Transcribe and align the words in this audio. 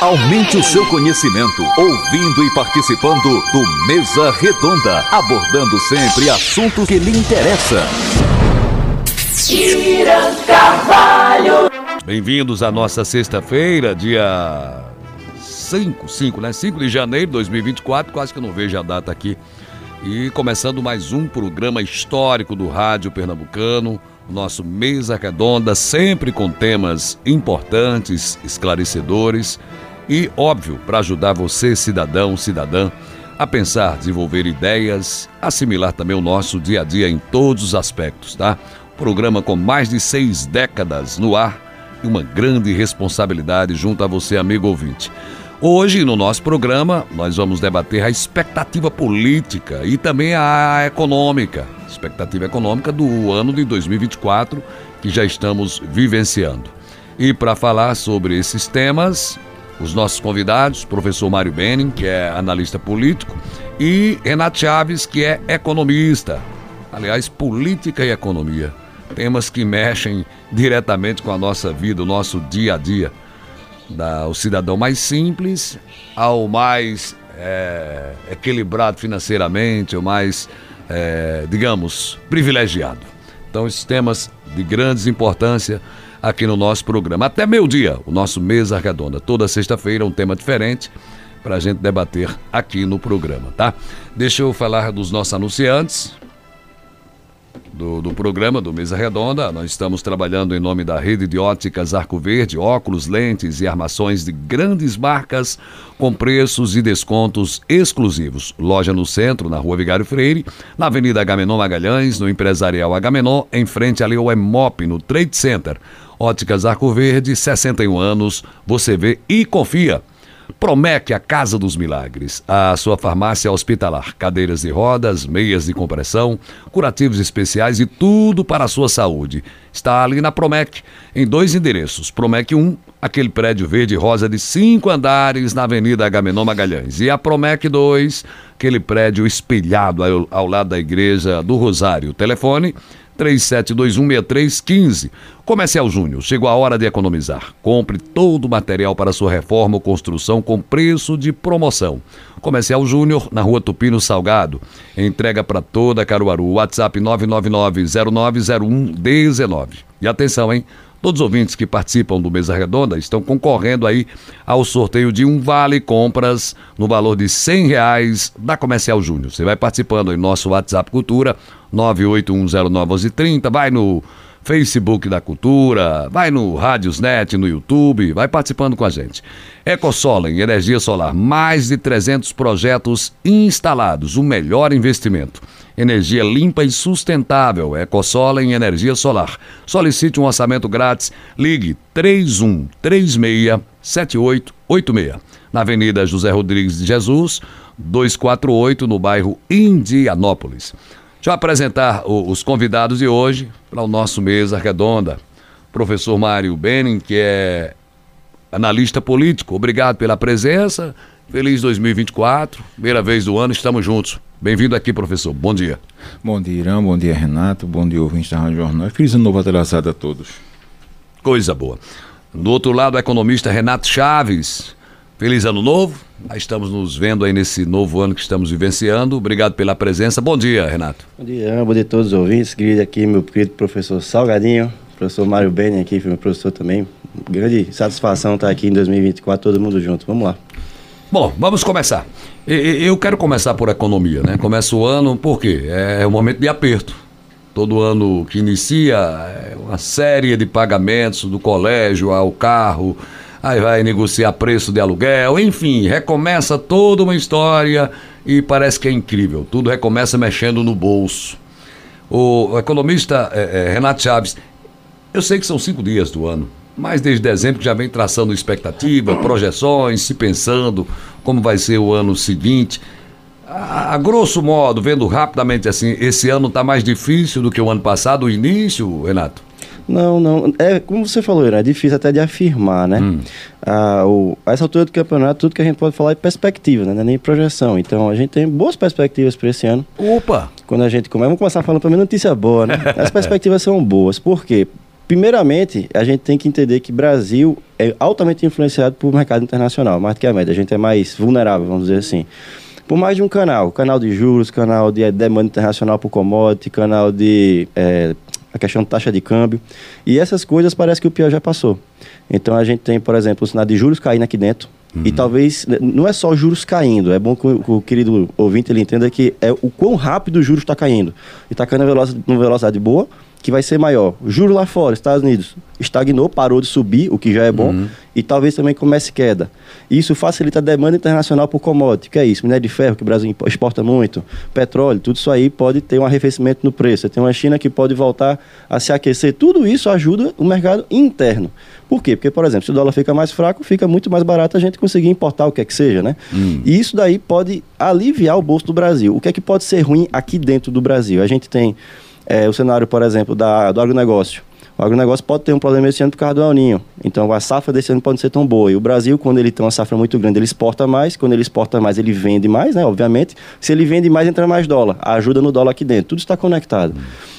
Aumente 0.00 0.56
o 0.56 0.62
seu 0.62 0.86
conhecimento 0.86 1.60
ouvindo 1.76 2.44
e 2.44 2.54
participando 2.54 3.20
do 3.20 3.86
Mesa 3.88 4.30
Redonda, 4.30 5.00
abordando 5.10 5.76
sempre 5.80 6.30
assuntos 6.30 6.86
que 6.86 7.00
lhe 7.00 7.18
interessam. 7.18 7.82
Irã 9.50 10.36
Carvalho. 10.46 11.68
Bem-vindos 12.04 12.62
à 12.62 12.70
nossa 12.70 13.04
sexta-feira, 13.04 13.92
dia 13.92 14.84
5, 15.40 16.08
5, 16.08 16.40
né? 16.42 16.52
5 16.52 16.78
de 16.78 16.88
janeiro 16.88 17.26
de 17.26 17.32
2024, 17.32 18.12
quase 18.12 18.32
que 18.32 18.38
eu 18.38 18.42
não 18.42 18.52
vejo 18.52 18.78
a 18.78 18.82
data 18.82 19.10
aqui. 19.10 19.36
E 20.04 20.30
começando 20.30 20.80
mais 20.80 21.12
um 21.12 21.26
programa 21.26 21.82
histórico 21.82 22.54
do 22.54 22.68
Rádio 22.68 23.10
Pernambucano, 23.10 24.00
nosso 24.30 24.62
Mesa 24.62 25.18
Redonda, 25.20 25.74
sempre 25.74 26.30
com 26.30 26.48
temas 26.52 27.18
importantes, 27.26 28.38
esclarecedores 28.44 29.58
e, 30.08 30.30
óbvio, 30.36 30.80
para 30.86 30.98
ajudar 30.98 31.32
você, 31.32 31.76
cidadão, 31.76 32.36
cidadã, 32.36 32.90
a 33.38 33.46
pensar, 33.46 33.96
desenvolver 33.98 34.46
ideias, 34.46 35.28
assimilar 35.40 35.92
também 35.92 36.16
o 36.16 36.20
nosso 36.20 36.58
dia 36.58 36.80
a 36.80 36.84
dia 36.84 37.08
em 37.08 37.18
todos 37.18 37.62
os 37.62 37.74
aspectos, 37.74 38.34
tá? 38.34 38.58
Programa 38.96 39.42
com 39.42 39.54
mais 39.54 39.88
de 39.88 40.00
seis 40.00 40.44
décadas 40.44 41.18
no 41.18 41.36
ar 41.36 42.00
e 42.02 42.06
uma 42.06 42.22
grande 42.22 42.72
responsabilidade 42.72 43.74
junto 43.74 44.02
a 44.02 44.06
você, 44.06 44.36
amigo 44.36 44.66
ouvinte. 44.66 45.12
Hoje, 45.60 46.04
no 46.04 46.16
nosso 46.16 46.42
programa, 46.42 47.04
nós 47.12 47.36
vamos 47.36 47.60
debater 47.60 48.02
a 48.02 48.10
expectativa 48.10 48.90
política 48.90 49.82
e 49.84 49.96
também 49.96 50.34
a 50.34 50.84
econômica, 50.86 51.66
expectativa 51.88 52.44
econômica 52.44 52.92
do 52.92 53.32
ano 53.32 53.52
de 53.52 53.64
2024 53.64 54.62
que 55.02 55.10
já 55.10 55.24
estamos 55.24 55.82
vivenciando. 55.92 56.70
E 57.18 57.34
para 57.34 57.56
falar 57.56 57.96
sobre 57.96 58.38
esses 58.38 58.68
temas, 58.68 59.38
os 59.80 59.94
nossos 59.94 60.20
convidados, 60.20 60.84
professor 60.84 61.30
Mário 61.30 61.52
Benning, 61.52 61.90
que 61.90 62.06
é 62.06 62.30
analista 62.30 62.78
político, 62.78 63.36
e 63.78 64.18
Renato 64.24 64.58
Chaves, 64.58 65.06
que 65.06 65.24
é 65.24 65.40
economista. 65.48 66.40
Aliás, 66.92 67.28
política 67.28 68.04
e 68.04 68.10
economia, 68.10 68.72
temas 69.14 69.48
que 69.48 69.64
mexem 69.64 70.24
diretamente 70.50 71.22
com 71.22 71.30
a 71.30 71.38
nossa 71.38 71.72
vida, 71.72 72.02
o 72.02 72.06
nosso 72.06 72.40
dia 72.50 72.74
a 72.74 72.76
dia 72.76 73.12
da, 73.88 74.26
o 74.26 74.34
cidadão 74.34 74.76
mais 74.76 74.98
simples 74.98 75.78
ao 76.14 76.48
mais 76.48 77.16
é, 77.36 78.12
equilibrado 78.30 78.98
financeiramente, 78.98 79.96
o 79.96 80.02
mais, 80.02 80.48
é, 80.88 81.46
digamos, 81.48 82.18
privilegiado. 82.28 83.00
Então, 83.48 83.66
esses 83.66 83.84
temas 83.84 84.30
de 84.54 84.62
grandes 84.62 85.06
importância 85.06 85.80
aqui 86.22 86.46
no 86.46 86.56
nosso 86.56 86.84
programa. 86.84 87.26
Até 87.26 87.46
meio-dia, 87.46 87.98
o 88.06 88.10
nosso 88.10 88.40
Mesa 88.40 88.78
Redonda. 88.78 89.20
Toda 89.20 89.48
sexta-feira, 89.48 90.04
um 90.04 90.10
tema 90.10 90.34
diferente 90.34 90.90
para 91.42 91.56
a 91.56 91.60
gente 91.60 91.78
debater 91.78 92.28
aqui 92.52 92.84
no 92.84 92.98
programa, 92.98 93.52
tá? 93.56 93.72
Deixa 94.14 94.42
eu 94.42 94.52
falar 94.52 94.90
dos 94.90 95.10
nossos 95.10 95.32
anunciantes 95.32 96.16
do, 97.78 98.02
do, 98.02 98.12
programa 98.12 98.60
do 98.60 98.72
Mesa 98.72 98.96
Redonda. 98.96 99.52
Nós 99.52 99.70
estamos 99.70 100.02
trabalhando 100.02 100.54
em 100.54 100.58
nome 100.58 100.82
da 100.82 100.98
rede 100.98 101.28
de 101.28 101.38
óticas 101.38 101.94
Arco 101.94 102.18
Verde, 102.18 102.58
óculos, 102.58 103.06
lentes 103.06 103.60
e 103.60 103.68
armações 103.68 104.24
de 104.24 104.32
grandes 104.32 104.96
marcas 104.96 105.58
com 105.96 106.12
preços 106.12 106.76
e 106.76 106.82
descontos 106.82 107.62
exclusivos. 107.68 108.52
Loja 108.58 108.92
no 108.92 109.06
centro, 109.06 109.48
na 109.48 109.58
rua 109.58 109.76
Vigário 109.76 110.04
Freire, 110.04 110.44
na 110.76 110.86
Avenida 110.86 111.20
Agamenon 111.20 111.56
Magalhães, 111.56 112.18
no 112.18 112.28
Empresarial 112.28 112.92
Agamenon, 112.92 113.44
em 113.52 113.64
frente 113.64 114.02
ali 114.02 114.16
ao 114.16 114.30
EMOP, 114.30 114.86
no 114.86 115.00
Trade 115.00 115.36
Center. 115.36 115.78
Óticas 116.18 116.64
Arco 116.64 116.92
Verde, 116.92 117.36
61 117.36 117.98
anos, 117.98 118.42
você 118.66 118.96
vê 118.96 119.18
e 119.28 119.44
confia. 119.44 120.02
Promete 120.58 121.12
a 121.12 121.20
Casa 121.20 121.58
dos 121.58 121.76
Milagres, 121.76 122.42
a 122.48 122.74
sua 122.76 122.96
farmácia 122.96 123.52
hospitalar, 123.52 124.14
cadeiras 124.18 124.62
de 124.62 124.70
rodas, 124.70 125.26
meias 125.26 125.66
de 125.66 125.74
compressão, 125.74 126.38
curativos 126.72 127.20
especiais 127.20 127.78
e 127.78 127.86
tudo 127.86 128.44
para 128.44 128.64
a 128.64 128.68
sua 128.68 128.88
saúde. 128.88 129.44
Está 129.72 130.02
ali 130.02 130.20
na 130.20 130.32
Promec, 130.32 130.82
em 131.14 131.26
dois 131.26 131.54
endereços. 131.54 132.10
Promec 132.10 132.54
1, 132.54 132.76
aquele 133.00 133.28
prédio 133.28 133.68
verde 133.68 133.94
rosa 133.94 134.28
de 134.28 134.38
cinco 134.38 134.90
andares 134.90 135.54
na 135.54 135.64
Avenida 135.64 136.06
Agamenon 136.06 136.44
Magalhães. 136.44 137.00
E 137.00 137.10
a 137.10 137.18
Promec 137.18 137.68
2, 137.68 138.24
aquele 138.54 138.80
prédio 138.80 139.26
espelhado 139.26 140.02
ao, 140.02 140.26
ao 140.30 140.46
lado 140.46 140.70
da 140.70 140.78
Igreja 140.78 141.42
do 141.42 141.56
Rosário. 141.56 142.12
Telefone 142.14 142.74
37216315. 143.18 145.10
Comercial 145.44 145.90
Júnior, 145.90 146.22
chegou 146.22 146.48
a 146.48 146.54
hora 146.54 146.78
de 146.78 146.86
economizar. 146.86 147.52
Compre 147.60 147.98
todo 147.98 148.44
o 148.44 148.48
material 148.48 148.94
para 148.94 149.12
sua 149.12 149.28
reforma 149.30 149.76
ou 149.76 149.80
construção 149.80 150.40
com 150.40 150.60
preço 150.60 151.18
de 151.18 151.32
promoção. 151.32 152.00
Comercial 152.40 152.86
Júnior, 152.86 153.28
na 153.32 153.42
rua 153.42 153.60
Tupino 153.60 154.00
Salgado. 154.00 154.60
Entrega 154.96 155.42
para 155.42 155.60
toda 155.60 156.06
Caruaru. 156.06 156.52
WhatsApp 156.52 157.00
999-090119. 157.00 159.78
E 160.00 160.06
atenção, 160.06 160.52
hein? 160.52 160.64
Todos 161.00 161.20
os 161.20 161.24
ouvintes 161.24 161.54
que 161.54 161.64
participam 161.64 162.20
do 162.20 162.28
Mesa 162.28 162.56
Redonda 162.56 162.98
estão 162.98 163.22
concorrendo 163.22 163.86
aí 163.86 164.04
ao 164.44 164.64
sorteio 164.64 165.12
de 165.12 165.24
um 165.24 165.40
vale 165.40 165.80
compras 165.80 166.56
no 166.76 166.88
valor 166.88 167.14
de 167.14 167.28
cem 167.28 167.68
reais 167.68 168.32
da 168.36 168.56
Comercial 168.56 169.00
Júnior. 169.00 169.30
Você 169.30 169.44
vai 169.44 169.54
participando 169.54 170.12
em 170.12 170.16
nosso 170.16 170.50
WhatsApp 170.50 170.90
Cultura 170.90 171.36
981091130, 171.72 173.50
vai 173.50 173.70
no 173.70 174.02
Facebook 174.42 175.08
da 175.08 175.20
Cultura, 175.20 176.08
vai 176.10 176.30
no 176.30 176.54
Rádiosnet, 176.54 177.36
no 177.36 177.46
YouTube, 177.46 178.14
vai 178.14 178.26
participando 178.26 178.76
com 178.76 178.84
a 178.84 178.88
gente. 178.88 179.22
Ecosola 179.64 180.30
em 180.30 180.40
energia 180.40 180.80
solar, 180.80 181.12
mais 181.12 181.68
de 181.68 181.76
300 181.76 182.32
projetos 182.32 183.12
instalados, 183.22 184.16
o 184.16 184.22
melhor 184.22 184.72
investimento. 184.72 185.42
Energia 185.76 186.24
limpa 186.24 186.64
e 186.64 186.70
sustentável, 186.70 187.76
Ecosola 187.76 188.42
em 188.42 188.52
energia 188.52 188.94
solar. 188.94 189.38
Solicite 189.66 190.18
um 190.18 190.24
orçamento 190.24 190.68
grátis, 190.68 191.12
ligue 191.38 191.76
3136 191.92 193.60
7886. 193.82 195.16
Na 195.52 195.60
Avenida 195.60 196.06
José 196.06 196.30
Rodrigues 196.30 196.78
de 196.78 196.86
Jesus, 196.86 197.40
248, 197.76 198.86
no 198.86 198.98
bairro 198.98 199.38
Indianópolis. 199.50 200.74
Deixa 201.18 201.30
eu 201.30 201.34
apresentar 201.34 202.04
os 202.06 202.44
convidados 202.44 203.00
de 203.00 203.08
hoje 203.08 203.50
para 203.68 203.82
o 203.82 203.88
nosso 203.88 204.22
mesa 204.22 204.56
redonda. 204.56 205.18
Professor 205.72 206.16
Mário 206.16 206.56
Benning, 206.56 207.00
que 207.00 207.16
é 207.16 207.74
analista 208.52 209.00
político. 209.00 209.56
Obrigado 209.56 209.96
pela 209.96 210.16
presença. 210.16 210.94
Feliz 211.28 211.60
2024. 211.60 212.62
Primeira 212.74 213.02
vez 213.02 213.24
do 213.24 213.36
ano, 213.36 213.52
estamos 213.52 213.84
juntos. 213.84 214.20
Bem-vindo 214.40 214.76
aqui, 214.76 214.92
professor. 214.92 215.34
Bom 215.34 215.52
dia. 215.52 215.80
Bom 216.22 216.40
dia, 216.40 216.60
Irã. 216.60 216.80
Bom 216.80 216.96
dia, 216.96 217.14
Renato. 217.14 217.66
Bom 217.66 217.86
dia, 217.88 218.00
ouvinte 218.00 218.30
da 218.30 218.38
Rádio 218.38 218.58
Jornal. 218.58 218.88
Feliz 218.90 219.12
ano 219.12 219.24
novo 219.24 219.40
atrasado 219.40 219.90
a 219.90 219.92
todos. 219.92 220.28
Coisa 221.20 221.52
boa. 221.52 221.80
Do 222.32 222.48
outro 222.48 222.70
lado, 222.70 222.94
o 222.94 222.98
economista 222.98 223.50
Renato 223.50 223.88
Chaves. 223.88 224.76
Feliz 225.18 225.44
ano 225.44 225.60
novo. 225.60 225.98
Estamos 226.36 226.70
nos 226.70 226.96
vendo 226.96 227.24
aí 227.24 227.32
nesse 227.32 227.66
novo 227.66 228.00
ano 228.00 228.14
que 228.14 228.20
estamos 228.20 228.52
vivenciando. 228.52 229.16
Obrigado 229.16 229.54
pela 229.54 229.74
presença. 229.74 230.20
Bom 230.20 230.38
dia, 230.38 230.64
Renato. 230.64 231.04
Bom 231.18 231.24
dia, 231.24 231.64
bom 231.64 231.72
dia 231.72 231.82
a 231.82 231.84
todos 231.84 232.06
os 232.08 232.12
ouvintes. 232.12 232.54
Querido 232.54 232.80
aqui, 232.80 233.04
meu 233.04 233.20
querido 233.20 233.50
professor 233.50 234.00
Salgadinho, 234.00 234.72
professor 234.96 235.26
Mário 235.26 235.50
Beni 235.50 235.80
aqui, 235.80 236.00
meu 236.04 236.16
professor 236.16 236.52
também. 236.52 236.86
Grande 237.28 237.66
satisfação 237.72 238.36
estar 238.36 238.48
aqui 238.48 238.68
em 238.68 238.72
2024, 238.72 239.50
todo 239.50 239.60
mundo 239.60 239.80
junto. 239.80 240.06
Vamos 240.06 240.22
lá. 240.22 240.36
Bom, 241.10 241.34
vamos 241.36 241.64
começar. 241.64 242.06
Eu 242.46 242.96
quero 242.96 243.16
começar 243.16 243.54
por 243.54 243.68
economia, 243.70 244.22
né? 244.22 244.38
Começa 244.38 244.76
o 244.76 244.86
ano, 244.86 245.16
por 245.16 245.40
quê? 245.40 245.64
É 245.66 246.06
um 246.06 246.12
momento 246.12 246.38
de 246.38 246.46
aperto. 246.46 246.94
Todo 247.52 247.80
ano 247.80 248.24
que 248.24 248.38
inicia, 248.38 248.96
é 248.96 249.56
uma 249.58 249.78
série 249.78 250.36
de 250.36 250.46
pagamentos 250.46 251.24
do 251.24 251.40
colégio 251.40 252.12
ao 252.12 252.30
carro, 252.30 252.96
aí 253.42 253.60
vai 253.60 253.82
negociar 253.82 254.32
preço 254.32 254.72
de 254.72 254.80
aluguel, 254.80 255.38
enfim, 255.38 255.86
recomeça 255.86 256.58
toda 256.58 257.02
uma 257.02 257.14
história 257.14 257.90
e 258.26 258.42
parece 258.42 258.78
que 258.78 258.88
é 258.88 258.90
incrível. 258.90 259.46
Tudo 259.50 259.70
recomeça 259.70 260.18
mexendo 260.18 260.62
no 260.62 260.74
bolso. 260.74 261.38
O 262.10 262.58
economista 262.58 263.30
é, 263.32 263.68
é, 263.68 263.72
Renato 263.72 264.02
Chaves, 264.02 264.36
eu 265.12 265.22
sei 265.22 265.38
que 265.38 265.46
são 265.46 265.58
cinco 265.58 265.82
dias 265.82 266.10
do 266.10 266.26
ano, 266.26 266.48
mas 266.76 267.00
desde 267.00 267.22
dezembro 267.22 267.62
já 267.62 267.74
vem 267.74 267.88
traçando 267.88 268.32
expectativa, 268.32 269.16
projeções, 269.16 270.02
se 270.02 270.14
pensando 270.14 270.86
como 271.22 271.40
vai 271.40 271.58
ser 271.58 271.78
o 271.78 271.92
ano 271.92 272.16
seguinte. 272.16 272.80
A, 273.46 273.94
a 273.94 273.98
grosso 273.98 274.42
modo, 274.42 274.80
vendo 274.80 275.06
rapidamente 275.06 275.68
assim, 275.68 275.96
esse 276.00 276.30
ano 276.30 276.48
está 276.48 276.64
mais 276.64 276.82
difícil 276.82 277.42
do 277.42 277.50
que 277.50 277.60
o 277.60 277.70
ano 277.70 277.80
passado, 277.80 278.26
o 278.26 278.30
início, 278.30 279.02
Renato? 279.02 279.47
Não, 279.88 280.20
não. 280.20 280.52
É 280.58 280.78
como 280.78 281.06
você 281.06 281.22
falou, 281.22 281.46
é 281.46 281.62
difícil 281.62 281.96
até 281.96 282.12
de 282.12 282.20
afirmar, 282.20 282.86
né? 282.86 283.00
Hum. 283.00 283.20
Ah, 283.64 284.04
o, 284.06 284.36
a 284.44 284.52
essa 284.52 284.64
altura 284.64 284.84
do 284.84 284.92
campeonato, 284.92 285.40
tudo 285.40 285.54
que 285.54 285.62
a 285.62 285.64
gente 285.64 285.76
pode 285.76 285.96
falar 285.96 286.12
é 286.12 286.14
perspectiva, 286.14 286.84
né? 286.84 286.92
Não 286.92 287.00
é 287.00 287.04
nem 287.04 287.18
projeção. 287.18 287.78
Então 287.78 288.10
a 288.10 288.14
gente 288.14 288.30
tem 288.30 288.46
boas 288.46 288.76
perspectivas 288.76 289.34
para 289.34 289.48
esse 289.48 289.66
ano. 289.66 289.84
Opa! 289.96 290.50
Quando 290.66 290.84
a 290.84 290.88
gente 290.88 291.08
começa, 291.08 291.28
vamos 291.28 291.38
começar 291.38 291.62
falando 291.62 291.80
para 291.80 291.90
mim 291.90 291.96
notícia 291.96 292.34
boa, 292.34 292.66
né? 292.66 292.74
As 292.96 293.10
perspectivas 293.10 293.62
são 293.62 293.82
boas. 293.82 294.18
Por 294.18 294.44
quê? 294.44 294.68
Primeiramente, 295.08 295.88
a 295.94 296.04
gente 296.04 296.20
tem 296.20 296.36
que 296.36 296.46
entender 296.46 296.80
que 296.80 296.92
Brasil 296.92 297.56
é 297.78 297.96
altamente 297.98 298.44
influenciado 298.44 298.94
por 298.94 299.10
mercado 299.14 299.42
internacional, 299.42 299.98
mais 299.98 300.14
do 300.14 300.20
que 300.20 300.26
a 300.26 300.34
média. 300.34 300.52
A 300.52 300.54
gente 300.54 300.74
é 300.74 300.76
mais 300.76 301.14
vulnerável, 301.14 301.66
vamos 301.66 301.84
dizer 301.84 302.00
assim. 302.00 302.26
Por 302.86 302.98
mais 302.98 303.16
de 303.16 303.22
um 303.22 303.28
canal, 303.28 303.72
canal 303.72 303.98
de 303.98 304.12
juros, 304.12 304.50
canal 304.50 304.92
de 304.92 305.10
demanda 305.10 305.46
internacional 305.46 305.98
por 305.98 306.10
commodity, 306.10 306.68
canal 306.68 307.10
de 307.10 307.68
é, 307.74 308.14
a 308.52 308.58
questão 308.58 308.82
de 308.82 308.88
taxa 308.88 309.12
de 309.12 309.20
câmbio. 309.20 309.60
E 310.06 310.18
essas 310.18 310.44
coisas 310.44 310.74
parece 310.74 311.00
que 311.00 311.06
o 311.06 311.10
pior 311.10 311.30
já 311.30 311.40
passou. 311.40 311.78
Então 312.30 312.54
a 312.54 312.64
gente 312.64 312.80
tem, 312.80 312.98
por 312.98 313.14
exemplo, 313.14 313.44
o 313.44 313.46
sinal 313.46 313.64
de 313.64 313.76
juros 313.76 313.98
caindo 313.98 314.22
aqui 314.22 314.36
dentro. 314.36 314.68
Uhum. 314.94 315.02
E 315.04 315.12
talvez, 315.12 315.66
não 315.80 316.08
é 316.08 316.12
só 316.12 316.34
juros 316.34 316.64
caindo, 316.64 317.12
é 317.12 317.18
bom 317.18 317.36
que 317.36 317.46
o, 317.46 317.62
que 317.62 317.70
o 317.70 317.80
querido 317.82 318.28
ouvinte 318.36 318.72
ele 318.72 318.80
entenda 318.80 319.10
que 319.10 319.34
é 319.40 319.52
o 319.52 319.70
quão 319.70 319.94
rápido 319.94 320.36
o 320.36 320.42
juros 320.42 320.62
está 320.62 320.74
caindo. 320.74 321.12
E 321.50 321.52
está 321.52 321.66
caindo 321.66 321.84
numa 322.26 322.38
velocidade 322.38 322.78
boa, 322.78 323.06
que 323.40 323.50
vai 323.50 323.62
ser 323.62 323.78
maior. 323.78 324.14
Juro 324.26 324.52
lá 324.52 324.66
fora, 324.66 324.94
Estados 324.94 325.22
Unidos, 325.22 325.56
estagnou, 325.78 326.28
parou 326.28 326.60
de 326.60 326.66
subir, 326.66 327.12
o 327.12 327.18
que 327.18 327.32
já 327.32 327.44
é 327.44 327.52
bom, 327.52 327.70
uhum. 327.70 327.88
e 328.14 328.22
talvez 328.22 328.54
também 328.54 328.74
comece 328.74 329.12
queda. 329.12 329.50
Isso 329.90 330.14
facilita 330.14 330.58
a 330.58 330.62
demanda 330.62 330.96
internacional 330.96 331.46
por 331.46 331.60
commodity, 331.60 332.10
que 332.10 332.18
é 332.18 332.24
isso, 332.24 332.44
minério 332.44 332.62
de 332.62 332.68
ferro, 332.68 332.96
que 332.96 333.02
o 333.02 333.04
Brasil 333.04 333.34
exporta 333.46 333.82
muito, 333.82 334.22
petróleo, 334.52 335.00
tudo 335.00 335.16
isso 335.16 335.30
aí 335.30 335.48
pode 335.48 335.80
ter 335.80 335.98
um 335.98 336.04
arrefecimento 336.04 336.60
no 336.62 336.72
preço. 336.72 337.02
Você 337.02 337.08
tem 337.08 337.22
uma 337.22 337.32
China 337.32 337.58
que 337.58 337.70
pode 337.70 337.94
voltar 337.94 338.38
a 338.68 338.80
se 338.80 338.92
aquecer. 338.92 339.32
Tudo 339.32 339.66
isso 339.66 339.88
ajuda 339.88 340.34
o 340.36 340.44
mercado 340.44 340.84
interno. 340.90 341.50
Por 341.88 342.02
quê? 342.02 342.16
Porque, 342.16 342.30
por 342.30 342.44
exemplo, 342.44 342.66
se 342.66 342.70
o 342.70 342.74
dólar 342.74 342.92
fica 342.92 343.14
mais 343.14 343.30
fraco, 343.30 343.64
fica 343.64 343.88
muito 343.88 344.10
mais 344.10 344.22
barato 344.22 344.56
a 344.56 344.60
gente 344.60 344.78
conseguir 344.78 345.08
importar 345.08 345.46
o 345.46 345.52
que 345.52 345.60
é 345.60 345.64
que 345.64 345.72
seja, 345.72 346.02
né? 346.02 346.16
Hum. 346.34 346.60
E 346.64 346.78
isso 346.78 346.94
daí 346.94 347.18
pode 347.18 347.62
aliviar 347.78 348.36
o 348.36 348.42
bolso 348.42 348.66
do 348.66 348.72
Brasil. 348.74 349.16
O 349.16 349.20
que 349.20 349.28
é 349.28 349.32
que 349.32 349.40
pode 349.40 349.64
ser 349.64 349.80
ruim 349.80 350.06
aqui 350.12 350.38
dentro 350.38 350.70
do 350.70 350.82
Brasil? 350.82 351.22
A 351.22 351.26
gente 351.26 351.48
tem 351.48 351.74
é, 352.28 352.46
o 352.46 352.52
cenário, 352.52 352.86
por 352.86 353.02
exemplo, 353.02 353.34
da, 353.34 353.72
do 353.72 353.80
agronegócio. 353.80 354.42
O 354.78 354.84
agronegócio 354.84 355.24
pode 355.24 355.42
ter 355.42 355.52
um 355.52 355.58
problema 355.58 355.88
esse 355.88 356.00
ano 356.04 356.12
por 356.12 356.18
causa 356.18 356.34
do 356.34 356.40
El 356.40 356.52
Ninho. 356.52 356.80
Então 357.04 357.32
a 357.32 357.40
safra 357.40 357.72
desse 357.72 357.90
ano 357.90 358.00
pode 358.00 358.20
ser 358.20 358.30
tão 358.30 358.46
boa. 358.46 358.70
E 358.70 358.76
o 358.76 358.80
Brasil, 358.80 359.18
quando 359.18 359.38
ele 359.38 359.50
tem 359.50 359.64
uma 359.64 359.72
safra 359.72 359.98
muito 359.98 360.16
grande, 360.20 360.38
ele 360.38 360.44
exporta 360.44 360.86
mais. 360.86 361.16
Quando 361.16 361.32
ele 361.32 361.42
exporta 361.42 361.80
mais, 361.80 361.98
ele 361.98 362.12
vende 362.12 362.46
mais, 362.46 362.76
né? 362.76 362.86
Obviamente. 362.86 363.34
Se 363.60 363.72
ele 363.72 363.84
vende 363.84 364.08
mais, 364.08 364.28
entra 364.28 364.46
mais 364.46 364.68
dólar. 364.68 364.96
Ajuda 365.00 365.42
no 365.42 365.50
dólar 365.50 365.72
aqui 365.72 365.84
dentro. 365.84 366.10
Tudo 366.10 366.20
está 366.20 366.36
conectado. 366.36 366.94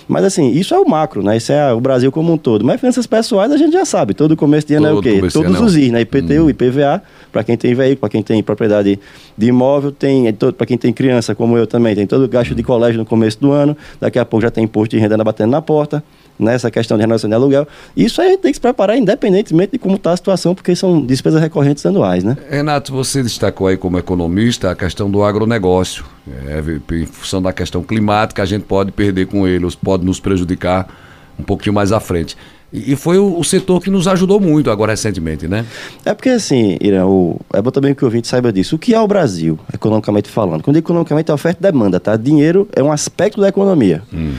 Mas 0.05 0.25
assim, 0.25 0.51
isso 0.51 0.73
é 0.73 0.79
o 0.79 0.89
macro, 0.89 1.23
né? 1.23 1.37
Isso 1.37 1.53
é 1.53 1.71
o 1.71 1.79
Brasil 1.79 2.11
como 2.11 2.33
um 2.33 2.37
todo. 2.37 2.65
Mas 2.65 2.81
finanças 2.81 3.07
pessoais 3.07 3.53
a 3.53 3.57
gente 3.57 3.71
já 3.71 3.85
sabe. 3.85 4.13
Todo 4.13 4.35
começo 4.35 4.67
de 4.67 4.73
ano 4.73 4.87
é 4.87 4.91
o 4.91 5.01
quê? 5.01 5.21
Todos 5.31 5.61
os 5.61 5.77
IS, 5.77 5.91
né? 5.93 6.01
IPTU, 6.01 6.43
hum. 6.43 6.49
IPVA, 6.49 7.01
para 7.31 7.45
quem 7.45 7.55
tem 7.55 7.73
veículo, 7.73 8.01
para 8.01 8.09
quem 8.09 8.21
tem 8.21 8.43
propriedade 8.43 8.99
de 9.37 9.47
imóvel, 9.47 9.93
tem 9.93 10.27
é 10.27 10.33
para 10.33 10.65
quem 10.65 10.77
tem 10.77 10.91
criança, 10.91 11.33
como 11.33 11.57
eu 11.57 11.65
também, 11.65 11.95
tem 11.95 12.05
todo 12.05 12.25
o 12.25 12.27
gasto 12.27 12.53
de 12.53 12.63
colégio 12.63 12.99
no 12.99 13.05
começo 13.05 13.39
do 13.39 13.53
ano. 13.53 13.77
Daqui 13.97 14.19
a 14.19 14.25
pouco 14.25 14.41
já 14.41 14.51
tem 14.51 14.65
imposto 14.65 14.93
de 14.93 15.01
renda 15.01 15.23
batendo 15.23 15.51
na 15.51 15.61
porta 15.61 16.03
nessa 16.39 16.71
questão 16.71 16.97
de 16.97 17.01
renovação 17.01 17.29
de 17.29 17.35
aluguel. 17.35 17.67
Isso 17.95 18.21
a 18.21 18.25
gente 18.25 18.39
tem 18.39 18.51
que 18.51 18.55
se 18.55 18.61
preparar 18.61 18.97
independentemente 18.97 19.73
de 19.73 19.77
como 19.77 19.95
está 19.95 20.11
a 20.11 20.17
situação, 20.17 20.55
porque 20.55 20.75
são 20.75 21.05
despesas 21.05 21.41
recorrentes 21.41 21.85
anuais, 21.85 22.23
né? 22.23 22.37
Renato, 22.49 22.93
você 22.93 23.21
destacou 23.21 23.67
aí 23.67 23.75
como 23.75 23.97
economista 23.99 24.71
a 24.71 24.75
questão 24.75 25.11
do 25.11 25.23
agronegócio. 25.23 26.05
É, 26.47 26.95
em 26.95 27.05
função 27.05 27.41
da 27.41 27.51
questão 27.51 27.83
climática, 27.83 28.41
a 28.41 28.45
gente 28.45 28.63
pode 28.63 28.91
perder 28.91 29.27
com 29.27 29.47
ele, 29.47 29.67
pode 29.83 30.05
nos 30.05 30.19
prejudicar 30.19 30.87
um 31.37 31.43
pouquinho 31.43 31.73
mais 31.73 31.91
à 31.91 31.99
frente. 31.99 32.37
E 32.71 32.95
foi 32.95 33.17
o, 33.17 33.39
o, 33.39 33.43
setor 33.43 33.81
que 33.81 33.89
nos 33.89 34.07
ajudou 34.07 34.39
muito 34.39 34.69
agora 34.69 34.91
recentemente, 34.91 35.47
né? 35.47 35.65
É 36.05 36.13
porque 36.13 36.29
assim, 36.29 36.77
Irã, 36.79 37.07
o, 37.07 37.39
é 37.51 37.59
bom 37.61 37.71
também 37.71 37.95
que 37.95 38.03
o 38.03 38.05
ouvinte 38.05 38.27
saiba 38.27 38.53
disso. 38.53 38.75
O 38.75 38.79
que 38.79 38.93
é 38.93 39.01
o 39.01 39.07
Brasil, 39.07 39.57
economicamente 39.73 40.29
falando? 40.29 40.61
Quando 40.61 40.77
economicamente 40.77 41.31
é 41.31 41.33
oferta 41.33 41.67
e 41.67 41.71
demanda, 41.71 41.99
tá? 41.99 42.15
Dinheiro 42.15 42.69
é 42.75 42.83
um 42.83 42.91
aspecto 42.91 43.41
da 43.41 43.47
economia. 43.47 44.03
Hum. 44.13 44.33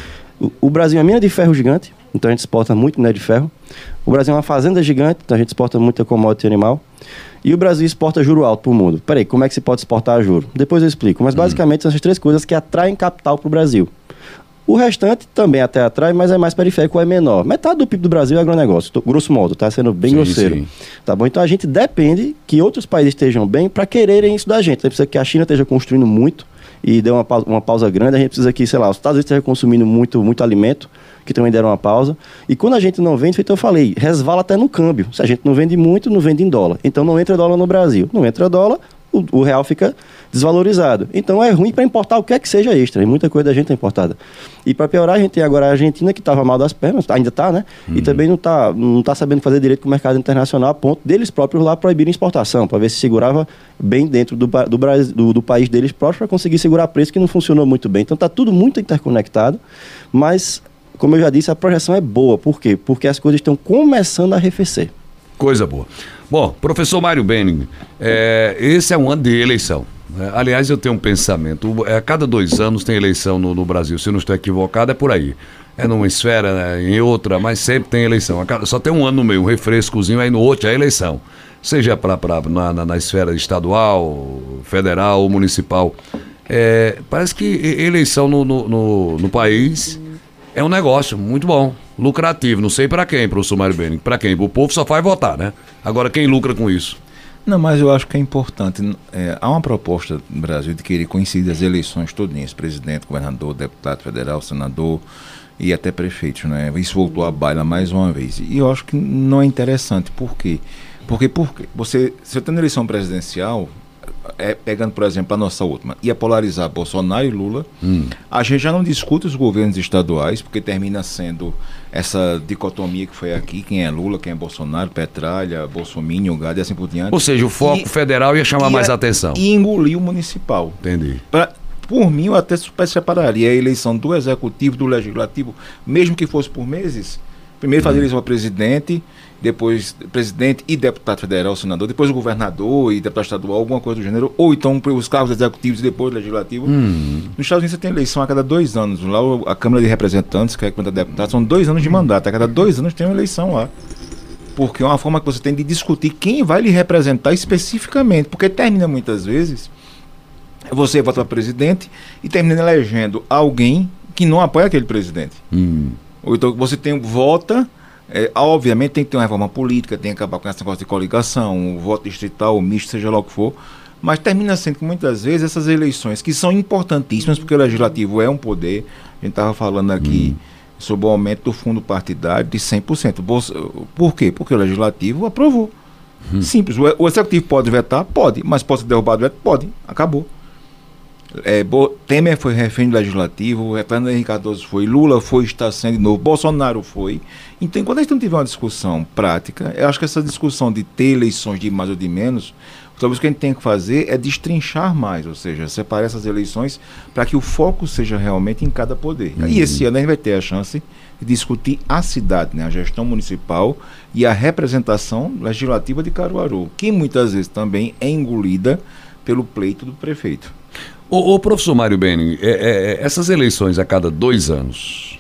O, 0.61 0.71
Brasil 0.71 0.99
é 0.99 1.03
mina 1.03 1.21
de 1.21 1.29
ferro 1.29 1.53
gigante, 1.53 1.93
então 2.15 2.31
a 2.31 2.33
gente 2.33 2.39
exporta 2.39 2.75
muito 2.75 2.99
minério 2.99 3.19
de 3.19 3.25
ferro. 3.25 3.51
O 4.07 4.11
Brasil 4.11 4.33
é 4.33 4.37
uma 4.37 4.43
fazenda 4.43 4.83
gigante, 4.83 5.21
então 5.25 5.35
a 5.35 5.39
gente 5.39 5.49
exporta 5.49 5.79
muita 5.79 6.05
commodity 6.05 6.47
animal. 6.47 6.81
E 7.45 7.53
o 7.53 7.57
Brasil 7.59 7.87
exporta 7.87 8.23
juro 8.23 8.45
alto 8.45 8.63
para 8.63 8.71
o 8.71 8.75
mundo. 8.75 9.03
Peraí, 9.05 9.25
como 9.25 9.45
é 9.45 9.49
que 9.49 9.55
se 9.55 9.61
pode 9.61 9.83
exportar 9.83 10.23
juro? 10.23 10.49
Depois 10.55 10.83
eu 10.83 10.89
explico. 10.89 11.23
Mas 11.23 11.35
hum. 11.35 11.39
basicamente 11.39 11.83
são 11.83 11.91
essas 11.91 12.01
três 12.01 12.19
coisas 12.19 12.45
que 12.45 12.55
atraem 12.55 12.97
capital 12.97 13.37
para 13.37 13.47
o 13.47 13.51
Brasil. 13.51 13.89
O 14.67 14.77
restante 14.77 15.27
também 15.35 15.61
até 15.61 15.83
atrai, 15.83 16.13
mas 16.13 16.31
é 16.31 16.39
mais 16.39 16.55
periférico, 16.55 17.01
é 17.01 17.05
menor. 17.05 17.45
Metade 17.45 17.79
do 17.79 17.87
PIB 17.87 18.05
do 18.05 18.09
Brasil 18.09 18.39
é 18.39 18.41
agronegócio, 18.41 18.93
tô, 18.93 19.01
grosso 19.01 19.33
modo, 19.33 19.57
tá 19.57 19.69
sendo 19.71 19.93
bem 19.93 20.11
sim, 20.11 20.17
grosseiro. 20.17 20.55
Sim. 20.55 20.69
Tá 21.05 21.17
bom? 21.17 21.27
Então 21.27 21.43
a 21.43 21.47
gente 21.47 21.67
depende 21.67 22.37
que 22.47 22.63
outros 22.63 22.87
países 22.87 23.09
estejam 23.09 23.47
bem 23.47 23.69
para 23.69 23.85
quererem 23.85 24.35
isso 24.35 24.49
da 24.49 24.63
gente. 24.63 24.71
Gente 24.71 24.83
precisa 24.83 25.07
que 25.07 25.19
a 25.19 25.25
China 25.25 25.43
esteja 25.43 25.65
construindo 25.65 26.07
muito 26.07 26.47
e 26.83 27.03
deu 27.03 27.15
uma, 27.15 27.25
pausa, 27.25 27.47
uma 27.47 27.61
pausa 27.61 27.91
grande. 27.91 28.17
A 28.17 28.19
gente 28.19 28.31
precisa 28.31 28.53
que, 28.53 28.67
sei 28.67 28.79
lá, 28.79 28.89
os 28.89 28.97
Estados 28.97 29.17
Unidos 29.17 29.27
estejam 29.27 29.43
consumindo 29.43 29.87
muito, 29.87 30.23
muito 30.23 30.43
alimento, 30.43 30.89
que 31.25 31.35
também 31.35 31.53
deram 31.53 31.69
uma 31.69 31.79
pausa. 31.79 32.17
E 32.49 32.57
quando 32.57 32.75
a 32.75 32.81
gente 32.81 33.01
não 33.01 33.17
vende, 33.17 33.37
feito 33.37 33.53
eu 33.53 33.57
falei, 33.57 33.95
resvala 33.97 34.41
até 34.41 34.57
no 34.57 34.69
câmbio. 34.69 35.07
Se 35.13 35.23
a 35.23 35.27
gente 35.27 35.43
não 35.45 35.55
vende 35.55 35.77
muito, 35.77 36.11
não 36.11 36.21
vende 36.21 36.43
em 36.43 36.49
dólar. 36.49 36.79
Então 36.83 37.05
não 37.05 37.19
entra 37.21 37.37
dólar 37.37 37.57
no 37.57 37.67
Brasil. 37.67 38.09
Não 38.13 38.25
entra 38.25 38.49
dólar, 38.49 38.79
o, 39.13 39.25
o 39.33 39.43
real 39.43 39.65
fica 39.65 39.95
desvalorizado. 40.33 41.09
Então 41.13 41.43
é 41.43 41.51
ruim 41.51 41.73
para 41.73 41.83
importar 41.85 42.19
o 42.19 42.23
que 42.23 42.33
é 42.33 42.39
que 42.39 42.49
seja 42.49 42.77
extra. 42.77 43.03
E 43.03 43.07
muita 43.07 43.29
coisa 43.29 43.45
da 43.45 43.55
gente 43.55 43.71
é 43.71 43.75
importada. 43.75 44.17
E 44.65 44.73
para 44.73 44.89
piorar, 44.89 45.17
a 45.17 45.19
gente 45.19 45.33
tem 45.33 45.43
agora 45.43 45.67
a 45.67 45.71
Argentina 45.71 46.13
que 46.13 46.21
estava 46.21 46.45
mal 46.45 46.59
das 46.59 46.73
pernas, 46.73 47.05
ainda 47.09 47.29
está, 47.29 47.51
né? 47.51 47.65
Uhum. 47.89 47.97
E 47.97 48.03
também 48.03 48.29
não 48.29 48.35
está 48.37 48.73
não 48.73 49.03
tá 49.03 49.15
sabendo 49.15 49.41
fazer 49.41 49.61
direito 49.61 49.81
com 49.81 49.89
o 49.89 49.91
mercado 49.91 50.19
internacional 50.19 50.71
a 50.71 50.75
ponto 50.75 51.01
deles 51.05 51.31
próprios 51.31 51.65
lá 51.65 51.77
proibirem 51.77 52.11
exportação, 52.11 52.69
para 52.69 52.79
ver 52.79 52.91
se 52.91 52.97
segurava 52.97 53.47
bem 53.79 54.07
dentro 54.07 54.37
do, 54.37 54.47
do, 54.47 54.79
do, 55.15 55.33
do 55.33 55.43
país 55.43 55.69
deles 55.69 55.93
próprios 55.93 56.19
para 56.19 56.29
conseguir 56.29 56.59
segurar 56.59 56.89
preço 56.89 57.13
que 57.13 57.19
não 57.19 57.29
funcionou 57.29 57.67
muito 57.67 57.89
bem. 57.89 58.03
Então 58.03 58.15
está 58.15 58.29
tudo 58.29 58.53
muito 58.53 58.79
interconectado, 58.79 59.59
mas 60.13 60.63
como 60.99 61.17
eu 61.17 61.21
já 61.21 61.31
disse, 61.31 61.51
a 61.51 61.57
projeção 61.57 61.95
é 61.95 62.01
boa. 62.01 62.37
Por 62.37 62.61
quê? 62.61 62.77
Porque 62.77 63.09
as 63.09 63.19
coisas 63.19 63.39
estão 63.39 63.57
começando 63.57 64.35
a 64.35 64.37
arrefecer. 64.37 64.91
Coisa 65.41 65.67
boa. 65.67 65.87
Bom, 66.31 66.55
professor 66.61 67.01
Mário 67.01 67.25
Benning, 67.25 67.67
é, 67.99 68.55
esse 68.61 68.93
é 68.93 68.99
um 68.99 69.11
ano 69.11 69.23
de 69.23 69.41
eleição. 69.41 69.87
Né? 70.11 70.31
Aliás, 70.35 70.69
eu 70.69 70.77
tenho 70.77 70.95
um 70.95 70.99
pensamento. 70.99 71.83
É, 71.87 71.97
a 71.97 72.03
cada 72.03 72.27
dois 72.27 72.61
anos 72.61 72.85
tem 72.85 72.95
eleição 72.95 73.39
no, 73.39 73.55
no, 73.55 73.65
Brasil. 73.65 73.99
Se 73.99 74.11
eu 74.11 74.13
não 74.13 74.19
estou 74.19 74.37
equivocado, 74.37 74.91
é 74.91 74.95
por 74.95 75.11
aí. 75.11 75.35
É 75.79 75.89
numa 75.89 76.07
esfera, 76.07 76.53
né, 76.53 76.83
em 76.83 77.01
outra, 77.01 77.39
mas 77.39 77.59
sempre 77.59 77.89
tem 77.89 78.05
eleição. 78.05 78.45
Só 78.67 78.79
tem 78.79 78.93
um 78.93 79.07
ano 79.07 79.17
no 79.17 79.25
meio, 79.25 79.41
um 79.41 79.47
refrescozinho, 79.47 80.21
aí 80.21 80.29
no 80.29 80.41
outro 80.41 80.69
é 80.69 80.75
eleição. 80.75 81.23
Seja 81.63 81.97
pra, 81.97 82.19
pra, 82.19 82.43
na, 82.43 82.75
na, 82.75 82.85
na 82.85 82.97
esfera 82.99 83.35
estadual, 83.35 84.43
federal 84.65 85.23
ou 85.23 85.31
municipal. 85.31 85.95
É, 86.47 86.99
parece 87.09 87.35
que 87.35 87.47
eleição 87.79 88.29
no, 88.29 88.45
no, 88.45 88.69
no, 88.69 89.17
no 89.17 89.29
país 89.31 89.99
é 90.55 90.63
um 90.63 90.69
negócio 90.69 91.17
muito 91.17 91.47
bom, 91.47 91.75
lucrativo. 92.01 92.61
Não 92.61 92.71
sei 92.71 92.89
para 92.89 93.05
quem, 93.07 93.29
professor 93.29 93.57
Mário 93.57 93.77
Beni. 93.77 93.99
Para 93.99 94.19
quem? 94.19 94.35
O 94.35 94.49
povo 94.49 94.73
só 94.73 94.85
faz 94.85 95.05
votar, 95.05 95.37
né? 95.37 95.53
Agora, 95.85 96.11
quem 96.11 96.27
lucra 96.27 96.55
com 96.55 96.71
isso? 96.71 96.97
Não, 97.47 97.59
mas 97.59 97.81
eu 97.81 97.91
acho 97.91 98.07
que 98.07 98.17
é 98.17 98.21
importante. 98.21 98.97
É, 99.13 99.37
há 99.41 99.51
uma 99.51 99.61
proposta 99.61 100.21
no 100.29 100.41
Brasil 100.41 100.75
de 100.75 100.83
querer 100.83 101.07
coincidir 101.07 101.51
as 101.51 101.63
eleições 101.63 102.13
todinhas: 102.13 102.53
presidente, 102.53 103.07
governador, 103.07 103.55
deputado 103.55 104.03
federal, 104.03 104.41
senador 104.41 105.01
e 105.59 105.73
até 105.73 105.93
prefeito, 105.93 106.49
né? 106.49 106.73
Isso 106.77 106.95
voltou 106.95 107.25
à 107.25 107.31
baila 107.31 107.65
mais 107.65 107.93
uma 107.93 108.13
vez. 108.13 108.39
E 108.39 108.59
eu 108.59 108.71
acho 108.71 108.85
que 108.85 108.97
não 108.97 109.43
é 109.43 109.45
interessante. 109.45 110.11
Por 110.11 110.35
quê? 110.37 110.59
Porque, 111.07 111.29
porque 111.29 111.69
você, 111.75 112.15
se 112.23 112.33
você 112.33 112.41
tem 112.41 112.57
eleição 112.57 112.87
presidencial, 112.87 113.69
é, 114.39 114.55
pegando, 114.55 114.93
por 114.93 115.05
exemplo, 115.05 115.35
a 115.35 115.37
nossa 115.37 115.65
última, 115.65 115.97
ia 116.03 116.15
polarizar 116.15 116.69
Bolsonaro 116.69 117.27
e 117.27 117.31
Lula, 117.31 117.67
hum. 117.83 118.07
a 118.31 118.43
gente 118.43 118.61
já 118.61 118.73
não 118.73 118.83
discute 118.83 119.27
os 119.27 119.35
governos 119.35 119.77
estaduais, 119.77 120.41
porque 120.41 120.61
termina 120.61 121.03
sendo 121.03 121.55
essa 121.93 122.41
dicotomia 122.47 123.07
que 123.07 123.15
foi 123.15 123.35
aqui, 123.35 123.63
quem 123.63 123.85
é 123.85 123.91
Lula, 123.91 124.19
quem 124.19 124.33
é 124.33 124.35
Bolsonaro, 124.35 124.91
Petralha, 124.91 125.67
Bolsonaro, 125.67 126.37
Gado 126.37 126.61
e 126.61 126.63
assim 126.63 126.75
por 126.75 126.89
diante. 126.89 127.13
Ou 127.13 127.21
seja, 127.21 127.45
o 127.45 127.49
foco 127.49 127.83
e, 127.83 127.89
federal 127.89 128.37
ia 128.37 128.45
chamar 128.45 128.71
mais 128.71 128.89
atenção. 128.89 129.35
E 129.37 129.51
engolir 129.53 129.99
o 129.99 130.01
municipal. 130.01 130.73
Entendi. 130.81 131.21
Pra, 131.31 131.53
por 131.89 132.11
mim, 132.11 132.27
eu 132.27 132.35
até 132.35 132.57
super 132.57 132.87
separaria 132.87 133.51
a 133.51 133.55
eleição 133.55 133.97
do 133.97 134.15
executivo, 134.15 134.77
do 134.77 134.87
legislativo, 134.87 135.55
mesmo 135.87 136.15
que 136.15 136.27
fosse 136.27 136.49
por 136.49 136.67
meses. 136.67 137.19
Primeiro 137.59 137.83
fazer 137.83 137.97
hum. 137.97 138.01
eleição 138.01 138.19
para 138.19 138.25
presidente, 138.25 139.03
depois 139.41 139.97
presidente 140.13 140.65
e 140.69 140.77
deputado 140.77 141.21
federal, 141.21 141.57
senador, 141.57 141.89
depois 141.89 142.11
o 142.11 142.15
governador 142.15 142.93
e 142.93 143.01
deputado 143.01 143.25
estadual, 143.25 143.59
alguma 143.59 143.81
coisa 143.81 144.01
do 144.01 144.05
gênero, 144.05 144.35
ou 144.37 144.53
então 144.53 144.81
os 144.85 145.09
cargos 145.09 145.31
executivos 145.31 145.81
e 145.81 145.83
depois 145.83 146.13
o 146.13 146.17
legislativo. 146.17 146.67
Hum. 146.67 147.23
Nos 147.37 147.47
Estados 147.47 147.63
Unidos 147.63 147.71
você 147.73 147.79
tem 147.79 147.91
eleição 147.91 148.23
a 148.23 148.27
cada 148.27 148.43
dois 148.43 148.77
anos. 148.77 149.03
Lá 149.03 149.19
a 149.47 149.57
Câmara 149.57 149.83
de 149.83 149.89
Representantes, 149.89 150.57
que 150.57 150.65
é 150.67 150.69
a 150.77 150.91
deputados, 150.91 151.31
são 151.31 151.43
dois 151.43 151.69
anos 151.69 151.83
de 151.83 151.89
mandato. 151.89 152.29
A 152.29 152.33
cada 152.33 152.47
dois 152.47 152.79
anos 152.79 152.93
tem 152.93 153.07
uma 153.07 153.15
eleição 153.15 153.55
lá. 153.55 153.69
Porque 154.55 154.83
é 154.83 154.87
uma 154.87 154.99
forma 154.99 155.21
que 155.21 155.27
você 155.27 155.41
tem 155.41 155.55
de 155.55 155.65
discutir 155.65 156.11
quem 156.11 156.43
vai 156.43 156.61
lhe 156.61 156.71
representar 156.71 157.33
especificamente. 157.33 158.29
Porque 158.29 158.49
termina 158.49 158.87
muitas 158.87 159.25
vezes, 159.25 159.71
você 160.71 161.01
vota 161.01 161.25
para 161.25 161.37
presidente 161.37 161.91
e 162.23 162.29
termina 162.29 162.61
elegendo 162.61 163.25
alguém 163.31 163.91
que 164.15 164.27
não 164.27 164.41
apoia 164.41 164.67
aquele 164.67 164.85
presidente. 164.85 165.37
Hum. 165.51 165.93
Ou 166.23 166.35
então 166.35 166.55
você 166.55 166.77
tem 166.77 166.99
vota 166.99 167.67
é, 168.13 168.31
obviamente 168.35 168.91
tem 168.93 169.05
que 169.05 169.11
ter 169.11 169.17
uma 169.17 169.23
reforma 169.23 169.49
política, 169.49 169.97
tem 169.97 170.13
que 170.13 170.23
acabar 170.23 170.39
com 170.39 170.49
esse 170.49 170.61
negócio 170.61 170.81
de 170.81 170.85
coligação, 170.85 171.77
o 171.77 171.79
voto 171.79 172.05
distrital, 172.05 172.57
o 172.57 172.63
misto, 172.63 172.91
seja 172.91 173.11
lá 173.11 173.19
o 173.19 173.23
que 173.23 173.33
for. 173.33 173.55
Mas 174.03 174.19
termina 174.19 174.57
sendo 174.57 174.79
que 174.79 174.85
muitas 174.85 175.25
vezes 175.25 175.43
essas 175.43 175.69
eleições, 175.69 176.21
que 176.23 176.33
são 176.33 176.51
importantíssimas, 176.51 177.39
porque 177.39 177.55
o 177.55 177.59
legislativo 177.59 178.21
é 178.21 178.29
um 178.29 178.37
poder, 178.37 178.87
a 179.21 179.25
gente 179.25 179.33
estava 179.33 179.55
falando 179.55 179.93
aqui, 179.93 180.35
hum. 180.35 180.43
sobre 180.79 181.07
o 181.07 181.11
aumento 181.11 181.45
do 181.45 181.53
fundo 181.53 181.81
partidário 181.81 182.49
de 182.49 182.59
100%. 182.59 183.21
Bolsa, 183.21 183.55
por 183.95 184.15
quê? 184.15 184.33
Porque 184.33 184.55
o 184.55 184.57
legislativo 184.57 185.27
aprovou. 185.27 185.71
Hum. 186.33 186.43
Simples. 186.43 186.79
O, 186.79 186.83
o, 186.99 187.09
executivo 187.09 187.47
pode 187.47 187.71
vetar? 187.71 188.05
Pode. 188.05 188.43
Mas 188.45 188.63
pode 188.63 188.81
ser 188.81 188.87
derrubado 188.87 189.23
veto? 189.23 189.37
Pode. 189.43 189.69
Acabou. 189.87 190.27
É, 191.45 191.65
Temer 192.07 192.37
foi 192.37 192.55
refém 192.55 192.89
do 192.89 192.97
legislativo, 192.97 193.75
Fernando 193.89 194.11
Henrique 194.11 194.27
Cardoso 194.27 194.67
foi, 194.67 194.85
Lula 194.85 195.21
foi, 195.21 195.45
está 195.45 195.71
sendo 195.71 195.97
de 195.97 196.03
novo, 196.03 196.19
Bolsonaro 196.19 196.83
foi. 196.83 197.21
Então, 197.61 197.85
quando 197.85 197.99
a 197.99 198.03
gente 198.03 198.11
não 198.11 198.19
tiver 198.19 198.37
uma 198.37 198.45
discussão 198.45 199.07
prática, 199.15 199.73
eu 199.77 199.89
acho 199.89 199.99
que 199.99 200.05
essa 200.05 200.23
discussão 200.23 200.73
de 200.73 200.83
ter 200.83 201.13
eleições 201.13 201.61
de 201.61 201.71
mais 201.71 201.89
ou 201.89 201.95
de 201.95 202.09
menos, 202.09 202.53
talvez 202.99 203.19
o 203.19 203.21
que 203.21 203.27
a 203.29 203.31
gente 203.31 203.39
tem 203.39 203.55
que 203.55 203.63
fazer 203.63 204.09
é 204.09 204.19
destrinchar 204.19 204.95
mais, 204.95 205.25
ou 205.25 205.35
seja, 205.35 205.69
separar 205.69 206.05
essas 206.05 206.27
eleições 206.27 206.81
para 207.15 207.25
que 207.25 207.37
o 207.37 207.41
foco 207.41 207.87
seja 207.87 208.17
realmente 208.17 208.65
em 208.65 208.71
cada 208.71 208.97
poder. 208.97 209.35
Uhum. 209.39 209.47
E 209.47 209.61
esse 209.61 209.85
ano 209.85 209.99
a 209.99 210.01
gente 210.01 210.09
vai 210.09 210.17
ter 210.17 210.35
a 210.35 210.41
chance 210.41 210.83
de 211.21 211.27
discutir 211.27 211.79
a 211.89 212.03
cidade, 212.03 212.57
né, 212.57 212.65
a 212.65 212.71
gestão 212.71 213.05
municipal 213.05 213.77
e 214.15 214.27
a 214.27 214.33
representação 214.33 215.33
legislativa 215.41 216.03
de 216.03 216.11
Caruaru, 216.11 216.71
que 216.77 216.91
muitas 216.91 217.35
vezes 217.35 217.49
também 217.49 217.95
é 218.01 218.09
engolida 218.09 218.81
pelo 219.25 219.45
pleito 219.45 219.85
do 219.85 219.93
prefeito. 219.93 220.60
O, 221.11 221.35
o 221.35 221.39
professor 221.41 221.75
Mário 221.75 221.99
Beni, 221.99 222.39
é, 222.41 222.49
é, 222.49 222.53
é, 222.53 222.99
essas 223.03 223.29
eleições 223.29 223.81
a 223.81 223.85
cada 223.85 224.09
dois 224.09 224.49
anos, 224.49 225.19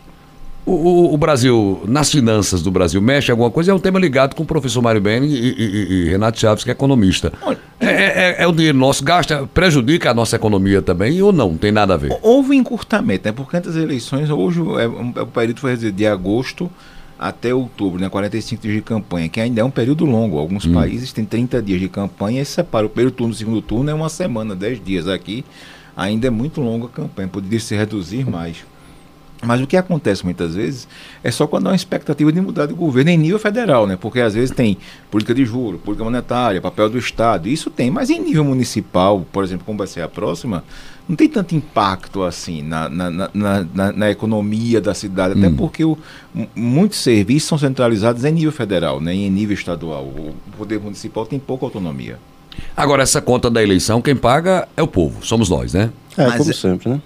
o, 0.65 0.73
o, 0.73 1.15
o, 1.15 1.19
Brasil, 1.19 1.83
nas 1.89 2.13
finanças 2.13 2.63
do 2.63 2.71
Brasil, 2.71 3.03
mexe 3.03 3.29
alguma 3.29 3.51
coisa? 3.51 3.73
É 3.73 3.75
um 3.75 3.79
tema 3.81 3.99
ligado 3.99 4.37
com 4.37 4.45
o 4.45 4.47
professor 4.47 4.81
Mário 4.81 5.01
Beni 5.01 5.27
e, 5.27 5.49
e, 5.49 5.93
e, 5.93 6.09
Renato 6.09 6.39
Chaves, 6.39 6.63
que 6.63 6.71
é 6.71 6.73
economista. 6.73 7.33
É, 7.81 7.87
é, 7.87 7.91
é, 7.91 8.37
é, 8.43 8.47
o 8.47 8.53
dinheiro 8.53 8.79
nosso, 8.79 9.03
gasta, 9.03 9.49
prejudica 9.53 10.13
a 10.13 10.15
nossa 10.15 10.37
economia 10.37 10.81
também 10.81 11.21
ou 11.23 11.33
não? 11.33 11.57
Tem 11.57 11.73
nada 11.73 11.95
a 11.95 11.97
ver? 11.97 12.17
Houve 12.23 12.55
encurtamento, 12.55 13.27
né? 13.27 13.33
Porque 13.33 13.57
antes 13.57 13.75
das 13.75 13.83
eleições, 13.83 14.31
hoje 14.31 14.61
é, 14.61 14.87
o 15.23 15.27
período 15.27 15.59
foi 15.59 15.77
de 15.77 16.07
agosto 16.07 16.71
até 17.19 17.53
outubro, 17.53 18.01
né, 18.01 18.09
45 18.09 18.63
dias 18.63 18.75
de 18.77 18.81
campanha, 18.81 19.29
que 19.29 19.39
ainda 19.39 19.61
é 19.61 19.65
um 19.65 19.71
período 19.71 20.07
longo. 20.07 20.39
Alguns 20.39 20.65
hum. 20.65 20.73
países 20.73 21.13
têm 21.13 21.25
30 21.25 21.61
dias 21.61 21.81
de 21.81 21.89
campanha 21.89 22.41
e 22.41 22.47
separa 22.47 22.87
o 22.87 22.89
primeiro 22.89 23.11
turno 23.11 23.33
e 23.33 23.35
o 23.35 23.37
segundo 23.37 23.61
turno 23.61 23.91
é 23.91 23.95
uma 23.95 24.09
semana, 24.09 24.55
10 24.55 24.83
dias. 24.83 25.09
Aqui 25.09 25.45
ainda 26.01 26.27
é 26.27 26.31
muito 26.31 26.61
longa 26.63 26.87
a 26.87 26.89
campanha, 26.89 27.29
poderia 27.29 27.61
se 27.61 27.77
reduzir 27.77 28.29
mais. 28.29 28.65
Mas 29.43 29.61
o 29.61 29.67
que 29.67 29.77
acontece 29.77 30.23
muitas 30.23 30.55
vezes 30.55 30.87
é 31.25 31.31
só 31.31 31.47
quando 31.47 31.67
há 31.67 31.71
uma 31.71 31.77
expectativa 31.77 32.31
de 32.31 32.41
mudar 32.41 32.67
de 32.67 32.75
governo 32.75 33.11
em 33.11 33.17
nível 33.17 33.39
federal, 33.39 33.87
né? 33.87 33.97
Porque 33.97 34.21
às 34.21 34.35
vezes 34.35 34.55
tem 34.55 34.77
política 35.11 35.35
de 35.35 35.47
juros, 35.47 35.81
política 35.81 36.05
monetária, 36.05 36.61
papel 36.61 36.91
do 36.91 36.99
Estado, 36.99 37.49
isso 37.49 37.71
tem, 37.71 37.91
mas 37.91 38.11
em 38.11 38.21
nível 38.21 38.45
municipal, 38.45 39.25
por 39.33 39.43
exemplo, 39.43 39.65
como 39.65 39.79
vai 39.79 39.87
ser 39.87 40.03
a 40.03 40.09
próxima, 40.09 40.63
não 41.09 41.17
tem 41.17 41.27
tanto 41.27 41.55
impacto 41.55 42.23
assim 42.23 42.61
na, 42.63 42.89
na, 42.89 43.11
na, 43.11 43.31
na, 43.73 43.93
na 43.93 44.11
economia 44.11 44.81
da 44.81 44.93
cidade, 44.93 45.39
até 45.39 45.49
hum. 45.49 45.57
porque 45.57 45.85
o, 45.85 45.97
muitos 46.55 46.99
serviços 46.99 47.49
são 47.49 47.57
centralizados 47.57 48.25
em 48.25 48.33
nível 48.33 48.53
federal, 48.53 49.01
né? 49.01 49.15
em 49.15 49.31
nível 49.31 49.55
estadual. 49.55 50.05
O 50.05 50.35
poder 50.57 50.79
municipal 50.81 51.25
tem 51.25 51.39
pouca 51.39 51.65
autonomia. 51.65 52.19
Agora, 52.77 53.03
essa 53.03 53.21
conta 53.21 53.51
da 53.51 53.63
eleição, 53.63 54.01
quem 54.01 54.17
paga 54.17 54.69
é 54.77 54.83
o 54.83 54.87
povo, 54.87 55.25
somos 55.25 55.49
nós, 55.49 55.75
né? 55.75 55.91
É, 56.17 56.27
Mas 56.27 56.37
como 56.39 56.51
é, 56.51 56.55
sempre, 56.55 56.89
né? 56.91 57.01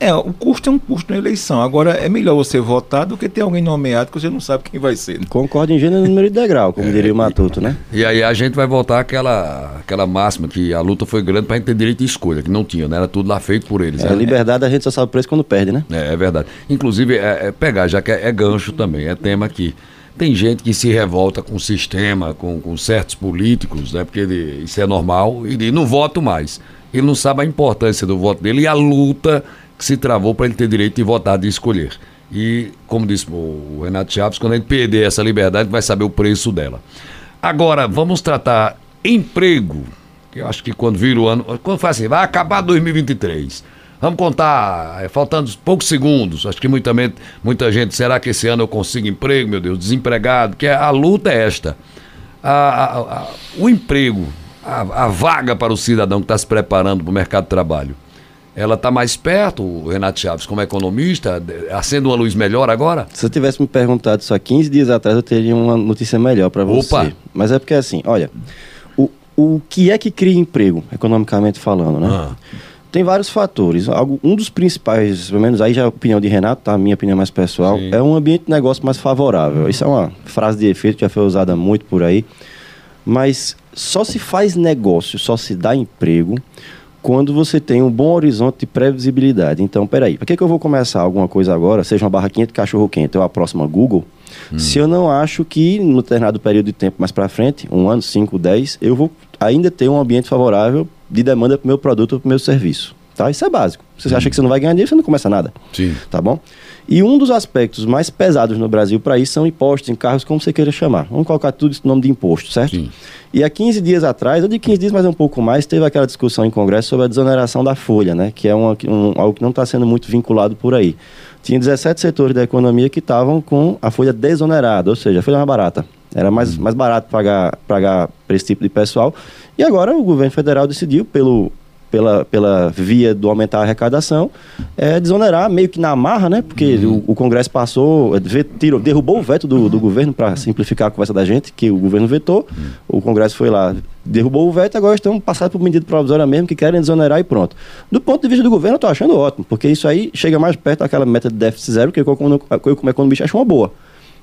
É, 0.00 0.14
o 0.14 0.32
custo 0.32 0.70
é 0.70 0.72
um 0.72 0.78
custo 0.78 1.12
na 1.12 1.18
eleição. 1.18 1.60
Agora, 1.60 1.90
é 1.90 2.08
melhor 2.08 2.34
você 2.34 2.58
votar 2.58 3.04
do 3.04 3.18
que 3.18 3.28
ter 3.28 3.42
alguém 3.42 3.62
nomeado 3.62 4.10
que 4.10 4.18
você 4.18 4.30
não 4.30 4.40
sabe 4.40 4.64
quem 4.64 4.80
vai 4.80 4.96
ser. 4.96 5.20
Né? 5.20 5.26
Concordo 5.28 5.74
em 5.74 5.78
gênero, 5.78 6.08
número 6.08 6.26
e 6.26 6.30
degrau, 6.30 6.72
como 6.72 6.88
é, 6.88 6.90
diria 6.90 7.12
o 7.12 7.16
Matuto, 7.16 7.60
né? 7.60 7.76
E 7.92 8.02
aí 8.02 8.22
a 8.22 8.32
gente 8.32 8.54
vai 8.54 8.66
voltar 8.66 8.98
àquela, 9.00 9.76
àquela 9.78 10.06
máxima 10.06 10.48
que 10.48 10.72
a 10.72 10.80
luta 10.80 11.04
foi 11.04 11.20
grande 11.20 11.46
para 11.46 11.56
a 11.56 11.58
gente 11.58 11.66
ter 11.66 11.74
direito 11.74 11.98
de 11.98 12.06
escolha, 12.06 12.42
que 12.42 12.50
não 12.50 12.64
tinha, 12.64 12.88
né? 12.88 12.96
Era 12.96 13.06
tudo 13.06 13.28
lá 13.28 13.38
feito 13.38 13.66
por 13.66 13.82
eles. 13.82 14.02
É, 14.02 14.08
a 14.08 14.14
liberdade 14.14 14.64
a 14.64 14.70
gente 14.70 14.82
só 14.84 14.90
sabe 14.90 15.04
o 15.04 15.08
preço 15.08 15.28
quando 15.28 15.44
perde, 15.44 15.70
né? 15.70 15.84
É, 15.90 16.14
é 16.14 16.16
verdade. 16.16 16.48
Inclusive, 16.70 17.18
é, 17.18 17.48
é 17.48 17.52
pegar, 17.52 17.86
já 17.86 18.00
que 18.00 18.10
é, 18.10 18.26
é 18.26 18.32
gancho 18.32 18.72
também, 18.72 19.06
é 19.06 19.14
tema 19.14 19.44
aqui. 19.44 19.74
Tem 20.18 20.34
gente 20.34 20.62
que 20.62 20.74
se 20.74 20.90
revolta 20.90 21.42
com 21.42 21.54
o 21.54 21.60
sistema, 21.60 22.34
com, 22.34 22.60
com 22.60 22.76
certos 22.76 23.14
políticos, 23.14 23.92
né? 23.92 24.04
Porque 24.04 24.20
ele, 24.20 24.64
isso 24.64 24.80
é 24.80 24.86
normal, 24.86 25.46
e 25.46 25.70
não 25.70 25.86
voto 25.86 26.20
mais. 26.20 26.60
Ele 26.92 27.06
não 27.06 27.14
sabe 27.14 27.42
a 27.42 27.44
importância 27.44 28.06
do 28.06 28.18
voto 28.18 28.42
dele 28.42 28.62
e 28.62 28.66
a 28.66 28.72
luta 28.72 29.44
que 29.78 29.84
se 29.84 29.96
travou 29.96 30.34
para 30.34 30.46
ele 30.46 30.54
ter 30.54 30.68
direito 30.68 30.96
de 30.96 31.02
votar, 31.02 31.38
de 31.38 31.48
escolher. 31.48 31.92
E, 32.32 32.70
como 32.86 33.06
disse 33.06 33.26
o 33.30 33.80
Renato 33.82 34.12
Chaves, 34.12 34.38
quando 34.38 34.54
gente 34.54 34.66
perder 34.66 35.06
essa 35.06 35.22
liberdade, 35.22 35.68
vai 35.68 35.82
saber 35.82 36.04
o 36.04 36.10
preço 36.10 36.52
dela. 36.52 36.80
Agora, 37.40 37.88
vamos 37.88 38.20
tratar 38.20 38.78
emprego. 39.04 39.84
Eu 40.34 40.46
acho 40.46 40.62
que 40.62 40.72
quando 40.72 40.98
vira 40.98 41.18
o 41.18 41.26
ano. 41.26 41.58
Quando 41.62 41.78
faz 41.78 41.96
assim, 41.96 42.08
vai 42.08 42.22
acabar 42.22 42.60
2023 42.60 43.64
Vamos 44.00 44.16
contar, 44.16 45.04
é, 45.04 45.08
faltando 45.08 45.50
poucos 45.62 45.86
segundos. 45.86 46.46
Acho 46.46 46.58
que 46.58 46.68
muita, 46.68 46.92
muita 47.44 47.70
gente, 47.70 47.94
será 47.94 48.18
que 48.18 48.30
esse 48.30 48.48
ano 48.48 48.62
eu 48.62 48.68
consigo 48.68 49.06
emprego, 49.06 49.50
meu 49.50 49.60
Deus? 49.60 49.78
Desempregado, 49.78 50.56
que 50.56 50.66
a 50.66 50.88
luta 50.90 51.30
é 51.30 51.46
esta. 51.46 51.76
A, 52.42 52.50
a, 52.50 52.98
a, 52.98 53.26
o 53.58 53.68
emprego, 53.68 54.26
a, 54.64 55.08
vaga 55.08 55.54
para 55.54 55.70
o 55.70 55.76
cidadão 55.76 56.20
que 56.20 56.24
está 56.24 56.38
se 56.38 56.46
preparando 56.46 57.04
para 57.04 57.10
o 57.10 57.12
mercado 57.12 57.44
de 57.44 57.50
trabalho, 57.50 57.94
ela 58.56 58.74
está 58.74 58.90
mais 58.90 59.16
perto, 59.16 59.62
o 59.62 59.88
Renato 59.88 60.18
Chaves, 60.18 60.46
como 60.46 60.62
economista, 60.62 61.42
acende 61.70 62.06
uma 62.06 62.16
luz 62.16 62.34
melhor 62.34 62.70
agora? 62.70 63.06
Se 63.12 63.24
eu 63.24 63.30
tivesse 63.30 63.60
me 63.60 63.68
perguntado 63.68 64.22
isso 64.22 64.32
há 64.32 64.38
15 64.38 64.70
dias 64.70 64.88
atrás, 64.88 65.14
eu 65.14 65.22
teria 65.22 65.54
uma 65.54 65.76
notícia 65.76 66.18
melhor 66.18 66.48
para 66.48 66.64
você. 66.64 66.94
Opa. 66.94 67.12
Mas 67.34 67.52
é 67.52 67.58
porque 67.58 67.74
assim, 67.74 68.02
olha, 68.06 68.30
o, 68.96 69.10
o 69.36 69.60
que 69.68 69.90
é 69.90 69.98
que 69.98 70.10
cria 70.10 70.38
emprego, 70.38 70.82
economicamente 70.90 71.60
falando, 71.60 72.00
né? 72.00 72.08
Ah. 72.10 72.30
Tem 72.90 73.04
vários 73.04 73.28
fatores. 73.28 73.86
Um 74.22 74.34
dos 74.34 74.48
principais, 74.48 75.30
pelo 75.30 75.40
menos 75.40 75.60
aí 75.60 75.72
já 75.72 75.82
é 75.82 75.84
a 75.84 75.88
opinião 75.88 76.20
de 76.20 76.26
Renato, 76.26 76.62
tá? 76.62 76.72
A 76.72 76.78
minha 76.78 76.94
opinião 76.94 77.16
mais 77.16 77.30
pessoal, 77.30 77.78
Sim. 77.78 77.90
é 77.92 78.02
um 78.02 78.14
ambiente 78.14 78.46
de 78.46 78.50
negócio 78.50 78.84
mais 78.84 78.98
favorável. 78.98 79.68
Isso 79.68 79.84
é 79.84 79.86
uma 79.86 80.12
frase 80.24 80.58
de 80.58 80.66
efeito 80.66 80.96
que 80.96 81.02
já 81.02 81.08
foi 81.08 81.24
usada 81.24 81.54
muito 81.54 81.84
por 81.84 82.02
aí. 82.02 82.24
Mas 83.04 83.56
só 83.72 84.02
se 84.02 84.18
faz 84.18 84.56
negócio, 84.56 85.18
só 85.18 85.36
se 85.36 85.54
dá 85.54 85.74
emprego 85.74 86.36
quando 87.02 87.32
você 87.32 87.58
tem 87.58 87.80
um 87.82 87.90
bom 87.90 88.12
horizonte 88.12 88.60
de 88.60 88.66
previsibilidade. 88.66 89.62
Então, 89.62 89.86
peraí, 89.86 90.18
para 90.18 90.26
que, 90.26 90.36
que 90.36 90.42
eu 90.42 90.48
vou 90.48 90.58
começar 90.58 91.00
alguma 91.00 91.26
coisa 91.26 91.54
agora, 91.54 91.82
seja 91.82 92.04
uma 92.04 92.10
barraquinha 92.10 92.46
de 92.46 92.52
cachorro 92.52 92.88
quente 92.88 93.16
ou 93.16 93.24
a 93.24 93.28
próxima 93.28 93.66
Google, 93.66 94.04
hum. 94.52 94.58
se 94.58 94.78
eu 94.78 94.86
não 94.86 95.10
acho 95.10 95.44
que 95.44 95.78
no 95.78 96.02
determinado 96.02 96.38
período 96.38 96.66
de 96.66 96.72
tempo 96.72 96.96
mais 96.98 97.10
para 97.10 97.28
frente, 97.28 97.66
um 97.70 97.88
ano, 97.88 98.02
cinco, 98.02 98.38
dez, 98.38 98.76
eu 98.82 98.94
vou 98.94 99.10
ainda 99.38 99.70
ter 99.70 99.88
um 99.88 99.98
ambiente 99.98 100.28
favorável 100.28 100.86
de 101.10 101.22
demanda 101.22 101.58
para 101.58 101.64
o 101.64 101.68
meu 101.68 101.78
produto 101.78 102.14
ou 102.14 102.20
para 102.20 102.26
o 102.26 102.28
meu 102.28 102.38
serviço. 102.38 102.94
Tá? 103.14 103.30
Isso 103.30 103.44
é 103.44 103.50
básico. 103.50 103.84
Você 103.98 104.08
hum. 104.08 104.16
acha 104.16 104.30
que 104.30 104.36
você 104.36 104.40
não 104.40 104.48
vai 104.48 104.58
ganhar 104.60 104.72
dinheiro, 104.72 104.88
você 104.88 104.94
não 104.94 105.02
começa 105.02 105.28
nada. 105.28 105.52
Sim. 105.72 105.94
Tá 106.10 106.22
bom? 106.22 106.38
E 106.88 107.02
um 107.02 107.18
dos 107.18 107.30
aspectos 107.30 107.84
mais 107.84 108.08
pesados 108.08 108.56
no 108.56 108.68
Brasil 108.68 108.98
para 108.98 109.18
isso 109.18 109.32
são 109.32 109.46
impostos 109.46 109.90
em 109.90 109.94
carros, 109.94 110.24
como 110.24 110.40
você 110.40 110.52
queira 110.52 110.72
chamar. 110.72 111.06
Vamos 111.10 111.26
colocar 111.26 111.52
tudo 111.52 111.72
isso 111.72 111.82
no 111.84 111.90
nome 111.90 112.02
de 112.02 112.10
imposto, 112.10 112.50
certo? 112.50 112.76
Sim. 112.76 112.90
E 113.32 113.44
há 113.44 113.50
15 113.50 113.80
dias 113.80 114.02
atrás, 114.02 114.42
ou 114.42 114.48
de 114.48 114.58
15 114.58 114.78
dias, 114.78 114.92
mas 114.92 115.04
um 115.04 115.12
pouco 115.12 115.40
mais, 115.40 115.66
teve 115.66 115.84
aquela 115.84 116.06
discussão 116.06 116.44
em 116.44 116.50
Congresso 116.50 116.88
sobre 116.88 117.04
a 117.04 117.08
desoneração 117.08 117.62
da 117.62 117.74
folha, 117.74 118.14
né? 118.14 118.32
Que 118.34 118.48
é 118.48 118.54
uma, 118.54 118.76
um, 118.88 119.12
algo 119.16 119.34
que 119.34 119.42
não 119.42 119.50
está 119.50 119.64
sendo 119.64 119.86
muito 119.86 120.10
vinculado 120.10 120.56
por 120.56 120.74
aí. 120.74 120.96
Tinha 121.42 121.58
17 121.58 122.00
setores 122.00 122.34
da 122.34 122.42
economia 122.42 122.88
que 122.88 122.98
estavam 122.98 123.40
com 123.40 123.78
a 123.80 123.90
folha 123.90 124.12
desonerada, 124.12 124.90
ou 124.90 124.96
seja, 124.96 125.20
a 125.20 125.22
folha 125.22 125.36
mais 125.36 125.46
barata. 125.46 125.84
Era 126.14 126.30
mais, 126.30 126.56
mais 126.56 126.74
barato 126.74 127.08
pagar, 127.10 127.56
pagar 127.68 128.08
para 128.26 128.36
esse 128.36 128.46
tipo 128.46 128.62
de 128.62 128.68
pessoal. 128.68 129.14
E 129.56 129.62
agora 129.62 129.96
o 129.96 130.02
governo 130.02 130.32
federal 130.32 130.66
decidiu, 130.66 131.04
pelo, 131.04 131.52
pela, 131.90 132.24
pela 132.24 132.70
via 132.70 133.14
do 133.14 133.28
aumentar 133.28 133.58
a 133.58 133.62
arrecadação, 133.62 134.30
é, 134.76 135.00
desonerar 135.00 135.50
meio 135.50 135.68
que 135.68 135.80
na 135.80 135.94
marra, 135.96 136.28
né? 136.28 136.42
Porque 136.42 136.76
uhum. 136.76 137.02
o, 137.06 137.12
o, 137.12 137.14
Congresso 137.14 137.50
passou, 137.50 138.12
tirou, 138.58 138.80
derrubou 138.80 139.18
o 139.18 139.22
veto 139.22 139.46
do, 139.46 139.68
do 139.68 139.78
governo 139.78 140.12
para 140.12 140.36
simplificar 140.36 140.88
a 140.88 140.90
conversa 140.90 141.12
da 141.12 141.24
gente, 141.24 141.52
que 141.52 141.70
o 141.70 141.76
governo 141.76 142.06
vetou. 142.06 142.46
Uhum. 142.50 142.98
O 142.98 143.02
Congresso 143.02 143.36
foi 143.36 143.50
lá, 143.50 143.74
derrubou 144.04 144.48
o 144.48 144.52
veto, 144.52 144.76
agora 144.76 144.94
estão 144.94 145.20
passando 145.20 145.50
por 145.50 145.60
medida 145.60 145.84
provisória 145.84 146.26
mesmo, 146.26 146.46
que 146.46 146.54
querem 146.54 146.80
desonerar 146.80 147.18
e 147.18 147.24
pronto. 147.24 147.56
Do 147.90 148.00
ponto 148.00 148.22
de 148.22 148.28
vista 148.28 148.42
do 148.42 148.50
governo, 148.50 148.74
eu 148.74 148.78
estou 148.78 148.90
achando 148.90 149.16
ótimo, 149.16 149.44
porque 149.48 149.68
isso 149.68 149.88
aí 149.88 150.10
chega 150.14 150.38
mais 150.38 150.56
perto 150.56 150.80
daquela 150.80 151.04
meta 151.04 151.28
de 151.28 151.34
déficit 151.34 151.72
zero, 151.72 151.92
que 151.92 152.00
eu, 152.00 152.16
como, 152.16 152.40
eu 152.50 152.76
como 152.76 152.90
economista, 152.90 153.24
acho 153.24 153.36
uma 153.36 153.44
boa 153.44 153.72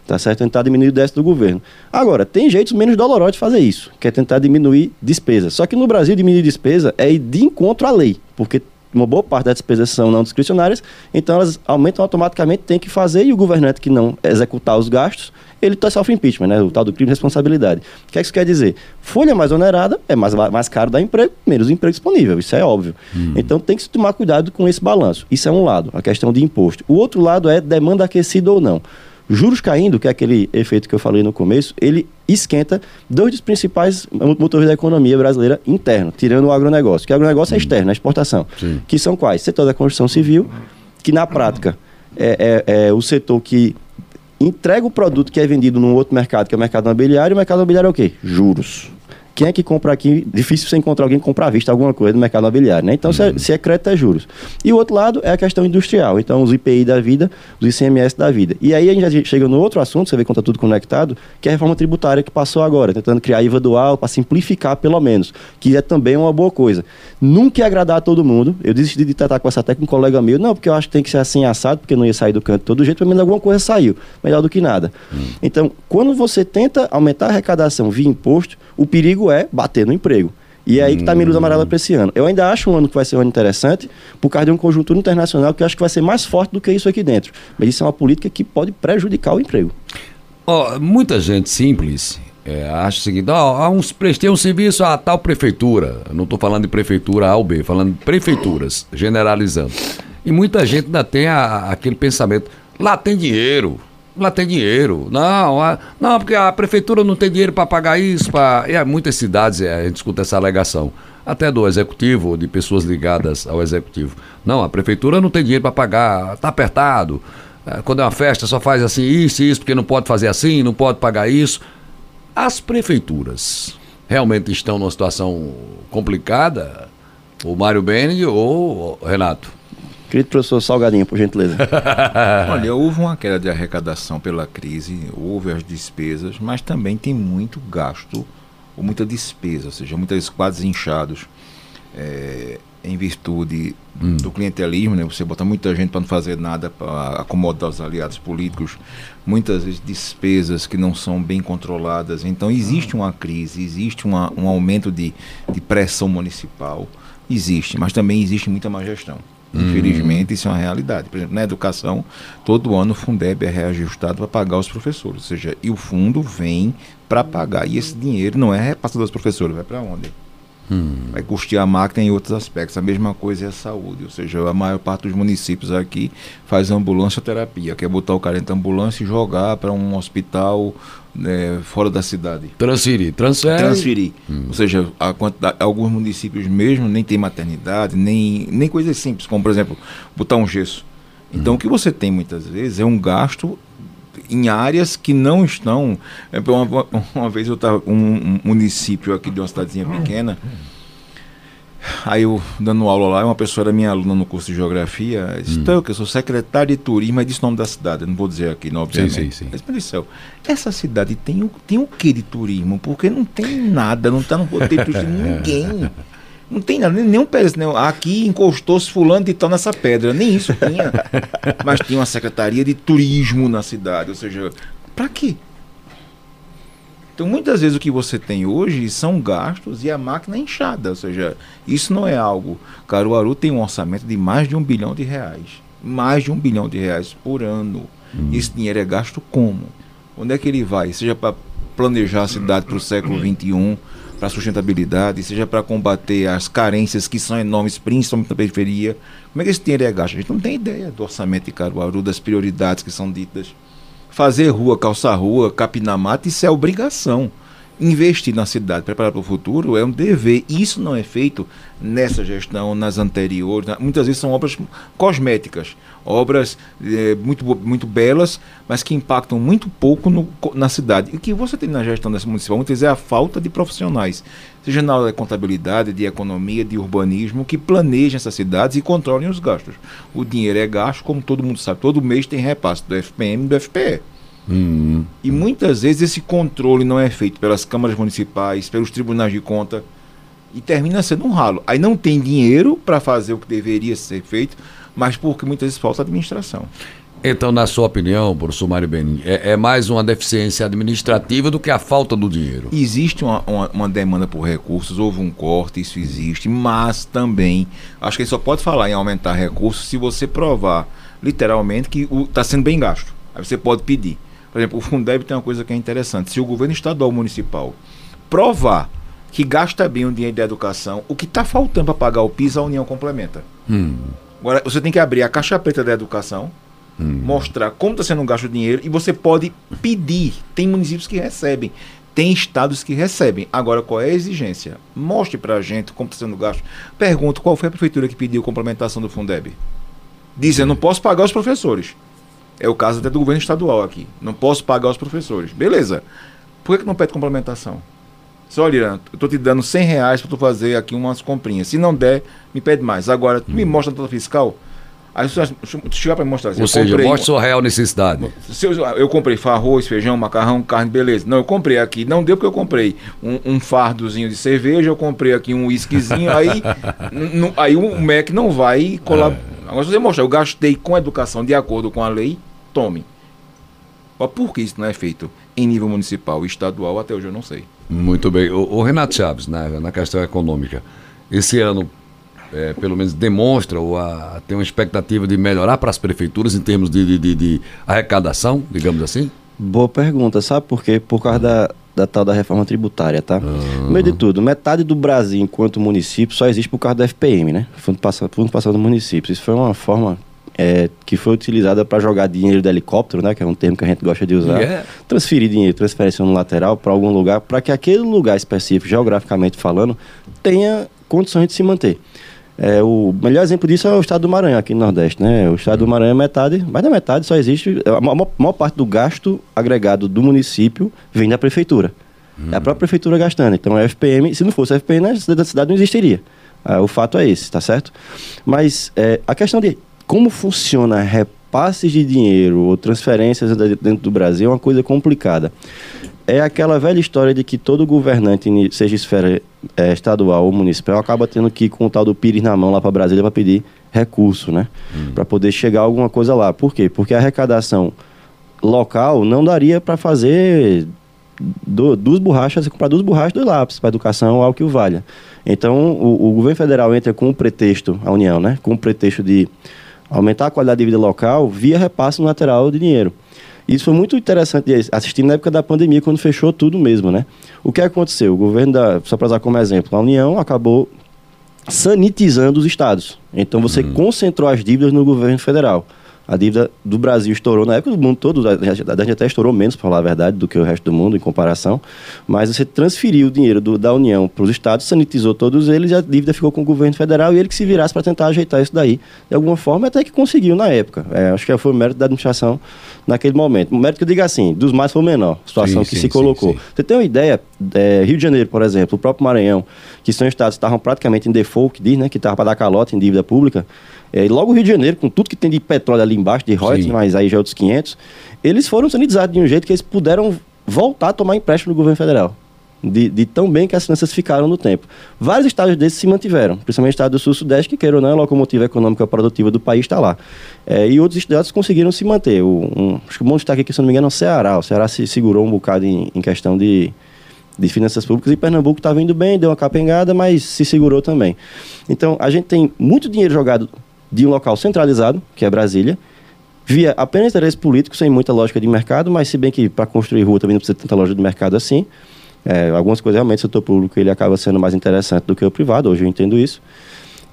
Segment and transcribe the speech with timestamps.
[0.07, 0.39] tá certo?
[0.39, 1.61] Tentar diminuir o déficit do governo.
[1.91, 5.49] Agora, tem jeitos menos dolorosos de fazer isso, que é tentar diminuir despesa.
[5.49, 8.61] Só que no Brasil, diminuir despesa é ir de encontro à lei, porque
[8.93, 10.81] uma boa parte das despesas são não discricionárias,
[11.13, 15.31] então elas aumentam automaticamente, tem que fazer, e o governante que não executar os gastos,
[15.61, 16.61] ele tá sofre impeachment, né?
[16.61, 17.81] O tal do crime de responsabilidade.
[18.07, 18.75] O que é que isso quer dizer?
[19.01, 22.37] Folha mais onerada é mais, mais caro dar emprego, menos emprego disponível.
[22.37, 22.95] Isso é óbvio.
[23.15, 23.33] Hum.
[23.35, 25.25] Então tem que se tomar cuidado com esse balanço.
[25.31, 26.83] Isso é um lado, a questão de imposto.
[26.87, 28.81] O outro lado é demanda aquecida ou não.
[29.29, 33.41] Juros caindo, que é aquele efeito que eu falei no começo, ele esquenta dois dos
[33.41, 34.07] principais
[34.39, 37.05] motores da economia brasileira interno, tirando o agronegócio.
[37.05, 38.45] Que o agronegócio é externo, a exportação.
[38.57, 38.81] Sim.
[38.87, 39.41] Que são quais?
[39.41, 40.49] Setor da construção civil,
[41.03, 41.77] que na prática
[42.15, 43.75] é, é, é o setor que
[44.39, 47.35] entrega o produto que é vendido num outro mercado, que é o mercado imobiliário, e
[47.35, 48.13] o mercado imobiliário é o quê?
[48.23, 48.91] Juros.
[49.37, 50.25] Quem é que compra aqui?
[50.33, 52.95] Difícil você encontrar alguém que compra à vista alguma coisa no mercado imobiliário, né?
[52.95, 53.13] Então, uhum.
[53.13, 54.27] se, é, se, é, crédito, é juros.
[54.65, 56.19] E o outro lado é a questão industrial.
[56.19, 57.29] Então, os IPI da vida,
[57.61, 58.55] os ICMS da vida.
[58.59, 61.15] E aí a gente já chega no outro assunto, você vê como está tudo conectado,
[61.39, 64.99] que é a reforma tributária que passou agora, tentando criar IVA dual para simplificar pelo
[64.99, 66.83] menos, que é também uma boa coisa.
[67.21, 68.55] Nunca ia agradar a todo mundo.
[68.63, 70.93] Eu desisti de tratar com essa técnica um colega meu, não, porque eu acho que
[70.93, 73.09] tem que ser assim assado, porque não ia sair do canto de todo jeito, pelo
[73.09, 73.95] menos alguma coisa saiu.
[74.23, 74.91] Melhor do que nada.
[75.13, 75.27] Uhum.
[75.43, 80.31] Então, quando você tenta aumentar a arrecadação via imposto, o perigo é bater no emprego.
[80.65, 82.11] E é aí que está a minha luz amarela para esse ano.
[82.13, 84.57] Eu ainda acho um ano que vai ser um ano interessante, por causa de um
[84.57, 87.31] conjuntura internacional que eu acho que vai ser mais forte do que isso aqui dentro.
[87.57, 89.71] Mas isso é uma política que pode prejudicar o emprego.
[90.45, 95.19] Oh, muita gente simples é, acha o seguinte: oh, uns prestei um serviço a tal
[95.19, 96.01] prefeitura.
[96.13, 99.71] não estou falando de prefeitura A ou B, falando de prefeituras, generalizando.
[100.25, 103.79] E muita gente ainda tem a, aquele pensamento: lá tem dinheiro
[104.17, 105.07] lá tem dinheiro.
[105.11, 108.31] Não, não, porque a prefeitura não tem dinheiro para pagar isso.
[108.31, 108.65] Pra...
[108.67, 110.91] E há muitas cidades é, a gente escuta essa alegação,
[111.25, 114.15] até do executivo, de pessoas ligadas ao executivo.
[114.45, 117.21] Não, a prefeitura não tem dinheiro para pagar, está apertado.
[117.65, 120.63] É, quando é uma festa, só faz assim, isso isso, porque não pode fazer assim,
[120.63, 121.59] não pode pagar isso.
[122.35, 125.53] As prefeituras realmente estão numa situação
[125.91, 126.87] complicada?
[127.43, 129.51] O Mário Beni ou Renato?
[130.09, 131.57] Querido professor Salgadinho, por gentileza.
[132.49, 137.59] Olha, houve uma queda de arrecadação pela crise, houve as despesas, mas também tem muito
[137.69, 138.25] gasto,
[138.75, 141.27] ou muita despesa, ou seja, muitos quadros inchados.
[141.95, 144.17] É, em virtude hum.
[144.17, 145.03] do clientelismo, né?
[145.03, 148.77] você bota muita gente para não fazer nada para acomodar os aliados políticos,
[149.25, 152.23] muitas vezes despesas que não são bem controladas.
[152.23, 155.13] Então, existe uma crise, existe uma, um aumento de,
[155.51, 156.87] de pressão municipal,
[157.29, 159.17] existe, mas também existe muita má gestão.
[159.53, 161.09] Infelizmente, isso é uma realidade.
[161.09, 162.03] Por exemplo, na educação,
[162.45, 165.23] todo ano o Fundeb é reajustado para pagar os professores.
[165.23, 166.75] Ou seja, e o fundo vem
[167.07, 167.67] para pagar.
[167.67, 170.11] E esse dinheiro não é repassado aos professores, vai para onde?
[170.69, 170.95] Hum.
[171.11, 172.77] Vai custear a máquina em outros aspectos.
[172.77, 174.03] A mesma coisa é a saúde.
[174.03, 176.11] Ou seja, a maior parte dos municípios aqui
[176.45, 177.75] faz ambulância terapia.
[177.75, 180.75] Quer botar o cara dentro da ambulância e jogar para um hospital
[181.15, 182.49] né, fora da cidade.
[182.57, 183.57] Transferir, transfere.
[183.57, 184.11] Transferir.
[184.29, 184.45] Hum.
[184.47, 185.13] Ou seja, a
[185.59, 189.77] alguns municípios mesmo nem tem maternidade, nem, nem coisas simples, como por exemplo,
[190.15, 190.85] botar um gesso.
[191.33, 191.55] Então hum.
[191.55, 193.57] o que você tem muitas vezes é um gasto
[194.29, 195.97] em áreas que não estão.
[196.31, 200.37] É, uma, uma vez eu estava um, um município aqui de uma cidadezinha pequena.
[202.05, 205.59] Aí eu dando aula lá, uma pessoa era minha aluna no curso de geografia, disse,
[205.59, 205.81] hum.
[205.81, 208.49] que eu sou secretário de turismo, mas disse o nome da cidade, não vou dizer
[208.49, 209.13] aqui, não, obviamente.
[209.13, 209.49] Sim, sim, sim.
[209.51, 210.07] Mas, meu céu,
[210.45, 212.79] essa cidade tem o, tem o que de turismo?
[212.79, 215.89] Porque não tem nada, não está no roteiro de ninguém.
[216.49, 217.59] Não tem nada, nenhum pedaço.
[217.59, 217.65] Né?
[217.75, 220.13] Aqui encostou-se fulano de tal nessa pedra.
[220.13, 220.91] Nem isso tinha.
[221.63, 224.09] Mas tinha uma secretaria de turismo na cidade.
[224.09, 224.49] Ou seja,
[224.95, 225.35] para quê?
[227.13, 230.89] Então, muitas vezes o que você tem hoje são gastos e a máquina é inchada.
[230.89, 231.35] Ou seja,
[231.67, 232.57] isso não é algo.
[232.87, 235.61] Caruaru tem um orçamento de mais de um bilhão de reais.
[235.83, 237.87] Mais de um bilhão de reais por ano.
[238.15, 238.29] Hum.
[238.31, 239.63] Esse dinheiro é gasto como?
[240.15, 240.93] Onde é que ele vai?
[240.93, 241.35] Seja para
[241.75, 243.77] planejar a cidade para o século XXI
[244.17, 248.97] para sustentabilidade, seja para combater as carências que são enormes, principalmente na periferia.
[249.31, 250.15] Como é que esse dinheiro é gasto?
[250.15, 253.53] A gente não tem ideia do orçamento de Caruaru, das prioridades que são ditas.
[254.09, 257.31] Fazer rua, calçar rua, capinar mata, isso é obrigação
[257.79, 260.43] investir na cidade, preparar para o futuro, é um dever.
[260.49, 261.47] Isso não é feito
[261.79, 263.69] nessa gestão, nas anteriores.
[263.79, 264.57] Muitas vezes são obras
[264.97, 271.11] cosméticas, obras é, muito, muito belas, mas que impactam muito pouco no, na cidade.
[271.13, 273.49] E o que você tem na gestão dessa municipal muitas vezes é a falta de
[273.49, 274.23] profissionais,
[274.63, 279.29] seja na área de contabilidade, de economia, de urbanismo, que planejem essas cidades e controlem
[279.29, 279.75] os gastos.
[280.13, 283.47] O dinheiro é gasto, como todo mundo sabe, todo mês tem repasse do FPM e
[283.47, 284.01] do FPE.
[284.49, 285.03] Hum.
[285.23, 289.83] E muitas vezes esse controle não é feito pelas câmaras municipais, pelos tribunais de conta,
[290.53, 291.61] e termina sendo um ralo.
[291.67, 294.55] Aí não tem dinheiro para fazer o que deveria ser feito,
[294.95, 296.65] mas porque muitas vezes falta administração.
[297.23, 301.71] Então, na sua opinião, professor Mário Benin, é, é, mais uma deficiência administrativa do que
[301.71, 302.69] a falta do dinheiro?
[302.71, 307.67] Existe uma, uma, uma, demanda por recursos, houve um corte, isso existe, mas também,
[307.99, 310.87] acho que só pode falar em aumentar recursos se você provar,
[311.21, 313.11] literalmente, que está sendo bem gasto.
[313.33, 314.17] Aí você pode pedir.
[314.57, 316.31] Por exemplo, o Fundeb tem uma coisa que é interessante.
[316.31, 317.75] Se o governo estadual municipal
[318.27, 318.89] provar
[319.31, 322.57] que gasta bem o dinheiro da educação, o que está faltando para pagar o PIS,
[322.57, 323.43] a União complementa.
[323.69, 323.97] Hum.
[324.39, 326.49] Agora, você tem que abrir a caixa preta da educação,
[326.99, 327.21] hum.
[327.23, 330.33] mostrar como está sendo gasto o dinheiro e você pode pedir.
[330.55, 331.71] Tem municípios que recebem,
[332.15, 333.47] tem estados que recebem.
[333.53, 334.77] Agora, qual é a exigência?
[334.95, 336.63] Mostre para a gente como está sendo gasto.
[336.97, 339.53] Pergunto, qual foi a prefeitura que pediu complementação do Fundeb?
[340.37, 341.95] dizendo não posso pagar os professores.
[342.59, 344.07] É o caso até do governo estadual aqui.
[344.21, 345.51] Não posso pagar os professores.
[345.51, 346.03] Beleza.
[346.63, 347.81] Por que, não pede complementação?
[348.49, 351.67] Só, olha, eu estou te dando 100 reais para tu fazer aqui umas comprinhas.
[351.67, 353.09] Se não der, me pede mais.
[353.09, 353.67] Agora, tu me Hum.
[353.67, 354.55] mostra a nota fiscal.
[355.13, 356.51] Aí tu chegar para me mostrar.
[356.51, 358.31] assim, Ou eu seja, comprei mostre sua real necessidade.
[358.51, 361.25] se eu, eu comprei arroz, feijão, macarrão, carne, beleza.
[361.27, 362.05] Não, eu comprei aqui.
[362.05, 366.29] Não deu porque eu comprei um, um fardozinho de cerveja, eu comprei aqui um whiskyzinho.
[366.31, 366.61] aí,
[367.57, 369.35] aí o MEC não vai colar.
[369.67, 372.37] Agora, se você mostrar, eu gastei com a educação de acordo com a lei,
[372.81, 373.03] tome.
[374.19, 376.99] Mas por que isso não é feito em nível municipal e estadual?
[376.99, 377.63] Até hoje eu não sei.
[377.89, 378.49] Muito bem.
[378.49, 380.81] O, o Renato Chaves, né, na questão econômica,
[381.31, 381.89] esse ano,
[382.53, 386.61] é, pelo menos, demonstra ou a, tem uma expectativa de melhorar para as prefeituras em
[386.61, 389.29] termos de, de- de- de arrecadação, digamos assim?
[389.59, 390.99] Boa pergunta, sabe por quê?
[390.99, 393.39] Por causa da, da tal da reforma tributária, tá?
[393.39, 397.51] No meio de tudo, metade do Brasil, enquanto município, só existe por causa do FPM,
[397.53, 397.67] né?
[397.75, 399.31] Fundo Passa- Fundo Passado do Município.
[399.33, 400.17] Isso foi uma forma
[400.57, 403.35] é, que foi utilizada para jogar dinheiro de helicóptero, né?
[403.35, 404.59] Que é um termo que a gente gosta de usar.
[404.59, 404.85] Yeah.
[405.07, 409.95] Transferir dinheiro, transferência no lateral para algum lugar, para que aquele lugar específico, geograficamente falando,
[410.41, 411.99] tenha condições de se manter.
[412.59, 415.47] É, o melhor exemplo disso é o estado do Maranhão, aqui no Nordeste, né?
[415.47, 417.81] O estado do Maranhão é metade, mais da metade só existe.
[417.85, 421.91] A maior, maior parte do gasto agregado do município vem da prefeitura.
[422.51, 423.55] É a própria prefeitura gastando.
[423.55, 426.21] Então, a FPM, se não fosse a FPM, a cidade- a cidade não existiria.
[426.65, 427.91] Ah, o fato é esse, tá certo?
[428.45, 434.11] Mas é, a questão de como funciona repasses de dinheiro ou transferências de- dentro do
[434.11, 435.51] Brasil é uma coisa complicada.
[436.25, 439.41] É aquela velha história de que todo governante, seja esfera
[439.77, 442.71] eh, estadual ou municipal, acaba tendo que ir com o tal do Pires na mão
[442.71, 444.67] lá para Brasília para pedir recurso, né?
[445.15, 446.51] Para poder chegar alguma coisa lá.
[446.51, 446.89] Por quê?
[446.89, 447.93] Porque a arrecadação
[448.61, 450.85] local não daria para fazer
[451.65, 455.05] do- duas borrachas, comprar duas borrachas, dois lápis para educação, algo que o valha.
[455.45, 458.57] Então, o, o governo federal entra com o pretexto, a União, né?
[458.61, 459.47] Com o pretexto de
[460.09, 463.13] aumentar a qualidade de vida local via repasse no lateral de dinheiro.
[463.67, 467.25] Isso foi muito interessante assistir na época da pandemia, quando fechou tudo mesmo, né?
[467.63, 468.33] O que aconteceu?
[468.33, 470.87] O governo da, só para usar como exemplo, a União acabou
[471.67, 473.19] sanitizando os estados.
[473.33, 475.85] Então você concentrou as dívidas no governo federal.
[476.27, 479.75] A dívida do Brasil estourou na época do mundo todo, a gente até estourou menos,
[479.77, 481.79] para falar a verdade, do que o resto do mundo em comparação.
[482.27, 485.95] Mas você transferiu o dinheiro do- da União para os estados, sanitizou todos eles e
[485.95, 488.61] a dívida ficou com o governo federal e ele que se virasse para tentar ajeitar
[488.61, 488.99] isso daí.
[489.29, 491.05] De alguma forma, até que conseguiu na época.
[491.11, 492.59] É, acho que foi o mérito da administração
[493.07, 493.71] naquele momento.
[493.73, 495.95] O mérito que eu digo assim, dos mais foi o menor, a situação Sim, que
[495.95, 496.51] sim, se colocou.
[496.53, 496.59] sim.
[496.75, 497.39] Você tem uma ideia,
[497.73, 499.63] é, Rio de Janeiro, por exemplo, o próprio Maranhão,
[500.03, 502.55] que são estados que estavam praticamente em default, que diz, né, que estava para dar
[502.57, 503.65] calote em dívida pública,
[504.11, 506.45] é, e logo o Rio de Janeiro, com tudo que tem de petróleo ali embaixo,
[506.45, 507.97] de royalties, mas aí já é outros 500,
[508.43, 511.95] eles foram sanitizados de um jeito que eles puderam voltar a tomar empréstimo do governo
[511.95, 512.35] federal.
[512.83, 514.87] De, de tão bem que as finanças ficaram no tempo.
[515.19, 518.13] Vários estados desses se mantiveram, principalmente o estado do sul-sudeste, que queira ou não, a
[518.13, 520.15] locomotiva econômica produtiva do país está lá.
[520.65, 522.43] É, e outros estados conseguiram se manter.
[522.43, 524.11] O, um, acho que o bom destaque aqui, se eu não me engano, é o
[524.11, 524.59] Ceará.
[524.59, 526.93] O Ceará se segurou um bocado em, em questão de,
[527.57, 531.35] de finanças públicas e Pernambuco estava indo bem, deu uma capengada, mas se segurou também.
[531.89, 533.67] Então, a gente tem muito dinheiro jogado
[534.11, 535.97] de um local centralizado, que é Brasília,
[536.65, 540.23] via apenas interesse político, sem muita lógica de mercado, mas se bem que para construir
[540.23, 541.85] rua também não precisa de tanta lógica de mercado assim.
[542.45, 545.51] É, algumas coisas realmente o setor público ele acaba sendo mais interessante do que o
[545.51, 546.61] privado, hoje eu entendo isso.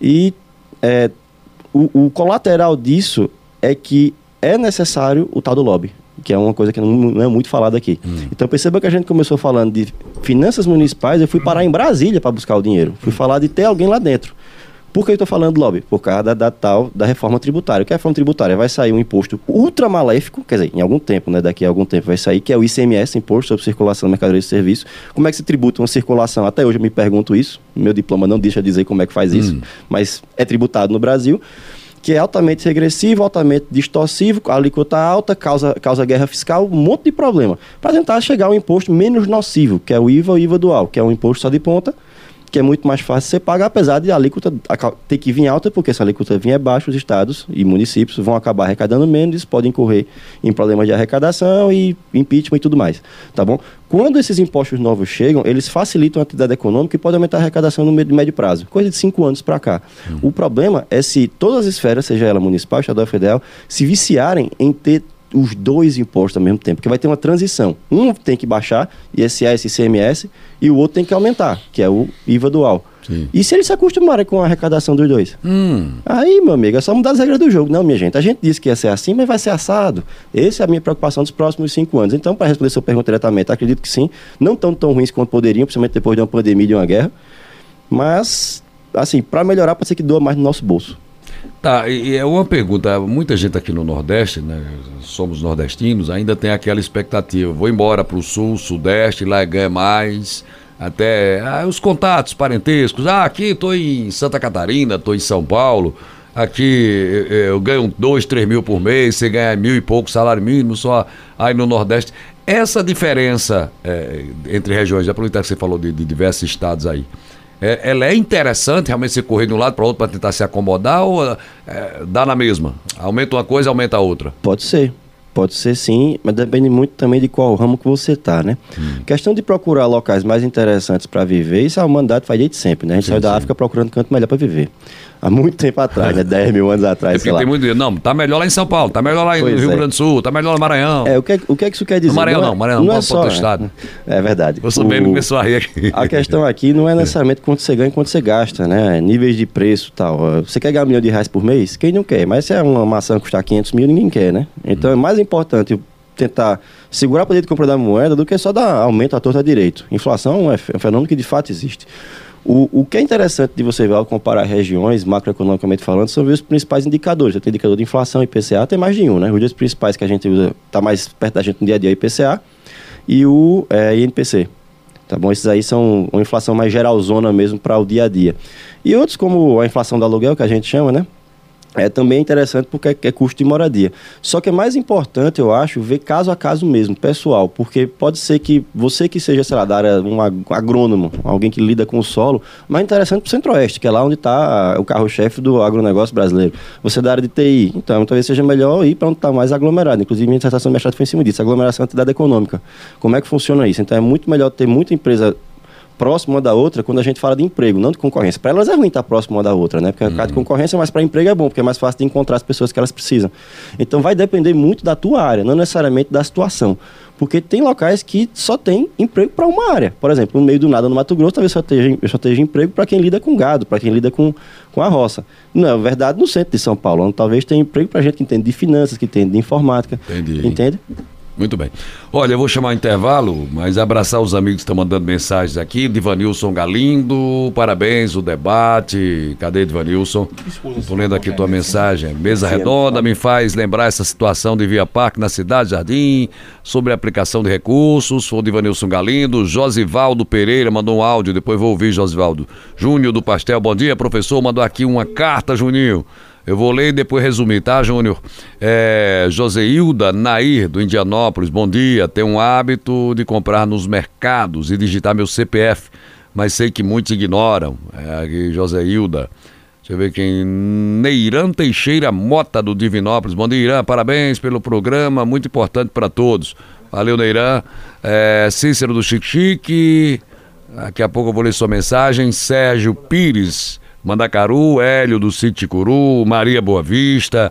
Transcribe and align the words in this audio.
E 0.01 0.33
é, 0.81 1.11
o, 1.73 2.07
o 2.07 2.11
colateral 2.11 2.77
disso 2.77 3.29
é 3.61 3.75
que 3.75 4.15
é 4.41 4.57
necessário 4.57 5.29
o 5.33 5.43
tal 5.43 5.55
do 5.55 5.63
lobby, 5.63 5.93
que 6.23 6.33
é 6.33 6.39
uma 6.39 6.55
coisa 6.55 6.73
que 6.73 6.81
não, 6.81 6.89
não 6.89 7.23
é 7.23 7.27
muito 7.27 7.49
falada 7.49 7.77
aqui. 7.77 7.99
Então 8.31 8.47
perceba 8.47 8.81
que 8.81 8.87
a 8.87 8.91
gente 8.91 9.05
começou 9.05 9.37
falando 9.37 9.73
de 9.73 9.93
finanças 10.23 10.67
municipais, 10.67 11.21
eu 11.21 11.27
fui 11.27 11.41
parar 11.41 11.65
em 11.65 11.71
Brasília 11.71 12.21
para 12.21 12.31
buscar 12.31 12.57
o 12.57 12.63
dinheiro. 12.63 12.95
Fui 13.01 13.13
falar 13.13 13.39
de 13.41 13.49
ter 13.49 13.65
alguém 13.65 13.89
lá 13.89 13.99
dentro. 13.99 14.35
Por 14.95 15.05
que 15.05 15.11
eu 15.11 15.15
estou 15.15 15.27
falando 15.27 15.59
lobby? 15.59 15.81
Por 15.81 15.99
causa 15.99 16.23
da, 16.23 16.35
da 16.35 16.51
tal 16.53 16.89
da 16.95 17.05
reforma 17.05 17.41
tributária. 17.41 17.83
O 17.83 17.87
que 17.87 17.93
é 17.93 17.95
a 17.95 17.99
reforma 17.99 18.15
tributária? 18.15 18.57
Vai 18.57 18.69
sair 18.69 18.93
um 18.93 18.99
imposto 19.01 19.41
ultra 19.49 19.89
maléfico, 19.89 20.45
quer 20.45 20.55
dizer, 20.55 20.71
em 20.73 20.81
algum 20.81 21.01
tempo, 21.01 21.33
né? 21.33 21.43
Daqui 21.43 21.65
a 21.65 21.69
algum 21.69 21.85
tempo 21.85 22.07
vai 22.07 22.17
sair, 22.17 22.41
que 22.41 22.53
é 22.53 22.57
o 22.57 22.63
ICMS, 22.63 23.19
Imposto 23.19 23.49
sobre 23.49 23.65
Circulação 23.65 24.07
de 24.07 24.13
Mercadorias 24.13 24.45
e 24.45 24.49
Serviços. 24.49 24.87
Como 25.13 25.27
é 25.27 25.33
que 25.33 25.37
se 25.37 25.43
tributa 25.43 25.83
uma 25.83 25.89
circulação? 25.89 26.47
Até 26.47 26.65
hoje 26.65 26.79
eu 26.79 26.83
me 26.83 26.91
pergunto 26.91 27.35
isso. 27.35 27.61
Meu 27.75 27.93
diploma 27.93 28.29
não 28.29 28.39
deixa 28.39 28.63
dizer 28.63 28.85
como 28.85 29.03
é 29.03 29.07
que 29.07 29.13
faz 29.13 29.35
isso, 29.35 29.61
mas 29.89 30.23
é 30.37 30.45
tributado 30.45 30.93
no 30.93 31.01
Brasil 31.01 31.41
que 32.01 32.13
é 32.13 32.19
altamente 32.19 32.67
regressivo, 32.67 33.23
altamente 33.23 33.65
distorsivo, 33.71 34.43
a 34.49 34.57
alíquota 34.57 34.99
alta, 34.99 35.35
causa, 35.35 35.75
causa 35.81 36.05
guerra 36.05 36.27
fiscal, 36.27 36.67
um 36.71 36.77
monte 36.77 37.05
de 37.05 37.13
problema. 37.13 37.59
Para 37.81 37.93
tentar 37.93 38.21
chegar 38.21 38.45
a 38.45 38.51
um 38.51 38.55
imposto 38.55 38.93
menos 38.93 39.27
nocivo, 39.27 39.81
que 39.81 39.95
é 39.95 39.99
o 39.99 40.11
IVA 40.11 40.33
ou 40.33 40.39
IVA 40.39 40.59
dual, 40.59 40.87
que 40.87 40.99
é 40.99 41.03
um 41.03 41.11
imposto 41.11 41.41
só 41.41 41.49
de 41.49 41.59
ponta, 41.59 41.95
que 42.55 42.59
é 42.61 42.62
muito 42.62 42.87
mais 42.87 43.01
fácil 43.01 43.29
você 43.29 43.40
pagar, 43.40 43.67
apesar 43.67 43.99
de 43.99 44.12
a 44.12 44.14
alíquota 44.14 44.55
ter 45.09 45.19
que 45.19 45.33
vir 45.33 45.49
alta, 45.49 45.73
porque 45.73 45.93
se 45.93 46.01
a 46.01 46.05
alíquota 46.05 46.38
vier 46.38 46.57
baixa, 46.57 46.88
os 46.88 46.95
estados 46.95 47.47
e 47.53 47.64
municípios 47.64 48.17
vão 48.19 48.37
acabar 48.37 48.67
arrecadando 48.67 49.05
menos, 49.09 49.45
podem 49.45 49.71
incorrer 49.71 50.07
em 50.40 50.53
problemas 50.53 50.87
de 50.87 50.93
arrecadação 50.93 51.73
e 51.73 51.97
impeachment 52.14 52.59
e 52.59 52.61
tudo 52.61 52.77
mais, 52.77 53.03
tá 53.35 53.45
bom? 53.45 53.59
Quando 53.88 54.21
esses 54.21 54.38
impostos 54.38 54.79
novos 54.79 55.09
chegam, 55.09 55.43
eles 55.45 55.67
facilitam 55.67 56.21
a 56.21 56.23
atividade 56.23 56.53
econômica 56.53 56.95
e 56.95 56.99
podem 56.99 57.17
aumentar 57.17 57.38
a 57.38 57.40
arrecadação 57.40 57.85
no 57.85 57.90
médio, 57.90 58.14
médio 58.14 58.33
prazo, 58.33 58.67
coisa 58.67 58.88
de 58.88 58.95
cinco 58.95 59.25
anos 59.25 59.43
para 59.43 59.59
cá. 59.59 59.83
O 60.23 60.31
problema 60.31 60.87
é 60.88 61.03
se 61.03 61.27
todas 61.27 61.67
as 61.67 61.75
esferas, 61.75 62.07
seja 62.07 62.25
ela 62.25 62.38
municipal, 62.38 62.79
estadual 62.79 63.03
ou 63.03 63.11
federal, 63.11 63.43
se 63.69 63.85
viciarem 63.85 64.49
em 64.61 64.73
ter 64.73 65.03
os 65.35 65.55
dois 65.55 65.99
impostos 65.99 66.37
ao 66.37 66.42
mesmo 66.42 66.59
tempo, 66.59 66.77
porque 66.77 66.88
vai 66.88 66.99
ter 66.99 67.09
uma 67.09 67.16
transição. 67.16 67.77
Um 67.90 68.14
tem 68.14 68.37
que 68.37 68.47
baixar, 68.47 68.88
ISS 69.16 69.64
e 69.64 69.68
ICMS, 69.68 70.31
e 70.61 70.70
o 70.70 70.77
outro 70.77 70.94
tem 70.94 71.05
que 71.05 71.12
aumentar, 71.12 71.61
que 71.73 71.83
é 71.83 71.88
o 71.88 72.09
IVA 72.27 72.49
dual. 72.49 72.85
Sim. 73.07 73.29
E 73.35 73.44
se 73.44 73.55
eles 73.55 73.66
se 73.66 73.73
acostumarem 73.73 74.25
com 74.25 74.40
a 74.40 74.47
arrecadação 74.47 74.97
dos 74.97 75.07
dois? 75.07 75.37
Hum, 75.44 75.90
Aí, 76.07 76.40
meu 76.40 76.55
amigo, 76.55 76.79
é 76.79 76.81
só 76.81 76.94
mudar 76.94 77.11
as 77.11 77.18
regras 77.18 77.38
do 77.38 77.51
jogo. 77.51 77.70
Não, 77.70 77.83
minha 77.83 77.99
gente, 77.99 78.16
a 78.16 78.20
gente 78.20 78.38
disse 78.40 78.59
que 78.61 78.70
ia 78.70 78.77
ser 78.77 78.88
assim, 78.88 79.12
mas 79.12 79.29
vai 79.29 79.38
ser 79.38 79.51
assado. 79.51 80.03
Essa 80.35 80.62
é 80.62 80.64
a 80.64 80.66
minha 80.66 80.81
preocupação 80.81 81.23
dos 81.23 81.31
próximos 81.31 81.73
cinco 81.73 81.99
anos. 81.99 82.14
Então, 82.14 82.35
para 82.35 82.47
responder 82.47 82.70
sua 82.70 82.81
pergunta 82.81 83.05
diretamente, 83.05 83.53
acredito 83.53 83.83
que 83.83 83.88
sim. 83.88 84.09
Não 84.40 84.57
tão 84.57 84.73
tão 84.73 84.92
ruins 84.92 85.11
quanto 85.11 85.29
poderiam, 85.29 85.66
principalmente 85.66 85.92
depois 85.92 86.16
de 86.16 86.23
uma 86.23 86.27
pandemia 86.27 86.64
e 86.64 86.68
de 86.68 86.75
uma 86.75 86.87
guerra. 86.87 87.12
Mas, 87.90 88.62
assim, 88.94 89.20
para 89.20 89.44
melhorar, 89.44 89.75
pode 89.75 89.88
ser 89.88 89.94
que 89.94 90.03
doa 90.03 90.20
mais 90.20 90.37
no 90.37 90.42
nosso 90.42 90.64
bolso. 90.64 90.99
Tá, 91.61 91.89
e 91.89 92.15
é 92.15 92.25
uma 92.25 92.45
pergunta. 92.45 93.01
Muita 93.01 93.37
gente 93.37 93.57
aqui 93.57 93.73
no 93.73 93.85
Nordeste, 93.85 94.41
né? 94.41 94.63
Somos 95.01 95.41
nordestinos, 95.41 96.11
ainda 96.11 96.37
tem 96.37 96.51
aquela 96.51 96.81
expectativa. 96.81 97.53
Vou 97.53 97.69
embora 97.69 98.05
para 98.05 98.17
o 98.17 98.23
Sul, 98.23 98.59
Sudeste, 98.59 99.25
lá 99.25 99.45
ganha 99.45 99.71
mais. 99.71 100.45
Até 100.79 101.41
ah, 101.41 101.67
os 101.67 101.79
contatos 101.79 102.35
parentescos. 102.35 103.07
Ah, 103.07 103.25
aqui 103.25 103.51
estou 103.51 103.75
em 103.75 104.11
Santa 104.11 104.41
Catarina, 104.41 104.97
estou 104.97 105.15
em 105.15 105.19
São 105.19 105.45
Paulo. 105.45 105.97
Aqui 106.35 107.27
eu, 107.31 107.37
eu 107.37 107.61
ganho 107.61 107.95
dois, 107.97 108.27
três 108.27 108.47
mil 108.47 108.63
por 108.63 108.81
mês, 108.81 109.17
você 109.17 109.29
ganha 109.29 109.55
mil 109.55 109.77
e 109.77 109.81
pouco 109.81 110.11
salário 110.11 110.43
mínimo 110.43 110.77
só 110.77 111.07
aí 111.39 111.55
no 111.55 111.65
Nordeste. 111.65 112.13
Essa 112.47 112.83
diferença 112.83 113.73
é, 113.83 114.25
entre 114.51 114.75
regiões, 114.75 115.09
aproveitar 115.09 115.41
que 115.41 115.47
você 115.47 115.57
falou 115.57 115.79
de, 115.79 115.93
de 115.93 116.05
diversos 116.05 116.43
estados 116.43 116.87
aí, 116.87 117.07
é, 117.61 117.90
ela 117.90 118.07
é 118.07 118.14
interessante 118.14 118.88
realmente 118.88 119.12
você 119.12 119.23
correr 119.23 119.47
de 119.47 119.55
um 119.55 119.57
lado 119.57 119.75
para 119.75 119.85
outro 119.85 119.99
para 119.99 120.09
tentar 120.09 120.33
se 120.33 120.43
acomodar 120.43 121.05
ou 121.05 121.37
é, 121.67 122.03
dá 122.07 122.27
na 122.27 122.35
mesma? 122.35 122.75
Aumenta 122.99 123.37
uma 123.37 123.45
coisa, 123.45 123.69
aumenta 123.69 123.97
a 123.97 124.01
outra? 124.01 124.33
Pode 124.43 124.62
ser. 124.62 124.93
Pode 125.33 125.55
ser 125.55 125.75
sim, 125.75 126.17
mas 126.23 126.33
depende 126.33 126.69
muito 126.69 126.93
também 126.93 127.21
de 127.21 127.27
qual 127.27 127.57
ramo 127.57 127.77
que 127.77 127.85
você 127.85 128.12
está, 128.12 128.40
né? 128.45 128.57
Hum. 128.79 129.03
Questão 129.05 129.35
de 129.35 129.43
procurar 129.43 129.87
locais 129.87 130.23
mais 130.23 130.45
interessantes 130.45 131.09
para 131.09 131.25
viver, 131.25 131.62
isso 131.62 131.81
a 131.81 131.85
humanidade 131.85 132.25
faz 132.25 132.38
desde 132.38 132.57
sempre, 132.57 132.87
né? 132.87 132.95
A 132.95 132.97
gente 132.99 133.07
sim, 133.07 133.11
saiu 133.11 133.21
da 133.21 133.35
África 133.35 133.53
procurando 133.53 133.90
canto 133.90 134.14
melhor 134.14 134.29
para 134.29 134.37
viver 134.37 134.71
há 135.25 135.31
muito 135.31 135.57
tempo 135.57 135.81
atrás, 135.81 136.15
né? 136.15 136.23
10 136.23 136.53
mil 136.53 136.71
anos 136.71 136.85
atrás. 136.85 137.17
É 137.17 137.19
porque 137.19 137.37
tem 137.39 137.47
muito 137.47 137.75
Não, 137.75 137.97
tá 137.97 138.13
melhor 138.13 138.39
lá 138.39 138.47
em 138.47 138.51
São 138.51 138.67
Paulo, 138.67 138.91
tá 138.91 139.01
melhor 139.01 139.25
lá 139.25 139.33
pois 139.39 139.55
no 139.55 139.59
Rio 139.59 139.73
é. 139.73 139.77
Grande 139.77 139.89
do 139.89 139.95
Sul, 139.95 140.21
tá 140.21 140.31
melhor 140.31 140.53
no 140.53 140.61
Maranhão. 140.61 141.07
É, 141.07 141.19
o 141.19 141.23
que, 141.23 141.33
é, 141.33 141.41
o 141.49 141.57
que 141.57 141.65
é 141.65 141.71
que 141.71 141.77
isso 141.77 141.87
quer 141.87 141.99
dizer? 141.99 142.13
No 142.13 142.17
Maranhão 142.17 142.41
não, 142.43 142.49
não 142.49 142.57
Maranhão 142.57 142.85
não, 142.85 142.97
é 142.97 143.01
só, 143.01 143.27
estado. 143.27 143.71
É 144.07 144.21
verdade. 144.21 144.61
Eu 144.63 144.71
sou 144.71 144.85
bem 144.85 145.03
começou 145.03 145.39
a 145.39 145.43
rir 145.43 145.57
aqui. 145.57 145.91
A 145.95 146.07
questão 146.07 146.45
aqui 146.45 146.73
não 146.73 146.89
é 146.89 146.95
necessariamente 146.95 147.41
quanto 147.41 147.63
você 147.63 147.75
ganha 147.75 147.89
e 147.89 147.93
quanto 147.93 148.11
você 148.11 148.21
gasta, 148.21 148.69
né? 148.69 149.01
Níveis 149.01 149.37
de 149.37 149.47
preço 149.47 149.89
e 149.89 149.93
tal. 149.93 150.19
Você 150.43 150.61
quer 150.61 150.73
ganhar 150.73 150.85
um 150.85 150.89
milhão 150.89 151.01
de 151.01 151.09
reais 151.09 151.29
por 151.29 151.43
mês? 151.43 151.77
Quem 151.77 151.93
não 151.93 152.05
quer? 152.05 152.27
Mas 152.27 152.45
se 152.45 152.53
é 152.53 152.63
uma 152.63 152.85
maçã 152.85 153.19
custar 153.19 153.43
500 153.43 153.73
mil, 153.73 153.87
ninguém 153.87 154.11
quer, 154.11 154.33
né? 154.33 154.47
Então 154.65 154.91
hum. 154.91 154.95
é 154.95 154.97
mais 154.97 155.19
importante 155.19 155.79
tentar 156.15 156.61
segurar 156.91 157.25
o 157.25 157.27
poder 157.27 157.41
de 157.41 157.49
compra 157.49 157.67
da 157.67 157.77
moeda 157.77 158.15
do 158.15 158.25
que 158.25 158.37
só 158.39 158.53
dar 158.53 158.75
aumento 158.77 159.17
à 159.17 159.21
torta 159.21 159.43
direito. 159.43 159.85
Inflação 159.91 160.53
é 160.53 160.55
um 160.55 160.79
fenômeno 160.79 161.09
que 161.09 161.17
de 161.17 161.25
fato 161.25 161.51
existe. 161.51 161.87
O, 162.45 162.69
o 162.81 162.85
que 162.85 162.99
é 162.99 163.01
interessante 163.01 163.53
de 163.57 163.63
você 163.63 163.87
ver 163.87 163.95
ao 163.95 164.05
comparar 164.05 164.43
regiões, 164.43 165.03
macroeconomicamente 165.03 165.83
falando, 165.83 166.09
são 166.09 166.25
os 166.25 166.43
principais 166.43 166.85
indicadores. 166.85 167.41
Tem 167.41 167.51
indicador 167.51 167.77
de 167.77 167.83
inflação, 167.83 168.23
IPCA, 168.23 168.67
tem 168.67 168.79
mais 168.79 168.95
de 168.95 169.09
um, 169.09 169.19
né? 169.19 169.33
Os 169.33 169.41
dois 169.41 169.53
principais 169.53 169.97
que 169.97 170.05
a 170.05 170.07
gente 170.07 170.29
usa, 170.29 170.55
está 170.67 170.81
mais 170.81 171.09
perto 171.09 171.35
da 171.35 171.43
gente 171.43 171.57
no 171.61 171.67
dia 171.67 171.77
a 171.77 171.79
dia, 171.79 171.91
IPCA 171.91 172.43
e 173.09 173.25
o 173.25 173.67
é, 173.71 173.99
INPC. 173.99 174.47
Tá 175.09 175.19
bom? 175.19 175.33
Esses 175.33 175.47
aí 175.47 175.63
são 175.63 176.09
uma 176.13 176.21
inflação 176.21 176.55
mais 176.55 176.73
geralzona 176.73 177.33
mesmo 177.33 177.59
para 177.59 177.79
o 177.79 177.85
dia 177.85 178.05
a 178.05 178.09
dia. 178.09 178.35
E 178.85 178.95
outros, 178.95 179.17
como 179.17 179.61
a 179.61 179.67
inflação 179.67 179.99
do 179.99 180.05
aluguel, 180.05 180.37
que 180.37 180.43
a 180.43 180.47
gente 180.49 180.67
chama, 180.67 180.93
né? 180.93 181.07
É 181.75 181.89
também 181.89 182.21
interessante 182.21 182.67
porque 182.71 182.89
é, 182.89 182.97
é, 183.03 183.13
custo 183.13 183.39
de 183.39 183.45
moradia. 183.45 183.93
Só 184.23 184.41
que 184.41 184.49
é 184.49 184.53
mais 184.53 184.77
importante, 184.77 185.41
eu 185.41 185.53
acho, 185.53 185.81
ver 185.81 185.99
caso 185.99 186.31
a 186.31 186.37
caso 186.37 186.65
mesmo, 186.65 186.97
pessoal, 186.97 187.49
porque 187.49 187.87
pode 187.87 188.19
ser 188.19 188.39
que 188.39 188.65
você 188.75 189.09
que 189.09 189.19
seja, 189.19 189.43
sei 189.43 189.57
lá, 189.57 189.65
da 189.65 189.77
área, 189.77 190.01
um 190.01 190.21
agrônomo, 190.51 191.11
alguém 191.23 191.51
que 191.51 191.61
lida 191.61 191.85
com 191.85 191.99
o 191.99 192.03
solo, 192.03 192.41
mais 192.69 192.85
interessante 192.85 193.21
para 193.23 193.29
o 193.29 193.31
Centro-Oeste, 193.31 193.81
que 193.81 193.87
é 193.87 193.91
lá 193.91 194.05
onde 194.05 194.15
está 194.15 194.77
o 194.79 194.85
carro-chefe 194.85 195.41
do 195.41 195.63
agronegócio 195.63 196.15
brasileiro. 196.15 196.53
Você 196.83 196.99
é 196.99 197.03
da 197.03 197.11
área 197.11 197.23
de 197.23 197.29
TI, 197.29 197.73
então 197.75 198.05
talvez 198.07 198.27
seja 198.27 198.43
melhor 198.43 198.85
ir 198.87 198.95
para 198.95 199.09
onde 199.09 199.19
está 199.19 199.33
mais 199.33 199.53
aglomerado. 199.53 200.03
Inclusive, 200.03 200.27
minha 200.27 200.39
dissertação 200.39 200.71
de 200.71 200.75
mestrado 200.75 200.95
foi 200.95 201.05
em 201.05 201.07
cima 201.07 201.25
disso, 201.25 201.43
aglomeração 201.43 201.83
é 201.83 201.85
atividade 201.85 202.11
econômica. 202.11 202.63
Como 203.01 203.17
é 203.17 203.21
que 203.21 203.27
funciona 203.27 203.67
isso? 203.67 203.81
Então 203.81 203.97
é 203.97 204.01
muito 204.01 204.31
melhor 204.31 204.51
ter 204.51 204.67
muita 204.67 204.95
empresa 204.95 205.37
próxima 205.97 206.41
da 206.41 206.55
outra 206.55 206.83
quando 206.83 206.99
a 206.99 207.03
gente 207.03 207.21
fala 207.21 207.37
de 207.37 207.43
emprego, 207.43 207.79
não 207.79 207.91
de 207.91 207.99
concorrência. 207.99 208.41
Para 208.41 208.51
elas 208.51 208.69
é 208.69 208.75
ruim 208.75 208.89
estar 208.89 209.03
próximo 209.03 209.37
uma 209.37 209.43
da 209.43 209.55
outra, 209.55 209.81
né? 209.81 209.93
Porque 209.93 210.05
uhum. 210.05 210.21
a 210.21 210.27
de 210.27 210.33
concorrência, 210.33 210.79
mas 210.79 210.91
para 210.91 211.03
emprego 211.03 211.29
é 211.29 211.35
bom, 211.35 211.49
porque 211.49 211.61
é 211.61 211.63
mais 211.63 211.79
fácil 211.79 211.99
de 211.99 212.05
encontrar 212.05 212.37
as 212.37 212.43
pessoas 212.43 212.73
que 212.73 212.79
elas 212.79 212.93
precisam. 212.93 213.31
Então 213.79 214.01
vai 214.01 214.15
depender 214.15 214.55
muito 214.55 214.85
da 214.85 214.97
tua 214.97 215.23
área, 215.23 215.45
não 215.45 215.55
necessariamente 215.55 216.13
da 216.13 216.23
situação. 216.23 216.77
Porque 217.17 217.41
tem 217.41 217.63
locais 217.63 218.03
que 218.03 218.29
só 218.35 218.59
tem 218.59 218.89
emprego 218.99 219.31
para 219.31 219.47
uma 219.47 219.73
área. 219.73 219.95
Por 220.01 220.11
exemplo, 220.11 220.41
no 220.41 220.47
meio 220.47 220.59
do 220.59 220.69
nada, 220.69 220.89
no 220.89 220.95
Mato 220.97 221.15
Grosso, 221.15 221.35
talvez 221.35 221.53
só 221.53 221.61
esteja, 221.61 221.97
só 222.09 222.17
esteja 222.17 222.43
emprego 222.43 222.73
para 222.73 222.85
quem 222.85 222.99
lida 222.99 223.21
com 223.21 223.37
gado, 223.37 223.65
para 223.65 223.79
quem 223.79 223.93
lida 223.93 224.11
com, 224.11 224.35
com 224.73 224.83
a 224.83 224.89
roça. 224.89 225.25
Não, 225.55 225.69
é 225.69 225.79
verdade, 225.79 226.19
no 226.19 226.27
centro 226.27 226.51
de 226.51 226.59
São 226.59 226.75
Paulo, 226.75 227.05
onde 227.05 227.15
talvez 227.15 227.45
tenha 227.45 227.61
emprego 227.61 227.89
para 227.89 228.03
gente 228.03 228.17
que 228.17 228.23
entende 228.25 228.43
de 228.43 228.53
finanças, 228.53 228.99
que 228.99 229.05
entende 229.05 229.31
de 229.31 229.39
informática. 229.39 230.01
Entendi. 230.09 230.47
Entende? 230.47 230.81
Muito 231.37 231.57
bem. 231.57 231.68
Olha, 232.12 232.35
eu 232.35 232.38
vou 232.38 232.47
chamar 232.47 232.68
o 232.68 232.73
intervalo, 232.73 233.49
mas 233.51 233.77
abraçar 233.77 234.20
os 234.20 234.37
amigos 234.37 234.57
que 234.57 234.62
estão 234.62 234.77
mandando 234.77 235.05
mensagens 235.05 235.57
aqui. 235.57 235.88
Divanilson 235.88 236.53
Galindo, 236.53 237.51
parabéns, 237.57 238.14
o 238.14 238.23
debate. 238.23 239.37
Cadê 239.40 239.66
Divanilson? 239.66 240.29
Estou 240.77 240.97
lendo 240.97 241.12
aqui 241.12 241.33
tua 241.33 241.49
mensagem. 241.49 242.14
Mesa 242.14 242.47
redonda 242.47 243.03
me 243.03 243.16
faz 243.16 243.55
lembrar 243.55 243.87
essa 243.87 244.05
situação 244.05 244.57
de 244.57 244.64
Via 244.64 244.87
Parque 244.87 245.18
na 245.18 245.29
cidade 245.29 245.70
Jardim, 245.70 246.29
sobre 246.62 246.92
a 246.92 246.94
aplicação 246.94 247.42
de 247.42 247.51
recursos. 247.51 248.29
Foi 248.29 248.38
o 248.38 248.42
Divanilson 248.42 248.87
Galindo. 248.87 249.44
Josivaldo 249.44 250.25
Pereira 250.25 250.70
mandou 250.70 250.99
um 250.99 251.03
áudio, 251.03 251.35
depois 251.35 251.59
vou 251.59 251.70
ouvir 251.70 251.90
Josivaldo. 251.90 252.47
Júnior 252.77 253.12
do 253.12 253.20
Pastel, 253.20 253.61
bom 253.61 253.75
dia, 253.75 253.97
professor. 253.97 254.40
Mandou 254.40 254.62
aqui 254.62 254.85
uma 254.85 255.05
carta, 255.05 255.57
Juninho. 255.57 256.07
Eu 256.47 256.59
vou 256.59 256.71
ler 256.73 256.89
e 256.89 256.93
depois 256.93 257.25
resumir, 257.25 257.63
tá, 257.63 257.83
Júnior? 257.83 258.21
É, 258.61 259.27
Joseilda 259.31 260.13
Nair, 260.13 260.69
do 260.69 260.81
Indianópolis, 260.81 261.49
bom 261.49 261.67
dia. 261.67 262.07
Tenho 262.07 262.27
um 262.27 262.41
hábito 262.41 263.15
de 263.15 263.25
comprar 263.25 263.67
nos 263.67 263.87
mercados 263.87 264.71
e 264.71 264.77
digitar 264.77 265.15
meu 265.15 265.27
CPF, 265.27 265.89
mas 266.35 266.53
sei 266.53 266.71
que 266.71 266.83
muitos 266.83 267.13
ignoram. 267.13 267.79
É 267.97 268.25
aqui, 268.25 268.53
Joseilda. 268.53 269.31
Deixa 269.81 269.95
eu 269.95 269.97
ver 269.97 270.13
quem. 270.13 270.45
Neiran 270.45 271.51
Teixeira 271.51 272.13
Mota, 272.13 272.63
do 272.63 272.75
Divinópolis. 272.75 273.35
Bom 273.35 273.49
dia, 273.49 273.59
Irã. 273.59 273.85
Parabéns 273.85 274.39
pelo 274.39 274.61
programa, 274.61 275.25
muito 275.25 275.47
importante 275.47 275.91
para 275.95 276.11
todos. 276.11 276.55
Valeu, 276.93 277.17
Neiran. 277.17 277.63
É, 278.03 278.49
Cícero 278.51 278.93
do 278.93 279.03
Chique 279.03 279.27
Chique. 279.27 280.21
Daqui 280.69 281.03
a 281.03 281.09
pouco 281.09 281.31
eu 281.31 281.33
vou 281.33 281.43
ler 281.43 281.55
sua 281.55 281.69
mensagem. 281.69 282.31
Sérgio 282.33 282.95
Pires. 282.95 283.81
Mandacaru, 284.05 284.83
Hélio 284.83 285.19
do 285.19 285.33
Sítio 285.33 285.67
Curu, 285.67 286.27
Maria 286.27 286.61
Boa 286.61 286.83
Vista, 286.83 287.51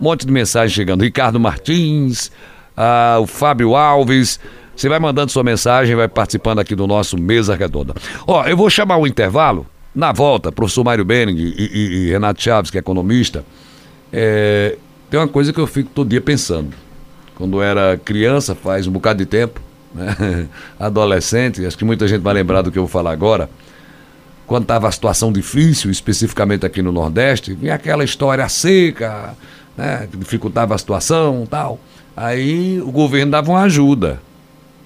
um 0.00 0.04
monte 0.04 0.24
de 0.24 0.32
mensagem 0.32 0.74
chegando. 0.74 1.02
Ricardo 1.02 1.38
Martins, 1.38 2.32
ah, 2.74 3.18
o 3.20 3.26
Fábio 3.26 3.76
Alves. 3.76 4.40
Você 4.74 4.88
vai 4.88 4.98
mandando 4.98 5.30
sua 5.30 5.44
mensagem, 5.44 5.94
vai 5.94 6.08
participando 6.08 6.58
aqui 6.58 6.74
do 6.74 6.86
nosso 6.86 7.18
Mesa 7.18 7.54
Redonda. 7.54 7.94
Ó, 8.26 8.46
eu 8.46 8.56
vou 8.56 8.70
chamar 8.70 8.96
o 8.96 9.06
intervalo. 9.06 9.66
Na 9.94 10.12
volta, 10.12 10.50
professor 10.50 10.84
Mário 10.84 11.04
Benning 11.04 11.36
e, 11.36 11.54
e, 11.58 12.06
e 12.06 12.10
Renato 12.12 12.40
Chaves, 12.40 12.70
que 12.70 12.78
é 12.78 12.80
economista, 12.80 13.44
é, 14.12 14.76
tem 15.10 15.18
uma 15.18 15.28
coisa 15.28 15.52
que 15.52 15.58
eu 15.58 15.66
fico 15.66 15.90
todo 15.92 16.08
dia 16.08 16.20
pensando. 16.20 16.70
Quando 17.34 17.60
era 17.60 18.00
criança, 18.02 18.54
faz 18.54 18.86
um 18.86 18.92
bocado 18.92 19.18
de 19.18 19.26
tempo, 19.26 19.60
né? 19.92 20.46
adolescente, 20.78 21.66
acho 21.66 21.76
que 21.76 21.84
muita 21.84 22.06
gente 22.06 22.20
vai 22.20 22.32
lembrar 22.32 22.62
do 22.62 22.70
que 22.70 22.78
eu 22.78 22.84
vou 22.84 22.90
falar 22.90 23.10
agora 23.10 23.50
quando 24.50 24.64
estava 24.64 24.88
a 24.88 24.90
situação 24.90 25.30
difícil, 25.30 25.92
especificamente 25.92 26.66
aqui 26.66 26.82
no 26.82 26.90
Nordeste, 26.90 27.54
vinha 27.54 27.72
aquela 27.72 28.02
história 28.02 28.48
seca, 28.48 29.36
né, 29.76 30.08
que 30.10 30.16
dificultava 30.16 30.74
a 30.74 30.78
situação 30.78 31.46
tal. 31.48 31.78
Aí 32.16 32.80
o 32.80 32.90
governo 32.90 33.30
dava 33.30 33.52
uma 33.52 33.62
ajuda, 33.62 34.20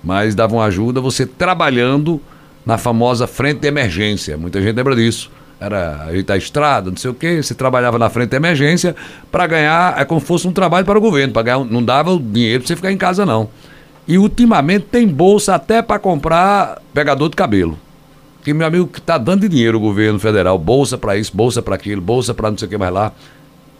mas 0.02 0.34
dava 0.34 0.56
uma 0.56 0.66
ajuda 0.66 1.00
você 1.00 1.24
trabalhando 1.24 2.20
na 2.66 2.76
famosa 2.76 3.26
frente 3.26 3.60
de 3.60 3.66
emergência. 3.66 4.36
Muita 4.36 4.60
gente 4.60 4.76
lembra 4.76 4.94
disso. 4.94 5.30
Era 5.58 6.08
ajeitar 6.08 6.34
a 6.34 6.38
estrada, 6.38 6.90
não 6.90 6.98
sei 6.98 7.10
o 7.10 7.14
quê. 7.14 7.42
Você 7.42 7.54
trabalhava 7.54 7.98
na 7.98 8.10
frente 8.10 8.28
de 8.28 8.36
emergência 8.36 8.94
para 9.32 9.46
ganhar, 9.46 9.98
é 9.98 10.04
como 10.04 10.20
se 10.20 10.26
fosse 10.26 10.46
um 10.46 10.52
trabalho 10.52 10.84
para 10.84 10.98
o 10.98 11.00
governo. 11.00 11.32
Ganhar, 11.42 11.64
não 11.64 11.82
dava 11.82 12.12
o 12.12 12.20
dinheiro 12.20 12.60
para 12.60 12.68
você 12.68 12.76
ficar 12.76 12.92
em 12.92 12.98
casa, 12.98 13.24
não. 13.24 13.48
E 14.06 14.18
ultimamente 14.18 14.88
tem 14.90 15.08
bolsa 15.08 15.54
até 15.54 15.80
para 15.80 15.98
comprar 15.98 16.82
pegador 16.92 17.30
de 17.30 17.36
cabelo. 17.36 17.78
Que 18.44 18.52
meu 18.52 18.66
amigo 18.66 18.86
que 18.86 18.98
está 18.98 19.16
dando 19.16 19.48
dinheiro 19.48 19.78
o 19.78 19.80
governo 19.80 20.18
federal, 20.18 20.58
bolsa 20.58 20.98
para 20.98 21.16
isso, 21.16 21.34
bolsa 21.34 21.62
para 21.62 21.74
aquilo, 21.74 22.02
bolsa 22.02 22.34
para 22.34 22.50
não 22.50 22.58
sei 22.58 22.66
o 22.66 22.70
que 22.70 22.76
mais 22.76 22.92
lá. 22.92 23.10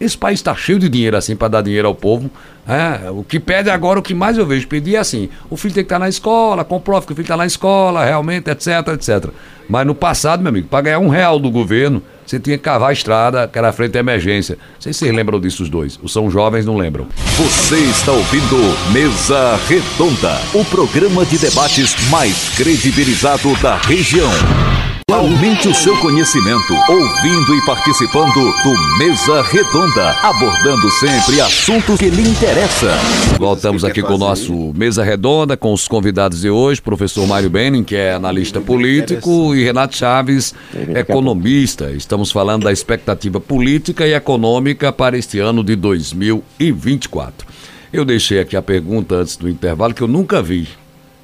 Esse 0.01 0.17
país 0.17 0.41
está 0.41 0.55
cheio 0.55 0.79
de 0.79 0.89
dinheiro 0.89 1.17
assim 1.17 1.37
para 1.37 1.49
dar 1.49 1.63
dinheiro 1.63 1.87
ao 1.87 1.95
povo. 1.95 2.31
É, 2.67 3.11
o 3.11 3.23
que 3.23 3.39
pede 3.39 3.69
agora, 3.69 4.01
o 4.01 4.03
que 4.03 4.15
mais 4.15 4.39
eu 4.39 4.47
vejo 4.47 4.67
pedir 4.67 4.97
é 4.97 4.99
assim: 4.99 5.29
o 5.51 5.57
filho 5.57 5.75
tem 5.75 5.85
que 5.85 5.87
estar 5.87 5.97
tá 5.97 5.99
na 6.01 6.09
escola, 6.09 6.65
comprove 6.65 7.07
que 7.07 7.13
o 7.13 7.15
filho 7.15 7.25
está 7.25 7.37
na 7.37 7.45
escola, 7.45 8.07
realmente, 8.07 8.51
etc, 8.51 8.89
etc. 8.95 9.31
Mas 9.69 9.87
no 9.87 9.95
passado, 9.95 10.41
meu 10.41 10.49
amigo, 10.49 10.67
para 10.67 10.81
ganhar 10.81 10.99
um 10.99 11.09
real 11.09 11.39
do 11.39 11.51
governo, 11.51 12.03
você 12.27 12.39
tinha 12.39 12.57
que 12.57 12.65
cavar 12.65 12.91
a 12.91 12.93
estrada, 12.93 13.49
que 13.49 13.59
era 13.59 13.69
a 13.69 13.73
frente 13.73 13.93
da 13.93 14.01
emergência. 14.01 14.57
Não 14.57 14.81
sei 14.81 14.93
se 14.93 15.01
vocês 15.01 15.15
lembram 15.15 15.41
disso 15.41 15.63
os 15.63 15.69
dois. 15.69 15.99
Os 16.03 16.13
são 16.13 16.31
jovens, 16.31 16.65
não 16.65 16.77
lembram. 16.77 17.07
Você 17.37 17.77
está 17.77 18.13
ouvindo 18.13 18.57
Mesa 18.93 19.59
Redonda, 19.69 20.41
o 20.55 20.65
programa 20.65 21.25
de 21.25 21.39
debates 21.39 21.95
mais 22.11 22.51
credibilizado 22.57 23.55
da 23.61 23.77
região. 23.77 24.31
Aumente 25.13 25.69
o 25.69 25.75
seu 25.75 25.95
conhecimento, 26.01 26.73
ouvindo 26.89 27.55
e 27.55 27.65
participando 27.67 28.35
do 28.35 28.99
Mesa 28.99 29.43
Redonda, 29.43 30.11
abordando 30.23 30.91
sempre 30.91 31.41
assuntos 31.41 31.99
que 31.99 32.09
lhe 32.09 32.23
interessam. 32.23 32.89
Voltamos 33.39 33.85
aqui 33.85 34.03
com 34.03 34.15
o 34.15 34.19
nosso 34.19 34.73
Mesa 34.75 35.05
Redonda, 35.05 35.57
com 35.57 35.73
os 35.73 35.87
convidados 35.87 36.41
de 36.41 36.49
hoje, 36.49 36.81
professor 36.81 37.27
Mário 37.27 37.51
Benin, 37.51 37.85
que 37.85 37.95
é 37.95 38.15
analista 38.15 38.61
político, 38.61 39.55
e 39.55 39.63
Renato 39.63 39.95
Chaves, 39.95 40.55
economista. 40.95 41.91
Estamos 41.93 42.33
falando 42.33 42.65
da 42.65 42.73
expectativa 42.73 43.39
política 43.39 44.07
e 44.07 44.15
econômica 44.15 44.91
para 44.91 45.19
este 45.19 45.39
ano 45.39 45.63
de 45.63 45.77
2024. 45.77 47.47
Eu 47.93 48.05
deixei 48.05 48.41
aqui 48.41 48.57
a 48.57 48.63
pergunta 48.63 49.17
antes 49.17 49.37
do 49.37 49.49
intervalo 49.49 49.93
que 49.93 50.03
eu 50.03 50.09
nunca 50.09 50.43
vi. 50.43 50.67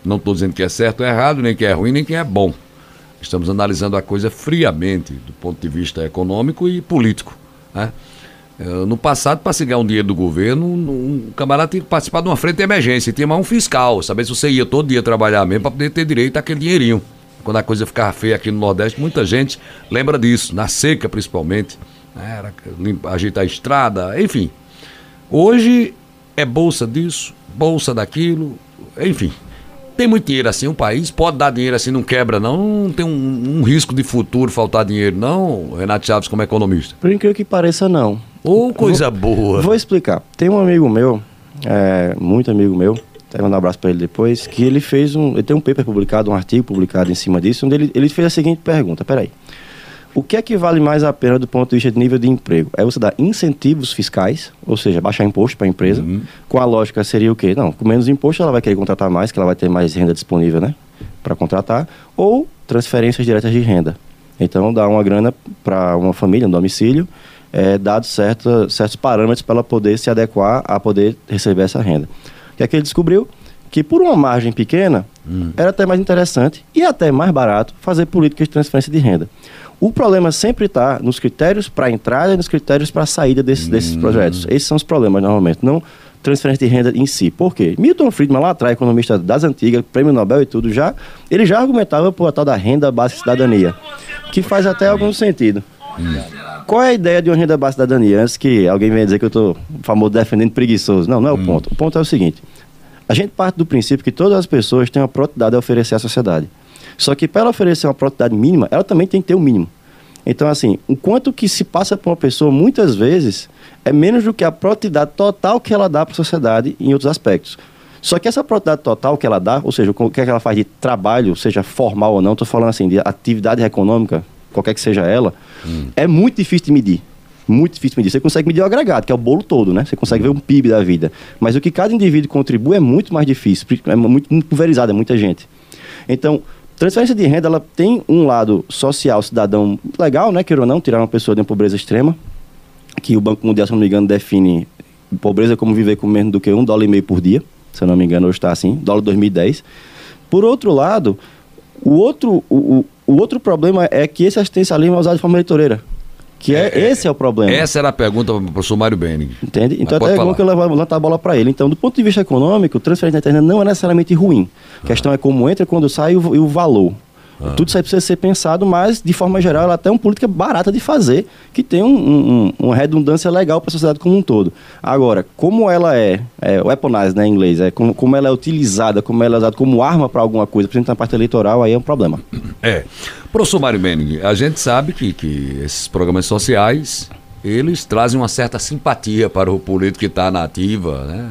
Não 0.04 0.16
estou 0.16 0.34
dizendo 0.34 0.52
que 0.52 0.62
é 0.62 0.68
certo 0.68 1.00
ou 1.00 1.06
errado, 1.06 1.42
nem 1.42 1.56
que 1.56 1.64
é 1.64 1.72
ruim, 1.72 1.92
nem 1.92 2.04
que 2.04 2.14
é 2.14 2.22
bom. 2.22 2.52
Estamos 3.20 3.50
analisando 3.50 3.96
a 3.96 4.02
coisa 4.02 4.30
friamente, 4.30 5.12
do 5.12 5.32
ponto 5.34 5.60
de 5.60 5.68
vista 5.68 6.04
econômico 6.04 6.68
e 6.68 6.80
político. 6.80 7.36
Né? 7.74 7.92
Eh, 8.58 8.64
No 8.86 8.96
passado, 8.96 9.40
para 9.40 9.52
se 9.52 9.64
ganhar 9.64 9.78
um 9.78 9.86
dinheiro 9.86 10.08
do 10.08 10.14
governo, 10.14 10.66
um 10.66 11.30
camarada 11.36 11.70
tinha 11.70 11.82
que 11.82 11.86
participar 11.88 12.20
de 12.22 12.28
uma 12.28 12.36
frente 12.36 12.56
de 12.56 12.62
emergência, 12.62 13.12
tinha 13.12 13.26
mais 13.26 13.40
um 13.40 13.44
fiscal, 13.44 14.02
saber 14.02 14.24
se 14.24 14.30
você 14.30 14.48
ia 14.50 14.64
todo 14.66 14.88
dia 14.88 15.02
trabalhar 15.02 15.44
mesmo 15.46 15.62
para 15.62 15.70
poder 15.70 15.90
ter 15.90 16.04
direito 16.04 16.36
àquele 16.38 16.60
dinheirinho. 16.60 17.02
Quando 17.44 17.56
a 17.56 17.62
coisa 17.62 17.86
ficava 17.86 18.12
feia 18.12 18.36
aqui 18.36 18.50
no 18.50 18.58
Nordeste, 18.58 19.00
muita 19.00 19.24
gente 19.24 19.58
lembra 19.90 20.18
disso, 20.18 20.54
na 20.54 20.68
seca 20.68 21.08
principalmente. 21.08 21.78
né? 22.14 22.36
Era 22.38 22.54
ajeitar 23.12 23.42
a 23.42 23.46
estrada, 23.46 24.20
enfim. 24.20 24.50
Hoje 25.30 25.94
é 26.36 26.44
bolsa 26.44 26.86
disso, 26.86 27.32
bolsa 27.54 27.94
daquilo, 27.94 28.58
enfim. 29.00 29.32
Tem 30.00 30.08
muito 30.08 30.24
dinheiro 30.24 30.48
assim, 30.48 30.66
o 30.66 30.72
país 30.72 31.10
pode 31.10 31.36
dar 31.36 31.50
dinheiro 31.50 31.76
assim, 31.76 31.90
não 31.90 32.02
quebra 32.02 32.40
não, 32.40 32.84
não 32.84 32.90
tem 32.90 33.04
um, 33.04 33.58
um 33.58 33.62
risco 33.62 33.94
de 33.94 34.02
futuro 34.02 34.50
faltar 34.50 34.82
dinheiro 34.82 35.14
não, 35.14 35.74
Renato 35.76 36.06
Chaves 36.06 36.26
como 36.26 36.40
economista. 36.40 36.94
Por 36.98 37.12
incrível 37.12 37.34
que 37.34 37.44
pareça, 37.44 37.86
não. 37.86 38.18
Ô, 38.42 38.72
coisa 38.72 39.10
boa. 39.10 39.60
Vou 39.60 39.74
explicar. 39.74 40.22
Tem 40.38 40.48
um 40.48 40.58
amigo 40.58 40.88
meu, 40.88 41.22
é, 41.66 42.16
muito 42.18 42.50
amigo 42.50 42.74
meu, 42.74 42.98
até 43.28 43.42
mandar 43.42 43.56
um 43.56 43.58
abraço 43.58 43.78
para 43.78 43.90
ele 43.90 43.98
depois, 43.98 44.46
que 44.46 44.64
ele 44.64 44.80
fez 44.80 45.14
um. 45.14 45.32
Ele 45.32 45.42
tem 45.42 45.54
um 45.54 45.60
paper 45.60 45.84
publicado, 45.84 46.30
um 46.30 46.34
artigo 46.34 46.64
publicado 46.64 47.12
em 47.12 47.14
cima 47.14 47.38
disso, 47.38 47.66
onde 47.66 47.74
ele, 47.74 47.90
ele 47.94 48.08
fez 48.08 48.26
a 48.26 48.30
seguinte 48.30 48.62
pergunta: 48.64 49.04
peraí. 49.04 49.30
O 50.12 50.22
que 50.22 50.36
é 50.36 50.42
que 50.42 50.56
vale 50.56 50.80
mais 50.80 51.04
a 51.04 51.12
pena 51.12 51.38
do 51.38 51.46
ponto 51.46 51.70
de 51.70 51.76
vista 51.76 51.90
de 51.90 51.98
nível 51.98 52.18
de 52.18 52.28
emprego? 52.28 52.70
É 52.76 52.84
você 52.84 52.98
dar 52.98 53.14
incentivos 53.16 53.92
fiscais, 53.92 54.52
ou 54.66 54.76
seja, 54.76 55.00
baixar 55.00 55.24
imposto 55.24 55.56
para 55.56 55.66
a 55.66 55.70
empresa. 55.70 56.04
Com 56.48 56.58
a 56.58 56.64
lógica 56.64 57.04
seria 57.04 57.30
o 57.30 57.36
quê? 57.36 57.54
Não, 57.54 57.70
com 57.70 57.86
menos 57.86 58.08
imposto 58.08 58.42
ela 58.42 58.50
vai 58.50 58.60
querer 58.60 58.74
contratar 58.74 59.08
mais, 59.08 59.30
que 59.30 59.38
ela 59.38 59.46
vai 59.46 59.54
ter 59.54 59.68
mais 59.68 59.94
renda 59.94 60.12
disponível, 60.12 60.60
né? 60.60 60.74
Para 61.22 61.36
contratar. 61.36 61.88
Ou 62.16 62.48
transferências 62.66 63.24
diretas 63.24 63.52
de 63.52 63.60
renda. 63.60 63.96
Então, 64.38 64.72
dar 64.72 64.88
uma 64.88 65.02
grana 65.02 65.32
para 65.62 65.96
uma 65.96 66.12
família, 66.12 66.48
um 66.48 66.50
domicílio, 66.50 67.06
é, 67.52 67.78
dados 67.78 68.08
certa, 68.08 68.68
certos 68.68 68.96
parâmetros 68.96 69.42
para 69.42 69.56
ela 69.56 69.64
poder 69.64 69.98
se 69.98 70.08
adequar 70.10 70.62
a 70.64 70.80
poder 70.80 71.16
receber 71.28 71.62
essa 71.62 71.80
renda. 71.80 72.08
O 72.52 72.56
que 72.56 72.62
é 72.62 72.66
que 72.66 72.74
ele 72.74 72.82
descobriu? 72.82 73.28
Que 73.70 73.84
por 73.84 74.00
uma 74.02 74.16
margem 74.16 74.50
pequena, 74.50 75.06
era 75.56 75.70
até 75.70 75.86
mais 75.86 76.00
interessante 76.00 76.64
e 76.74 76.82
até 76.82 77.12
mais 77.12 77.30
barato 77.30 77.72
fazer 77.80 78.06
políticas 78.06 78.48
de 78.48 78.52
transferência 78.52 78.90
de 78.90 78.98
renda. 78.98 79.28
O 79.80 79.90
problema 79.90 80.30
sempre 80.30 80.66
está 80.66 80.98
nos 81.00 81.18
critérios 81.18 81.68
para 81.68 81.90
entrada 81.90 82.34
e 82.34 82.36
nos 82.36 82.48
critérios 82.48 82.90
para 82.90 83.06
saída 83.06 83.42
desses, 83.42 83.66
desses 83.66 83.96
projetos. 83.96 84.46
Esses 84.50 84.68
são 84.68 84.76
os 84.76 84.82
problemas, 84.82 85.22
normalmente, 85.22 85.60
não 85.62 85.82
transferência 86.22 86.68
de 86.68 86.74
renda 86.74 86.92
em 86.94 87.06
si. 87.06 87.30
Por 87.30 87.54
quê? 87.54 87.74
Milton 87.78 88.10
Friedman, 88.10 88.42
lá 88.42 88.50
atrás, 88.50 88.74
economista 88.74 89.18
das 89.18 89.42
antigas, 89.44 89.82
prêmio 89.92 90.12
Nobel 90.12 90.42
e 90.42 90.46
tudo, 90.46 90.70
já, 90.70 90.94
ele 91.30 91.46
já 91.46 91.58
argumentava 91.58 92.12
por 92.12 92.26
a 92.26 92.32
tal 92.32 92.44
da 92.44 92.54
renda 92.56 92.92
de 92.92 93.08
cidadania, 93.08 93.74
que 94.30 94.42
faz 94.42 94.66
até 94.66 94.88
algum 94.88 95.12
sentido. 95.12 95.62
Qual 96.66 96.82
é 96.82 96.90
a 96.90 96.92
ideia 96.92 97.22
de 97.22 97.30
uma 97.30 97.36
renda 97.36 97.56
de 97.56 97.72
cidadania? 97.72 98.22
Antes 98.22 98.36
que 98.36 98.68
alguém 98.68 98.90
venha 98.90 99.04
dizer 99.04 99.18
que 99.18 99.24
eu 99.24 99.28
estou 99.28 99.56
famoso 99.82 100.10
defendendo 100.10 100.52
preguiçoso. 100.52 101.08
Não, 101.08 101.20
não 101.20 101.28
é 101.30 101.32
o 101.32 101.38
ponto. 101.38 101.68
O 101.72 101.74
ponto 101.74 101.98
é 101.98 102.00
o 102.00 102.04
seguinte: 102.04 102.42
a 103.08 103.14
gente 103.14 103.30
parte 103.30 103.56
do 103.56 103.66
princípio 103.66 104.04
que 104.04 104.12
todas 104.12 104.38
as 104.38 104.46
pessoas 104.46 104.88
têm 104.88 105.02
uma 105.02 105.08
propriedade 105.08 105.56
a 105.56 105.58
oferecer 105.58 105.94
à 105.94 105.98
sociedade. 105.98 106.48
Só 107.00 107.14
que 107.14 107.26
para 107.26 107.40
ela 107.40 107.50
oferecer 107.50 107.86
uma 107.86 107.94
propriedade 107.94 108.34
mínima, 108.34 108.68
ela 108.70 108.84
também 108.84 109.06
tem 109.06 109.22
que 109.22 109.28
ter 109.28 109.34
o 109.34 109.40
mínimo. 109.40 109.66
Então, 110.26 110.46
assim, 110.46 110.78
o 110.86 110.94
quanto 110.94 111.32
que 111.32 111.48
se 111.48 111.64
passa 111.64 111.96
para 111.96 112.10
uma 112.10 112.16
pessoa, 112.16 112.50
muitas 112.50 112.94
vezes, 112.94 113.48
é 113.82 113.90
menos 113.90 114.22
do 114.22 114.34
que 114.34 114.44
a 114.44 114.52
propriedade 114.52 115.12
total 115.16 115.58
que 115.58 115.72
ela 115.72 115.88
dá 115.88 116.04
para 116.04 116.12
a 116.12 116.14
sociedade 116.14 116.76
em 116.78 116.92
outros 116.92 117.10
aspectos. 117.10 117.56
Só 118.02 118.18
que 118.18 118.28
essa 118.28 118.44
propriedade 118.44 118.82
total 118.82 119.16
que 119.16 119.26
ela 119.26 119.38
dá, 119.38 119.62
ou 119.64 119.72
seja, 119.72 119.90
o 119.90 120.10
que 120.10 120.20
é 120.20 120.24
que 120.24 120.30
ela 120.30 120.40
faz 120.40 120.58
de 120.58 120.64
trabalho, 120.64 121.34
seja 121.34 121.62
formal 121.62 122.12
ou 122.12 122.20
não, 122.20 122.32
estou 122.32 122.46
falando 122.46 122.68
assim, 122.68 122.86
de 122.86 122.98
atividade 122.98 123.62
econômica, 123.62 124.22
qualquer 124.52 124.74
que 124.74 124.80
seja 124.82 125.00
ela, 125.00 125.32
é 125.96 126.06
muito 126.06 126.36
difícil 126.36 126.66
de 126.66 126.72
medir. 126.72 127.02
Muito 127.48 127.72
difícil 127.72 127.94
de 127.94 128.00
medir. 128.00 128.10
Você 128.10 128.20
consegue 128.20 128.46
medir 128.46 128.60
o 128.60 128.64
agregado, 128.66 129.06
que 129.06 129.12
é 129.12 129.14
o 129.14 129.18
bolo 129.18 129.42
todo, 129.42 129.72
né? 129.72 129.86
Você 129.86 129.96
consegue 129.96 130.22
ver 130.22 130.28
um 130.28 130.38
PIB 130.38 130.68
da 130.68 130.84
vida. 130.84 131.10
Mas 131.40 131.56
o 131.56 131.62
que 131.62 131.70
cada 131.70 131.94
indivíduo 131.94 132.28
contribui 132.28 132.76
é 132.76 132.80
muito 132.80 133.14
mais 133.14 133.26
difícil, 133.26 133.66
é 133.86 133.96
muito, 133.96 134.30
muito 134.30 134.46
pulverizado, 134.46 134.92
é 134.92 134.94
muita 134.94 135.16
gente. 135.16 135.48
Então, 136.06 136.42
transferência 136.80 137.14
de 137.14 137.26
renda, 137.26 137.46
ela 137.46 137.60
tem 137.60 138.02
um 138.08 138.24
lado 138.24 138.64
social, 138.66 139.20
cidadão 139.20 139.78
legal, 139.98 140.32
né? 140.32 140.42
Queira 140.42 140.62
ou 140.62 140.66
não, 140.66 140.80
tirar 140.80 140.98
uma 140.98 141.06
pessoa 141.06 141.34
de 141.34 141.42
uma 141.42 141.44
pobreza 141.44 141.76
extrema, 141.76 142.16
que 143.02 143.18
o 143.18 143.20
Banco 143.20 143.46
Mundial, 143.46 143.66
se 143.66 143.72
não 143.72 143.78
me 143.78 143.86
engano, 143.86 144.08
define 144.08 144.66
pobreza 145.20 145.58
como 145.58 145.74
viver 145.74 145.96
com 145.96 146.06
menos 146.06 146.32
do 146.32 146.40
que 146.40 146.50
um 146.50 146.64
dólar 146.64 146.84
e 146.84 146.88
meio 146.88 147.02
por 147.02 147.20
dia, 147.20 147.42
se 147.70 147.84
não 147.84 147.94
me 147.96 148.06
engano, 148.06 148.28
hoje 148.28 148.38
está 148.38 148.50
assim, 148.50 148.76
dólar 148.76 149.02
2010. 149.02 149.62
Por 150.30 150.42
outro 150.42 150.72
lado, 150.72 151.18
o 151.82 151.90
outro, 151.90 152.42
o, 152.48 152.56
o, 152.56 152.84
o 153.06 153.20
outro 153.20 153.38
problema 153.38 153.86
é 153.90 154.06
que 154.06 154.24
esse 154.24 154.38
assistencialismo 154.38 154.96
é 154.96 154.98
usado 154.98 155.16
de 155.16 155.20
forma 155.20 155.36
eleitoreira. 155.36 155.82
Que 156.40 156.56
é, 156.56 156.90
esse 156.90 157.06
é 157.06 157.10
o 157.10 157.14
problema. 157.14 157.52
Essa 157.52 157.78
era 157.78 157.90
a 157.90 157.92
pergunta 157.92 158.32
para 158.32 158.42
o 158.42 158.52
professor 158.52 158.74
Mário 158.74 158.96
Benning. 158.96 159.30
Entende? 159.42 159.76
Então 159.78 159.96
até 159.96 160.06
é 160.06 160.10
bom 160.10 160.16
falar. 160.16 160.34
que 160.34 160.40
eu 160.40 160.46
levantar 160.46 160.96
a 160.96 160.98
bola 160.98 161.18
para 161.18 161.36
ele. 161.36 161.50
Então, 161.50 161.68
do 161.68 161.76
ponto 161.76 161.94
de 161.94 162.02
vista 162.02 162.22
econômico, 162.22 162.80
transferência 162.80 163.20
da 163.20 163.30
internet 163.30 163.46
não 163.46 163.60
é 163.60 163.64
necessariamente 163.66 164.14
ruim. 164.14 164.48
A 164.82 164.86
questão 164.86 165.12
é 165.12 165.18
como 165.18 165.48
entra, 165.50 165.66
quando 165.66 165.86
sai 165.88 166.14
e 166.14 166.16
o, 166.16 166.34
e 166.34 166.38
o 166.38 166.48
valor. 166.48 166.94
Tudo 167.56 167.68
isso 167.68 167.76
aí 167.76 167.82
precisa 167.82 168.00
ser 168.00 168.16
pensado, 168.16 168.66
mas 168.66 169.00
de 169.02 169.12
forma 169.12 169.40
geral 169.40 169.64
ela 169.64 169.74
até 169.74 169.88
é 169.88 169.92
uma 169.92 169.98
política 169.98 170.28
barata 170.28 170.70
de 170.70 170.78
fazer, 170.80 171.26
que 171.52 171.62
tem 171.62 171.82
um- 171.82 171.86
um- 171.88 172.30
um- 172.60 172.66
uma 172.66 172.76
redundância 172.76 173.30
legal 173.30 173.60
para 173.60 173.70
a 173.70 173.72
sociedade 173.72 173.98
como 173.98 174.16
um 174.16 174.22
todo. 174.22 174.52
Agora, 174.82 175.24
como 175.36 175.70
ela 175.70 175.96
é, 175.96 176.20
é 176.40 176.62
weaponized 176.62 177.16
né, 177.16 177.26
em 177.26 177.32
inglês, 177.32 177.60
é 177.60 177.70
como, 177.70 177.94
como 177.94 178.14
ela 178.16 178.28
é 178.28 178.30
utilizada, 178.30 179.00
como 179.00 179.24
ela 179.24 179.36
é 179.36 179.38
usada 179.38 179.56
como 179.56 179.82
arma 179.82 180.08
para 180.08 180.20
alguma 180.20 180.46
coisa, 180.46 180.68
por 180.68 180.74
exemplo, 180.74 180.90
na 180.90 180.96
parte 180.96 181.14
eleitoral, 181.14 181.62
aí 181.62 181.72
é 181.72 181.78
um 181.78 181.82
problema. 181.82 182.20
É. 182.62 182.84
Professor 183.32 183.58
Mário 183.58 183.78
Benning, 183.80 184.20
a 184.20 184.34
gente 184.34 184.60
sabe 184.60 184.92
que, 184.92 185.12
que 185.14 185.60
esses 185.64 185.88
programas 185.88 186.26
sociais, 186.26 187.08
eles 187.42 187.84
trazem 187.86 188.20
uma 188.20 188.28
certa 188.28 188.58
simpatia 188.58 189.30
para 189.30 189.50
o 189.50 189.58
político 189.58 190.00
que 190.00 190.06
está 190.06 190.30
na 190.30 190.44
ativa, 190.44 191.04
né? 191.04 191.30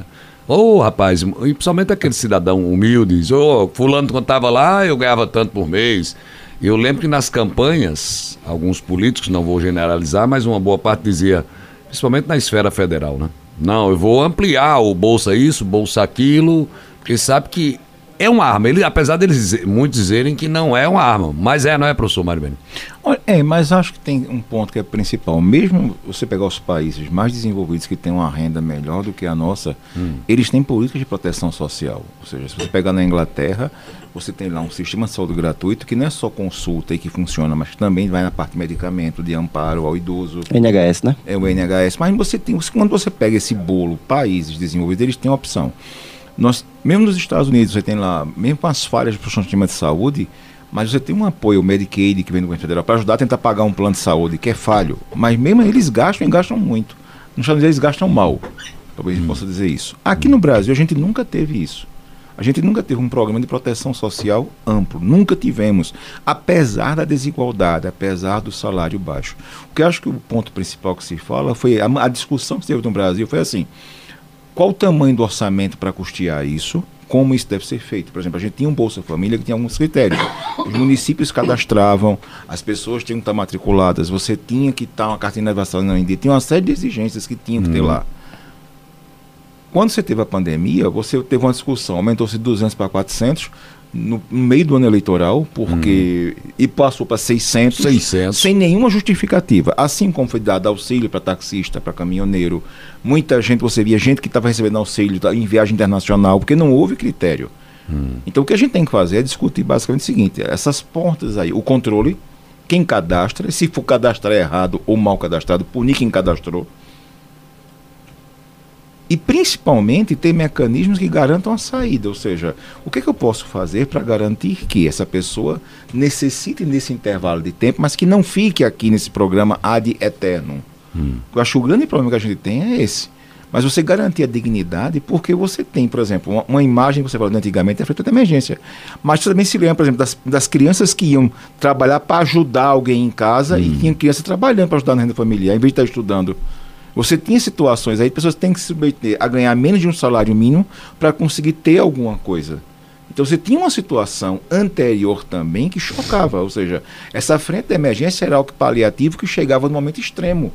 Ô, 0.52 0.80
rapaz, 0.80 1.22
e 1.22 1.54
principalmente 1.54 1.94
aquele 1.94 2.16
cidadão 2.16 2.66
humilde, 2.74 3.20
diz, 3.20 3.30
ô, 3.30 3.70
fulano 3.72 4.08
quando 4.08 4.24
estava 4.24 4.50
lá, 4.50 4.84
eu 4.84 4.98
ganhava 4.98 5.28
tanto 5.28 5.52
por 5.52 5.68
mês. 5.68 6.16
Eu 6.60 6.76
lembro 6.76 7.02
que 7.02 7.08
nas 7.08 7.30
campanhas, 7.30 8.36
alguns 8.44 8.82
políticos, 8.82 9.30
não 9.30 9.44
vou 9.44 9.62
generalizar, 9.62 10.28
mas 10.28 10.48
uma 10.48 10.60
boa 10.60 10.80
parte 10.80 11.04
dizia, 11.04 11.46
principalmente 11.86 12.28
na 12.28 12.36
esfera 12.36 12.72
federal, 12.72 13.20
né? 13.20 13.30
Não, 13.60 13.92
eu 13.92 13.98
vou 13.98 14.24
ampliar 14.24 14.80
o 14.80 14.92
bolsa 14.96 15.36
isso, 15.36 15.64
bolsa 15.64 16.02
aquilo, 16.02 16.68
porque 16.98 17.16
sabe 17.16 17.48
que 17.50 17.80
é 18.20 18.30
uma 18.30 18.46
arma. 18.46 18.70
Ele, 18.70 18.84
apesar 18.84 19.16
deles 19.18 19.36
dizer- 19.38 19.66
muitos 19.66 19.98
dizerem 20.00 20.36
que 20.36 20.48
não 20.48 20.76
é 20.78 20.88
uma 20.88 21.02
arma, 21.02 21.34
mas 21.36 21.66
é, 21.66 21.78
não 21.78 21.88
é, 21.88 21.94
professor 21.94 22.24
Mário? 22.24 22.52
Olha, 23.04 23.20
É, 23.26 23.42
mas 23.42 23.72
acho 23.72 23.94
que 23.94 24.00
tem 24.00 24.26
um 24.30 24.42
ponto 24.42 24.74
que 24.74 24.80
é 24.80 24.84
principal. 24.84 25.40
Mesmo 25.42 25.96
você 26.06 26.26
pegar 26.26 26.46
os 26.46 26.60
países 26.60 27.10
mais 27.10 27.32
desenvolvidos 27.32 27.88
que 27.88 27.96
têm 27.96 28.12
uma 28.12 28.30
renda 28.30 28.60
melhor 28.62 29.04
do 29.04 29.14
que 29.14 29.26
a 29.26 29.34
nossa, 29.34 29.76
eles 30.28 30.50
têm 30.50 30.62
políticas 30.62 31.00
de 31.00 31.06
proteção 31.06 31.52
social. 31.52 32.04
Ou 32.20 32.28
seja, 32.28 32.50
se 32.50 32.56
você 32.56 32.68
pegar 32.68 32.92
na 32.92 33.04
Inglaterra, 33.04 33.72
você 34.14 34.32
tem 34.32 34.50
lá 34.50 34.62
um 34.62 34.70
sistema 34.72 35.06
de 35.06 35.14
saúde 35.14 35.34
gratuito 35.34 35.86
que 35.86 35.96
não 35.96 36.06
é 36.08 36.10
só 36.10 36.30
consulta 36.30 36.94
e 36.94 36.98
que 36.98 37.08
funciona, 37.10 37.56
mas 37.56 37.76
também 37.76 38.10
vai 38.10 38.24
na 38.24 38.32
parte 38.32 38.52
de 38.54 38.58
medicamento, 38.58 39.22
de 39.24 39.34
amparo 39.34 39.86
ao 39.86 39.96
idoso. 39.96 40.42
NHS, 40.52 41.04
né? 41.04 41.16
É 41.26 41.38
o 41.38 41.48
NHS. 41.48 41.98
Mas 41.98 42.16
você 42.18 42.38
tem, 42.40 42.58
quando 42.74 42.90
você 42.90 43.10
pega 43.10 43.38
esse 43.38 43.54
bolo, 43.56 43.98
países 44.08 44.58
desenvolvidos, 44.58 45.02
eles 45.04 45.16
têm 45.16 45.30
uma 45.30 45.36
opção. 45.36 45.72
Nós, 46.40 46.66
mesmo 46.82 47.06
nos 47.06 47.18
Estados 47.18 47.50
Unidos, 47.50 47.74
você 47.74 47.82
tem 47.82 47.96
lá, 47.96 48.26
mesmo 48.38 48.60
com 48.60 48.68
as 48.68 48.86
falhas 48.86 49.18
do 49.18 49.30
sistema 49.30 49.66
de 49.66 49.74
saúde, 49.74 50.26
mas 50.72 50.90
você 50.90 51.00
tem 51.00 51.14
um 51.14 51.26
apoio, 51.26 51.60
o 51.60 51.64
Medicaid, 51.64 52.24
que 52.24 52.32
vem 52.32 52.42
do 52.42 52.46
governo 52.46 52.62
federal, 52.62 52.84
para 52.84 52.96
ajudar 52.96 53.16
a 53.16 53.18
tentar 53.18 53.38
pagar 53.38 53.64
um 53.64 53.74
plano 53.74 53.92
de 53.92 54.00
saúde 54.00 54.38
que 54.38 54.50
é 54.50 54.54
falho. 54.54 54.98
Mas 55.14 55.38
mesmo 55.38 55.62
eles 55.62 55.90
gastam 55.90 56.26
e 56.26 56.32
gastam 56.32 56.56
muito. 56.56 56.96
Nos 57.36 57.44
Estados 57.44 57.62
Unidos 57.62 57.66
eles 57.66 57.80
gastam 57.80 58.08
mal. 58.08 58.40
Talvez 58.96 59.18
gente 59.18 59.28
possa 59.28 59.46
dizer 59.46 59.68
isso. 59.68 59.98
Aqui 60.04 60.30
no 60.30 60.40
Brasil 60.40 60.72
a 60.72 60.76
gente 60.76 60.96
nunca 60.96 61.26
teve 61.26 61.62
isso. 61.62 61.86
A 62.38 62.44
gente 62.44 62.62
nunca 62.62 62.82
teve 62.82 63.02
um 63.02 63.10
programa 63.10 63.42
de 63.42 63.48
proteção 63.48 63.94
social 63.94 64.48
amplo. 64.66 64.98
Nunca 65.02 65.36
tivemos. 65.36 65.94
Apesar 66.26 66.96
da 66.96 67.04
desigualdade, 67.04 67.86
apesar 67.86 68.40
do 68.40 68.50
salário 68.50 68.98
baixo. 68.98 69.36
O 69.70 69.76
que 69.76 69.82
eu 69.82 69.88
acho 69.88 70.02
que 70.02 70.08
o 70.08 70.14
ponto 70.14 70.54
principal 70.54 70.96
que 70.96 71.04
se 71.04 71.18
fala 71.18 71.54
foi 71.54 71.82
a, 71.82 71.86
a 71.86 72.08
discussão 72.08 72.58
que 72.58 72.66
se 72.66 72.72
teve 72.72 72.82
no 72.82 72.92
Brasil 72.92 73.28
foi 73.28 73.40
assim: 73.40 73.68
qual 74.60 74.72
o 74.72 74.74
tamanho 74.74 75.16
do 75.16 75.24
orçamento 75.24 75.78
para 75.78 75.94
custear 75.94 76.46
isso? 76.46 76.84
como 77.08 77.34
isso 77.34 77.48
deve 77.48 77.66
ser 77.66 77.80
feito. 77.80 78.12
Por 78.12 78.20
exemplo, 78.20 78.38
a 78.38 78.40
gente 78.40 78.54
tinha 78.54 78.70
um 78.70 78.74
Bolsa 78.74 79.02
Família 79.02 79.36
que 79.36 79.44
tinha 79.44 79.56
alguns 79.56 79.78
critérios. 79.78 80.20
Os 80.60 80.74
municípios 80.74 81.32
cadastravam, 81.32 82.20
as 82.48 82.62
pessoas 82.62 83.04
tinham 83.04 83.18
que 83.18 83.24
estar 83.24 83.34
matriculadas, 83.34 84.10
você 84.10 84.38
tinha 84.38 84.72
que 84.72 84.84
estar 84.84 85.08
uma 85.08 85.18
carteira 85.18 85.50
de 85.50 85.56
vacinação 85.56 85.98
em 85.98 86.04
dia, 86.04 86.18
tinha 86.18 86.32
uma 86.32 86.40
série 86.40 86.66
de 86.66 86.72
exigências 86.72 87.26
que 87.26 87.36
tinham 87.36 87.64
que 87.64 87.70
ter 87.70 87.82
lá. 87.82 88.06
Quando 89.72 89.90
você 89.90 90.04
teve 90.04 90.22
a 90.22 90.26
pandemia, 90.26 90.88
você 90.88 91.20
teve 91.24 91.44
uma 91.44 91.52
discussão, 91.52 91.96
aumentou-se 91.96 92.38
de 92.38 92.44
200 92.44 92.76
para 92.76 92.90
400 92.90 93.50
no, 93.94 94.22
meio 94.30 94.66
do 94.66 94.76
ano 94.76 94.86
eleitoral, 94.86 95.48
porque 95.54 96.36
e 96.58 96.68
passou 96.68 97.06
para 97.06 97.18
600, 97.18 97.78
600. 97.80 98.38
sem 98.38 98.54
nenhuma 98.54 98.90
justificativa. 98.90 99.74
Assim 99.76 100.12
como 100.12 100.28
foi 100.28 100.40
dado 100.40 100.68
auxílio 100.68 101.10
para 101.10 101.20
taxista, 101.20 101.82
para 101.82 101.94
caminhoneiro, 101.94 102.64
muita 103.04 103.42
gente, 103.42 103.62
você 103.62 103.84
via 103.84 103.98
gente 103.98 104.22
que 104.22 104.28
estava 104.28 104.48
recebendo 104.48 104.78
auxílio 104.78 105.20
em 105.34 105.46
viagem 105.46 105.74
internacional, 105.74 106.40
porque 106.40 106.56
não 106.56 106.72
houve 106.72 106.96
critério. 106.96 107.50
Então 108.26 108.44
o 108.44 108.46
que 108.46 108.54
a 108.54 108.58
gente 108.58 108.72
tem 108.72 108.86
que 108.86 108.92
fazer 108.92 109.18
é 109.18 109.22
discutir 109.22 109.64
basicamente 109.64 110.02
o 110.02 110.06
seguinte: 110.06 110.42
essas 110.42 110.82
portas 110.82 111.38
aí, 111.38 111.52
o 111.52 111.62
controle, 111.62 112.16
quem 112.68 112.86
cadastra, 112.86 113.50
se 113.52 113.68
for 113.68 113.82
cadastrar 113.82 114.34
errado 114.34 114.80
ou 114.86 114.96
mal 114.96 115.18
cadastrado, 115.18 115.66
punir 115.66 115.96
quem 115.96 116.10
cadastrou. 116.10 116.68
E 119.10 119.18
principalmente 119.18 120.16
ter 120.16 120.34
mecanismos 120.34 121.00
que 121.00 121.08
garantam 121.08 121.52
a 121.52 121.58
saída, 121.58 122.08
ou 122.08 122.14
seja, 122.14 122.56
o 122.86 122.92
que, 122.92 123.00
é 123.00 123.02
que 123.02 123.08
eu 123.08 123.14
posso 123.14 123.46
fazer 123.46 123.88
para 123.88 124.02
garantir 124.02 124.68
que 124.68 124.88
essa 124.88 125.06
pessoa 125.06 125.60
necessite 125.92 126.64
nesse 126.64 126.94
intervalo 126.94 127.42
de 127.42 127.52
tempo, 127.52 127.82
mas 127.82 127.96
que 127.96 128.06
não 128.06 128.22
fique 128.22 128.64
aqui 128.64 128.92
nesse 128.92 129.10
programa 129.10 129.60
ad 129.64 129.98
eterno. 130.00 130.64
Eu 131.36 131.42
acho 131.42 131.54
que 131.54 131.58
o 131.58 131.62
grande 131.62 131.88
problema 131.88 132.12
que 132.12 132.18
a 132.18 132.20
gente 132.20 132.36
tem 132.36 132.62
é 132.62 132.82
esse. 132.82 133.10
Mas 133.52 133.64
você 133.64 133.82
garantir 133.82 134.24
a 134.24 134.28
dignidade 134.28 135.00
porque 135.00 135.34
você 135.34 135.64
tem, 135.64 135.88
por 135.88 136.00
exemplo, 136.00 136.32
uma, 136.32 136.46
uma 136.48 136.64
imagem 136.64 137.04
que 137.04 137.10
você 137.10 137.18
falou 137.18 137.32
de 137.32 137.38
antigamente 137.38 137.82
é 137.82 137.86
feita 137.86 138.04
de 138.04 138.10
emergência. 138.10 138.60
Mas 139.02 139.22
você 139.22 139.30
também 139.32 139.46
se 139.46 139.58
lembra, 139.58 139.76
por 139.76 139.84
exemplo, 139.84 139.98
das, 139.98 140.18
das 140.24 140.48
crianças 140.48 140.94
que 140.94 141.06
iam 141.06 141.32
trabalhar 141.60 142.00
para 142.00 142.22
ajudar 142.22 142.66
alguém 142.66 143.04
em 143.04 143.10
casa 143.10 143.60
e 143.60 143.76
tinham 143.78 143.96
crianças 143.96 144.22
trabalhando 144.22 144.70
para 144.70 144.78
ajudar 144.78 144.96
na 144.96 145.02
renda 145.02 145.16
familiar, 145.16 145.56
em 145.56 145.60
vez 145.60 145.74
de 145.74 145.82
estar 145.82 145.84
estudando. 145.84 146.36
Você 146.96 147.18
tinha 147.18 147.40
situações 147.40 148.00
aí, 148.00 148.10
pessoas 148.10 148.36
têm 148.36 148.54
que 148.54 148.60
se 148.60 148.68
submeter 148.68 149.18
a 149.20 149.28
ganhar 149.28 149.56
menos 149.56 149.80
de 149.80 149.88
um 149.88 149.94
salário 149.94 150.34
mínimo 150.34 150.66
para 151.00 151.14
conseguir 151.14 151.54
ter 151.54 151.78
alguma 151.78 152.18
coisa. 152.18 152.62
Então 153.12 153.26
você 153.26 153.38
tinha 153.38 153.60
uma 153.60 153.70
situação 153.70 154.40
anterior 154.52 155.24
também 155.24 155.70
que 155.70 155.80
chocava, 155.80 156.42
ou 156.42 156.50
seja, 156.50 156.84
essa 157.14 157.40
frente 157.40 157.68
de 157.68 157.74
emergência 157.74 158.26
era 158.26 158.36
algo 158.36 158.54
paliativo 158.54 159.18
que 159.18 159.28
chegava 159.28 159.68
no 159.68 159.74
momento 159.74 160.00
extremo. 160.00 160.52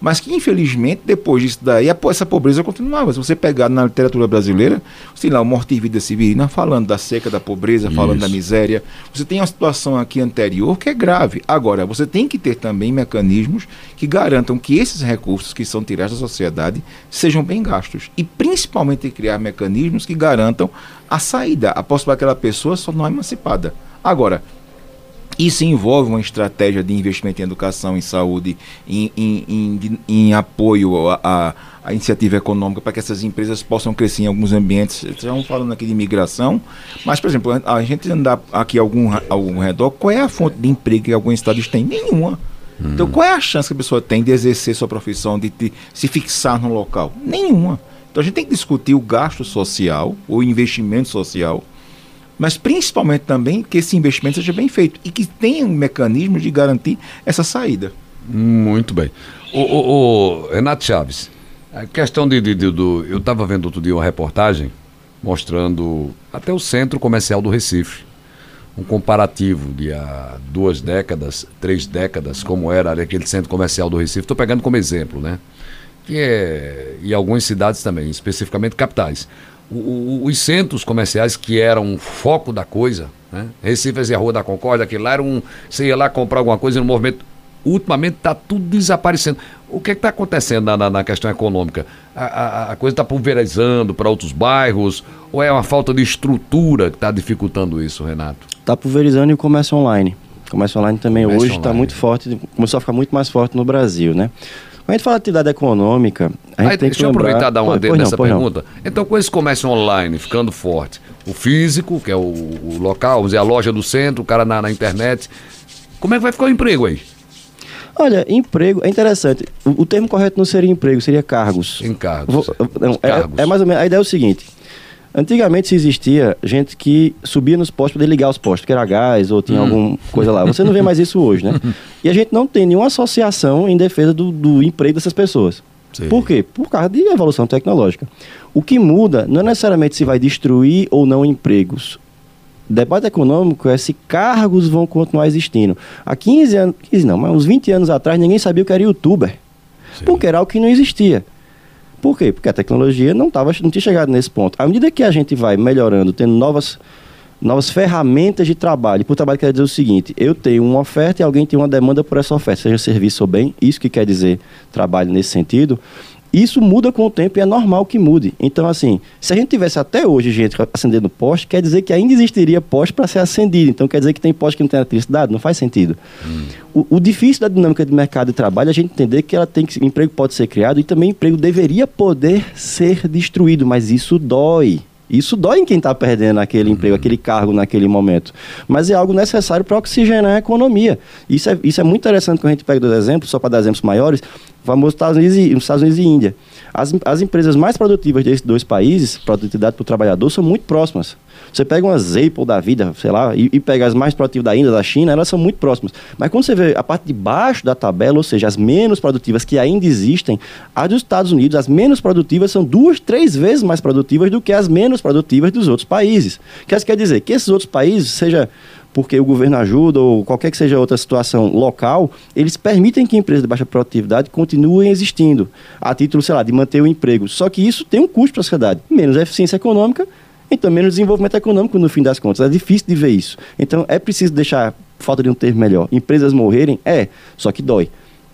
Mas 0.00 0.18
que, 0.18 0.32
infelizmente, 0.32 1.02
depois 1.04 1.42
disso 1.42 1.58
daí, 1.60 1.88
essa 1.88 2.24
pobreza 2.24 2.64
continuava. 2.64 3.12
Se 3.12 3.18
você 3.18 3.36
pegar 3.36 3.68
na 3.68 3.84
literatura 3.84 4.26
brasileira, 4.26 4.80
sei 5.14 5.28
lá, 5.28 5.40
o 5.40 5.44
Morte 5.44 5.74
e 5.74 5.80
Vida 5.80 6.00
Severina 6.00 6.48
falando 6.48 6.86
da 6.86 6.96
seca, 6.96 7.28
da 7.28 7.38
pobreza, 7.38 7.90
falando 7.90 8.20
da 8.20 8.26
Isso. 8.26 8.34
miséria. 8.34 8.82
Você 9.12 9.26
tem 9.26 9.40
uma 9.40 9.46
situação 9.46 9.98
aqui 9.98 10.20
anterior 10.20 10.78
que 10.78 10.88
é 10.88 10.94
grave. 10.94 11.42
Agora, 11.46 11.84
você 11.84 12.06
tem 12.06 12.26
que 12.26 12.38
ter 12.38 12.54
também 12.54 12.90
mecanismos 12.90 13.68
que 13.94 14.06
garantam 14.06 14.58
que 14.58 14.78
esses 14.78 15.02
recursos 15.02 15.52
que 15.52 15.66
são 15.66 15.84
tirados 15.84 16.14
da 16.14 16.26
sociedade 16.26 16.82
sejam 17.10 17.42
bem 17.42 17.62
gastos. 17.62 18.10
E, 18.16 18.24
principalmente, 18.24 19.10
criar 19.10 19.38
mecanismos 19.38 20.06
que 20.06 20.14
garantam 20.14 20.70
a 21.10 21.18
saída, 21.18 21.70
a 21.70 21.82
possibilidade 21.82 22.20
daquela 22.20 22.34
pessoa 22.34 22.76
só 22.76 22.90
não 22.90 23.04
é 23.04 23.10
emancipada. 23.10 23.74
Agora, 24.02 24.42
isso 25.38 25.64
envolve 25.64 26.10
uma 26.10 26.20
estratégia 26.20 26.82
de 26.82 26.92
investimento 26.92 27.40
em 27.40 27.44
educação, 27.44 27.96
em 27.96 28.00
saúde, 28.00 28.56
em, 28.86 29.10
em, 29.16 29.44
em, 29.48 29.98
em 30.08 30.34
apoio 30.34 31.08
à, 31.08 31.54
à- 31.82 31.92
iniciativa 31.92 32.36
econômica 32.36 32.80
para 32.80 32.92
que 32.92 32.98
essas 32.98 33.24
empresas 33.24 33.62
possam 33.62 33.94
crescer 33.94 34.24
em 34.24 34.26
alguns 34.26 34.52
ambientes. 34.52 35.02
Estamos 35.02 35.46
falando 35.46 35.72
aqui 35.72 35.86
de 35.86 35.92
imigração, 35.92 36.60
mas, 37.06 37.18
por 37.20 37.28
exemplo, 37.28 37.52
a 37.64 37.82
gente 37.82 38.10
andar 38.12 38.38
aqui 38.52 38.78
algum, 38.78 39.10
algum 39.30 39.58
redor, 39.60 39.90
qual 39.90 40.10
é 40.10 40.20
a 40.20 40.28
fonte 40.28 40.56
de 40.58 40.68
emprego 40.68 41.04
que 41.04 41.12
alguns 41.12 41.34
estados 41.34 41.66
têm? 41.66 41.84
Nenhuma. 41.84 42.38
Então, 42.82 43.06
qual 43.10 43.24
é 43.26 43.32
a 43.32 43.40
chance 43.40 43.68
que 43.68 43.74
a 43.74 43.76
pessoa 43.76 44.00
tem 44.00 44.22
de 44.22 44.30
exercer 44.30 44.74
sua 44.74 44.88
profissão, 44.88 45.38
de, 45.38 45.50
de 45.50 45.72
se 45.92 46.08
fixar 46.08 46.60
no 46.60 46.72
local? 46.72 47.12
Nenhuma. 47.24 47.78
Então, 48.10 48.20
a 48.20 48.24
gente 48.24 48.34
tem 48.34 48.44
que 48.44 48.50
discutir 48.50 48.94
o 48.94 49.00
gasto 49.00 49.44
social, 49.44 50.16
o 50.26 50.42
investimento 50.42 51.08
social, 51.08 51.62
mas 52.40 52.56
principalmente 52.56 53.20
também 53.20 53.62
que 53.62 53.76
esse 53.78 53.96
investimento 53.96 54.36
seja 54.36 54.52
bem 54.52 54.66
feito 54.66 54.98
e 55.04 55.10
que 55.10 55.26
tenha 55.26 55.64
um 55.66 55.68
mecanismo 55.68 56.40
de 56.40 56.50
garantir 56.50 56.98
essa 57.26 57.44
saída. 57.44 57.92
Muito 58.26 58.94
bem. 58.94 59.10
O, 59.52 59.60
o- 59.60 60.44
o 60.46 60.50
Renato 60.52 60.82
Chaves, 60.84 61.30
a 61.72 61.84
questão 61.84 62.26
de, 62.26 62.40
de- 62.40 62.54
de- 62.54 62.70
do. 62.70 63.04
Eu 63.08 63.18
estava 63.18 63.46
vendo 63.46 63.66
outro 63.66 63.80
dia 63.80 63.94
uma 63.94 64.02
reportagem 64.04 64.72
mostrando 65.22 66.10
até 66.32 66.52
o 66.52 66.58
centro 66.58 66.98
comercial 66.98 67.42
do 67.42 67.50
Recife. 67.50 68.04
Um 68.78 68.82
comparativo 68.84 69.72
de 69.72 69.92
há 69.92 70.38
duas 70.50 70.80
décadas, 70.80 71.46
três 71.60 71.86
décadas, 71.86 72.42
como 72.42 72.72
era 72.72 72.92
aquele 72.92 73.26
centro 73.26 73.50
comercial 73.50 73.90
do 73.90 73.96
Recife. 73.98 74.20
Estou 74.20 74.36
pegando 74.36 74.62
como 74.62 74.76
exemplo, 74.76 75.20
né? 75.20 75.38
Que 76.06 76.16
é. 76.16 76.96
E 77.02 77.12
algumas 77.12 77.44
cidades 77.44 77.82
também, 77.82 78.08
especificamente 78.08 78.74
capitais. 78.76 79.28
O- 79.70 79.74
o- 79.76 80.20
os 80.26 80.38
centros 80.38 80.82
comerciais 80.84 81.36
que 81.36 81.60
eram 81.60 81.84
um 81.84 81.98
foco 81.98 82.52
da 82.52 82.64
coisa, 82.64 83.06
né? 83.32 83.46
Recife 83.62 83.94
fazia 83.94 84.16
a 84.16 84.18
Rua 84.18 84.32
da 84.32 84.42
Concórdia, 84.42 84.84
aquele 84.84 85.02
lá 85.04 85.12
era 85.12 85.22
um. 85.22 85.40
Você 85.68 85.86
ia 85.86 85.96
lá 85.96 86.08
comprar 86.10 86.40
alguma 86.40 86.58
coisa 86.58 86.80
no 86.80 86.86
movimento 86.86 87.24
ultimamente 87.64 88.14
está 88.16 88.34
tudo 88.34 88.64
desaparecendo. 88.64 89.36
O 89.68 89.80
que 89.80 89.90
está 89.90 90.08
acontecendo 90.08 90.64
na, 90.64 90.76
na- 90.78 90.90
na 90.90 91.04
questão 91.04 91.30
econômica? 91.30 91.86
A, 92.16 92.24
a- 92.24 92.72
a 92.72 92.76
coisa 92.76 92.94
está 92.94 93.04
pulverizando 93.04 93.92
para 93.94 94.08
outros 94.08 94.32
bairros? 94.32 95.04
Ou 95.30 95.42
é 95.42 95.52
uma 95.52 95.62
falta 95.62 95.92
de 95.94 96.02
estrutura 96.02 96.90
que 96.90 96.96
está 96.96 97.10
dificultando 97.10 97.82
isso, 97.82 98.02
Renato? 98.02 98.38
Está 98.58 98.76
pulverizando 98.76 99.30
e 99.30 99.34
o 99.34 99.36
comércio 99.36 99.76
online. 99.76 100.16
O 100.48 100.50
comércio 100.50 100.80
online 100.80 100.98
também 100.98 101.24
Comércio 101.24 101.46
hoje 101.48 101.56
está 101.58 101.72
muito 101.72 101.94
forte, 101.94 102.40
começou 102.56 102.78
a 102.78 102.80
ficar 102.80 102.92
muito 102.94 103.14
mais 103.14 103.28
forte 103.28 103.56
no 103.56 103.64
Brasil, 103.64 104.14
né? 104.14 104.30
Quando 104.90 104.94
a 104.94 104.98
gente 104.98 105.04
fala 105.04 105.16
de 105.16 105.22
atividade 105.22 105.48
econômica, 105.50 106.24
a 106.56 106.62
gente 106.62 106.70
Aí, 106.72 106.78
tem 106.78 106.88
deixa 106.88 106.98
que 106.98 107.04
eu 107.04 107.08
lembrar... 107.10 107.22
aproveitar 107.22 107.48
e 107.48 107.54
dar 107.54 107.62
uma 107.62 107.78
Pois- 107.78 107.98
nessa 107.98 108.16
pois 108.16 108.30
não. 108.30 108.38
pergunta. 108.38 108.64
Então, 108.84 109.04
com 109.04 109.16
esse 109.16 109.30
comércio 109.30 109.68
online 109.68 110.18
ficando 110.18 110.50
forte, 110.50 111.00
o 111.26 111.32
físico, 111.32 112.00
que 112.00 112.10
é 112.10 112.16
o, 112.16 112.20
o 112.20 112.76
local, 112.80 113.16
vamos 113.16 113.28
dizer, 113.28 113.38
a 113.38 113.42
loja 113.42 113.72
do 113.72 113.82
centro, 113.82 114.22
o 114.22 114.24
cara 114.26 114.44
na, 114.44 114.60
na 114.62 114.70
internet, 114.70 115.28
como 116.00 116.14
é 116.14 116.16
que 116.18 116.22
vai 116.22 116.32
ficar 116.32 116.46
o 116.46 116.48
emprego 116.48 116.86
aí? 116.86 117.00
Olha, 117.96 118.24
emprego 118.28 118.80
é 118.84 118.88
interessante. 118.88 119.44
O, 119.64 119.82
o 119.82 119.86
termo 119.86 120.08
correto 120.08 120.38
não 120.38 120.44
seria 120.44 120.70
emprego, 120.70 121.00
seria 121.00 121.22
cargos. 121.22 121.80
Encargos. 121.84 122.34
Vou- 122.46 122.56
não, 122.80 122.92
é, 123.02 123.08
Cargos. 123.08 123.38
é 123.38 123.46
mais 123.46 123.60
ou 123.60 123.66
menos. 123.66 123.82
A 123.82 123.86
ideia 123.86 123.98
é 123.98 124.00
o 124.00 124.04
seguinte: 124.04 124.46
antigamente 125.14 125.68
se 125.68 125.74
existia 125.74 126.36
gente 126.42 126.76
que 126.76 127.14
subia 127.24 127.56
nos 127.56 127.70
postos 127.70 127.98
para 127.98 128.06
ligar 128.08 128.28
os 128.28 128.38
postos, 128.38 128.64
que 128.66 128.72
era 128.72 128.84
gás 128.84 129.30
ou 129.30 129.42
tinha 129.42 129.60
Hum. 129.60 129.64
alguma 129.64 129.98
coisa 130.12 130.32
lá. 130.32 130.44
Você 130.44 130.62
não 130.64 130.72
vê 130.72 130.82
mais 130.82 130.98
isso 130.98 131.20
hoje, 131.20 131.44
né? 131.44 131.60
E 132.02 132.08
a 132.08 132.14
gente 132.14 132.32
não 132.32 132.46
tem 132.46 132.64
nenhuma 132.64 132.86
associação 132.86 133.68
em 133.68 133.76
defesa 133.76 134.14
do, 134.14 134.32
do 134.32 134.62
emprego 134.62 134.94
dessas 134.94 135.12
pessoas. 135.12 135.62
Sim. 135.92 136.08
Por 136.08 136.26
quê? 136.26 136.42
Por 136.42 136.70
causa 136.70 136.88
de 136.88 137.00
evolução 137.00 137.46
tecnológica. 137.46 138.08
O 138.54 138.62
que 138.62 138.78
muda 138.78 139.26
não 139.28 139.40
é 139.40 139.44
necessariamente 139.44 139.96
se 139.96 140.04
vai 140.04 140.18
destruir 140.18 140.88
ou 140.90 141.04
não 141.04 141.24
empregos. 141.24 141.98
O 142.68 142.72
debate 142.72 143.06
econômico 143.06 143.68
é 143.68 143.76
se 143.76 143.92
cargos 144.08 144.68
vão 144.68 144.86
continuar 144.86 145.26
existindo. 145.26 145.76
Há 146.06 146.14
15 146.16 146.56
anos, 146.56 146.74
15 146.90 147.04
não, 147.06 147.18
mas 147.18 147.32
uns 147.32 147.44
20 147.44 147.70
anos 147.72 147.90
atrás 147.90 148.18
ninguém 148.18 148.38
sabia 148.38 148.62
o 148.62 148.66
que 148.66 148.72
era 148.72 148.82
youtuber. 148.82 149.36
Porque 150.06 150.26
era 150.26 150.38
algo 150.38 150.50
que 150.50 150.60
não 150.60 150.68
existia. 150.68 151.24
Por 152.00 152.16
quê? 152.16 152.32
Porque 152.32 152.48
a 152.48 152.52
tecnologia 152.52 153.12
não, 153.12 153.30
tava, 153.30 153.52
não 153.62 153.70
tinha 153.70 153.82
chegado 153.82 154.10
nesse 154.10 154.30
ponto. 154.30 154.56
À 154.58 154.66
medida 154.66 154.90
que 154.90 155.02
a 155.02 155.10
gente 155.10 155.34
vai 155.34 155.56
melhorando, 155.56 156.12
tendo 156.12 156.32
novas, 156.32 156.78
novas 157.40 157.70
ferramentas 157.70 158.46
de 158.46 158.54
trabalho, 158.54 159.04
por 159.04 159.14
trabalho 159.14 159.38
quer 159.38 159.52
dizer 159.52 159.62
o 159.62 159.68
seguinte: 159.68 160.14
eu 160.16 160.34
tenho 160.34 160.64
uma 160.64 160.80
oferta 160.80 161.22
e 161.22 161.24
alguém 161.24 161.44
tem 161.44 161.58
uma 161.58 161.68
demanda 161.68 162.02
por 162.02 162.18
essa 162.18 162.34
oferta, 162.34 162.62
seja 162.62 162.78
serviço 162.78 163.22
ou 163.22 163.26
bem, 163.26 163.54
isso 163.60 163.80
que 163.80 163.88
quer 163.88 164.06
dizer 164.06 164.40
trabalho 164.72 165.12
nesse 165.12 165.30
sentido. 165.30 165.78
Isso 166.32 166.60
muda 166.60 166.92
com 166.92 167.06
o 167.06 167.10
tempo 167.10 167.38
e 167.38 167.42
é 167.42 167.46
normal 167.46 167.84
que 167.84 167.98
mude. 167.98 168.32
Então, 168.38 168.66
assim, 168.66 169.00
se 169.20 169.32
a 169.32 169.36
gente 169.36 169.48
tivesse 169.48 169.78
até 169.78 170.06
hoje 170.06 170.30
gente 170.30 170.56
acendendo 170.72 171.08
poste, 171.08 171.46
quer 171.46 171.60
dizer 171.60 171.82
que 171.82 171.92
ainda 171.92 172.12
existiria 172.12 172.60
poste 172.60 172.92
para 172.92 173.06
ser 173.06 173.18
acendido. 173.18 173.70
Então, 173.70 173.88
quer 173.88 173.98
dizer 173.98 174.12
que 174.12 174.20
tem 174.20 174.32
poste 174.32 174.56
que 174.56 174.62
não 174.62 174.68
tem 174.68 174.78
eletricidade? 174.78 175.32
Não 175.32 175.38
faz 175.38 175.56
sentido. 175.56 175.96
O, 176.72 176.86
o 176.88 177.00
difícil 177.00 177.40
da 177.40 177.48
dinâmica 177.48 177.84
de 177.84 177.92
mercado 177.92 178.28
de 178.28 178.32
trabalho 178.32 178.68
é 178.68 178.70
a 178.70 178.74
gente 178.74 178.92
entender 178.92 179.22
que 179.22 179.34
ela 179.34 179.46
tem 179.46 179.66
que, 179.66 179.84
emprego 179.84 180.12
pode 180.12 180.34
ser 180.34 180.46
criado 180.46 180.78
e 180.78 180.84
também 180.84 181.10
emprego 181.10 181.36
deveria 181.36 181.86
poder 181.86 182.44
ser 182.54 183.08
destruído, 183.08 183.66
mas 183.66 183.90
isso 183.90 184.18
dói. 184.18 184.80
Isso 185.10 185.36
dói 185.36 185.58
em 185.58 185.64
quem 185.64 185.78
está 185.78 185.94
perdendo 185.94 186.38
aquele 186.38 186.70
emprego, 186.70 186.94
aquele 186.94 187.16
cargo 187.16 187.52
naquele 187.52 187.88
momento. 187.88 188.32
Mas 188.68 188.90
é 188.90 188.94
algo 188.94 189.12
necessário 189.12 189.64
para 189.64 189.76
oxigenar 189.76 190.36
a 190.36 190.38
economia. 190.38 190.98
Isso 191.28 191.50
é, 191.50 191.58
isso 191.64 191.80
é 191.80 191.84
muito 191.84 192.02
interessante 192.02 192.40
quando 192.40 192.48
a 192.48 192.50
gente 192.50 192.64
pega 192.64 192.78
dois 192.78 192.96
exemplos, 192.96 193.28
só 193.28 193.38
para 193.38 193.50
dar 193.50 193.58
exemplos 193.58 193.82
maiores, 193.82 194.22
famoso 194.62 194.94
Estados 194.94 195.16
Unidos 195.16 195.36
e, 195.36 195.54
os 195.54 195.64
Estados 195.64 195.82
Unidos 195.82 195.98
e 195.98 196.02
Índia. 196.02 196.34
As, 196.72 196.94
as 197.04 197.20
empresas 197.20 197.56
mais 197.56 197.76
produtivas 197.76 198.22
desses 198.22 198.42
dois 198.42 198.62
países, 198.62 199.18
produtividade 199.18 199.74
para 199.74 199.82
o 199.82 199.84
trabalhador, 199.84 200.30
são 200.30 200.44
muito 200.44 200.62
próximas. 200.62 201.16
Você 201.52 201.64
pega 201.64 201.86
umas 201.86 202.16
Apple 202.16 202.44
da 202.44 202.60
vida, 202.60 202.92
sei 202.96 203.10
lá, 203.10 203.34
e, 203.34 203.48
e 203.52 203.60
pega 203.60 203.86
as 203.86 203.94
mais 203.94 204.14
produtivas 204.14 204.44
da 204.44 204.56
Índia, 204.56 204.70
da 204.70 204.82
China, 204.82 205.12
elas 205.12 205.28
são 205.28 205.38
muito 205.38 205.56
próximas. 205.56 205.92
Mas 206.16 206.30
quando 206.30 206.44
você 206.44 206.54
vê 206.54 206.74
a 206.76 206.82
parte 206.82 207.04
de 207.06 207.12
baixo 207.12 207.64
da 207.64 207.74
tabela, 207.74 208.16
ou 208.16 208.22
seja, 208.22 208.46
as 208.46 208.56
menos 208.56 209.00
produtivas 209.00 209.44
que 209.44 209.58
ainda 209.58 209.86
existem, 209.86 210.38
as 210.74 210.88
dos 210.88 210.98
Estados 210.98 211.32
Unidos, 211.32 211.56
as 211.56 211.68
menos 211.68 212.00
produtivas 212.00 212.50
são 212.50 212.64
duas, 212.64 213.00
três 213.00 213.34
vezes 213.34 213.62
mais 213.62 213.80
produtivas 213.80 214.30
do 214.30 214.40
que 214.40 214.52
as 214.52 214.68
menos 214.68 215.00
produtivas 215.00 215.50
dos 215.50 215.68
outros 215.68 215.84
países. 215.84 216.40
Que 216.66 216.74
isso 216.74 216.86
quer 216.86 216.96
dizer? 216.96 217.20
Que 217.20 217.32
esses 217.32 217.48
outros 217.48 217.66
países, 217.66 218.10
seja 218.10 218.48
porque 218.92 219.18
o 219.18 219.24
governo 219.24 219.56
ajuda 219.56 220.00
ou 220.00 220.24
qualquer 220.24 220.50
que 220.50 220.56
seja 220.56 220.78
outra 220.78 220.96
situação 220.96 221.46
local, 221.46 222.10
eles 222.34 222.56
permitem 222.56 223.06
que 223.06 223.16
empresas 223.16 223.42
de 223.42 223.48
baixa 223.48 223.64
produtividade 223.64 224.30
continuem 224.30 224.90
existindo, 224.90 225.48
a 225.80 225.94
título, 225.94 226.22
sei 226.22 226.34
lá, 226.34 226.42
de 226.42 226.52
manter 226.52 226.80
o 226.80 226.86
emprego. 226.86 227.28
Só 227.28 227.48
que 227.48 227.66
isso 227.66 227.84
tem 227.84 228.00
um 228.00 228.08
custo 228.08 228.34
para 228.34 228.40
a 228.40 228.44
sociedade, 228.44 228.80
menos 228.90 229.16
eficiência 229.16 229.56
econômica, 229.56 230.06
então 230.50 230.70
menos 230.70 230.94
desenvolvimento 230.94 231.36
econômico 231.36 231.78
no 231.78 231.88
fim 231.88 232.02
das 232.02 232.18
contas. 232.18 232.44
É 232.44 232.48
difícil 232.48 232.86
de 232.88 232.94
ver 232.94 233.10
isso. 233.10 233.36
Então 233.58 233.84
é 233.88 233.98
preciso 233.98 234.32
deixar, 234.32 234.74
falta 234.98 235.22
de 235.22 235.30
um 235.30 235.34
termo 235.34 235.60
melhor, 235.60 235.88
empresas 235.92 236.32
morrerem? 236.32 236.78
É, 236.84 237.08
só 237.36 237.52
que 237.52 237.62
dói. 237.62 237.90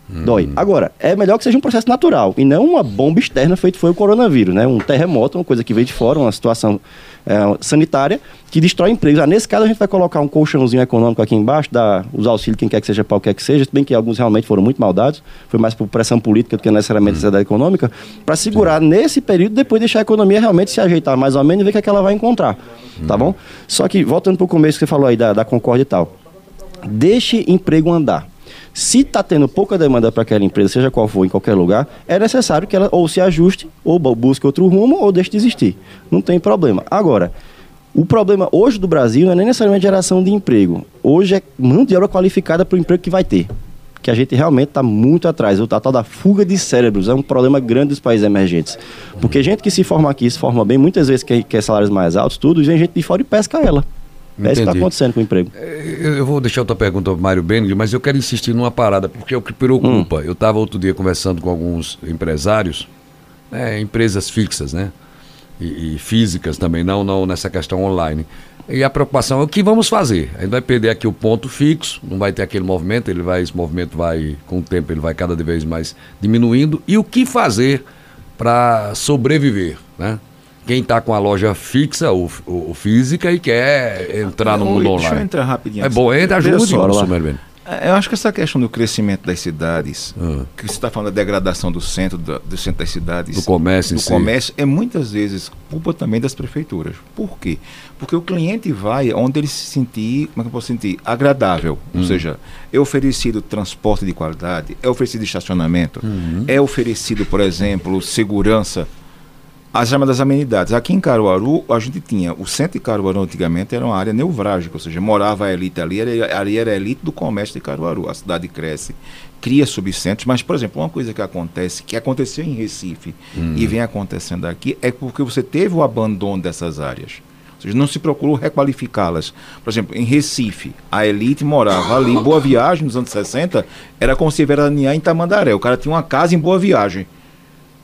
Dói. 0.09 0.48
Agora, 0.54 0.92
é 1.00 1.16
melhor 1.16 1.36
que 1.36 1.44
seja 1.44 1.59
um 1.59 1.61
processo 1.61 1.88
natural 1.88 2.32
e 2.36 2.44
não 2.44 2.64
uma 2.64 2.82
bomba 2.82 3.18
externa 3.18 3.57
feito 3.57 3.76
foi 3.76 3.90
o 3.90 3.94
coronavírus, 3.94 4.54
né? 4.54 4.66
Um 4.66 4.78
terremoto, 4.78 5.36
uma 5.36 5.44
coisa 5.44 5.64
que 5.64 5.74
veio 5.74 5.84
de 5.84 5.92
fora, 5.92 6.18
uma 6.18 6.30
situação 6.30 6.80
é, 7.26 7.38
sanitária 7.61 8.20
que 8.50 8.61
destrói 8.61 8.90
empregos. 8.90 9.20
Ah, 9.20 9.26
nesse 9.26 9.48
caso, 9.48 9.64
a 9.64 9.66
gente 9.66 9.78
vai 9.78 9.88
colocar 9.88 10.20
um 10.20 10.28
colchãozinho 10.28 10.80
econômico 10.80 11.20
aqui 11.20 11.34
embaixo, 11.34 11.68
dar 11.72 12.07
os 12.12 12.24
auxílios, 12.26 12.57
quem 12.57 12.68
quer 12.68 12.80
que 12.80 12.86
seja, 12.86 13.02
para 13.02 13.16
o 13.16 13.20
que 13.20 13.24
quer 13.28 13.34
que 13.34 13.42
seja, 13.42 13.64
se 13.64 13.70
bem 13.72 13.82
que 13.82 13.92
alguns 13.92 14.16
realmente 14.16 14.46
foram 14.46 14.62
muito 14.62 14.80
maldados, 14.80 15.22
foi 15.48 15.59
mais 15.59 15.74
por 15.74 15.88
pressão 15.88 16.20
política 16.20 16.57
do 16.57 16.62
que 16.62 16.70
necessariamente 16.70 17.14
necessidade 17.14 17.42
econômica, 17.42 17.90
para 18.24 18.36
segurar 18.36 18.80
Sim. 18.80 18.88
nesse 18.88 19.20
período, 19.20 19.54
depois 19.54 19.80
deixar 19.80 19.98
a 19.98 20.02
economia 20.02 20.40
realmente 20.40 20.70
se 20.70 20.80
ajeitar 20.80 21.16
mais 21.16 21.34
ou 21.34 21.42
menos 21.42 21.62
e 21.62 21.64
ver 21.64 21.70
o 21.70 21.72
que, 21.72 21.78
é 21.78 21.82
que 21.82 21.88
ela 21.88 22.00
vai 22.00 22.14
encontrar. 22.14 22.57
Tá 23.07 23.16
bom? 23.16 23.34
Só 23.66 23.86
que, 23.88 24.04
voltando 24.04 24.36
para 24.36 24.44
o 24.44 24.48
começo 24.48 24.78
que 24.78 24.86
você 24.86 24.86
falou 24.86 25.07
aí 25.07 25.16
da, 25.16 25.32
da 25.32 25.44
Concorde 25.44 25.82
e 25.82 25.84
tal, 25.84 26.16
deixe 26.86 27.44
emprego 27.48 27.90
andar. 27.90 28.36
Se 28.76 28.98
está 28.98 29.22
tendo 29.22 29.48
pouca 29.48 29.78
demanda 29.78 30.12
para 30.12 30.20
aquela 30.20 30.44
empresa, 30.44 30.74
seja 30.74 30.90
qual 30.90 31.08
for, 31.08 31.24
em 31.24 31.30
qualquer 31.30 31.54
lugar, 31.54 31.88
é 32.06 32.18
necessário 32.18 32.68
que 32.68 32.76
ela 32.76 32.90
ou 32.92 33.08
se 33.08 33.22
ajuste, 33.22 33.66
ou 33.82 33.98
busque 33.98 34.44
outro 34.44 34.66
rumo, 34.66 34.96
ou 34.96 35.10
deixe 35.10 35.30
de 35.30 35.38
existir. 35.38 35.78
Não 36.10 36.20
tem 36.20 36.38
problema. 36.38 36.84
Agora, 36.90 37.32
o 37.94 38.04
problema 38.04 38.50
hoje 38.52 38.78
do 38.78 38.86
Brasil 38.86 39.24
não 39.24 39.32
é 39.32 39.34
nem 39.34 39.46
necessariamente 39.46 39.82
geração 39.82 40.22
de 40.22 40.30
emprego. 40.30 40.84
Hoje 41.02 41.36
é 41.36 41.42
mão 41.58 41.86
de 41.86 41.96
obra 41.96 42.06
qualificada 42.06 42.66
para 42.66 42.76
o 42.76 42.78
emprego 42.78 43.02
que 43.02 43.08
vai 43.08 43.24
ter. 43.24 43.48
Que 44.02 44.10
a 44.10 44.14
gente 44.14 44.34
realmente 44.34 44.68
está 44.68 44.82
muito 44.82 45.26
atrás. 45.26 45.58
O 45.58 45.66
tal 45.66 45.80
da 45.90 46.04
fuga 46.04 46.44
de 46.44 46.58
cérebros 46.58 47.08
é 47.08 47.14
um 47.14 47.22
problema 47.22 47.58
grande 47.58 47.88
dos 47.88 48.00
países 48.00 48.26
emergentes. 48.26 48.78
Porque 49.22 49.42
gente 49.42 49.62
que 49.62 49.70
se 49.70 49.84
forma 49.84 50.10
aqui, 50.10 50.30
se 50.30 50.38
forma 50.38 50.62
bem, 50.66 50.76
muitas 50.76 51.08
vezes 51.08 51.22
quer, 51.22 51.42
quer 51.44 51.62
salários 51.62 51.88
mais 51.88 52.14
altos, 52.14 52.36
tudo, 52.36 52.62
e 52.62 52.66
vem 52.66 52.76
gente 52.76 52.92
de 52.94 53.02
fora 53.02 53.22
e 53.22 53.24
pesca 53.24 53.56
ela. 53.56 53.82
É 54.43 54.53
isso 54.53 54.62
que 54.62 54.68
está 54.68 54.72
acontecendo 54.72 55.14
com 55.14 55.20
o 55.20 55.22
emprego. 55.22 55.51
É, 55.55 56.18
eu 56.18 56.26
vou 56.26 56.41
deixar 56.41 56.61
outra 56.61 56.76
pergunta 56.76 57.11
para 57.11 57.18
o 57.18 57.22
Mário 57.22 57.43
Benning, 57.43 57.74
mas 57.74 57.93
eu 57.93 58.01
quero 58.01 58.18
insistir 58.18 58.53
numa 58.53 58.70
parada, 58.70 59.09
porque 59.09 59.34
é 59.34 59.37
o 59.37 59.43
que 59.43 59.53
preocupa. 59.53 60.16
Hum. 60.16 60.22
Eu 60.22 60.32
estava 60.32 60.59
outro 60.59 60.78
dia 60.78 60.93
conversando 60.93 61.41
com 61.41 61.49
alguns 61.49 61.99
empresários, 62.07 62.87
né, 63.51 63.80
empresas 63.80 64.28
fixas, 64.28 64.72
né? 64.72 64.93
E, 65.59 65.95
e, 65.95 65.99
físicas 65.99 66.59
também, 66.59 66.84
não, 66.84 67.03
não 67.03 67.24
nessa 67.24 67.49
questão 67.49 67.82
online. 67.82 68.26
E 68.68 68.84
a 68.84 68.91
preocupação 68.91 69.41
é 69.41 69.45
o 69.45 69.49
que 69.49 69.62
vamos 69.62 69.89
fazer. 69.89 70.30
A 70.37 70.43
gente 70.43 70.51
vai 70.51 70.61
perder 70.61 70.91
aqui 70.91 71.07
o 71.07 71.12
ponto 71.12 71.49
fixo, 71.49 71.99
não 72.03 72.18
vai 72.18 72.30
ter 72.30 72.43
aquele 72.43 72.64
movimento, 72.64 73.11
ele 73.11 73.22
vai, 73.22 73.41
esse 73.41 73.57
movimento 73.57 73.97
vai, 73.97 74.37
com 74.47 74.59
o 74.59 74.62
tempo, 74.62 74.93
ele 74.93 75.01
vai 75.01 75.14
cada 75.14 75.34
vez 75.34 75.64
mais 75.64 75.97
diminuindo. 76.20 76.82
E 76.87 76.99
o 76.99 77.05
que 77.05 77.24
fazer 77.24 77.84
para 78.37 78.95
sobreviver, 78.95 79.78
né? 79.99 80.18
Quem 80.66 80.80
está 80.80 81.00
com 81.00 81.14
a 81.14 81.18
loja 81.18 81.54
fixa 81.54 82.10
ou, 82.10 82.30
ou, 82.44 82.74
física 82.74 83.30
e 83.30 83.38
quer 83.38 84.16
entrar 84.16 84.58
no 84.58 84.64
mundo 84.64 84.88
online. 84.88 85.00
Deixa 85.00 85.14
eu 85.14 85.22
entrar 85.22 85.44
rapidinho. 85.44 85.84
É 85.84 85.88
bom, 85.88 86.12
entra, 86.12 86.38
ajuda 86.38 86.56
o 86.58 87.38
é, 87.64 87.88
Eu 87.88 87.94
acho 87.94 88.08
que 88.08 88.14
essa 88.14 88.32
questão 88.32 88.60
do 88.60 88.68
crescimento 88.68 89.24
das 89.24 89.38
cidades, 89.38 90.12
ah. 90.20 90.44
que 90.56 90.66
você 90.66 90.72
está 90.72 90.90
falando 90.90 91.14
da 91.14 91.20
degradação 91.20 91.70
do 91.70 91.80
centro, 91.80 92.18
do, 92.18 92.40
do, 92.40 92.56
centro 92.56 92.80
das 92.80 92.90
cidades, 92.90 93.36
do 93.36 93.42
comércio, 93.42 93.96
do 93.96 94.02
comércio, 94.02 94.52
é 94.56 94.64
muitas 94.64 95.12
vezes 95.12 95.52
culpa 95.70 95.94
também 95.94 96.20
das 96.20 96.34
prefeituras. 96.34 96.96
Por 97.14 97.38
quê? 97.38 97.58
Porque 97.96 98.16
o 98.16 98.20
cliente 98.20 98.72
vai 98.72 99.12
onde 99.12 99.38
ele 99.38 99.46
se 99.46 99.66
sentir, 99.66 100.26
como 100.28 100.40
é 100.40 100.42
que 100.42 100.48
eu 100.48 100.52
posso 100.52 100.66
sentir? 100.66 100.98
Agradável. 101.04 101.78
Hum. 101.94 102.00
Ou 102.00 102.04
seja, 102.04 102.40
é 102.72 102.78
oferecido 102.78 103.40
transporte 103.40 104.04
de 104.04 104.12
qualidade, 104.12 104.76
é 104.82 104.88
oferecido 104.88 105.22
estacionamento, 105.22 106.00
uhum. 106.04 106.44
é 106.48 106.60
oferecido, 106.60 107.24
por 107.24 107.40
exemplo, 107.40 108.02
segurança 108.02 108.88
as 109.78 109.90
chamadas 109.90 110.20
amenidades. 110.20 110.72
Aqui 110.72 110.94
em 110.94 111.00
Caruaru, 111.00 111.62
a 111.68 111.78
gente 111.78 112.00
tinha, 112.00 112.32
o 112.32 112.46
centro 112.46 112.78
de 112.78 112.80
Caruaru 112.80 113.20
antigamente 113.20 113.74
era 113.74 113.84
uma 113.84 113.94
área 113.94 114.12
neurálgica, 114.12 114.74
ou 114.76 114.80
seja, 114.80 115.00
morava 115.02 115.44
a 115.44 115.52
elite 115.52 115.80
ali, 115.80 116.00
era, 116.00 116.38
ali 116.38 116.56
era 116.56 116.70
a 116.70 116.76
elite 116.76 117.00
do 117.02 117.12
comércio 117.12 117.54
de 117.54 117.60
Caruaru. 117.60 118.08
A 118.08 118.14
cidade 118.14 118.48
cresce, 118.48 118.94
cria 119.38 119.66
subcentros, 119.66 120.24
mas, 120.24 120.40
por 120.40 120.56
exemplo, 120.56 120.80
uma 120.80 120.88
coisa 120.88 121.12
que 121.12 121.20
acontece, 121.20 121.82
que 121.82 121.94
aconteceu 121.94 122.42
em 122.42 122.54
Recife 122.54 123.14
hum. 123.36 123.54
e 123.56 123.66
vem 123.66 123.80
acontecendo 123.82 124.46
aqui, 124.46 124.78
é 124.80 124.90
porque 124.90 125.22
você 125.22 125.42
teve 125.42 125.74
o 125.74 125.82
abandono 125.82 126.42
dessas 126.42 126.80
áreas. 126.80 127.20
Ou 127.56 127.62
seja, 127.62 127.76
não 127.76 127.86
se 127.86 127.98
procurou 127.98 128.34
requalificá-las. 128.34 129.34
Por 129.62 129.70
exemplo, 129.70 129.94
em 129.94 130.04
Recife, 130.04 130.74
a 130.90 131.06
elite 131.06 131.44
morava 131.44 131.96
ali. 131.96 132.14
Boa 132.14 132.40
Viagem, 132.40 132.84
nos 132.84 132.96
anos 132.96 133.10
60, 133.10 133.66
era 134.00 134.16
como 134.16 134.30
se 134.30 134.44
veranear 134.44 134.94
em 134.94 135.00
Tamandaré. 135.00 135.54
O 135.54 135.60
cara 135.60 135.76
tinha 135.76 135.92
uma 135.92 136.02
casa 136.02 136.34
em 136.34 136.38
Boa 136.38 136.58
Viagem. 136.58 137.06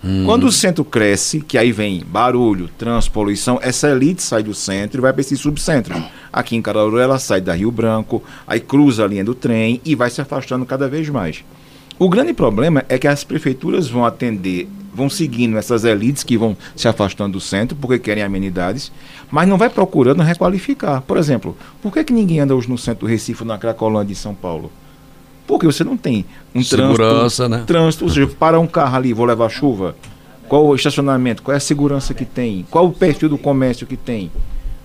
Hum. 0.04 0.24
Quando 0.24 0.44
o 0.44 0.52
centro 0.52 0.84
cresce, 0.84 1.40
que 1.40 1.56
aí 1.56 1.70
vem 1.70 2.02
barulho, 2.04 2.68
trânsito, 2.76 3.12
poluição, 3.12 3.58
essa 3.62 3.88
elite 3.88 4.22
sai 4.22 4.42
do 4.42 4.52
centro 4.52 5.00
e 5.00 5.02
vai 5.02 5.12
para 5.12 5.20
esse 5.20 5.36
subcentro. 5.36 5.94
Aqui 6.32 6.56
em 6.56 6.62
Caruaru 6.62 6.98
ela 6.98 7.18
sai 7.18 7.40
da 7.40 7.54
Rio 7.54 7.70
Branco, 7.70 8.22
aí 8.46 8.58
cruza 8.58 9.04
a 9.04 9.06
linha 9.06 9.24
do 9.24 9.34
trem 9.34 9.80
e 9.84 9.94
vai 9.94 10.10
se 10.10 10.20
afastando 10.20 10.66
cada 10.66 10.88
vez 10.88 11.08
mais. 11.08 11.44
O 11.98 12.08
grande 12.08 12.32
problema 12.32 12.84
é 12.88 12.98
que 12.98 13.06
as 13.06 13.22
prefeituras 13.22 13.88
vão 13.88 14.04
atender, 14.04 14.68
vão 14.92 15.08
seguindo 15.08 15.56
essas 15.56 15.84
elites 15.84 16.24
que 16.24 16.36
vão 16.36 16.56
se 16.74 16.88
afastando 16.88 17.34
do 17.34 17.40
centro 17.40 17.76
porque 17.80 17.98
querem 17.98 18.24
amenidades, 18.24 18.90
mas 19.30 19.46
não 19.46 19.56
vai 19.56 19.70
procurando 19.70 20.20
requalificar. 20.20 21.02
Por 21.02 21.16
exemplo, 21.16 21.56
por 21.80 21.92
que, 21.92 22.02
que 22.02 22.12
ninguém 22.12 22.40
anda 22.40 22.56
hoje 22.56 22.68
no 22.68 22.76
centro 22.76 23.06
do 23.06 23.10
Recife, 23.10 23.44
na 23.44 23.56
Cracolândia, 23.56 24.12
em 24.12 24.16
São 24.16 24.34
Paulo? 24.34 24.72
Porque 25.46 25.66
você 25.66 25.84
não 25.84 25.96
tem 25.96 26.24
um 26.54 26.62
segurança, 26.62 26.96
trânsito, 26.96 27.48
né? 27.48 27.64
trânsito, 27.66 28.04
ou 28.04 28.10
seja, 28.10 28.26
para 28.26 28.58
um 28.58 28.66
carro 28.66 28.96
ali, 28.96 29.12
vou 29.12 29.26
levar 29.26 29.48
chuva. 29.48 29.94
Qual 30.48 30.66
o 30.66 30.74
estacionamento? 30.74 31.42
Qual 31.42 31.54
é 31.54 31.56
a 31.56 31.60
segurança 31.60 32.14
que 32.14 32.24
tem? 32.24 32.66
Qual 32.70 32.86
o 32.86 32.92
perfil 32.92 33.28
do 33.28 33.38
comércio 33.38 33.86
que 33.86 33.96
tem? 33.96 34.30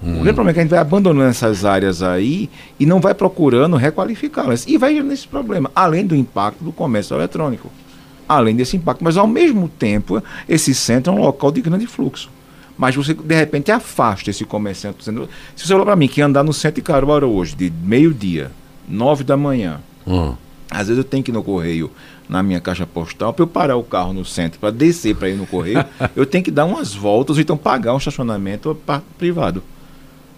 Hum. 0.04 0.20
O 0.20 0.22
grande 0.22 0.34
problema 0.34 0.52
é 0.52 0.54
que 0.54 0.60
a 0.60 0.64
gente 0.64 0.70
vai 0.70 0.80
abandonando 0.80 1.30
essas 1.30 1.66
áreas 1.66 2.02
aí 2.02 2.50
e 2.80 2.86
não 2.86 3.00
vai 3.00 3.14
procurando 3.14 3.76
requalificá-las. 3.76 4.66
E 4.68 4.78
vai 4.78 4.94
nesse 5.02 5.28
problema, 5.28 5.72
além 5.76 6.06
do 6.06 6.16
impacto 6.16 6.64
do 6.64 6.72
comércio 6.72 7.16
eletrônico. 7.16 7.72
Além 8.30 8.56
desse 8.56 8.78
impacto. 8.78 9.04
Mas 9.04 9.18
ao 9.18 9.28
mesmo 9.28 9.68
tempo, 9.68 10.22
esse 10.48 10.74
centro 10.74 11.14
é 11.14 11.16
um 11.16 11.20
local 11.20 11.52
de 11.52 11.62
grande 11.62 11.88
fluxo. 11.88 12.30
Mas 12.78 12.96
você, 12.96 13.14
de 13.14 13.36
repente, 13.36 13.72
afasta 13.72 14.30
esse 14.30 14.46
comerciante. 14.46 15.04
Se 15.04 15.12
você 15.56 15.74
falar 15.74 15.86
para 15.86 15.96
mim 15.96 16.08
que 16.08 16.22
andar 16.22 16.44
no 16.44 16.54
centro 16.54 16.76
de 16.76 16.82
Caruaru 16.84 17.30
hoje, 17.30 17.56
de 17.56 17.74
meio-dia, 17.84 18.52
nove 18.88 19.24
da 19.24 19.36
manhã, 19.36 19.80
hum 20.06 20.36
às 20.70 20.88
vezes 20.88 20.98
eu 20.98 21.04
tenho 21.04 21.24
que 21.24 21.32
ir 21.32 21.34
no 21.34 21.44
correio, 21.44 21.90
na 22.28 22.44
minha 22.44 22.60
caixa 22.60 22.86
postal, 22.86 23.34
para 23.34 23.44
eu 23.44 23.48
parar 23.48 23.78
o 23.78 23.84
carro 23.84 24.14
no 24.14 24.26
centro, 24.26 24.60
para 24.60 24.72
descer 24.72 25.16
para 25.16 25.30
ir 25.30 25.36
no 25.36 25.46
correio, 25.46 25.84
eu 26.16 26.26
tenho 26.26 26.44
que 26.44 26.52
dar 26.52 26.66
umas 26.66 26.94
voltas, 26.94 27.38
ou 27.38 27.42
então 27.42 27.58
pagar 27.58 27.94
um 27.94 27.98
estacionamento 27.98 28.78
privado. 29.18 29.64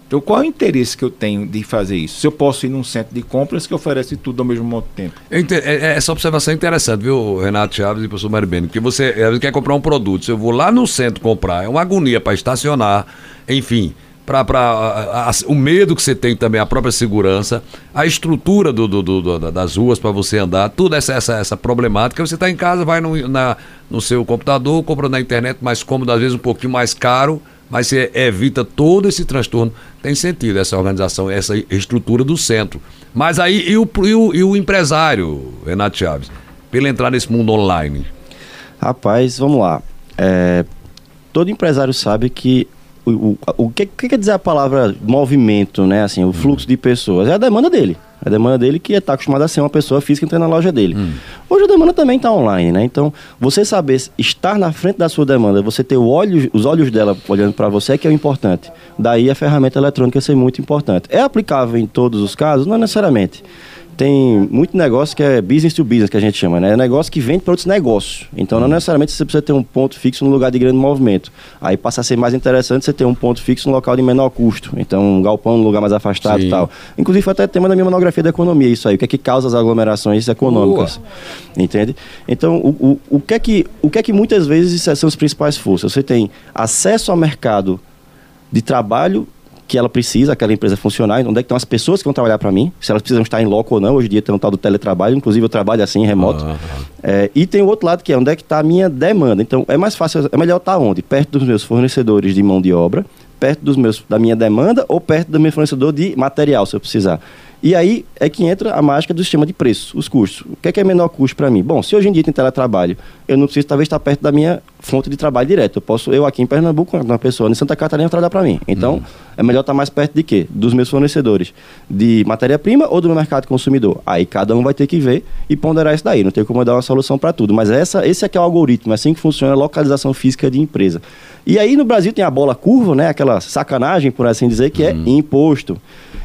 Então, 0.06 0.20
qual 0.20 0.40
é 0.40 0.42
o 0.42 0.44
interesse 0.44 0.96
que 0.96 1.04
eu 1.04 1.10
tenho 1.10 1.46
de 1.46 1.62
fazer 1.62 1.96
isso? 1.96 2.18
Se 2.18 2.26
eu 2.26 2.32
posso 2.32 2.66
ir 2.66 2.68
num 2.68 2.82
centro 2.82 3.14
de 3.14 3.22
compras 3.22 3.64
que 3.64 3.72
oferece 3.72 4.16
tudo 4.16 4.40
ao 4.40 4.44
mesmo 4.44 4.82
tempo. 4.96 5.20
É, 5.30 5.38
é, 5.38 5.96
essa 5.96 6.10
observação 6.10 6.50
é 6.50 6.56
interessante, 6.56 7.02
viu, 7.02 7.38
Renato 7.38 7.76
Chaves 7.76 8.02
e 8.02 8.08
professor 8.08 8.28
Maribene? 8.28 8.66
Porque 8.66 8.80
você 8.80 9.14
quer 9.40 9.52
comprar 9.52 9.72
um 9.72 9.80
produto, 9.80 10.24
se 10.24 10.32
eu 10.32 10.36
vou 10.36 10.50
lá 10.50 10.72
no 10.72 10.84
centro 10.84 11.20
comprar, 11.20 11.62
é 11.62 11.68
uma 11.68 11.80
agonia 11.80 12.20
para 12.20 12.34
estacionar, 12.34 13.06
enfim 13.48 13.94
para 14.30 15.32
o 15.46 15.54
medo 15.56 15.96
que 15.96 16.02
você 16.02 16.14
tem 16.14 16.36
também, 16.36 16.60
a 16.60 16.66
própria 16.66 16.92
segurança, 16.92 17.64
a 17.92 18.06
estrutura 18.06 18.72
do, 18.72 18.86
do, 18.86 19.02
do 19.02 19.50
das 19.50 19.76
ruas 19.76 19.98
para 19.98 20.12
você 20.12 20.38
andar, 20.38 20.68
toda 20.68 20.96
essa, 20.96 21.14
essa, 21.14 21.38
essa 21.38 21.56
problemática. 21.56 22.24
Você 22.24 22.34
está 22.34 22.48
em 22.48 22.54
casa, 22.54 22.84
vai 22.84 23.00
no, 23.00 23.26
na, 23.26 23.56
no 23.90 24.00
seu 24.00 24.24
computador, 24.24 24.84
compra 24.84 25.08
na 25.08 25.20
internet 25.20 25.58
mais 25.60 25.82
cômodo, 25.82 26.12
às 26.12 26.20
vezes 26.20 26.34
um 26.34 26.38
pouquinho 26.38 26.72
mais 26.72 26.94
caro, 26.94 27.42
mas 27.68 27.88
você 27.88 28.08
evita 28.14 28.64
todo 28.64 29.08
esse 29.08 29.24
transtorno. 29.24 29.72
Tem 30.00 30.14
sentido 30.14 30.60
essa 30.60 30.78
organização, 30.78 31.28
essa 31.28 31.56
estrutura 31.68 32.22
do 32.22 32.36
centro. 32.36 32.80
Mas 33.12 33.40
aí, 33.40 33.68
e 33.68 33.76
o, 33.76 33.88
e 34.04 34.14
o, 34.14 34.34
e 34.34 34.44
o 34.44 34.56
empresário, 34.56 35.54
Renato 35.66 35.98
Chaves, 35.98 36.30
ele 36.72 36.88
entrar 36.88 37.10
nesse 37.10 37.30
mundo 37.30 37.50
online? 37.50 38.06
Rapaz, 38.80 39.38
vamos 39.38 39.58
lá. 39.58 39.82
É, 40.16 40.64
todo 41.32 41.50
empresário 41.50 41.92
sabe 41.92 42.30
que 42.30 42.68
o, 43.14 43.38
o, 43.56 43.70
que, 43.70 43.86
que, 43.86 44.08
quer 44.08 44.18
dizer 44.18 44.32
a 44.32 44.38
palavra 44.38 44.94
movimento, 45.02 45.86
né? 45.86 46.02
Assim, 46.02 46.24
o 46.24 46.32
fluxo 46.32 46.66
de 46.66 46.76
pessoas 46.76 47.28
é 47.28 47.34
a 47.34 47.38
demanda 47.38 47.68
dele. 47.68 47.96
A 48.24 48.28
demanda 48.28 48.58
dele 48.58 48.78
que 48.78 48.92
está 48.92 49.14
acostumado 49.14 49.42
a 49.42 49.48
ser 49.48 49.62
uma 49.62 49.70
pessoa 49.70 50.00
física 50.00 50.26
entrando 50.26 50.42
na 50.42 50.48
loja 50.48 50.70
dele. 50.70 50.94
Hum. 50.94 51.12
Hoje 51.48 51.64
a 51.64 51.66
demanda 51.66 51.94
também 51.94 52.16
está 52.16 52.30
online, 52.30 52.70
né? 52.70 52.84
Então, 52.84 53.12
você 53.38 53.64
saber 53.64 54.00
estar 54.18 54.58
na 54.58 54.72
frente 54.72 54.98
da 54.98 55.08
sua 55.08 55.24
demanda, 55.24 55.62
você 55.62 55.82
ter 55.82 55.96
os 55.96 56.66
olhos 56.66 56.90
dela 56.90 57.16
olhando 57.28 57.54
para 57.54 57.68
você 57.68 57.94
é 57.94 57.98
que 57.98 58.06
é 58.06 58.10
o 58.10 58.12
importante. 58.12 58.70
Daí 58.98 59.30
a 59.30 59.34
ferramenta 59.34 59.78
eletrônica 59.78 60.20
ser 60.20 60.34
muito 60.34 60.60
importante. 60.60 61.08
É 61.08 61.20
aplicável 61.20 61.80
em 61.80 61.86
todos 61.86 62.20
os 62.20 62.34
casos? 62.34 62.66
Não 62.66 62.76
necessariamente 62.76 63.42
tem 63.96 64.48
muito 64.50 64.76
negócio 64.76 65.16
que 65.16 65.22
é 65.22 65.40
business 65.40 65.74
to 65.74 65.84
business, 65.84 66.08
que 66.08 66.16
a 66.16 66.20
gente 66.20 66.36
chama, 66.36 66.58
né? 66.58 66.72
É 66.72 66.76
negócio 66.76 67.10
que 67.12 67.20
vende 67.20 67.44
para 67.44 67.52
outros 67.52 67.66
negócios. 67.66 68.26
Então, 68.36 68.58
não 68.58 68.66
uhum. 68.66 68.74
necessariamente 68.74 69.12
você 69.12 69.24
precisa 69.24 69.42
ter 69.42 69.52
um 69.52 69.62
ponto 69.62 69.98
fixo 69.98 70.24
no 70.24 70.30
lugar 70.30 70.50
de 70.50 70.58
grande 70.58 70.76
movimento. 70.76 71.30
Aí 71.60 71.76
passa 71.76 72.00
a 72.00 72.04
ser 72.04 72.16
mais 72.16 72.32
interessante 72.32 72.84
você 72.84 72.92
ter 72.92 73.04
um 73.04 73.14
ponto 73.14 73.42
fixo 73.42 73.68
no 73.68 73.74
local 73.74 73.94
de 73.96 74.02
menor 74.02 74.30
custo. 74.30 74.72
Então, 74.76 75.02
um 75.02 75.22
galpão 75.22 75.58
no 75.58 75.64
lugar 75.64 75.80
mais 75.80 75.92
afastado 75.92 76.40
Sim. 76.40 76.46
e 76.46 76.50
tal. 76.50 76.70
Inclusive, 76.96 77.22
foi 77.22 77.32
até 77.32 77.46
tema 77.46 77.68
da 77.68 77.74
minha 77.74 77.84
monografia 77.84 78.22
da 78.22 78.30
economia, 78.30 78.68
isso 78.68 78.88
aí. 78.88 78.94
O 78.94 78.98
que 78.98 79.04
é 79.04 79.08
que 79.08 79.18
causa 79.18 79.48
as 79.48 79.54
aglomerações 79.54 80.26
econômicas. 80.28 80.96
Boa. 80.96 81.64
Entende? 81.64 81.94
Então, 82.26 82.56
o, 82.56 82.68
o, 82.68 83.00
o, 83.16 83.20
que 83.20 83.34
é 83.34 83.38
que, 83.38 83.66
o 83.82 83.90
que 83.90 83.98
é 83.98 84.02
que 84.02 84.12
muitas 84.12 84.46
vezes 84.46 84.82
são 84.82 85.08
as 85.08 85.16
principais 85.16 85.56
forças? 85.56 85.92
Você 85.92 86.02
tem 86.02 86.30
acesso 86.54 87.10
ao 87.10 87.16
mercado 87.16 87.80
de 88.50 88.62
trabalho 88.62 89.26
que 89.70 89.78
ela 89.78 89.88
precisa, 89.88 90.32
aquela 90.32 90.52
empresa 90.52 90.76
funcionar, 90.76 91.20
onde 91.20 91.30
é 91.30 91.34
que 91.34 91.42
estão 91.42 91.56
as 91.56 91.64
pessoas 91.64 92.00
que 92.00 92.04
vão 92.04 92.12
trabalhar 92.12 92.38
para 92.38 92.50
mim, 92.50 92.72
se 92.80 92.90
elas 92.90 93.00
precisam 93.00 93.22
estar 93.22 93.40
em 93.40 93.46
loco 93.46 93.76
ou 93.76 93.80
não. 93.80 93.94
Hoje 93.94 94.08
em 94.08 94.10
dia 94.10 94.20
tem 94.20 94.34
um 94.34 94.38
tal 94.38 94.50
do 94.50 94.56
teletrabalho, 94.56 95.14
inclusive 95.16 95.44
eu 95.44 95.48
trabalho 95.48 95.80
assim, 95.80 96.04
remoto. 96.04 96.44
Uhum. 96.44 96.56
É, 97.04 97.30
e 97.36 97.46
tem 97.46 97.62
o 97.62 97.66
outro 97.66 97.86
lado 97.86 98.02
que 98.02 98.12
é 98.12 98.18
onde 98.18 98.32
é 98.32 98.34
que 98.34 98.42
está 98.42 98.58
a 98.58 98.64
minha 98.64 98.90
demanda. 98.90 99.40
Então 99.42 99.64
é 99.68 99.76
mais 99.76 99.94
fácil, 99.94 100.28
é 100.32 100.36
melhor 100.36 100.56
estar 100.56 100.76
onde? 100.76 101.02
Perto 101.02 101.38
dos 101.38 101.46
meus 101.46 101.62
fornecedores 101.62 102.34
de 102.34 102.42
mão 102.42 102.60
de 102.60 102.72
obra, 102.72 103.06
perto 103.38 103.64
dos 103.64 103.76
meus, 103.76 104.02
da 104.08 104.18
minha 104.18 104.34
demanda 104.34 104.84
ou 104.88 105.00
perto 105.00 105.30
do 105.30 105.38
meu 105.38 105.52
fornecedor 105.52 105.92
de 105.92 106.16
material, 106.16 106.66
se 106.66 106.74
eu 106.74 106.80
precisar. 106.80 107.20
E 107.62 107.74
aí 107.74 108.06
é 108.16 108.28
que 108.28 108.44
entra 108.44 108.72
a 108.72 108.80
mágica 108.80 109.12
do 109.12 109.22
sistema 109.22 109.44
de 109.44 109.52
preço, 109.52 109.96
os 109.98 110.08
custos. 110.08 110.40
O 110.50 110.56
que 110.62 110.68
é, 110.68 110.72
que 110.72 110.80
é 110.80 110.84
menor 110.84 111.08
custo 111.08 111.36
para 111.36 111.50
mim? 111.50 111.62
Bom, 111.62 111.82
se 111.82 111.94
hoje 111.94 112.08
em 112.08 112.12
dia 112.12 112.22
tem 112.22 112.32
teletrabalho, 112.32 112.96
eu 113.28 113.36
não 113.36 113.44
preciso 113.44 113.66
talvez 113.66 113.86
estar 113.86 114.00
perto 114.00 114.22
da 114.22 114.32
minha 114.32 114.62
fonte 114.78 115.10
de 115.10 115.16
trabalho 115.16 115.46
direto. 115.46 115.76
Eu 115.76 115.82
posso, 115.82 116.10
eu 116.10 116.24
aqui 116.24 116.40
em 116.40 116.46
Pernambuco, 116.46 116.96
uma 116.96 117.18
pessoa 117.18 117.50
em 117.50 117.54
Santa 117.54 117.76
Catarina 117.76 118.08
trabalhar 118.08 118.30
para 118.30 118.42
mim. 118.42 118.58
Então, 118.66 118.94
uhum. 118.94 119.02
é 119.36 119.42
melhor 119.42 119.60
estar 119.60 119.74
mais 119.74 119.90
perto 119.90 120.14
de 120.14 120.22
quê? 120.22 120.46
Dos 120.48 120.72
meus 120.72 120.88
fornecedores 120.88 121.52
de 121.88 122.24
matéria-prima 122.26 122.86
ou 122.88 122.98
do 122.98 123.08
meu 123.08 123.16
mercado 123.16 123.46
consumidor. 123.46 124.00
Aí 124.06 124.24
cada 124.24 124.56
um 124.56 124.62
vai 124.62 124.72
ter 124.72 124.86
que 124.86 124.98
ver 124.98 125.22
e 125.48 125.54
ponderar 125.54 125.94
isso 125.94 126.04
daí. 126.04 126.24
Não 126.24 126.30
tem 126.30 126.44
como 126.44 126.64
dar 126.64 126.74
uma 126.74 126.82
solução 126.82 127.18
para 127.18 127.32
tudo. 127.32 127.52
Mas 127.52 127.70
essa, 127.70 128.06
esse 128.06 128.24
aqui 128.24 128.38
é 128.38 128.40
o 128.40 128.44
algoritmo, 128.44 128.92
é 128.92 128.94
assim 128.94 129.12
que 129.12 129.20
funciona 129.20 129.52
a 129.52 129.56
localização 129.56 130.14
física 130.14 130.50
de 130.50 130.58
empresa. 130.58 131.02
E 131.46 131.58
aí 131.58 131.76
no 131.76 131.84
Brasil 131.84 132.12
tem 132.12 132.24
a 132.24 132.30
bola 132.30 132.54
curva, 132.54 132.94
né? 132.94 133.08
Aquela 133.08 133.38
sacanagem, 133.40 134.10
por 134.10 134.26
assim 134.26 134.48
dizer, 134.48 134.70
que 134.70 134.82
é 134.82 134.92
uhum. 134.92 135.18
imposto. 135.18 135.76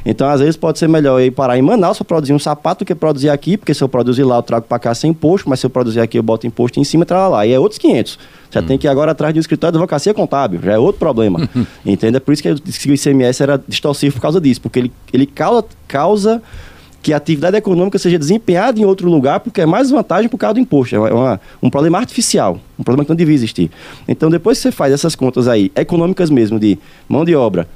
Então, 0.05 0.29
às 0.29 0.39
vezes, 0.39 0.55
pode 0.55 0.77
ser 0.77 0.87
melhor 0.87 1.19
eu 1.19 1.25
ir 1.25 1.31
parar 1.31 1.57
em 1.57 1.61
Manaus 1.61 1.97
para 1.97 2.05
produzir 2.05 2.33
um 2.33 2.39
sapato 2.39 2.85
do 2.85 2.87
que 2.87 2.93
produzir 2.93 3.29
aqui, 3.29 3.57
porque 3.57 3.73
se 3.73 3.83
eu 3.83 3.89
produzir 3.89 4.23
lá, 4.23 4.37
eu 4.37 4.43
trago 4.43 4.67
para 4.67 4.77
cá 4.77 4.93
sem 4.93 5.11
imposto, 5.11 5.49
mas 5.49 5.59
se 5.59 5.65
eu 5.65 5.69
produzir 5.69 5.99
aqui, 5.99 6.19
eu 6.19 6.23
boto 6.23 6.45
imposto 6.45 6.79
em 6.79 6.83
cima 6.83 7.05
e 7.09 7.13
lá. 7.13 7.45
E 7.45 7.53
é 7.53 7.59
outros 7.59 7.79
500. 7.79 8.19
Já 8.51 8.59
hum. 8.59 8.65
tem 8.65 8.77
que 8.77 8.85
ir 8.85 8.89
agora 8.89 9.11
atrás 9.11 9.33
de 9.33 9.39
um 9.39 9.41
escritório 9.41 9.71
de 9.71 9.77
advocacia 9.77 10.13
contábil, 10.13 10.59
já 10.61 10.73
é 10.73 10.77
outro 10.77 10.99
problema. 10.99 11.49
Entende? 11.83 12.17
É 12.17 12.19
por 12.19 12.33
isso 12.33 12.43
que 12.43 12.49
o 12.51 12.93
ICMS 12.93 13.41
era 13.41 13.61
distorcido 13.67 14.13
por 14.13 14.21
causa 14.21 14.39
disso, 14.39 14.61
porque 14.61 14.79
ele, 14.79 14.91
ele 15.11 15.25
causa, 15.25 15.65
causa 15.87 16.41
que 17.05 17.13
a 17.13 17.17
atividade 17.17 17.55
econômica 17.55 17.99
seja 17.99 18.17
desempenhada 18.17 18.79
em 18.79 18.83
outro 18.83 19.07
lugar, 19.07 19.39
porque 19.39 19.61
é 19.61 19.65
mais 19.67 19.91
vantagem 19.91 20.27
por 20.27 20.39
causa 20.39 20.55
do 20.55 20.59
imposto. 20.59 20.95
É 20.95 21.13
uma, 21.13 21.39
um 21.61 21.69
problema 21.69 21.99
artificial, 21.99 22.59
um 22.79 22.83
problema 22.83 23.05
que 23.05 23.09
não 23.09 23.15
devia 23.15 23.35
existir. 23.35 23.69
Então, 24.07 24.27
depois 24.27 24.57
que 24.57 24.63
você 24.63 24.71
faz 24.71 24.91
essas 24.91 25.15
contas 25.15 25.47
aí, 25.47 25.71
econômicas 25.75 26.31
mesmo, 26.31 26.59
de 26.59 26.79
mão 27.07 27.23
de 27.23 27.35
obra, 27.35 27.67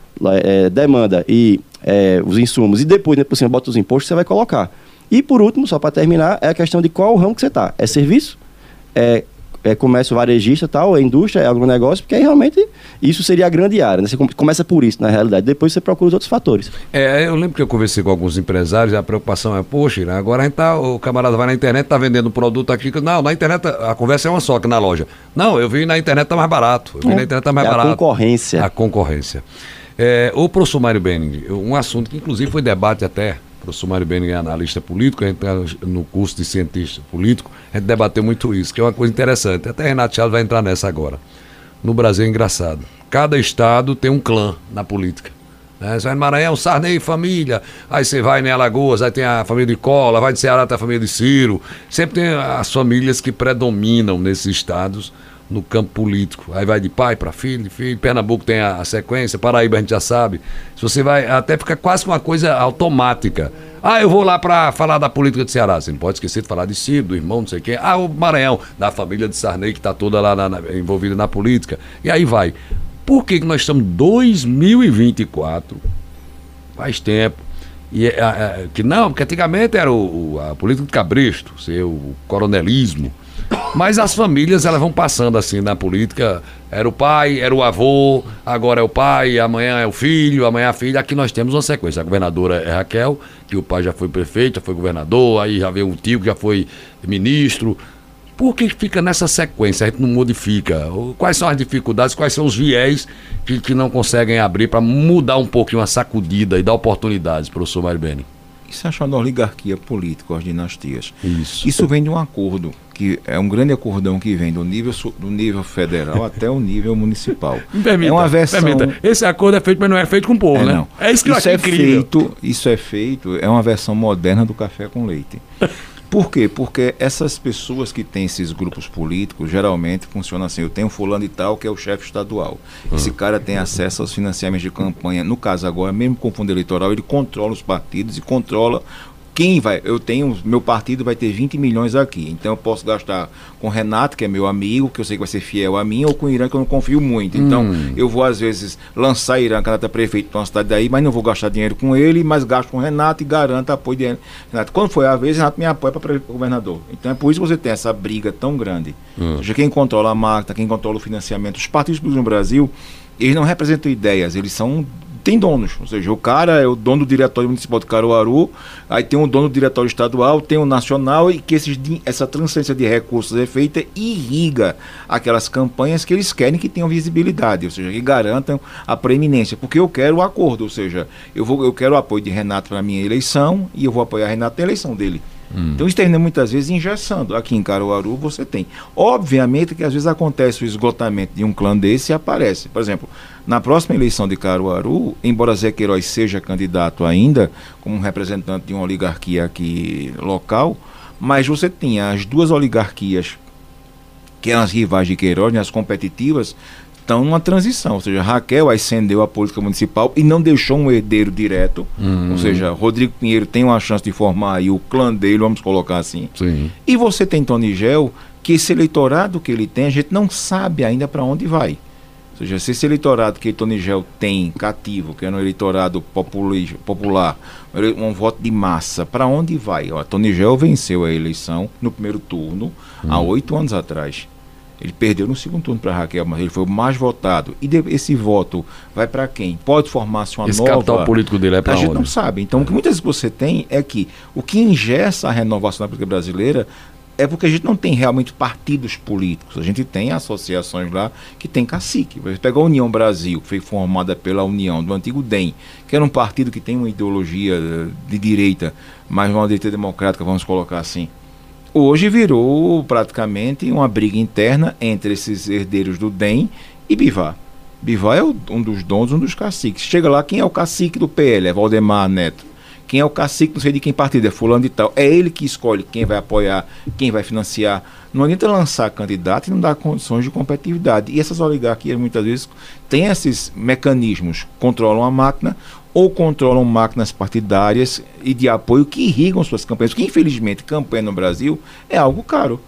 é, 0.43 0.67
demanda 0.71 1.23
e 1.29 1.59
é, 1.83 2.19
os 2.25 2.39
insumos, 2.39 2.81
e 2.81 2.85
depois, 2.85 3.19
né, 3.19 3.23
por 3.23 3.35
cima, 3.35 3.47
bota 3.47 3.69
os 3.69 3.77
impostos, 3.77 4.07
você 4.07 4.15
vai 4.15 4.25
colocar. 4.25 4.71
E 5.11 5.21
por 5.21 5.43
último, 5.43 5.67
só 5.67 5.77
para 5.77 5.91
terminar, 5.91 6.39
é 6.41 6.47
a 6.47 6.53
questão 6.55 6.81
de 6.81 6.89
qual 6.89 7.15
ramo 7.15 7.35
que 7.35 7.41
você 7.41 7.47
está. 7.47 7.71
É 7.77 7.85
serviço? 7.85 8.35
É, 8.95 9.25
é 9.63 9.75
comércio 9.75 10.15
varejista 10.15 10.67
tal, 10.67 10.95
é 10.95 11.01
indústria, 11.01 11.41
é 11.43 11.47
agronegócio, 11.47 12.03
porque 12.03 12.15
aí 12.15 12.21
realmente 12.21 12.65
isso 13.01 13.23
seria 13.23 13.45
a 13.45 13.49
grande 13.49 13.81
área. 13.81 14.01
Né? 14.01 14.07
Você 14.07 14.17
começa 14.35 14.63
por 14.63 14.83
isso, 14.83 15.01
na 15.01 15.09
realidade. 15.09 15.45
Depois 15.45 15.73
você 15.73 15.81
procura 15.81 16.07
os 16.07 16.13
outros 16.13 16.29
fatores. 16.29 16.71
É, 16.91 17.27
eu 17.27 17.35
lembro 17.35 17.55
que 17.55 17.61
eu 17.61 17.67
conversei 17.67 18.03
com 18.03 18.09
alguns 18.09 18.37
empresários 18.37 18.93
e 18.93 18.97
a 18.97 19.03
preocupação 19.03 19.55
é, 19.57 19.63
poxa, 19.63 20.01
agora 20.13 20.43
a 20.43 20.45
gente 20.45 20.55
tá, 20.55 20.77
o 20.79 20.99
camarada 20.99 21.35
vai 21.35 21.47
na 21.47 21.53
internet, 21.53 21.85
tá 21.87 21.97
vendendo 21.97 22.27
um 22.27 22.31
produto 22.31 22.71
aqui. 22.71 22.91
Não, 23.01 23.21
na 23.21 23.33
internet 23.33 23.67
a 23.67 23.95
conversa 23.95 24.27
é 24.27 24.31
uma 24.31 24.39
só 24.39 24.59
que 24.59 24.67
na 24.67 24.79
loja. 24.79 25.07
Não, 25.35 25.59
eu 25.59 25.69
vi 25.69 25.85
na 25.85 25.97
internet 25.97 26.27
tá 26.27 26.35
mais 26.35 26.49
barato. 26.49 26.93
Eu 26.95 27.01
vi 27.01 27.13
é, 27.13 27.15
na 27.15 27.23
internet 27.23 27.43
tá 27.43 27.51
mais 27.51 27.67
é 27.67 27.69
barato. 27.69 27.89
A 27.89 27.91
concorrência. 27.91 28.63
A 28.63 28.69
concorrência. 28.69 29.43
É, 29.97 30.31
o 30.33 30.47
professor 30.47 30.79
Mário 30.79 31.01
Benning, 31.01 31.43
um 31.49 31.75
assunto 31.75 32.09
que 32.09 32.15
inclusive 32.15 32.49
foi 32.49 32.61
debate 32.61 33.03
até, 33.03 33.37
o 33.59 33.65
professor 33.65 33.87
Mário 33.87 34.05
Benning 34.05 34.29
é 34.29 34.35
analista 34.35 34.79
político, 34.79 35.23
a 35.23 35.27
gente 35.27 35.37
tá 35.37 35.53
no 35.85 36.03
curso 36.05 36.35
de 36.37 36.45
cientista 36.45 37.01
político, 37.11 37.51
a 37.73 37.77
gente 37.77 37.85
debateu 37.85 38.23
muito 38.23 38.53
isso, 38.53 38.73
que 38.73 38.79
é 38.79 38.83
uma 38.83 38.93
coisa 38.93 39.11
interessante. 39.11 39.67
Até 39.67 39.83
Renato 39.83 40.15
Chaves 40.15 40.31
vai 40.31 40.41
entrar 40.41 40.61
nessa 40.61 40.87
agora. 40.87 41.19
No 41.83 41.93
Brasil 41.93 42.25
é 42.25 42.27
engraçado. 42.27 42.81
Cada 43.09 43.37
estado 43.37 43.95
tem 43.95 44.09
um 44.09 44.19
clã 44.19 44.55
na 44.71 44.83
política. 44.83 45.31
Né? 45.79 45.99
Você 45.99 46.07
vai 46.07 46.13
no 46.13 46.19
Maranhão, 46.19 46.55
Sarney, 46.55 46.99
família. 46.99 47.61
Aí 47.89 48.05
você 48.05 48.21
vai 48.21 48.41
em 48.41 48.49
Alagoas, 48.49 49.01
aí 49.01 49.11
tem 49.11 49.23
a 49.23 49.43
família 49.45 49.67
de 49.67 49.75
Cola, 49.75 50.19
vai 50.19 50.33
de 50.33 50.39
Ceará, 50.39 50.65
tem 50.65 50.75
a 50.75 50.79
família 50.79 50.99
de 50.99 51.07
Ciro. 51.07 51.61
Sempre 51.89 52.21
tem 52.21 52.29
as 52.29 52.71
famílias 52.71 53.19
que 53.19 53.31
predominam 53.31 54.17
nesses 54.17 54.45
estados 54.45 55.11
no 55.49 55.63
campo 55.63 55.89
político. 55.89 56.51
Aí 56.53 56.65
vai 56.65 56.79
de 56.79 56.89
pai 56.89 57.15
para 57.15 57.31
filho, 57.31 57.63
de 57.63 57.69
filho. 57.69 57.97
Pernambuco 57.97 58.45
tem 58.45 58.59
a, 58.59 58.75
a, 58.77 58.85
sequência, 58.85 59.39
Paraíba 59.39 59.77
a 59.77 59.79
gente 59.79 59.89
já 59.89 59.99
sabe. 59.99 60.39
Se 60.75 60.81
você 60.81 61.01
vai, 61.01 61.27
até 61.27 61.57
fica 61.57 61.75
quase 61.75 62.05
uma 62.05 62.19
coisa 62.19 62.53
automática. 62.53 63.51
Ah, 63.81 64.01
eu 64.01 64.09
vou 64.09 64.23
lá 64.23 64.37
para 64.37 64.71
falar 64.71 64.97
da 64.97 65.09
política 65.09 65.43
de 65.43 65.51
Ceará. 65.51 65.79
Você 65.81 65.91
não 65.91 65.97
pode 65.97 66.17
esquecer 66.17 66.41
de 66.41 66.47
falar 66.47 66.65
de 66.65 66.75
Ciro, 66.75 67.07
do 67.07 67.15
irmão, 67.15 67.41
não 67.41 67.47
sei 67.47 67.59
quem. 67.59 67.77
Ah, 67.81 67.97
o 67.97 68.07
Maranhão, 68.07 68.59
da 68.77 68.91
família 68.91 69.27
de 69.27 69.35
Sarney, 69.35 69.73
que 69.73 69.79
está 69.79 69.93
toda 69.93 70.21
lá 70.21 70.35
na, 70.35 70.49
na, 70.49 70.59
envolvida 70.73 71.15
na 71.15 71.27
política. 71.27 71.79
E 72.03 72.11
aí 72.11 72.25
vai. 72.25 72.53
Por 73.05 73.25
que, 73.25 73.39
que 73.39 73.45
nós 73.45 73.61
estamos 73.61 73.83
em 73.83 73.87
2024? 73.87 75.77
Faz 76.75 76.99
tempo. 76.99 77.41
E, 77.91 78.07
a, 78.07 78.11
é, 78.11 78.21
a, 78.21 78.29
é, 78.29 78.67
que 78.71 78.83
não, 78.83 79.09
porque 79.09 79.23
antigamente 79.23 79.75
era 79.75 79.91
o, 79.91 80.39
a 80.39 80.55
política 80.55 80.85
de 80.85 80.91
cabresto, 80.91 81.53
o 81.83 82.13
coronelismo. 82.27 83.11
Mas 83.75 83.99
as 83.99 84.13
famílias 84.13 84.65
elas 84.65 84.79
vão 84.79 84.91
passando 84.91 85.37
assim 85.37 85.61
na 85.61 85.75
política. 85.75 86.41
Era 86.71 86.87
o 86.87 86.91
pai, 86.91 87.39
era 87.39 87.53
o 87.53 87.63
avô, 87.63 88.23
agora 88.45 88.79
é 88.79 88.83
o 88.83 88.89
pai, 88.89 89.39
amanhã 89.39 89.79
é 89.79 89.87
o 89.87 89.91
filho, 89.91 90.45
amanhã 90.45 90.65
é 90.65 90.69
a 90.69 90.73
filha. 90.73 90.99
Aqui 90.99 91.15
nós 91.15 91.31
temos 91.31 91.53
uma 91.53 91.61
sequência. 91.61 91.99
A 91.99 92.03
governadora 92.03 92.61
é 92.63 92.71
Raquel, 92.71 93.19
que 93.47 93.55
o 93.55 93.63
pai 93.63 93.83
já 93.83 93.93
foi 93.93 94.07
prefeito, 94.07 94.55
já 94.55 94.61
foi 94.61 94.73
governador, 94.73 95.41
aí 95.41 95.59
já 95.59 95.69
veio 95.71 95.89
o 95.89 95.95
tio 95.95 96.19
que 96.19 96.25
já 96.25 96.35
foi 96.35 96.67
ministro. 97.05 97.77
Por 98.35 98.55
que 98.55 98.69
fica 98.69 99.01
nessa 99.01 99.27
sequência? 99.27 99.85
A 99.85 99.89
gente 99.89 100.01
não 100.01 100.09
modifica. 100.09 100.87
Quais 101.17 101.35
são 101.35 101.47
as 101.47 101.57
dificuldades, 101.57 102.15
quais 102.15 102.33
são 102.33 102.45
os 102.45 102.55
viés 102.55 103.07
que, 103.45 103.59
que 103.59 103.73
não 103.73 103.89
conseguem 103.89 104.39
abrir 104.39 104.67
para 104.67 104.79
mudar 104.79 105.37
um 105.37 105.45
pouquinho 105.45 105.81
a 105.81 105.87
sacudida 105.87 106.57
e 106.57 106.63
dar 106.63 106.73
oportunidades, 106.73 107.49
professor 107.49 107.83
Mário 107.83 107.99
Beni? 107.99 108.25
Isso 108.69 108.87
é 108.87 108.91
chamado 108.91 109.17
oligarquia 109.17 109.75
política, 109.77 110.35
as 110.35 110.43
dinastias. 110.43 111.13
Isso. 111.23 111.67
Isso 111.67 111.87
vem 111.87 112.03
de 112.03 112.09
um 112.09 112.17
acordo, 112.17 112.71
que 112.93 113.19
é 113.25 113.37
um 113.39 113.47
grande 113.47 113.73
acordão 113.73 114.19
que 114.19 114.35
vem 114.35 114.51
do 114.51 114.63
nível, 114.63 114.93
do 115.17 115.29
nível 115.29 115.63
federal 115.63 116.23
até 116.23 116.49
o 116.49 116.59
nível 116.59 116.95
municipal. 116.95 117.59
Permita, 117.83 118.09
é 118.09 118.13
uma 118.13 118.27
versão. 118.27 118.61
Permita. 118.61 118.97
Esse 119.01 119.25
acordo 119.25 119.57
é 119.57 119.59
feito, 119.59 119.79
mas 119.79 119.89
não 119.89 119.97
é 119.97 120.05
feito 120.05 120.27
com 120.27 120.33
o 120.33 120.39
povo, 120.39 120.61
é, 120.61 120.65
né? 120.65 120.73
Não. 120.73 120.87
É 120.99 121.11
isso 121.11 121.23
que 121.23 121.29
isso 121.29 121.35
eu 121.35 121.37
acho 121.37 121.49
é 121.49 121.53
incrível. 121.55 122.01
feito, 122.01 122.37
Isso 122.43 122.69
é 122.69 122.77
feito, 122.77 123.37
é 123.37 123.49
uma 123.49 123.61
versão 123.61 123.95
moderna 123.95 124.45
do 124.45 124.53
café 124.53 124.87
com 124.87 125.05
leite. 125.05 125.41
Por 126.09 126.31
quê? 126.31 126.47
Porque 126.47 126.95
essas 126.97 127.37
pessoas 127.37 127.91
que 127.91 128.03
têm 128.03 128.25
esses 128.25 128.51
grupos 128.51 128.87
políticos, 128.87 129.51
geralmente 129.51 130.07
funciona 130.07 130.45
assim. 130.45 130.63
Eu 130.63 130.69
tenho 130.69 130.89
fulano 130.89 131.23
e 131.23 131.29
tal, 131.29 131.55
que 131.55 131.67
é 131.67 131.69
o 131.69 131.77
chefe 131.77 132.03
estadual. 132.03 132.57
Esse 132.91 133.11
cara 133.11 133.39
tem 133.39 133.57
acesso 133.57 134.01
aos 134.01 134.11
financiamentos 134.11 134.63
de 134.63 134.71
campanha. 134.71 135.23
No 135.23 135.37
caso 135.37 135.67
agora, 135.67 135.93
mesmo 135.93 136.15
com 136.15 136.31
fundo 136.31 136.51
eleitoral, 136.51 136.91
ele 136.91 137.03
controla 137.03 137.53
os 137.53 137.61
partidos 137.61 138.17
e 138.17 138.21
controla 138.21 138.81
quem 139.39 139.61
vai, 139.61 139.79
eu 139.85 139.97
tenho, 140.01 140.37
meu 140.43 140.59
partido 140.59 141.01
vai 141.01 141.15
ter 141.15 141.31
20 141.31 141.57
milhões 141.57 141.95
aqui, 141.95 142.29
então 142.29 142.51
eu 142.51 142.57
posso 142.57 142.85
gastar 142.85 143.29
com 143.57 143.67
o 143.67 143.69
Renato, 143.69 144.17
que 144.17 144.25
é 144.25 144.27
meu 144.27 144.45
amigo, 144.45 144.89
que 144.89 144.99
eu 144.99 145.05
sei 145.05 145.15
que 145.15 145.19
vai 145.19 145.29
ser 145.29 145.39
fiel 145.39 145.77
a 145.77 145.83
mim, 145.85 146.03
ou 146.03 146.13
com 146.13 146.25
o 146.25 146.29
Irã, 146.29 146.49
que 146.49 146.55
eu 146.57 146.59
não 146.59 146.65
confio 146.65 146.99
muito. 146.99 147.37
Então, 147.37 147.63
hum. 147.63 147.93
eu 147.95 148.09
vou, 148.09 148.21
às 148.21 148.37
vezes, 148.37 148.77
lançar 148.93 149.39
Irã, 149.39 149.63
candidato 149.63 149.85
a 149.85 149.87
prefeito 149.87 150.29
de 150.29 150.35
uma 150.35 150.45
cidade 150.45 150.67
daí, 150.67 150.89
mas 150.89 151.01
não 151.01 151.09
vou 151.09 151.23
gastar 151.23 151.47
dinheiro 151.47 151.73
com 151.73 151.95
ele, 151.95 152.21
mas 152.21 152.43
gasto 152.43 152.67
com 152.67 152.79
o 152.79 152.81
Renato 152.81 153.23
e 153.23 153.25
garanto 153.25 153.69
apoio 153.69 153.97
de 153.97 154.17
Renato. 154.51 154.73
Quando 154.73 154.89
foi 154.89 155.07
a 155.07 155.15
vez, 155.15 155.37
Renato 155.37 155.57
me 155.57 155.65
apoia 155.65 155.93
para 155.93 156.17
governador. 156.17 156.81
Então, 156.91 157.09
é 157.09 157.15
por 157.15 157.31
isso 157.31 157.39
que 157.39 157.47
você 157.47 157.55
tem 157.55 157.71
essa 157.71 157.93
briga 157.93 158.33
tão 158.33 158.57
grande. 158.57 158.93
Hum. 159.17 159.35
Ou 159.35 159.37
seja, 159.37 159.53
quem 159.53 159.69
controla 159.69 160.09
a 160.09 160.15
máquina, 160.15 160.53
quem 160.53 160.67
controla 160.67 160.97
o 160.97 160.99
financiamento, 160.99 161.55
os 161.55 161.65
partidos 161.65 162.01
no 162.01 162.23
Brasil, 162.23 162.69
eles 163.17 163.35
não 163.35 163.43
representam 163.43 163.89
ideias, 163.89 164.35
eles 164.35 164.51
são 164.51 164.85
tem 165.29 165.37
donos. 165.37 165.73
Ou 165.79 165.85
seja, 165.85 166.11
o 166.11 166.17
cara 166.17 166.59
é 166.59 166.65
o 166.65 166.75
dono 166.75 167.05
do 167.05 167.09
diretório 167.09 167.47
municipal 167.47 167.79
de 167.79 167.85
Caruaru, 167.85 168.49
aí 168.89 169.03
tem 169.03 169.21
o 169.21 169.27
dono 169.27 169.47
do 169.47 169.53
diretório 169.53 169.87
estadual, 169.87 170.41
tem 170.41 170.57
o 170.57 170.65
nacional, 170.65 171.29
e 171.29 171.39
que 171.39 171.53
esses, 171.53 171.79
essa 172.03 172.25
transferência 172.25 172.73
de 172.73 172.87
recursos 172.87 173.37
é 173.37 173.45
feita 173.45 173.83
e 173.95 174.13
irriga 174.13 174.75
aquelas 175.07 175.47
campanhas 175.47 176.03
que 176.03 176.15
eles 176.15 176.33
querem 176.33 176.59
que 176.59 176.67
tenham 176.67 176.89
visibilidade, 176.89 177.67
ou 177.67 177.71
seja, 177.71 177.91
que 177.91 178.01
garantam 178.01 178.59
a 178.87 178.97
preeminência. 178.97 179.55
Porque 179.55 179.77
eu 179.77 179.87
quero 179.87 180.15
o 180.15 180.21
acordo, 180.23 180.63
ou 180.63 180.69
seja, 180.69 181.07
eu, 181.35 181.45
vou, 181.45 181.63
eu 181.63 181.73
quero 181.73 181.93
o 181.93 181.97
apoio 181.97 182.23
de 182.23 182.31
Renato 182.31 182.69
para 182.69 182.79
a 182.79 182.81
minha 182.81 183.05
eleição 183.05 183.69
e 183.75 183.85
eu 183.85 183.91
vou 183.91 184.01
apoiar 184.01 184.29
Renato 184.29 184.55
na 184.57 184.63
eleição 184.63 184.95
dele. 184.95 185.21
Hum. 185.55 185.73
Então 185.73 185.87
isso 185.87 185.95
termina 185.95 186.19
muitas 186.19 186.51
vezes 186.51 186.69
engessando. 186.69 187.35
Aqui 187.35 187.55
em 187.55 187.63
Caruaru 187.63 188.15
você 188.15 188.45
tem. 188.45 188.65
Obviamente 188.95 189.73
que 189.75 189.83
às 189.83 189.93
vezes 189.93 190.07
acontece 190.07 190.63
o 190.63 190.65
esgotamento 190.65 191.33
de 191.35 191.43
um 191.43 191.53
clã 191.53 191.77
desse 191.77 192.11
e 192.11 192.13
aparece. 192.13 192.69
Por 192.69 192.81
exemplo, 192.81 193.09
na 193.49 193.59
próxima 193.59 193.95
eleição 193.95 194.27
de 194.27 194.37
Caruaru, 194.37 195.17
embora 195.23 195.55
Zé 195.55 195.71
Queiroz 195.71 196.05
seja 196.05 196.39
candidato 196.39 197.03
ainda, 197.03 197.51
como 197.81 197.99
representante 197.99 198.67
de 198.67 198.75
uma 198.75 198.83
oligarquia 198.83 199.43
aqui 199.43 200.13
local, 200.19 200.77
mas 201.19 201.47
você 201.47 201.67
tinha 201.67 202.11
as 202.11 202.25
duas 202.25 202.51
oligarquias 202.51 203.39
que 204.39 204.51
eram 204.51 204.61
as 204.61 204.71
rivais 204.71 205.07
de 205.07 205.15
Queiroz, 205.15 205.51
né, 205.51 205.59
as 205.59 205.71
competitivas, 205.71 206.55
estão 206.99 207.25
numa 207.25 207.39
transição. 207.39 207.95
Ou 207.95 208.01
seja, 208.01 208.21
Raquel 208.21 208.69
ascendeu 208.69 209.23
a 209.23 209.27
política 209.27 209.59
municipal 209.59 210.13
e 210.15 210.21
não 210.21 210.39
deixou 210.39 210.77
um 210.77 210.91
herdeiro 210.91 211.31
direto. 211.31 211.87
Uhum. 211.97 212.33
Ou 212.33 212.37
seja, 212.37 212.69
Rodrigo 212.69 213.13
Pinheiro 213.19 213.47
tem 213.47 213.63
uma 213.63 213.79
chance 213.79 214.03
de 214.03 214.11
formar 214.11 214.57
aí 214.57 214.69
o 214.69 214.77
clã 214.77 215.11
dele, 215.11 215.39
vamos 215.39 215.59
colocar 215.59 215.97
assim. 215.97 216.29
Sim. 216.35 216.69
E 216.85 216.95
você 216.95 217.25
tem 217.25 217.43
Tony 217.43 217.73
Gel, 217.73 218.13
que 218.43 218.53
esse 218.53 218.71
eleitorado 218.71 219.39
que 219.39 219.51
ele 219.51 219.65
tem, 219.65 219.87
a 219.87 219.89
gente 219.89 220.09
não 220.11 220.29
sabe 220.29 220.83
ainda 220.83 221.07
para 221.07 221.23
onde 221.23 221.47
vai. 221.47 221.75
Ou 222.39 222.45
seja, 222.45 222.57
se 222.57 222.71
esse 222.71 222.85
eleitorado 222.85 223.37
que 223.37 223.51
Tony 223.51 223.77
Gel 223.77 224.05
tem 224.17 224.49
cativo, 224.51 225.13
que 225.13 225.25
é 225.25 225.29
um 225.29 225.37
eleitorado 225.37 226.01
popular, 226.01 227.37
um 227.97 228.13
voto 228.13 228.41
de 228.41 228.49
massa, 228.49 229.05
para 229.05 229.27
onde 229.27 229.57
vai? 229.57 229.91
Ó, 229.91 230.01
Tony 230.05 230.33
Gel 230.33 230.55
venceu 230.55 231.03
a 231.03 231.11
eleição 231.11 231.69
no 231.81 231.91
primeiro 231.91 232.17
turno, 232.17 232.71
hum. 233.03 233.07
há 233.09 233.19
oito 233.19 233.57
anos 233.57 233.73
atrás. 233.73 234.25
Ele 234.81 234.93
perdeu 234.93 235.27
no 235.27 235.35
segundo 235.35 235.63
turno 235.63 235.81
para 235.81 235.93
Raquel, 235.93 236.25
mas 236.25 236.39
ele 236.39 236.49
foi 236.49 236.63
o 236.63 236.69
mais 236.69 236.95
votado. 236.95 237.53
E 237.61 237.69
esse 237.87 238.15
voto 238.15 238.65
vai 238.95 239.05
para 239.05 239.27
quem? 239.27 239.59
Pode 239.65 239.89
formar-se 239.89 240.37
uma 240.37 240.47
esse 240.47 240.59
nova. 240.59 240.71
Esse 240.71 240.77
capital 240.77 241.05
político 241.05 241.37
dele 241.37 241.57
é 241.57 241.61
para 241.61 241.73
onde? 241.73 241.83
A 241.83 241.85
gente 241.87 241.95
não 241.95 242.05
sabe. 242.05 242.41
Então, 242.41 242.61
o 242.61 242.65
que 242.65 242.71
muitas 242.71 242.91
vezes 242.91 243.03
você 243.03 243.29
tem 243.29 243.67
é 243.69 243.83
que 243.83 244.07
o 244.33 244.41
que 244.41 244.57
ingessa 244.57 245.27
a 245.27 245.31
renovação 245.31 245.83
da 245.83 245.89
política 245.89 246.05
brasileira 246.05 246.65
é 247.19 247.27
porque 247.27 247.45
a 247.45 247.49
gente 247.49 247.65
não 247.65 247.75
tem 247.75 247.93
realmente 247.93 248.31
partidos 248.31 248.95
políticos. 248.95 249.57
A 249.57 249.61
gente 249.61 249.83
tem 249.83 250.11
associações 250.11 250.91
lá 250.91 251.11
que 251.37 251.47
tem 251.47 251.65
cacique. 251.65 252.19
Você 252.19 252.37
pega 252.37 252.57
a 252.57 252.63
União 252.63 252.89
Brasil, 252.89 253.41
que 253.41 253.47
foi 253.47 253.59
formada 253.59 254.15
pela 254.15 254.43
União 254.43 254.83
do 254.83 254.93
antigo 254.93 255.21
DEM, 255.21 255.53
que 255.87 255.95
era 255.95 256.03
um 256.03 256.09
partido 256.09 256.49
que 256.49 256.61
tem 256.61 256.77
uma 256.77 256.89
ideologia 256.89 257.55
eh, 257.55 257.87
de 258.07 258.17
direita, 258.17 258.73
mas 259.09 259.29
uma 259.29 259.45
direita 259.47 259.69
democrática, 259.69 260.23
vamos 260.23 260.43
colocar 260.43 260.79
assim 260.79 261.09
hoje 261.71 262.09
virou 262.09 262.83
praticamente 262.83 263.71
uma 263.71 263.87
briga 263.87 264.17
interna 264.17 264.75
entre 264.81 265.13
esses 265.13 265.47
herdeiros 265.47 265.97
do 265.97 266.09
DEM 266.09 266.49
e 266.89 266.95
Bivar. 266.95 267.37
Bivar 267.81 268.17
é 268.17 268.23
um 268.23 268.61
dos 268.61 268.83
donos, 268.83 269.13
um 269.13 269.19
dos 269.19 269.33
caciques. 269.33 269.83
Chega 269.83 270.09
lá, 270.09 270.23
quem 270.23 270.39
é 270.39 270.45
o 270.45 270.49
cacique 270.49 270.99
do 270.99 271.07
PL? 271.07 271.47
É 271.47 271.53
Valdemar 271.53 272.09
Neto. 272.09 272.43
Quem 272.89 273.01
é 273.01 273.05
o 273.05 273.09
cacique, 273.09 273.53
não 273.53 273.61
sei 273.61 273.71
de 273.71 273.79
quem 273.79 273.93
partido, 273.93 274.27
é 274.27 274.31
fulano 274.31 274.65
e 274.65 274.69
tal. 274.69 274.91
É 274.95 275.05
ele 275.05 275.29
que 275.29 275.45
escolhe 275.45 275.83
quem 275.83 276.05
vai 276.05 276.17
apoiar, 276.17 276.67
quem 276.97 277.11
vai 277.11 277.21
financiar. 277.21 277.83
Não 278.11 278.23
adianta 278.23 278.47
lançar 278.47 278.89
candidato 278.89 279.47
e 279.47 279.51
não 279.51 279.59
dar 279.59 279.75
condições 279.75 280.23
de 280.23 280.31
competitividade. 280.31 281.11
E 281.11 281.19
essas 281.19 281.39
oligarquias 281.39 281.99
muitas 281.99 282.25
vezes 282.25 282.49
têm 282.89 283.05
esses 283.05 283.53
mecanismos, 283.55 284.47
controlam 284.59 285.03
a 285.03 285.11
máquina 285.11 285.55
ou 285.93 286.09
controlam 286.09 286.65
máquinas 286.65 287.11
partidárias 287.11 288.01
e 288.23 288.33
de 288.33 288.49
apoio 288.49 288.85
que 288.85 289.03
irrigam 289.03 289.43
suas 289.43 289.63
campanhas. 289.63 289.91
Porque, 289.91 290.05
infelizmente, 290.05 290.63
campanha 290.63 291.03
no 291.03 291.13
Brasil 291.13 291.59
é 291.87 291.95
algo 291.95 292.23
caro. 292.23 292.59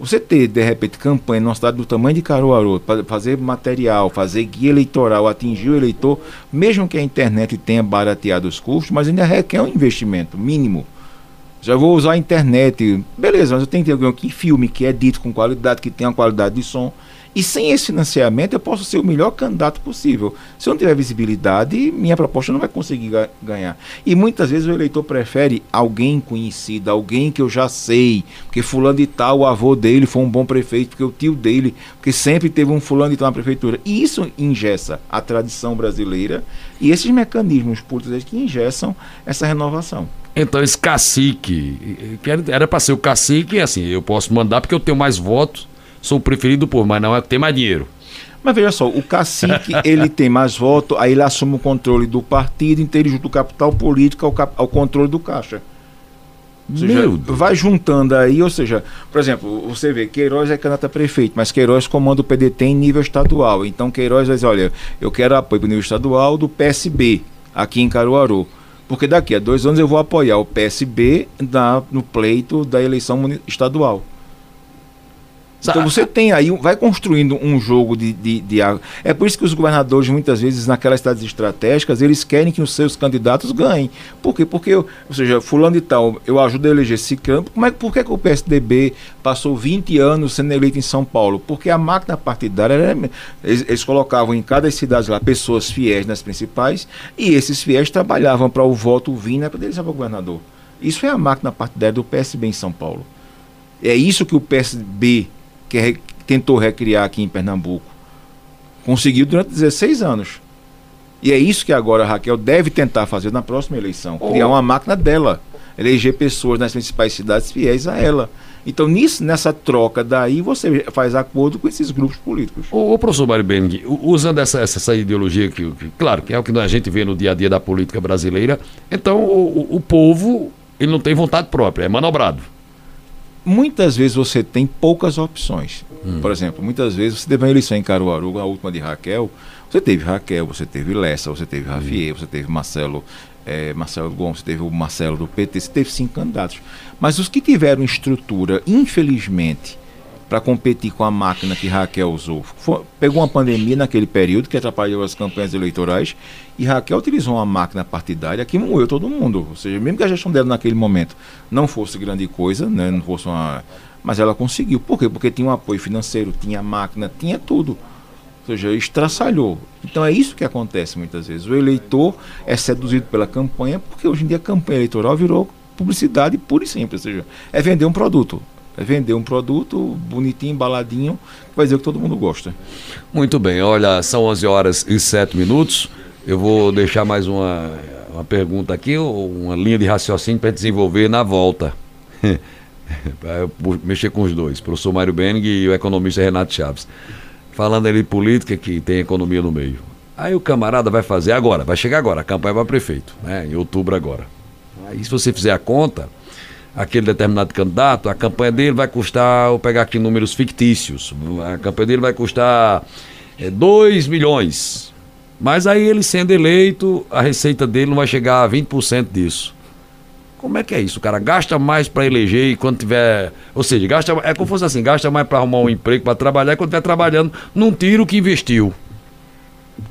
Você 0.00 0.18
ter, 0.18 0.48
de 0.48 0.62
repente, 0.62 0.96
campanha 0.96 1.42
numa 1.42 1.54
cidade 1.54 1.76
do 1.76 1.84
tamanho 1.84 2.14
de 2.14 2.22
Caruaru, 2.22 2.80
fazer 3.06 3.36
material, 3.36 4.08
fazer 4.08 4.44
guia 4.44 4.70
eleitoral, 4.70 5.28
atingir 5.28 5.68
o 5.68 5.76
eleitor, 5.76 6.18
mesmo 6.50 6.88
que 6.88 6.96
a 6.96 7.02
internet 7.02 7.58
tenha 7.58 7.82
barateado 7.82 8.48
os 8.48 8.58
custos, 8.58 8.90
mas 8.90 9.08
ainda 9.08 9.26
requer 9.26 9.60
um 9.60 9.68
investimento 9.68 10.38
mínimo. 10.38 10.86
Já 11.60 11.76
vou 11.76 11.94
usar 11.94 12.12
a 12.12 12.16
internet, 12.16 13.04
beleza, 13.18 13.54
mas 13.54 13.62
eu 13.62 13.66
tenho 13.66 13.84
que 13.84 13.90
ter 13.90 13.92
alguém 13.92 14.10
que 14.10 14.30
filme, 14.30 14.68
que 14.68 14.86
é 14.86 14.92
dito 14.92 15.20
com 15.20 15.30
qualidade, 15.34 15.82
que 15.82 15.90
tenha 15.90 16.10
qualidade 16.10 16.54
de 16.54 16.62
som. 16.62 16.90
E 17.32 17.44
sem 17.44 17.70
esse 17.70 17.86
financiamento, 17.86 18.54
eu 18.54 18.60
posso 18.60 18.84
ser 18.84 18.98
o 18.98 19.04
melhor 19.04 19.30
candidato 19.30 19.80
possível. 19.80 20.34
Se 20.58 20.68
eu 20.68 20.72
não 20.72 20.78
tiver 20.78 20.94
visibilidade, 20.96 21.92
minha 21.92 22.16
proposta 22.16 22.50
não 22.50 22.58
vai 22.58 22.68
conseguir 22.68 23.12
ganhar. 23.40 23.78
E 24.04 24.16
muitas 24.16 24.50
vezes 24.50 24.66
o 24.66 24.72
eleitor 24.72 25.04
prefere 25.04 25.62
alguém 25.72 26.20
conhecido, 26.20 26.90
alguém 26.90 27.30
que 27.30 27.40
eu 27.40 27.48
já 27.48 27.68
sei, 27.68 28.24
porque 28.46 28.62
fulano 28.62 28.98
de 28.98 29.06
tal, 29.06 29.38
o 29.38 29.46
avô 29.46 29.76
dele 29.76 30.06
foi 30.06 30.22
um 30.22 30.28
bom 30.28 30.44
prefeito, 30.44 30.90
porque 30.90 31.04
o 31.04 31.12
tio 31.12 31.36
dele, 31.36 31.74
porque 31.96 32.10
sempre 32.10 32.48
teve 32.48 32.72
um 32.72 32.80
fulano 32.80 33.12
de 33.12 33.16
tal 33.16 33.28
na 33.28 33.32
prefeitura. 33.32 33.78
E 33.84 34.02
isso 34.02 34.28
ingessa 34.36 35.00
a 35.08 35.20
tradição 35.20 35.76
brasileira 35.76 36.42
e 36.80 36.90
esses 36.90 37.10
mecanismos 37.10 37.80
políticos 37.80 38.24
que 38.24 38.36
ingessam 38.36 38.94
essa 39.24 39.46
renovação. 39.46 40.08
Então, 40.34 40.62
esse 40.62 40.78
cacique, 40.78 42.18
que 42.22 42.30
era 42.50 42.66
para 42.66 42.80
ser 42.80 42.92
o 42.92 42.96
cacique, 42.96 43.60
assim, 43.60 43.84
eu 43.86 44.00
posso 44.00 44.32
mandar 44.32 44.60
porque 44.60 44.74
eu 44.74 44.80
tenho 44.80 44.96
mais 44.96 45.16
votos 45.16 45.69
sou 46.00 46.18
o 46.18 46.20
preferido 46.20 46.66
por, 46.66 46.86
mas 46.86 47.00
não 47.00 47.14
é 47.14 47.20
que 47.20 47.28
tem 47.28 47.38
mais 47.38 47.54
dinheiro. 47.54 47.86
Mas 48.42 48.54
veja 48.54 48.72
só, 48.72 48.88
o 48.88 49.02
cacique 49.02 49.72
ele 49.84 50.08
tem 50.08 50.28
mais 50.28 50.56
voto, 50.56 50.96
aí 50.96 51.12
ele 51.12 51.22
assume 51.22 51.56
o 51.56 51.58
controle 51.58 52.06
do 52.06 52.22
partido, 52.22 52.80
inteiro 52.80 53.18
do 53.18 53.28
capital 53.28 53.72
político 53.72 54.24
ao, 54.24 54.32
cap, 54.32 54.54
ao 54.56 54.66
controle 54.66 55.08
do 55.08 55.18
caixa. 55.18 55.62
Ou 56.70 56.76
seja, 56.76 57.08
vai 57.26 57.54
juntando 57.54 58.14
aí, 58.14 58.40
ou 58.40 58.48
seja, 58.48 58.84
por 59.10 59.18
exemplo, 59.20 59.68
você 59.68 59.92
vê, 59.92 60.06
Queiroz 60.06 60.50
é 60.50 60.56
candidato 60.56 60.86
a 60.86 60.88
prefeito, 60.88 61.32
mas 61.34 61.50
Queiroz 61.50 61.88
comanda 61.88 62.20
o 62.20 62.24
PDT 62.24 62.64
em 62.66 62.76
nível 62.76 63.02
estadual. 63.02 63.66
Então 63.66 63.90
Queiroz 63.90 64.28
vai 64.28 64.36
dizer, 64.36 64.46
olha, 64.46 64.72
eu 65.00 65.10
quero 65.10 65.34
apoio 65.34 65.60
para 65.60 65.66
o 65.66 65.68
nível 65.68 65.80
estadual 65.80 66.38
do 66.38 66.48
PSB, 66.48 67.22
aqui 67.52 67.80
em 67.80 67.88
Caruaru. 67.88 68.46
Porque 68.86 69.06
daqui 69.06 69.34
a 69.34 69.38
dois 69.38 69.66
anos 69.66 69.78
eu 69.78 69.86
vou 69.86 69.98
apoiar 69.98 70.38
o 70.38 70.44
PSB 70.44 71.28
na, 71.40 71.82
no 71.90 72.02
pleito 72.02 72.64
da 72.64 72.80
eleição 72.80 73.20
estadual. 73.46 74.02
Então 75.62 75.84
você 75.84 76.06
tem 76.06 76.32
aí, 76.32 76.50
vai 76.50 76.74
construindo 76.74 77.38
um 77.40 77.60
jogo 77.60 77.96
de, 77.96 78.12
de, 78.12 78.40
de, 78.40 78.60
É 79.04 79.12
por 79.12 79.26
isso 79.26 79.38
que 79.38 79.44
os 79.44 79.52
governadores, 79.52 80.08
muitas 80.08 80.40
vezes, 80.40 80.66
naquelas 80.66 81.00
cidades 81.00 81.22
estratégicas, 81.22 82.00
eles 82.00 82.24
querem 82.24 82.52
que 82.52 82.62
os 82.62 82.72
seus 82.72 82.96
candidatos 82.96 83.52
ganhem. 83.52 83.90
Por 84.22 84.34
quê? 84.34 84.46
Porque, 84.46 84.74
ou 84.74 84.86
seja, 85.10 85.40
fulano 85.40 85.76
e 85.76 85.80
tal, 85.80 86.20
eu 86.26 86.40
ajudo 86.40 86.66
a 86.66 86.70
eleger 86.70 86.94
esse 86.94 87.16
campo. 87.16 87.50
Como 87.50 87.66
é, 87.66 87.70
por 87.70 87.92
que, 87.92 88.02
que 88.02 88.12
o 88.12 88.18
PSDB 88.18 88.94
passou 89.22 89.56
20 89.56 89.98
anos 89.98 90.32
sendo 90.32 90.52
eleito 90.52 90.78
em 90.78 90.82
São 90.82 91.04
Paulo? 91.04 91.38
Porque 91.38 91.68
a 91.68 91.78
máquina 91.78 92.16
partidária, 92.16 92.74
era, 92.74 93.10
eles, 93.44 93.64
eles 93.68 93.84
colocavam 93.84 94.34
em 94.34 94.42
cada 94.42 94.70
cidade 94.70 95.10
lá 95.10 95.20
pessoas 95.20 95.70
fiéis 95.70 96.06
nas 96.06 96.22
principais, 96.22 96.88
e 97.18 97.34
esses 97.34 97.62
fiéis 97.62 97.90
trabalhavam 97.90 98.48
para 98.48 98.64
o 98.64 98.72
voto 98.72 99.14
vir 99.14 99.38
né, 99.38 99.48
para 99.48 99.60
para 99.60 99.82
o 99.82 99.92
governador. 99.92 100.40
Isso 100.80 101.04
é 101.04 101.10
a 101.10 101.18
máquina 101.18 101.52
partidária 101.52 101.92
do 101.92 102.02
PSB 102.02 102.46
em 102.46 102.52
São 102.52 102.72
Paulo. 102.72 103.04
É 103.82 103.94
isso 103.94 104.24
que 104.24 104.34
o 104.34 104.40
PSB 104.40 105.28
que 105.70 105.98
tentou 106.26 106.58
recriar 106.58 107.04
aqui 107.04 107.22
em 107.22 107.28
Pernambuco. 107.28 107.86
Conseguiu 108.84 109.24
durante 109.24 109.50
16 109.50 110.02
anos. 110.02 110.40
E 111.22 111.32
é 111.32 111.38
isso 111.38 111.64
que 111.64 111.72
agora 111.72 112.02
a 112.02 112.06
Raquel 112.06 112.36
deve 112.36 112.70
tentar 112.70 113.06
fazer 113.06 113.30
na 113.30 113.42
próxima 113.42 113.78
eleição: 113.78 114.18
criar 114.18 114.48
uma 114.48 114.60
máquina 114.60 114.96
dela, 114.96 115.40
eleger 115.78 116.14
pessoas 116.14 116.58
nas 116.58 116.72
principais 116.72 117.12
cidades 117.12 117.52
fiéis 117.52 117.86
a 117.86 117.96
ela. 117.96 118.28
Então, 118.66 118.86
nisso, 118.86 119.24
nessa 119.24 119.52
troca 119.54 120.04
daí, 120.04 120.42
você 120.42 120.84
faz 120.92 121.14
acordo 121.14 121.58
com 121.58 121.66
esses 121.66 121.90
grupos 121.90 122.18
políticos. 122.18 122.66
O, 122.70 122.94
o 122.94 122.98
professor 122.98 123.26
Mário 123.26 123.44
Bengue, 123.44 123.82
usando 123.86 124.38
essa, 124.38 124.60
essa, 124.60 124.94
ideologia, 124.94 125.48
que, 125.50 125.70
que, 125.70 125.90
claro, 125.98 126.20
que 126.20 126.34
é 126.34 126.38
o 126.38 126.42
que 126.42 126.56
a 126.58 126.68
gente 126.68 126.90
vê 126.90 127.04
no 127.04 127.16
dia 127.16 127.30
a 127.30 127.34
dia 127.34 127.48
da 127.48 127.58
política 127.58 128.00
brasileira, 128.00 128.60
então 128.90 129.18
o, 129.18 129.68
o, 129.70 129.76
o 129.76 129.80
povo 129.80 130.52
ele 130.78 130.90
não 130.90 131.00
tem 131.00 131.14
vontade 131.14 131.48
própria, 131.48 131.84
é 131.84 131.88
manobrado 131.88 132.42
muitas 133.50 133.96
vezes 133.96 134.16
você 134.16 134.42
tem 134.42 134.66
poucas 134.66 135.18
opções. 135.18 135.84
Hum. 136.06 136.20
Por 136.20 136.30
exemplo, 136.30 136.64
muitas 136.64 136.94
vezes 136.94 137.20
você 137.20 137.28
teve 137.28 137.44
uma 137.44 137.50
eleição 137.50 137.76
em 137.76 137.82
Caruaru, 137.82 138.38
a 138.38 138.44
última 138.44 138.70
de 138.70 138.78
Raquel, 138.78 139.30
você 139.68 139.80
teve 139.80 140.04
Raquel, 140.04 140.46
você 140.46 140.64
teve 140.64 140.94
Lessa, 140.94 141.30
você 141.30 141.44
teve 141.44 141.68
Ravier, 141.68 142.14
hum. 142.14 142.18
você 142.18 142.26
teve 142.26 142.50
Marcelo, 142.50 143.04
é, 143.44 143.74
Marcelo 143.74 144.10
Gomes, 144.10 144.38
você 144.38 144.44
teve 144.44 144.62
o 144.62 144.70
Marcelo 144.70 145.16
do 145.16 145.26
PT, 145.26 145.60
você 145.60 145.70
teve 145.70 145.90
cinco 145.90 146.14
candidatos. 146.14 146.60
Mas 147.00 147.18
os 147.18 147.28
que 147.28 147.40
tiveram 147.40 147.82
estrutura, 147.82 148.62
infelizmente, 148.66 149.79
para 150.30 150.40
competir 150.40 150.92
com 150.92 151.02
a 151.02 151.10
máquina 151.10 151.56
que 151.56 151.66
Raquel 151.66 152.12
usou. 152.12 152.44
Foi, 152.44 152.82
pegou 153.00 153.20
uma 153.20 153.26
pandemia 153.26 153.74
naquele 153.74 154.06
período 154.06 154.48
que 154.48 154.56
atrapalhou 154.56 155.02
as 155.02 155.12
campanhas 155.12 155.52
eleitorais 155.54 156.14
e 156.56 156.64
Raquel 156.64 156.98
utilizou 156.98 157.34
uma 157.34 157.44
máquina 157.44 157.84
partidária 157.84 158.44
que 158.44 158.56
moeu 158.56 158.86
todo 158.86 159.08
mundo. 159.08 159.48
Ou 159.50 159.56
seja, 159.56 159.80
mesmo 159.80 159.98
que 159.98 160.04
a 160.04 160.08
gestão 160.08 160.30
dela 160.30 160.46
naquele 160.46 160.76
momento 160.76 161.16
não 161.50 161.66
fosse 161.66 161.98
grande 161.98 162.28
coisa, 162.28 162.70
né, 162.70 162.92
não 162.92 163.02
fosse 163.02 163.26
uma. 163.26 163.64
Mas 164.04 164.20
ela 164.20 164.32
conseguiu. 164.32 164.78
Por 164.78 165.00
quê? 165.00 165.08
Porque 165.08 165.32
tinha 165.32 165.48
um 165.48 165.50
apoio 165.50 165.80
financeiro, 165.80 166.32
tinha 166.40 166.62
máquina, 166.62 167.10
tinha 167.18 167.36
tudo. 167.36 167.72
Ou 167.72 168.46
seja, 168.46 168.72
estraçalhou. 168.72 169.58
Então 169.84 170.04
é 170.04 170.12
isso 170.12 170.36
que 170.36 170.44
acontece 170.44 170.96
muitas 170.96 171.26
vezes. 171.26 171.44
O 171.48 171.56
eleitor 171.56 172.14
é 172.46 172.56
seduzido 172.56 173.06
pela 173.06 173.26
campanha, 173.26 173.80
porque 173.80 174.06
hoje 174.06 174.22
em 174.22 174.28
dia 174.28 174.36
a 174.36 174.40
campanha 174.40 174.78
eleitoral 174.78 175.16
virou 175.16 175.50
publicidade 175.76 176.38
pura 176.38 176.62
e 176.62 176.68
simples. 176.68 177.04
Ou 177.04 177.10
seja, 177.10 177.26
é 177.52 177.60
vender 177.60 177.84
um 177.84 177.92
produto. 177.92 178.40
Vender 178.82 179.12
um 179.12 179.22
produto 179.22 179.78
bonitinho, 180.08 180.54
embaladinho, 180.54 181.18
vai 181.54 181.66
dizer 181.66 181.76
que 181.76 181.84
todo 181.84 182.00
mundo 182.00 182.16
gosta. 182.16 182.54
Muito 183.12 183.38
bem, 183.38 183.60
olha, 183.60 184.02
são 184.02 184.24
11 184.24 184.46
horas 184.46 184.86
e 184.88 184.98
7 184.98 185.36
minutos. 185.36 185.90
Eu 186.26 186.38
vou 186.38 186.72
deixar 186.72 187.04
mais 187.04 187.26
uma, 187.26 187.72
uma 188.10 188.24
pergunta 188.24 188.72
aqui, 188.72 188.96
uma 188.96 189.54
linha 189.54 189.78
de 189.78 189.84
raciocínio 189.84 190.40
para 190.40 190.50
desenvolver 190.50 191.08
na 191.08 191.22
volta. 191.22 191.74
para 193.20 193.48
mexer 193.84 194.10
com 194.10 194.22
os 194.22 194.32
dois, 194.32 194.58
o 194.58 194.62
professor 194.62 194.92
Mário 194.92 195.12
Bening 195.12 195.42
e 195.42 195.68
o 195.68 195.74
economista 195.74 196.22
Renato 196.22 196.52
Chaves. 196.52 196.88
Falando 197.52 197.86
ali 197.86 198.02
política, 198.02 198.56
que 198.56 198.80
tem 198.80 199.00
economia 199.00 199.42
no 199.42 199.52
meio. 199.52 199.78
Aí 200.16 200.34
o 200.34 200.40
camarada 200.40 200.90
vai 200.90 201.02
fazer 201.02 201.32
agora, 201.32 201.64
vai 201.64 201.76
chegar 201.76 201.98
agora, 201.98 202.20
a 202.20 202.24
campanha 202.24 202.54
para 202.54 202.64
prefeito, 202.64 203.14
né, 203.22 203.46
em 203.46 203.54
outubro 203.54 203.94
agora. 203.94 204.26
Aí 204.86 205.02
se 205.02 205.10
você 205.10 205.32
fizer 205.32 205.52
a 205.52 205.58
conta, 205.58 206.08
aquele 206.74 207.06
determinado 207.06 207.52
candidato, 207.52 208.08
a 208.08 208.14
campanha 208.14 208.52
dele 208.52 208.72
vai 208.72 208.88
custar, 208.88 209.48
vou 209.50 209.58
pegar 209.58 209.82
aqui 209.82 209.98
números 209.98 210.34
fictícios, 210.34 211.14
a 211.52 211.58
campanha 211.58 211.86
dele 211.86 212.00
vai 212.02 212.12
custar 212.12 212.84
2 213.38 214.06
é, 214.06 214.08
milhões. 214.08 214.92
Mas 215.40 215.66
aí 215.66 215.82
ele 215.82 216.02
sendo 216.02 216.32
eleito, 216.32 217.06
a 217.10 217.22
receita 217.22 217.66
dele 217.66 217.86
não 217.86 217.96
vai 217.96 218.06
chegar 218.06 218.44
a 218.44 218.48
20% 218.48 219.06
disso. 219.10 219.54
Como 220.36 220.56
é 220.56 220.62
que 220.62 220.74
é 220.74 220.80
isso? 220.80 220.98
O 220.98 221.02
cara 221.02 221.18
gasta 221.18 221.58
mais 221.58 221.86
para 221.86 222.06
eleger 222.06 222.52
e 222.52 222.56
quando 222.56 222.78
tiver. 222.78 223.30
Ou 223.54 223.62
seja, 223.62 223.86
gasta, 223.86 224.12
é 224.24 224.32
como 224.32 224.46
fosse 224.46 224.64
assim: 224.64 224.82
gasta 224.82 225.10
mais 225.10 225.26
para 225.26 225.38
arrumar 225.38 225.58
um 225.58 225.68
emprego, 225.68 226.04
para 226.04 226.14
trabalhar, 226.14 226.54
e 226.54 226.56
quando 226.56 226.68
estiver 226.68 226.80
trabalhando, 226.80 227.30
não 227.54 227.72
tira 227.72 228.02
o 228.02 228.06
que 228.06 228.16
investiu. 228.16 228.72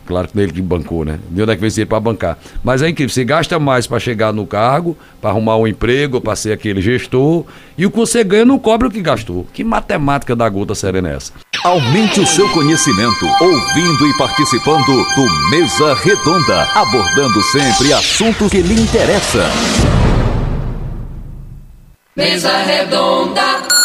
Claro 0.06 0.28
que 0.28 0.38
nele 0.38 0.52
que 0.52 0.62
bancou, 0.62 1.06
né? 1.06 1.20
De 1.30 1.42
onde 1.42 1.52
é 1.52 1.56
que 1.56 1.62
veio 1.62 1.88
para 1.88 2.00
bancar. 2.00 2.38
Mas 2.64 2.82
é 2.82 2.90
incrível, 2.90 3.14
você 3.14 3.24
gasta 3.24 3.60
mais 3.60 3.88
para 3.88 4.00
chegar 4.00 4.34
no 4.34 4.46
cargo, 4.46 4.98
para 5.22 5.30
arrumar 5.30 5.58
um 5.58 5.68
emprego, 5.68 6.20
para 6.20 6.36
ser 6.36 6.52
aquele 6.52 6.82
gestor, 6.82 7.46
e 7.78 7.86
o 7.86 7.92
que 7.92 7.98
você 7.98 8.24
ganha 8.24 8.46
não 8.46 8.60
cobra 8.60 8.88
o 8.88 8.92
que 8.92 9.02
gastou. 9.02 9.48
Que 9.54 9.64
matemática 9.64 10.36
da 10.36 10.48
gota 10.50 10.76
serena 10.76 11.10
é 11.10 11.16
essa? 11.16 11.34
Aumente 11.64 12.20
o 12.20 12.26
seu 12.26 12.48
conhecimento, 12.50 13.26
ouvindo 13.42 14.08
e 14.08 14.18
participando 14.18 14.86
do 14.86 15.50
Mesa 15.50 15.94
Redonda, 15.96 16.64
abordando 16.74 17.42
sempre 17.44 17.94
assuntos 17.94 18.52
que 18.52 18.62
lhe 18.62 18.82
interessam. 18.82 19.46
Mesa 22.16 22.58
Redonda. 22.64 23.79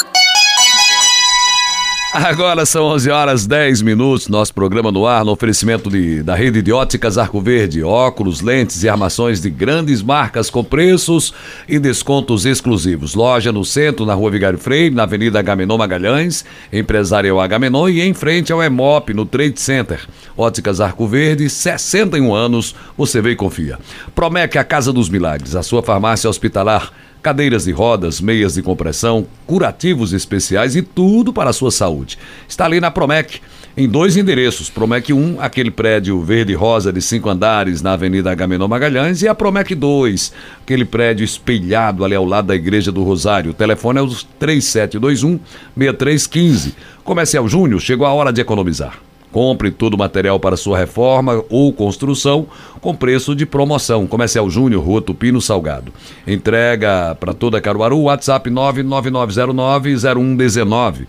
Agora 2.15 2.65
são 2.65 2.85
11 2.85 3.11
horas 3.11 3.45
10 3.45 3.83
minutos, 3.83 4.29
nosso 4.29 4.55
programa 4.55 4.93
no 4.93 5.05
ar, 5.05 5.25
no 5.25 5.33
oferecimento 5.33 5.91
de, 5.91 6.23
da 6.23 6.37
rede 6.37 6.63
de 6.63 6.71
óticas 6.71 7.19
Arco 7.19 7.41
Verde, 7.41 7.83
óculos, 7.83 8.41
lentes 8.41 8.85
e 8.85 8.89
armações 8.89 9.41
de 9.41 9.51
grandes 9.51 10.01
marcas 10.01 10.49
com 10.49 10.63
preços 10.63 11.35
e 11.69 11.77
descontos 11.77 12.47
exclusivos. 12.47 13.17
Loja 13.17 13.51
no 13.51 13.65
centro, 13.65 14.07
na 14.07 14.15
rua 14.15 14.31
Vigário 14.31 14.61
Freire, 14.61 14.95
na 14.95 15.03
Avenida 15.03 15.41
Agamenon 15.41 15.77
Magalhães, 15.77 16.45
empresarial 16.73 17.41
Agamenon 17.41 17.89
e 17.89 18.01
em 18.01 18.15
frente 18.15 18.53
ao 18.53 18.63
EMOP, 18.63 19.13
no 19.13 19.27
Trade 19.27 19.59
Center. 19.59 20.07
Óticas 20.37 20.81
Arco 20.81 21.09
Verde, 21.09 21.51
61 21.51 22.33
anos, 22.33 22.77
você 22.97 23.21
vê 23.21 23.33
e 23.33 23.37
confia. 23.37 23.77
Promete 24.15 24.57
a 24.57 24.63
Casa 24.63 24.93
dos 24.93 25.09
Milagres, 25.09 25.57
a 25.57 25.65
sua 25.65 25.83
farmácia 25.83 26.31
hospitalar 26.31 26.93
cadeiras 27.25 27.65
de 27.65 27.73
rodas, 27.73 28.21
meias 28.21 28.53
de 28.53 28.63
compressão, 28.63 29.27
curativos 29.47 30.13
especiais 30.13 30.77
e 30.77 30.83
tudo 30.83 31.33
para 31.33 31.49
a 31.49 31.55
sua 31.55 31.71
saúde. 31.71 32.19
Está 32.47 32.67
ali 32.67 32.79
na 32.81 32.91
Promec, 32.91 33.41
em 33.75 33.89
dois 33.89 34.19
endereços. 34.19 34.69
Promec 34.69 35.11
1, 35.11 35.41
aquele 35.41 35.71
prédio 35.71 36.21
verde 36.21 36.53
rosa 36.53 36.93
de 36.93 37.01
cinco 37.01 37.31
andares 37.31 37.81
na 37.81 37.95
Avenida 37.95 38.31
Agamenon 38.31 38.69
Magalhães, 38.69 39.23
e 39.23 39.27
a 39.27 39.35
Promec 39.35 39.75
2, 39.75 40.35
aquele 40.61 40.85
prédio 40.85 41.25
espelhado 41.25 42.05
ali 42.05 42.15
ao 42.15 42.27
lado 42.27 42.49
da 42.49 42.55
Igreja 42.55 42.93
do 42.93 43.03
Rosário. 43.03 43.53
O 43.53 43.55
telefone 43.55 44.01
é 44.01 44.03
o 44.03 44.09
3721 44.39 45.41
6315. 45.75 46.75
Comercial 47.03 47.49
Júnior, 47.49 47.81
chegou 47.81 48.07
a 48.07 48.13
hora 48.13 48.35
de 48.35 48.43
economizar. 48.43 48.99
Compre 49.35 49.71
todo 49.73 49.95
o 49.95 49.99
material 49.99 50.39
para 50.39 50.57
sua 50.57 50.79
reforma 50.79 51.43
ou 51.51 51.73
construção 51.73 52.47
com 52.81 52.95
preço 52.95 53.35
de 53.35 53.45
promoção. 53.45 54.07
Comercial 54.07 54.49
Júnior, 54.49 54.85
Rua 54.85 55.03
Tupino 55.03 55.41
Salgado. 55.41 55.93
Entrega 56.25 57.17
para 57.19 57.35
toda 57.35 57.61
Caruaru, 57.61 58.03
WhatsApp 58.03 58.49
999090119. 58.49 61.09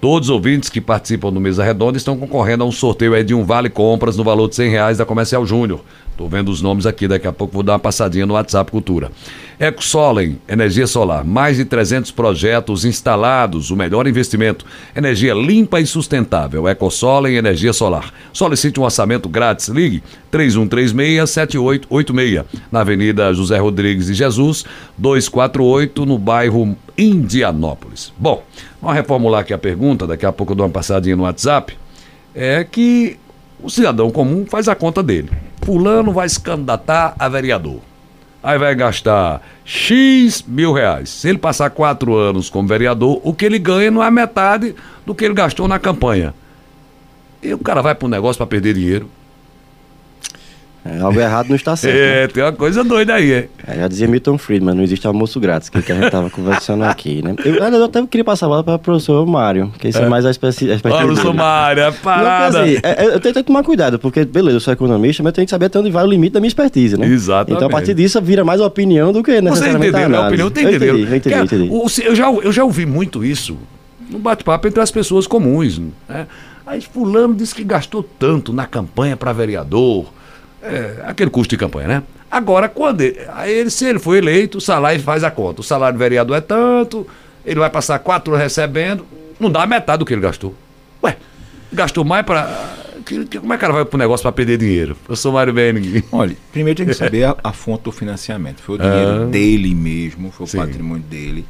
Todos 0.00 0.28
os 0.28 0.32
ouvintes 0.32 0.68
que 0.68 0.80
participam 0.80 1.32
do 1.32 1.40
Mesa 1.40 1.64
Redonda 1.64 1.98
estão 1.98 2.16
concorrendo 2.16 2.62
a 2.62 2.66
um 2.68 2.70
sorteio 2.70 3.24
de 3.24 3.34
um 3.34 3.42
vale 3.42 3.68
compras 3.68 4.16
no 4.16 4.22
valor 4.22 4.48
de 4.48 4.54
100 4.54 4.70
reais 4.70 4.98
da 4.98 5.04
Comercial 5.04 5.44
Júnior. 5.44 5.80
Estou 6.12 6.28
vendo 6.28 6.52
os 6.52 6.62
nomes 6.62 6.86
aqui, 6.86 7.08
daqui 7.08 7.26
a 7.26 7.32
pouco 7.32 7.54
vou 7.54 7.64
dar 7.64 7.72
uma 7.72 7.80
passadinha 7.80 8.24
no 8.24 8.34
WhatsApp 8.34 8.70
Cultura. 8.70 9.10
EcoSolen, 9.58 10.38
energia 10.48 10.86
solar, 10.86 11.24
mais 11.24 11.56
de 11.56 11.64
300 11.64 12.10
projetos 12.10 12.84
instalados, 12.84 13.70
o 13.70 13.76
melhor 13.76 14.06
investimento. 14.06 14.66
Energia 14.94 15.32
limpa 15.32 15.80
e 15.80 15.86
sustentável. 15.86 16.68
EcoSolen, 16.68 17.36
energia 17.36 17.72
solar. 17.72 18.12
Solicite 18.32 18.78
um 18.80 18.82
orçamento 18.82 19.28
grátis, 19.28 19.68
ligue 19.68 20.02
3136-7886, 20.32 22.44
na 22.70 22.80
Avenida 22.80 23.32
José 23.32 23.58
Rodrigues 23.58 24.06
de 24.06 24.14
Jesus, 24.14 24.64
248, 24.98 26.04
no 26.04 26.18
bairro 26.18 26.76
Indianópolis. 26.98 28.12
Bom, 28.18 28.42
vamos 28.80 28.96
reformular 28.96 29.42
aqui 29.42 29.52
a 29.52 29.58
pergunta, 29.58 30.06
daqui 30.06 30.24
a 30.26 30.32
pouco 30.32 30.52
eu 30.52 30.56
dou 30.56 30.66
uma 30.66 30.72
passadinha 30.72 31.16
no 31.16 31.24
WhatsApp. 31.24 31.76
É 32.34 32.64
que 32.64 33.16
o 33.62 33.70
cidadão 33.70 34.10
comum 34.10 34.44
faz 34.44 34.66
a 34.68 34.74
conta 34.74 35.00
dele. 35.02 35.30
Fulano 35.62 36.12
vai 36.12 36.28
se 36.28 36.40
candidatar 36.40 37.14
a 37.18 37.28
vereador. 37.28 37.80
Aí 38.44 38.58
vai 38.58 38.74
gastar 38.74 39.40
X 39.64 40.44
mil 40.46 40.74
reais. 40.74 41.08
Se 41.08 41.30
ele 41.30 41.38
passar 41.38 41.70
quatro 41.70 42.14
anos 42.14 42.50
como 42.50 42.68
vereador, 42.68 43.18
o 43.24 43.32
que 43.32 43.46
ele 43.46 43.58
ganha 43.58 43.90
não 43.90 44.04
é 44.04 44.10
metade 44.10 44.74
do 45.06 45.14
que 45.14 45.24
ele 45.24 45.32
gastou 45.32 45.66
na 45.66 45.78
campanha. 45.78 46.34
E 47.42 47.54
o 47.54 47.58
cara 47.58 47.80
vai 47.80 47.94
para 47.94 48.04
um 48.04 48.10
negócio 48.10 48.36
para 48.36 48.46
perder 48.46 48.74
dinheiro. 48.74 49.08
É, 50.84 51.00
algo 51.00 51.18
errado 51.18 51.48
não 51.48 51.56
está 51.56 51.74
certo. 51.76 51.96
É, 51.96 52.22
né? 52.22 52.28
tem 52.28 52.42
uma 52.42 52.52
coisa 52.52 52.84
doida 52.84 53.14
aí, 53.14 53.32
é. 53.32 53.48
é. 53.66 53.76
Já 53.76 53.88
dizia 53.88 54.06
Milton 54.06 54.36
Friedman, 54.36 54.74
não 54.74 54.82
existe 54.82 55.06
almoço 55.06 55.40
grátis, 55.40 55.68
que, 55.70 55.78
é 55.78 55.82
que 55.82 55.90
a 55.90 55.94
gente 55.94 56.06
estava 56.06 56.28
conversando 56.28 56.84
aqui, 56.84 57.22
né? 57.22 57.34
Eu, 57.44 57.54
eu 57.54 57.84
até 57.84 58.06
queria 58.06 58.24
passar 58.24 58.46
a 58.46 58.48
bola 58.50 58.64
para 58.64 58.74
o 58.74 58.78
professor 58.78 59.26
Mário, 59.26 59.72
que 59.78 59.88
isso 59.88 59.98
é, 59.98 60.04
é 60.04 60.08
mais 60.08 60.26
a 60.26 60.30
especialidade. 60.30 60.82
Olha, 60.84 61.06
professor 61.06 61.34
Mário, 61.34 61.82
é 61.84 61.90
parada. 61.90 62.58
Não, 62.58 62.64
assim, 62.64 62.78
é, 62.82 63.06
eu 63.06 63.20
tenho 63.20 63.34
que 63.34 63.42
tomar 63.42 63.62
cuidado, 63.62 63.98
porque, 63.98 64.24
beleza, 64.24 64.56
eu 64.56 64.60
sou 64.60 64.72
economista, 64.72 65.22
mas 65.22 65.30
eu 65.30 65.34
tenho 65.34 65.46
que 65.46 65.50
saber 65.50 65.66
até 65.66 65.78
onde 65.78 65.90
vai 65.90 66.04
o 66.04 66.06
limite 66.06 66.34
da 66.34 66.40
minha 66.40 66.48
expertise, 66.48 66.98
né? 66.98 67.06
Exatamente. 67.06 67.56
Então, 67.56 67.68
a 67.68 67.70
partir 67.70 67.94
disso, 67.94 68.20
vira 68.20 68.44
mais 68.44 68.60
opinião 68.60 69.12
do 69.12 69.22
que 69.22 69.40
necessariamente 69.40 69.90
Você 69.92 69.98
entendeu, 69.98 70.20
a 70.20 70.26
opinião, 70.26 70.50
tem 70.50 70.64
entendi, 70.64 70.84
eu 70.84 71.16
entendi, 71.16 71.34
eu, 71.34 71.44
entendi. 71.44 71.68
O, 71.70 71.86
eu, 72.02 72.14
já, 72.14 72.30
eu 72.30 72.52
já 72.52 72.64
ouvi 72.64 72.84
muito 72.84 73.24
isso 73.24 73.56
no 74.10 74.18
bate-papo 74.18 74.68
entre 74.68 74.80
as 74.80 74.90
pessoas 74.90 75.26
comuns, 75.26 75.80
né? 76.08 76.26
Aí 76.66 76.80
fulano 76.80 77.34
disse 77.34 77.54
que 77.54 77.62
gastou 77.62 78.02
tanto 78.02 78.52
na 78.52 78.66
campanha 78.66 79.16
para 79.16 79.32
vereador, 79.32 80.06
é, 80.64 81.02
aquele 81.04 81.30
custo 81.30 81.50
de 81.50 81.58
campanha, 81.58 81.88
né? 81.88 82.02
Agora, 82.30 82.68
quando 82.68 83.02
ele, 83.02 83.18
ele, 83.46 83.70
se 83.70 83.84
ele 83.84 83.98
for 83.98 84.16
eleito, 84.16 84.58
o 84.58 84.60
salário 84.60 85.00
faz 85.00 85.22
a 85.22 85.30
conta. 85.30 85.60
O 85.60 85.64
salário 85.64 85.96
do 85.96 86.00
vereador 86.00 86.36
é 86.36 86.40
tanto, 86.40 87.06
ele 87.44 87.60
vai 87.60 87.70
passar 87.70 87.98
quatro 87.98 88.32
anos 88.32 88.42
recebendo, 88.42 89.06
não 89.38 89.50
dá 89.50 89.66
metade 89.66 89.98
do 90.00 90.04
que 90.04 90.12
ele 90.12 90.20
gastou. 90.20 90.54
Ué, 91.02 91.16
gastou 91.72 92.04
mais 92.04 92.24
para. 92.24 92.82
Como 93.06 93.22
é 93.22 93.26
que 93.26 93.38
o 93.38 93.58
cara 93.58 93.72
vai 93.72 93.84
pro 93.84 93.98
negócio 93.98 94.22
para 94.22 94.32
perder 94.32 94.56
dinheiro? 94.56 94.96
Eu 95.06 95.14
sou 95.14 95.30
Mário 95.30 95.52
Benning. 95.52 96.02
Olha, 96.10 96.34
primeiro 96.50 96.78
tem 96.78 96.86
que 96.86 96.94
saber 96.94 97.24
a, 97.24 97.36
a 97.44 97.52
fonte 97.52 97.82
do 97.82 97.92
financiamento. 97.92 98.62
Foi 98.62 98.76
o 98.76 98.78
dinheiro 98.78 99.22
ah, 99.22 99.26
dele 99.26 99.74
mesmo, 99.74 100.32
foi 100.32 100.44
o 100.44 100.48
sim. 100.48 100.56
patrimônio 100.56 101.02
dele. 101.04 101.44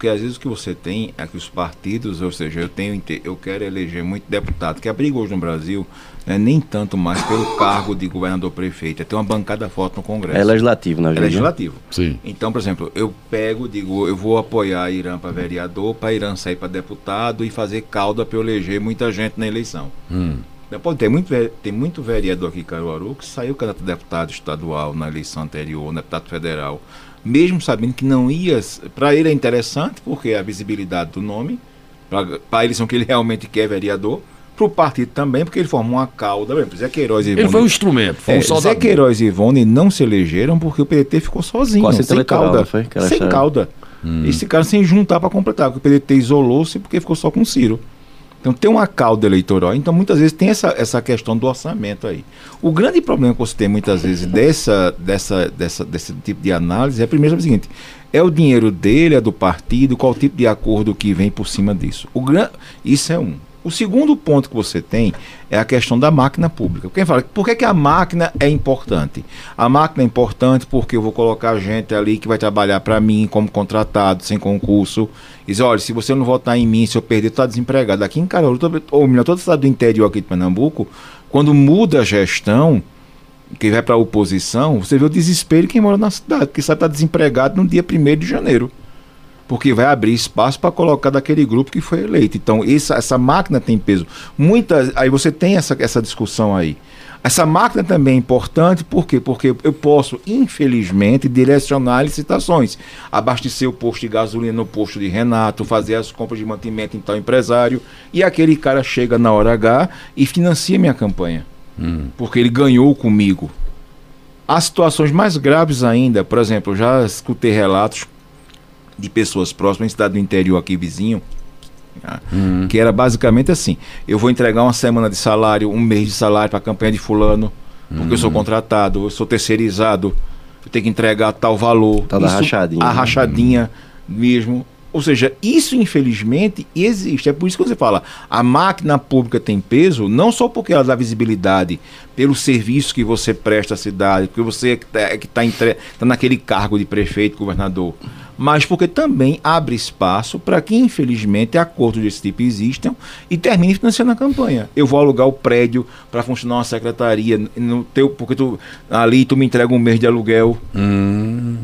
Porque 0.00 0.08
às 0.08 0.18
vezes 0.18 0.38
o 0.38 0.40
que 0.40 0.48
você 0.48 0.74
tem 0.74 1.12
é 1.18 1.26
que 1.26 1.36
os 1.36 1.46
partidos, 1.46 2.22
ou 2.22 2.32
seja, 2.32 2.58
eu 2.58 2.70
tenho 2.70 3.02
eu 3.22 3.36
quero 3.36 3.64
eleger 3.64 4.02
muito 4.02 4.24
deputado, 4.26 4.80
que 4.80 4.88
a 4.88 4.94
briga 4.94 5.18
hoje 5.18 5.34
no 5.34 5.38
Brasil 5.38 5.86
não 6.26 6.36
é 6.36 6.38
nem 6.38 6.58
tanto 6.58 6.96
mais 6.96 7.20
pelo 7.24 7.44
cargo 7.58 7.94
de 7.94 8.08
governador 8.08 8.50
prefeito, 8.50 9.02
é 9.02 9.04
ter 9.04 9.14
uma 9.14 9.22
bancada 9.22 9.68
forte 9.68 9.98
no 9.98 10.02
Congresso. 10.02 10.38
É 10.38 10.42
legislativo, 10.42 11.02
na 11.02 11.08
verdade. 11.08 11.26
É 11.26 11.28
legislativo. 11.28 11.74
Sim. 11.90 12.18
Então, 12.24 12.50
por 12.50 12.58
exemplo, 12.62 12.90
eu 12.94 13.12
pego, 13.30 13.68
digo, 13.68 14.08
eu 14.08 14.16
vou 14.16 14.38
apoiar 14.38 14.84
a 14.84 14.90
Irã 14.90 15.18
para 15.18 15.32
vereador, 15.32 15.94
para 15.94 16.14
Irã 16.14 16.34
sair 16.34 16.56
para 16.56 16.68
deputado 16.68 17.44
e 17.44 17.50
fazer 17.50 17.82
cauda 17.82 18.24
para 18.24 18.38
eu 18.38 18.42
eleger 18.42 18.80
muita 18.80 19.12
gente 19.12 19.34
na 19.36 19.46
eleição. 19.46 19.92
Hum. 20.10 20.38
Pode 20.82 20.98
ter 20.98 21.10
muito, 21.10 21.34
tem 21.62 21.72
muito 21.72 22.00
vereador 22.00 22.48
aqui 22.48 22.60
em 22.60 22.64
Caruaru 22.64 23.16
que 23.16 23.26
saiu 23.26 23.54
candidato 23.54 23.82
a 23.82 23.86
deputado 23.86 24.30
estadual 24.30 24.94
na 24.94 25.08
eleição 25.08 25.42
anterior, 25.42 25.92
deputado 25.92 26.28
federal 26.30 26.80
mesmo 27.24 27.60
sabendo 27.60 27.94
que 27.94 28.04
não 28.04 28.30
ia. 28.30 28.60
Para 28.94 29.14
ele 29.14 29.28
é 29.28 29.32
interessante, 29.32 30.00
porque 30.04 30.30
é 30.30 30.38
a 30.38 30.42
visibilidade 30.42 31.12
do 31.12 31.22
nome, 31.22 31.58
para 32.08 32.40
a 32.52 32.64
eleição 32.64 32.86
que 32.86 32.96
ele 32.96 33.04
realmente 33.04 33.46
quer 33.46 33.68
vereador, 33.68 34.20
para 34.56 34.66
o 34.66 34.68
partido 34.68 35.10
também, 35.14 35.44
porque 35.44 35.58
ele 35.58 35.68
formou 35.68 35.98
uma 35.98 36.06
cauda. 36.06 36.66
Zé 36.76 36.88
Queiroz 36.88 37.26
e 37.26 37.30
Ivone, 37.30 37.42
Ele 37.42 37.50
foi 37.50 37.62
um 37.62 37.66
instrumento, 37.66 38.16
foi 38.16 38.34
um 38.34 38.38
é, 38.38 38.60
Zé 38.60 38.74
Queiroz 38.74 39.20
e 39.20 39.26
Ivone 39.26 39.64
não 39.64 39.90
se 39.90 40.02
elegeram 40.02 40.58
porque 40.58 40.82
o 40.82 40.86
PDT 40.86 41.20
ficou 41.20 41.42
sozinho, 41.42 41.90
sem 41.92 42.24
cauda. 42.24 42.64
Foi, 42.64 42.86
sem 43.08 43.28
cauda. 43.28 43.68
Hum. 44.04 44.24
Esse 44.26 44.46
cara 44.46 44.64
sem 44.64 44.82
juntar 44.82 45.20
para 45.20 45.30
completar, 45.30 45.70
porque 45.70 45.88
o 45.88 45.90
PDT 45.90 46.14
isolou-se 46.14 46.78
porque 46.78 47.00
ficou 47.00 47.16
só 47.16 47.30
com 47.30 47.40
o 47.40 47.46
Ciro. 47.46 47.80
Então 48.40 48.52
tem 48.52 48.70
uma 48.70 48.86
cauda 48.86 49.26
eleitoral. 49.26 49.74
Então 49.74 49.92
muitas 49.92 50.18
vezes 50.18 50.32
tem 50.32 50.48
essa, 50.48 50.74
essa 50.76 51.00
questão 51.02 51.36
do 51.36 51.46
orçamento 51.46 52.06
aí. 52.06 52.24
O 52.62 52.72
grande 52.72 53.00
problema 53.00 53.34
que 53.34 53.40
você 53.40 53.54
tem 53.54 53.68
muitas 53.68 54.02
vezes 54.02 54.26
dessa, 54.26 54.94
dessa, 54.98 55.50
dessa, 55.50 55.84
desse 55.84 56.12
tipo 56.24 56.42
de 56.42 56.50
análise 56.50 57.02
é 57.02 57.06
primeiro 57.06 57.36
o 57.36 57.40
seguinte: 57.40 57.68
é 58.12 58.22
o 58.22 58.30
dinheiro 58.30 58.70
dele, 58.70 59.14
é 59.14 59.20
do 59.20 59.32
partido, 59.32 59.96
qual 59.96 60.14
tipo 60.14 60.36
de 60.36 60.46
acordo 60.46 60.94
que 60.94 61.12
vem 61.12 61.30
por 61.30 61.46
cima 61.46 61.74
disso. 61.74 62.08
O 62.14 62.20
gran... 62.22 62.48
Isso 62.84 63.12
é 63.12 63.18
um. 63.18 63.34
O 63.62 63.70
segundo 63.70 64.16
ponto 64.16 64.48
que 64.48 64.56
você 64.56 64.80
tem 64.80 65.12
é 65.50 65.58
a 65.58 65.64
questão 65.66 65.98
da 65.98 66.10
máquina 66.10 66.48
pública. 66.48 66.88
Quem 66.88 67.04
fala, 67.04 67.20
por 67.20 67.44
que, 67.44 67.54
que 67.54 67.64
a 67.64 67.74
máquina 67.74 68.32
é 68.40 68.48
importante? 68.48 69.22
A 69.56 69.68
máquina 69.68 70.02
é 70.02 70.06
importante 70.06 70.64
porque 70.64 70.96
eu 70.96 71.02
vou 71.02 71.12
colocar 71.12 71.58
gente 71.58 71.94
ali 71.94 72.16
que 72.16 72.26
vai 72.26 72.38
trabalhar 72.38 72.80
para 72.80 72.98
mim 73.00 73.28
como 73.30 73.50
contratado, 73.50 74.24
sem 74.24 74.38
concurso. 74.38 75.10
Diz, 75.46 75.60
olha, 75.60 75.78
se 75.78 75.92
você 75.92 76.14
não 76.14 76.24
votar 76.24 76.56
em 76.56 76.66
mim, 76.66 76.86
se 76.86 76.96
eu 76.96 77.02
perder, 77.02 77.30
tu 77.30 77.36
tá 77.36 77.46
desempregado. 77.46 78.02
Aqui 78.02 78.18
em 78.18 78.26
Caruaru, 78.26 78.82
ou 78.90 79.06
melhor, 79.06 79.24
todo 79.24 79.38
estado 79.38 79.60
do 79.60 79.66
interior 79.66 80.06
aqui 80.06 80.22
de 80.22 80.26
Pernambuco, 80.26 80.88
quando 81.28 81.52
muda 81.52 82.00
a 82.00 82.04
gestão, 82.04 82.82
que 83.58 83.70
vai 83.70 83.82
para 83.82 83.94
a 83.94 83.98
oposição, 83.98 84.82
você 84.82 84.96
vê 84.96 85.04
o 85.04 85.10
desespero 85.10 85.66
de 85.66 85.68
quem 85.68 85.82
mora 85.82 85.98
na 85.98 86.10
cidade, 86.10 86.46
porque 86.46 86.62
sabe 86.62 86.78
que 86.78 86.84
está 86.84 86.88
desempregado 86.88 87.60
no 87.60 87.68
dia 87.68 87.84
1 87.84 88.16
de 88.16 88.26
janeiro 88.26 88.70
porque 89.50 89.74
vai 89.74 89.86
abrir 89.86 90.14
espaço 90.14 90.60
para 90.60 90.70
colocar 90.70 91.10
daquele 91.10 91.44
grupo 91.44 91.72
que 91.72 91.80
foi 91.80 92.04
eleito. 92.04 92.36
Então, 92.36 92.62
essa, 92.62 92.94
essa 92.94 93.18
máquina 93.18 93.60
tem 93.60 93.76
peso. 93.76 94.06
Muitas, 94.38 94.92
aí 94.94 95.10
você 95.10 95.32
tem 95.32 95.56
essa, 95.56 95.76
essa 95.80 96.00
discussão 96.00 96.54
aí. 96.54 96.76
Essa 97.20 97.44
máquina 97.44 97.82
também 97.82 98.14
é 98.14 98.16
importante, 98.16 98.84
por 98.84 99.08
quê? 99.08 99.18
Porque 99.18 99.52
eu 99.64 99.72
posso, 99.72 100.20
infelizmente, 100.24 101.28
direcionar 101.28 102.04
licitações. 102.04 102.78
Abastecer 103.10 103.68
o 103.68 103.72
posto 103.72 104.02
de 104.02 104.08
gasolina 104.08 104.52
no 104.52 104.64
posto 104.64 105.00
de 105.00 105.08
Renato, 105.08 105.64
fazer 105.64 105.96
as 105.96 106.12
compras 106.12 106.38
de 106.38 106.46
mantimento 106.46 106.96
em 106.96 107.00
tal 107.00 107.16
empresário, 107.16 107.82
e 108.12 108.22
aquele 108.22 108.54
cara 108.54 108.84
chega 108.84 109.18
na 109.18 109.32
hora 109.32 109.52
H 109.52 109.88
e 110.16 110.26
financia 110.26 110.78
minha 110.78 110.94
campanha. 110.94 111.44
Hum. 111.76 112.06
Porque 112.16 112.38
ele 112.38 112.50
ganhou 112.50 112.94
comigo. 112.94 113.50
Há 114.46 114.60
situações 114.60 115.10
mais 115.10 115.36
graves 115.36 115.82
ainda, 115.82 116.22
por 116.22 116.38
exemplo, 116.38 116.72
eu 116.72 116.76
já 116.76 117.04
escutei 117.04 117.50
relatos 117.50 118.06
de 119.00 119.10
pessoas 119.10 119.52
próximas, 119.52 119.86
em 119.86 119.90
cidade 119.90 120.14
do 120.14 120.18
interior 120.20 120.58
aqui 120.58 120.76
vizinho, 120.76 121.22
uhum. 122.32 122.68
que 122.68 122.78
era 122.78 122.92
basicamente 122.92 123.50
assim: 123.50 123.76
eu 124.06 124.18
vou 124.18 124.30
entregar 124.30 124.62
uma 124.62 124.72
semana 124.72 125.08
de 125.08 125.16
salário, 125.16 125.70
um 125.70 125.80
mês 125.80 126.06
de 126.06 126.12
salário 126.12 126.50
para 126.50 126.58
a 126.58 126.62
campanha 126.62 126.92
de 126.92 126.98
fulano, 126.98 127.52
porque 127.88 128.02
uhum. 128.02 128.10
eu 128.10 128.18
sou 128.18 128.30
uhum. 128.30 128.36
contratado, 128.36 129.04
eu 129.04 129.10
sou 129.10 129.26
terceirizado, 129.26 130.14
eu 130.64 130.70
tenho 130.70 130.84
que 130.84 130.88
entregar 130.88 131.32
tal 131.32 131.56
valor. 131.56 132.06
Tal 132.06 132.20
Isso, 132.20 132.34
rachadinha. 132.34 132.84
A 132.84 132.90
rachadinha 132.90 133.70
uhum. 134.08 134.16
mesmo. 134.16 134.66
Ou 134.92 135.00
seja, 135.00 135.32
isso 135.40 135.76
infelizmente 135.76 136.66
existe. 136.74 137.28
É 137.28 137.32
por 137.32 137.46
isso 137.46 137.56
que 137.56 137.62
você 137.62 137.76
fala, 137.76 138.02
a 138.28 138.42
máquina 138.42 138.98
pública 138.98 139.38
tem 139.38 139.60
peso, 139.60 140.08
não 140.08 140.32
só 140.32 140.48
porque 140.48 140.72
ela 140.72 140.82
dá 140.82 140.96
visibilidade 140.96 141.78
pelo 142.16 142.34
serviço 142.34 142.92
que 142.92 143.04
você 143.04 143.32
presta 143.32 143.74
à 143.74 143.76
cidade, 143.76 144.26
porque 144.26 144.42
você 144.42 144.70
é 144.70 145.16
que 145.16 145.26
está 145.26 145.42
tá, 145.42 145.80
tá 146.00 146.06
naquele 146.06 146.36
cargo 146.36 146.76
de 146.76 146.84
prefeito, 146.84 147.38
governador, 147.38 147.94
mas 148.40 148.64
porque 148.64 148.88
também 148.88 149.38
abre 149.44 149.74
espaço 149.74 150.38
para 150.38 150.62
que, 150.62 150.74
infelizmente, 150.74 151.58
acordos 151.58 152.02
desse 152.02 152.22
tipo 152.22 152.40
existam 152.40 152.96
e 153.28 153.36
termine 153.36 153.74
financiando 153.74 154.12
a 154.12 154.16
campanha. 154.16 154.70
Eu 154.74 154.86
vou 154.86 154.98
alugar 154.98 155.26
o 155.26 155.32
prédio 155.32 155.86
para 156.10 156.22
funcionar 156.22 156.54
uma 156.54 156.64
secretaria, 156.64 157.38
no 157.54 157.84
teu, 157.84 158.08
porque 158.08 158.34
tu, 158.34 158.58
ali 158.88 159.26
tu 159.26 159.36
me 159.36 159.44
entrega 159.44 159.74
um 159.74 159.78
mês 159.78 160.00
de 160.00 160.06
aluguel. 160.06 160.56
Hum. 160.74 161.58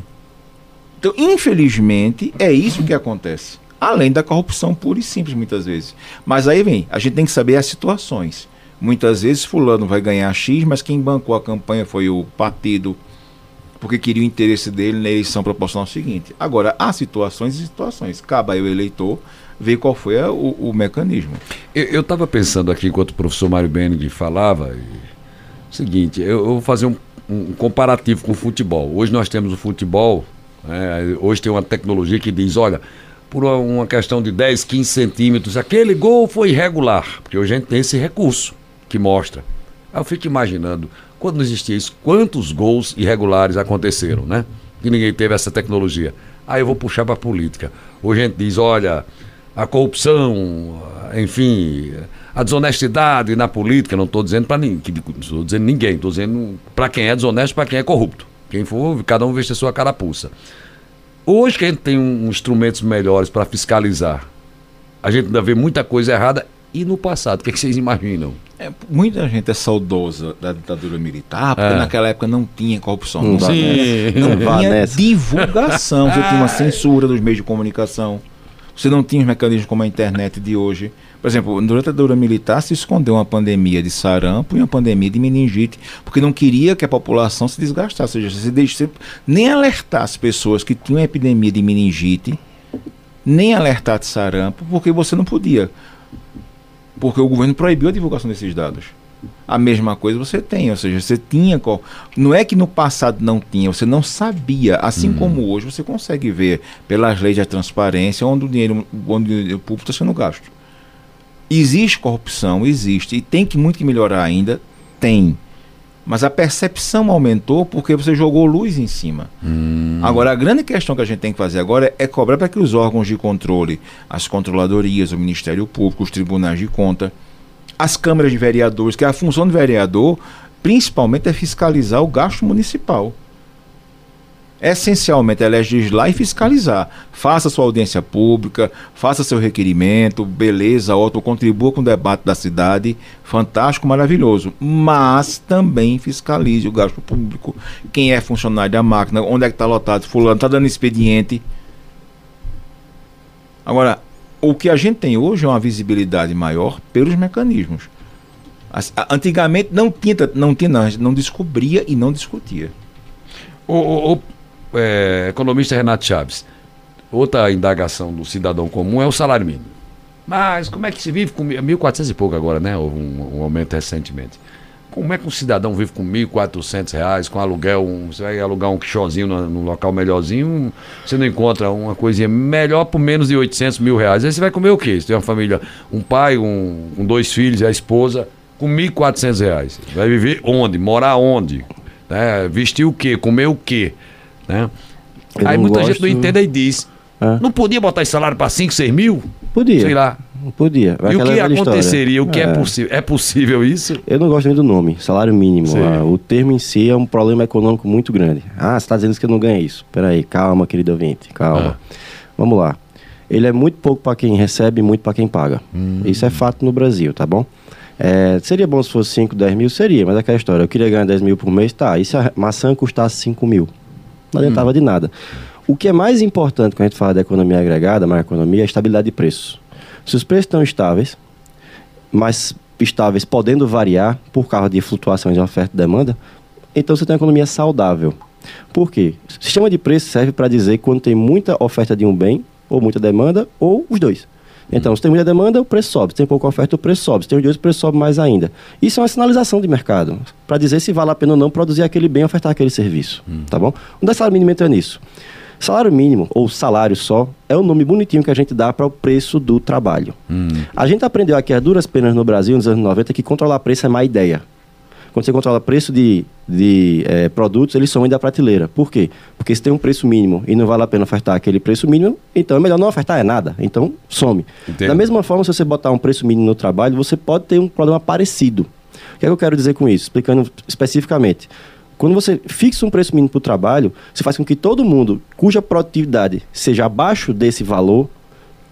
Então, 0.98 1.14
infelizmente, 1.16 2.34
é 2.38 2.52
isso 2.52 2.82
que 2.82 2.92
acontece. 2.92 3.58
Além 3.80 4.12
da 4.12 4.22
corrupção 4.22 4.74
pura 4.74 4.98
e 4.98 5.02
simples, 5.02 5.34
muitas 5.34 5.64
vezes. 5.64 5.94
Mas 6.26 6.46
aí 6.46 6.62
vem, 6.62 6.86
a 6.90 6.98
gente 6.98 7.14
tem 7.14 7.24
que 7.24 7.30
saber 7.30 7.56
as 7.56 7.64
situações. 7.64 8.46
Muitas 8.78 9.22
vezes 9.22 9.46
fulano 9.46 9.86
vai 9.86 10.02
ganhar 10.02 10.30
X, 10.34 10.62
mas 10.64 10.82
quem 10.82 11.00
bancou 11.00 11.34
a 11.34 11.40
campanha 11.40 11.86
foi 11.86 12.10
o 12.10 12.26
partido, 12.36 12.94
porque 13.80 13.98
queria 13.98 14.22
o 14.22 14.26
interesse 14.26 14.70
dele 14.70 14.98
na 14.98 15.10
eleição 15.10 15.42
proporcional 15.42 15.86
seguinte. 15.86 16.34
Agora, 16.38 16.74
há 16.78 16.92
situações 16.92 17.54
e 17.56 17.62
situações. 17.64 18.20
Cabe 18.20 18.52
aí 18.52 18.60
o 18.60 18.66
eleitor 18.66 19.18
ver 19.58 19.76
qual 19.76 19.94
foi 19.94 20.20
a, 20.20 20.30
o, 20.30 20.68
o, 20.68 20.72
mecanismo. 20.72 21.32
Eu 21.74 22.02
estava 22.02 22.26
pensando 22.26 22.70
aqui, 22.70 22.88
enquanto 22.88 23.10
o 23.10 23.14
professor 23.14 23.48
Mário 23.48 23.68
Benning 23.68 24.08
falava, 24.08 24.74
e, 24.74 25.74
seguinte, 25.74 26.20
eu, 26.20 26.28
eu, 26.28 26.44
vou 26.46 26.60
fazer 26.60 26.86
um, 26.86 26.96
um, 27.28 27.52
comparativo 27.52 28.24
com 28.24 28.32
o 28.32 28.34
futebol. 28.34 28.94
Hoje 28.94 29.12
nós 29.12 29.28
temos 29.28 29.52
o 29.52 29.56
futebol, 29.56 30.24
né, 30.64 31.16
hoje 31.20 31.40
tem 31.40 31.50
uma 31.50 31.62
tecnologia 31.62 32.18
que 32.18 32.30
diz, 32.30 32.56
olha, 32.56 32.80
por 33.30 33.44
uma 33.44 33.86
questão 33.86 34.22
de 34.22 34.30
10, 34.30 34.64
15 34.64 34.88
centímetros, 34.88 35.56
aquele 35.56 35.94
gol 35.94 36.28
foi 36.28 36.50
irregular, 36.50 37.20
porque 37.22 37.36
hoje 37.36 37.54
a 37.54 37.58
gente 37.58 37.68
tem 37.68 37.80
esse 37.80 37.96
recurso 37.96 38.54
que 38.88 38.98
mostra. 38.98 39.42
Eu 39.92 40.04
fico 40.04 40.26
imaginando, 40.26 40.90
quando 41.18 41.36
não 41.36 41.42
existia 41.42 41.76
isso, 41.76 41.96
quantos 42.02 42.52
gols 42.52 42.94
irregulares 42.96 43.56
aconteceram, 43.56 44.24
né? 44.24 44.44
Que 44.82 44.90
ninguém 44.90 45.12
teve 45.12 45.34
essa 45.34 45.50
tecnologia. 45.50 46.14
Aí 46.46 46.60
eu 46.60 46.66
vou 46.66 46.76
puxar 46.76 47.04
para 47.04 47.14
a 47.14 47.18
política. 47.18 47.72
Hoje 48.02 48.20
a 48.20 48.24
gente 48.24 48.36
diz, 48.36 48.58
olha, 48.58 49.04
a 49.54 49.66
corrupção, 49.66 50.82
enfim, 51.14 51.92
a 52.34 52.42
desonestidade 52.42 53.34
na 53.34 53.48
política, 53.48 53.96
não 53.96 54.04
estou 54.04 54.22
dizendo 54.22 54.46
para 54.46 54.58
ninguém, 54.58 54.94
estou 55.20 55.42
dizendo 55.42 55.64
ninguém, 55.64 55.94
estou 55.94 56.10
dizendo 56.10 56.58
para 56.74 56.88
quem 56.88 57.08
é 57.08 57.16
desonesto, 57.16 57.54
para 57.54 57.66
quem 57.66 57.78
é 57.78 57.82
corrupto. 57.82 58.26
Quem 58.50 58.64
for, 58.64 59.02
cada 59.02 59.26
um 59.26 59.32
veste 59.32 59.52
a 59.52 59.54
sua 59.54 59.72
carapuça. 59.72 60.30
Hoje 61.24 61.58
que 61.58 61.64
a 61.64 61.68
gente 61.68 61.78
tem 61.78 61.98
um, 61.98 62.28
instrumentos 62.28 62.82
melhores 62.82 63.28
para 63.28 63.44
fiscalizar, 63.44 64.28
a 65.02 65.10
gente 65.10 65.26
ainda 65.26 65.42
vê 65.42 65.54
muita 65.54 65.82
coisa 65.82 66.12
errada. 66.12 66.46
E 66.72 66.84
no 66.84 66.96
passado, 66.96 67.40
o 67.40 67.44
que, 67.44 67.50
é 67.50 67.52
que 67.52 67.58
vocês 67.58 67.76
imaginam? 67.76 68.34
É, 68.58 68.70
muita 68.88 69.28
gente 69.28 69.50
é 69.50 69.54
saudosa 69.54 70.34
da 70.40 70.52
ditadura 70.52 70.98
militar, 70.98 71.54
porque 71.54 71.74
é. 71.74 71.76
naquela 71.76 72.08
época 72.08 72.26
não 72.26 72.48
tinha 72.56 72.80
corrupção, 72.80 73.22
não, 73.22 73.32
não, 73.32 73.38
não 73.38 73.48
tinha 73.48 74.70
nessa. 74.70 74.96
divulgação, 74.96 76.10
você 76.10 76.22
tinha 76.22 76.36
uma 76.36 76.48
censura 76.48 77.06
dos 77.06 77.20
meios 77.20 77.36
de 77.36 77.42
comunicação, 77.42 78.18
você 78.74 78.88
não 78.88 79.02
tinha 79.02 79.20
os 79.20 79.26
mecanismos 79.26 79.66
como 79.66 79.82
a 79.82 79.86
internet 79.86 80.40
de 80.40 80.56
hoje. 80.56 80.90
Por 81.20 81.28
exemplo, 81.28 81.60
durante 81.60 81.88
a 81.88 81.92
ditadura 81.92 82.16
militar 82.16 82.62
se 82.62 82.72
escondeu 82.72 83.14
uma 83.14 83.24
pandemia 83.24 83.82
de 83.82 83.90
sarampo 83.90 84.56
e 84.56 84.60
uma 84.60 84.66
pandemia 84.66 85.10
de 85.10 85.18
meningite, 85.18 85.78
porque 86.04 86.20
não 86.20 86.32
queria 86.32 86.74
que 86.74 86.84
a 86.84 86.88
população 86.88 87.48
se 87.48 87.60
desgastasse, 87.60 88.18
ou 88.18 88.22
seja, 88.24 88.40
se 88.40 88.50
deixe, 88.50 88.88
nem 89.26 89.50
alertar 89.50 90.02
as 90.02 90.16
pessoas 90.16 90.62
que 90.62 90.74
tinham 90.74 91.00
epidemia 91.00 91.52
de 91.52 91.60
meningite, 91.62 92.38
nem 93.24 93.54
alertar 93.54 93.98
de 93.98 94.06
sarampo, 94.06 94.64
porque 94.70 94.92
você 94.92 95.16
não 95.16 95.24
podia 95.24 95.70
porque 96.98 97.20
o 97.20 97.28
governo 97.28 97.54
proibiu 97.54 97.88
a 97.88 97.92
divulgação 97.92 98.30
desses 98.30 98.54
dados. 98.54 98.86
A 99.48 99.58
mesma 99.58 99.96
coisa 99.96 100.18
você 100.18 100.40
tem, 100.40 100.70
ou 100.70 100.76
seja, 100.76 101.00
você 101.00 101.16
tinha. 101.16 101.60
Não 102.16 102.34
é 102.34 102.44
que 102.44 102.54
no 102.54 102.66
passado 102.66 103.18
não 103.20 103.40
tinha, 103.40 103.72
você 103.72 103.86
não 103.86 104.02
sabia. 104.02 104.76
Assim 104.76 105.08
uhum. 105.08 105.14
como 105.14 105.48
hoje 105.48 105.66
você 105.66 105.82
consegue 105.82 106.30
ver 106.30 106.60
pelas 106.86 107.20
leis 107.20 107.36
da 107.36 107.44
transparência 107.44 108.26
onde 108.26 108.44
o 108.44 108.48
dinheiro, 108.48 108.86
onde 109.06 109.32
o 109.32 109.36
dinheiro 109.36 109.58
público 109.58 109.90
está 109.90 110.04
sendo 110.04 110.12
gasto. 110.12 110.50
Existe 111.48 111.98
corrupção, 111.98 112.66
existe, 112.66 113.16
e 113.16 113.20
tem 113.20 113.46
que 113.46 113.56
muito 113.56 113.78
que 113.78 113.84
melhorar 113.84 114.22
ainda, 114.22 114.60
tem. 114.98 115.38
Mas 116.06 116.22
a 116.22 116.30
percepção 116.30 117.10
aumentou 117.10 117.66
porque 117.66 117.96
você 117.96 118.14
jogou 118.14 118.46
luz 118.46 118.78
em 118.78 118.86
cima. 118.86 119.28
Hum. 119.44 119.98
Agora, 120.02 120.30
a 120.30 120.34
grande 120.36 120.62
questão 120.62 120.94
que 120.94 121.02
a 121.02 121.04
gente 121.04 121.18
tem 121.18 121.32
que 121.32 121.38
fazer 121.38 121.58
agora 121.58 121.92
é 121.98 122.06
cobrar 122.06 122.38
para 122.38 122.48
que 122.48 122.60
os 122.60 122.74
órgãos 122.74 123.08
de 123.08 123.16
controle, 123.16 123.80
as 124.08 124.28
controladorias, 124.28 125.10
o 125.10 125.18
Ministério 125.18 125.66
Público, 125.66 126.04
os 126.04 126.10
tribunais 126.10 126.60
de 126.60 126.68
conta, 126.68 127.12
as 127.76 127.96
câmaras 127.96 128.30
de 128.30 128.38
vereadores, 128.38 128.94
que 128.94 129.04
a 129.04 129.12
função 129.12 129.46
do 129.48 129.52
vereador, 129.52 130.16
principalmente, 130.62 131.28
é 131.28 131.32
fiscalizar 131.32 132.00
o 132.00 132.06
gasto 132.06 132.44
municipal 132.44 133.12
essencialmente 134.60 135.44
é 135.44 135.48
legislar 135.48 136.08
e 136.08 136.12
fiscalizar. 136.12 136.88
Faça 137.12 137.50
sua 137.50 137.64
audiência 137.64 138.00
pública, 138.00 138.70
faça 138.94 139.22
seu 139.22 139.38
requerimento, 139.38 140.24
beleza, 140.24 140.96
ótimo, 140.96 141.22
contribua 141.22 141.72
com 141.72 141.80
o 141.80 141.84
debate 141.84 142.22
da 142.24 142.34
cidade, 142.34 142.96
fantástico, 143.22 143.86
maravilhoso. 143.86 144.52
Mas 144.58 145.38
também 145.38 145.98
fiscalize 145.98 146.66
o 146.66 146.72
gasto 146.72 147.00
público. 147.00 147.54
Quem 147.92 148.12
é 148.12 148.20
funcionário 148.20 148.72
da 148.72 148.82
máquina, 148.82 149.22
onde 149.22 149.44
é 149.44 149.48
que 149.48 149.54
está 149.54 149.66
lotado, 149.66 150.06
fulano, 150.06 150.36
está 150.36 150.48
dando 150.48 150.66
expediente. 150.66 151.42
Agora, 153.64 153.98
o 154.40 154.54
que 154.54 154.70
a 154.70 154.76
gente 154.76 154.96
tem 154.96 155.16
hoje 155.16 155.44
é 155.44 155.48
uma 155.48 155.60
visibilidade 155.60 156.34
maior 156.34 156.80
pelos 156.92 157.14
mecanismos. 157.14 157.88
Antigamente 159.10 159.70
não 159.72 159.90
tinha, 159.90 160.14
não 160.34 160.54
tinha, 160.54 160.68
não, 160.68 160.88
não 160.98 161.14
descobria 161.14 161.84
e 161.88 161.96
não 161.96 162.12
discutia. 162.12 162.70
O, 163.66 164.12
o, 164.12 164.22
é, 164.76 165.28
economista 165.30 165.74
Renato 165.74 166.04
Chaves, 166.04 166.44
outra 167.10 167.50
indagação 167.50 168.12
do 168.12 168.24
cidadão 168.24 168.68
comum 168.68 169.00
é 169.00 169.06
o 169.06 169.12
salário 169.12 169.46
mínimo. 169.46 169.76
Mas 170.26 170.68
como 170.68 170.86
é 170.86 170.90
que 170.90 171.00
se 171.00 171.12
vive 171.12 171.32
com 171.32 171.44
1.400 171.44 172.10
e 172.10 172.14
pouco 172.14 172.34
agora, 172.34 172.58
né? 172.58 172.76
Houve 172.76 172.98
um, 172.98 173.38
um 173.38 173.42
aumento 173.42 173.74
recentemente. 173.74 174.40
Como 174.90 175.12
é 175.12 175.18
que 175.18 175.26
um 175.26 175.30
cidadão 175.30 175.74
vive 175.74 175.92
com 175.92 176.02
1.400 176.02 176.92
reais, 176.94 177.28
com 177.28 177.38
aluguel, 177.38 177.84
um, 177.84 178.10
você 178.10 178.22
vai 178.22 178.40
alugar 178.40 178.70
um 178.70 178.78
quichôzinho 178.78 179.26
no, 179.26 179.48
num 179.48 179.62
local 179.62 179.92
melhorzinho, 179.92 180.72
você 181.04 181.18
não 181.18 181.26
encontra 181.26 181.70
uma 181.70 181.94
coisinha 181.94 182.26
melhor 182.26 182.86
por 182.86 182.98
menos 182.98 183.28
de 183.28 183.36
800 183.36 183.78
mil 183.78 183.96
reais. 183.96 184.24
Aí 184.24 184.32
você 184.32 184.40
vai 184.40 184.50
comer 184.50 184.70
o 184.70 184.78
quê? 184.78 184.98
Você 184.98 185.08
tem 185.08 185.14
uma 185.14 185.22
família, 185.22 185.60
um 185.92 186.00
pai, 186.00 186.38
um, 186.38 186.88
com 186.96 187.04
dois 187.04 187.30
filhos, 187.30 187.62
a 187.62 187.70
esposa, 187.70 188.26
com 188.58 188.68
1.400 188.68 189.40
reais. 189.40 189.80
Vai 189.94 190.08
viver 190.08 190.40
onde? 190.42 190.78
Morar 190.78 191.16
onde? 191.16 191.62
Né? 192.08 192.48
Vestir 192.48 192.86
o 192.86 192.92
quê? 192.92 193.18
Comer 193.18 193.46
o 193.46 193.54
quê? 193.54 193.92
Né? 194.48 194.70
Eu 195.38 195.48
Aí 195.48 195.58
muita 195.58 195.80
gente 195.80 195.88
gosto- 195.88 196.02
não 196.02 196.08
entende 196.08 196.40
e 196.40 196.46
diz, 196.46 196.88
É. 197.20 197.38
não 197.40 197.50
podia 197.50 197.80
botar 197.80 198.02
esse 198.02 198.10
salário 198.12 198.36
para 198.36 198.48
5, 198.48 198.72
6 198.72 198.90
mil? 198.92 199.22
Podia. 199.52 199.80
Sei 199.80 199.94
lá. 199.94 200.16
Podia. 200.56 200.96
Vai 201.00 201.12
e 201.12 201.16
o 201.16 201.18
que 201.18 201.24
velha 201.24 201.32
história. 201.54 201.62
aconteceria? 201.62 202.22
O 202.22 202.26
que 202.28 202.38
é, 202.40 202.44
É. 202.44 202.52
possível? 202.52 202.96
É 202.96 203.00
possível 203.00 203.64
isso? 203.64 203.96
Eu 204.06 204.18
não 204.18 204.28
gosto 204.28 204.46
nem 204.46 204.54
do 204.54 204.62
nome, 204.62 204.96
salário 205.00 205.34
mínimo. 205.34 205.66
Ah, 205.76 206.04
o 206.04 206.16
termo 206.16 206.52
em 206.52 206.58
si 206.58 206.88
é 206.88 206.94
um 206.94 207.04
problema 207.04 207.42
econômico 207.42 207.88
muito 207.88 208.12
grande. 208.12 208.44
Ah, 208.56 208.78
você 208.78 208.84
está 208.84 208.94
dizendo 208.96 209.18
que 209.18 209.24
eu 209.26 209.30
não 209.30 209.38
ganho 209.40 209.60
isso. 209.60 209.84
Peraí, 209.90 210.22
calma, 210.22 210.66
querido 210.66 210.92
ouvinte, 210.92 211.30
calma. 211.34 211.76
Ah. 211.80 211.96
Vamos 212.38 212.56
lá. 212.58 212.76
Ele 213.28 213.46
é 213.46 213.52
muito 213.52 213.78
pouco 213.78 214.00
para 214.02 214.14
quem 214.14 214.36
recebe 214.36 214.78
e 214.80 214.82
muito 214.82 215.00
para 215.00 215.12
quem 215.14 215.26
paga. 215.26 215.60
Hum. 215.74 216.02
Isso 216.04 216.24
é 216.24 216.30
fato 216.30 216.64
no 216.64 216.70
Brasil, 216.70 217.12
tá 217.12 217.26
bom? 217.26 217.44
É, 217.98 218.38
seria 218.42 218.66
bom 218.68 218.80
se 218.82 218.90
fosse 218.90 219.10
5, 219.14 219.34
10 219.34 219.54
mil? 219.56 219.68
Seria, 219.68 220.06
mas 220.06 220.14
é 220.16 220.20
aquela 220.20 220.36
história. 220.36 220.62
Eu 220.62 220.68
queria 220.68 220.88
ganhar 220.88 221.06
10 221.06 221.20
mil 221.22 221.36
por 221.36 221.50
mês, 221.50 221.72
tá. 221.72 221.98
E 221.98 222.04
se 222.04 222.16
a 222.16 222.30
maçã 222.36 222.72
custasse 222.74 223.16
5 223.16 223.44
mil? 223.46 223.66
Não 224.32 224.40
adiantava 224.40 224.72
de 224.72 224.80
nada. 224.80 225.10
O 225.66 225.76
que 225.76 225.88
é 225.88 225.92
mais 225.92 226.22
importante 226.22 226.76
quando 226.76 226.86
a 226.86 226.88
gente 226.88 226.98
fala 226.98 227.14
da 227.14 227.20
economia 227.20 227.58
agregada, 227.58 228.06
macroeconomia, 228.06 228.60
é 228.60 228.62
a 228.62 228.66
estabilidade 228.66 229.06
de 229.06 229.12
preços. 229.12 229.60
Se 230.04 230.14
os 230.14 230.22
preços 230.22 230.44
estão 230.44 230.62
estáveis, 230.62 231.16
mas 232.12 232.54
estáveis 232.78 233.24
podendo 233.24 233.66
variar 233.66 234.18
por 234.32 234.46
causa 234.46 234.70
de 234.70 234.80
flutuações 234.80 235.34
de 235.34 235.40
oferta 235.40 235.74
e 235.74 235.76
demanda, 235.76 236.16
então 236.74 236.94
você 236.94 237.04
tem 237.04 237.14
uma 237.14 237.18
economia 237.18 237.46
saudável. 237.46 238.14
Por 238.72 238.90
quê? 238.90 239.14
O 239.28 239.42
sistema 239.42 239.68
de 239.68 239.78
preço 239.78 240.08
serve 240.08 240.30
para 240.30 240.46
dizer 240.46 240.78
quando 240.78 241.00
tem 241.00 241.14
muita 241.14 241.56
oferta 241.62 241.96
de 241.96 242.04
um 242.04 242.14
bem, 242.14 242.44
ou 242.68 242.80
muita 242.80 243.00
demanda, 243.00 243.48
ou 243.58 243.84
os 243.88 243.98
dois. 243.98 244.28
Então, 244.70 244.94
se 244.96 245.00
tem 245.02 245.10
muita 245.10 245.24
demanda, 245.24 245.60
o 245.60 245.64
preço 245.64 245.90
sobe. 245.92 246.12
Se 246.12 246.16
tem 246.16 246.26
pouca 246.26 246.46
oferta, 246.46 246.74
o 246.74 246.78
preço 246.78 247.02
sobe. 247.02 247.24
Se 247.24 247.28
tem 247.28 247.40
dois, 247.40 247.56
o 247.56 247.58
preço 247.58 247.80
sobe 247.80 247.96
mais 247.96 248.18
ainda. 248.18 248.50
Isso 248.82 249.00
é 249.00 249.02
uma 249.02 249.08
sinalização 249.08 249.60
de 249.60 249.68
mercado, 249.68 250.18
para 250.46 250.58
dizer 250.58 250.80
se 250.80 250.92
vale 250.92 251.10
a 251.10 251.14
pena 251.14 251.34
ou 251.34 251.36
não 251.36 251.50
produzir 251.50 251.82
aquele 251.82 252.08
bem, 252.08 252.24
ofertar 252.24 252.52
aquele 252.52 252.70
serviço. 252.70 253.22
Tá 253.48 253.58
bom? 253.58 253.72
É 254.02 254.14
salário 254.14 254.32
mínimo 254.32 254.50
entra 254.50 254.68
nisso? 254.68 255.00
Salário 255.58 255.90
mínimo, 255.90 256.28
ou 256.34 256.48
salário 256.48 256.94
só, 256.94 257.28
é 257.48 257.56
o 257.56 257.62
nome 257.62 257.84
bonitinho 257.84 258.22
que 258.22 258.30
a 258.30 258.34
gente 258.34 258.52
dá 258.52 258.72
para 258.72 258.84
o 258.84 258.90
preço 258.90 259.40
do 259.40 259.58
trabalho. 259.58 260.12
A 260.76 260.86
gente 260.86 261.04
aprendeu 261.04 261.36
aqui 261.36 261.54
a 261.54 261.60
duras 261.60 261.86
penas 261.86 262.14
no 262.14 262.24
Brasil, 262.24 262.56
nos 262.56 262.68
anos 262.68 262.82
90, 262.82 263.12
que 263.12 263.22
controlar 263.22 263.58
preço 263.60 263.86
é 263.86 263.88
má 263.88 264.04
ideia. 264.04 264.42
Quando 265.16 265.24
você 265.24 265.32
controla 265.32 265.58
preço 265.62 265.90
de, 265.94 266.26
de 266.46 267.02
eh, 267.06 267.30
produtos, 267.30 267.74
eles 267.74 267.88
somem 267.88 268.10
da 268.10 268.18
prateleira. 268.18 268.68
Por 268.68 268.90
quê? 268.90 269.08
Porque 269.38 269.56
se 269.56 269.62
tem 269.62 269.72
um 269.72 269.78
preço 269.78 270.06
mínimo 270.06 270.44
e 270.46 270.54
não 270.54 270.66
vale 270.66 270.82
a 270.82 270.86
pena 270.86 271.04
ofertar 271.04 271.34
aquele 271.34 271.58
preço 271.58 271.88
mínimo, 271.88 272.18
então 272.34 272.54
é 272.54 272.60
melhor 272.60 272.78
não 272.78 272.86
ofertar 272.86 273.18
é 273.18 273.22
nada. 273.22 273.56
Então, 273.58 273.94
some. 274.10 274.44
Entendo. 274.68 274.88
Da 274.88 274.94
mesma 274.94 275.22
forma, 275.22 275.42
se 275.42 275.54
você 275.54 275.64
botar 275.64 275.90
um 275.90 275.96
preço 275.96 276.26
mínimo 276.26 276.46
no 276.46 276.54
trabalho, 276.54 276.94
você 276.96 277.16
pode 277.16 277.44
ter 277.44 277.58
um 277.58 277.66
problema 277.66 277.98
parecido. 277.98 278.64
O 279.14 279.18
que, 279.18 279.24
é 279.24 279.28
que 279.28 279.32
eu 279.32 279.38
quero 279.38 279.56
dizer 279.56 279.72
com 279.72 279.88
isso? 279.88 280.04
Explicando 280.04 280.50
especificamente. 280.68 281.48
Quando 281.96 282.12
você 282.12 282.38
fixa 282.46 282.84
um 282.84 282.90
preço 282.90 283.14
mínimo 283.14 283.30
para 283.30 283.38
o 283.38 283.40
trabalho, 283.40 283.94
você 284.12 284.22
faz 284.22 284.36
com 284.36 284.44
que 284.44 284.54
todo 284.54 284.84
mundo 284.84 285.22
cuja 285.34 285.62
produtividade 285.62 286.42
seja 286.52 286.84
abaixo 286.84 287.32
desse 287.32 287.64
valor 287.64 288.10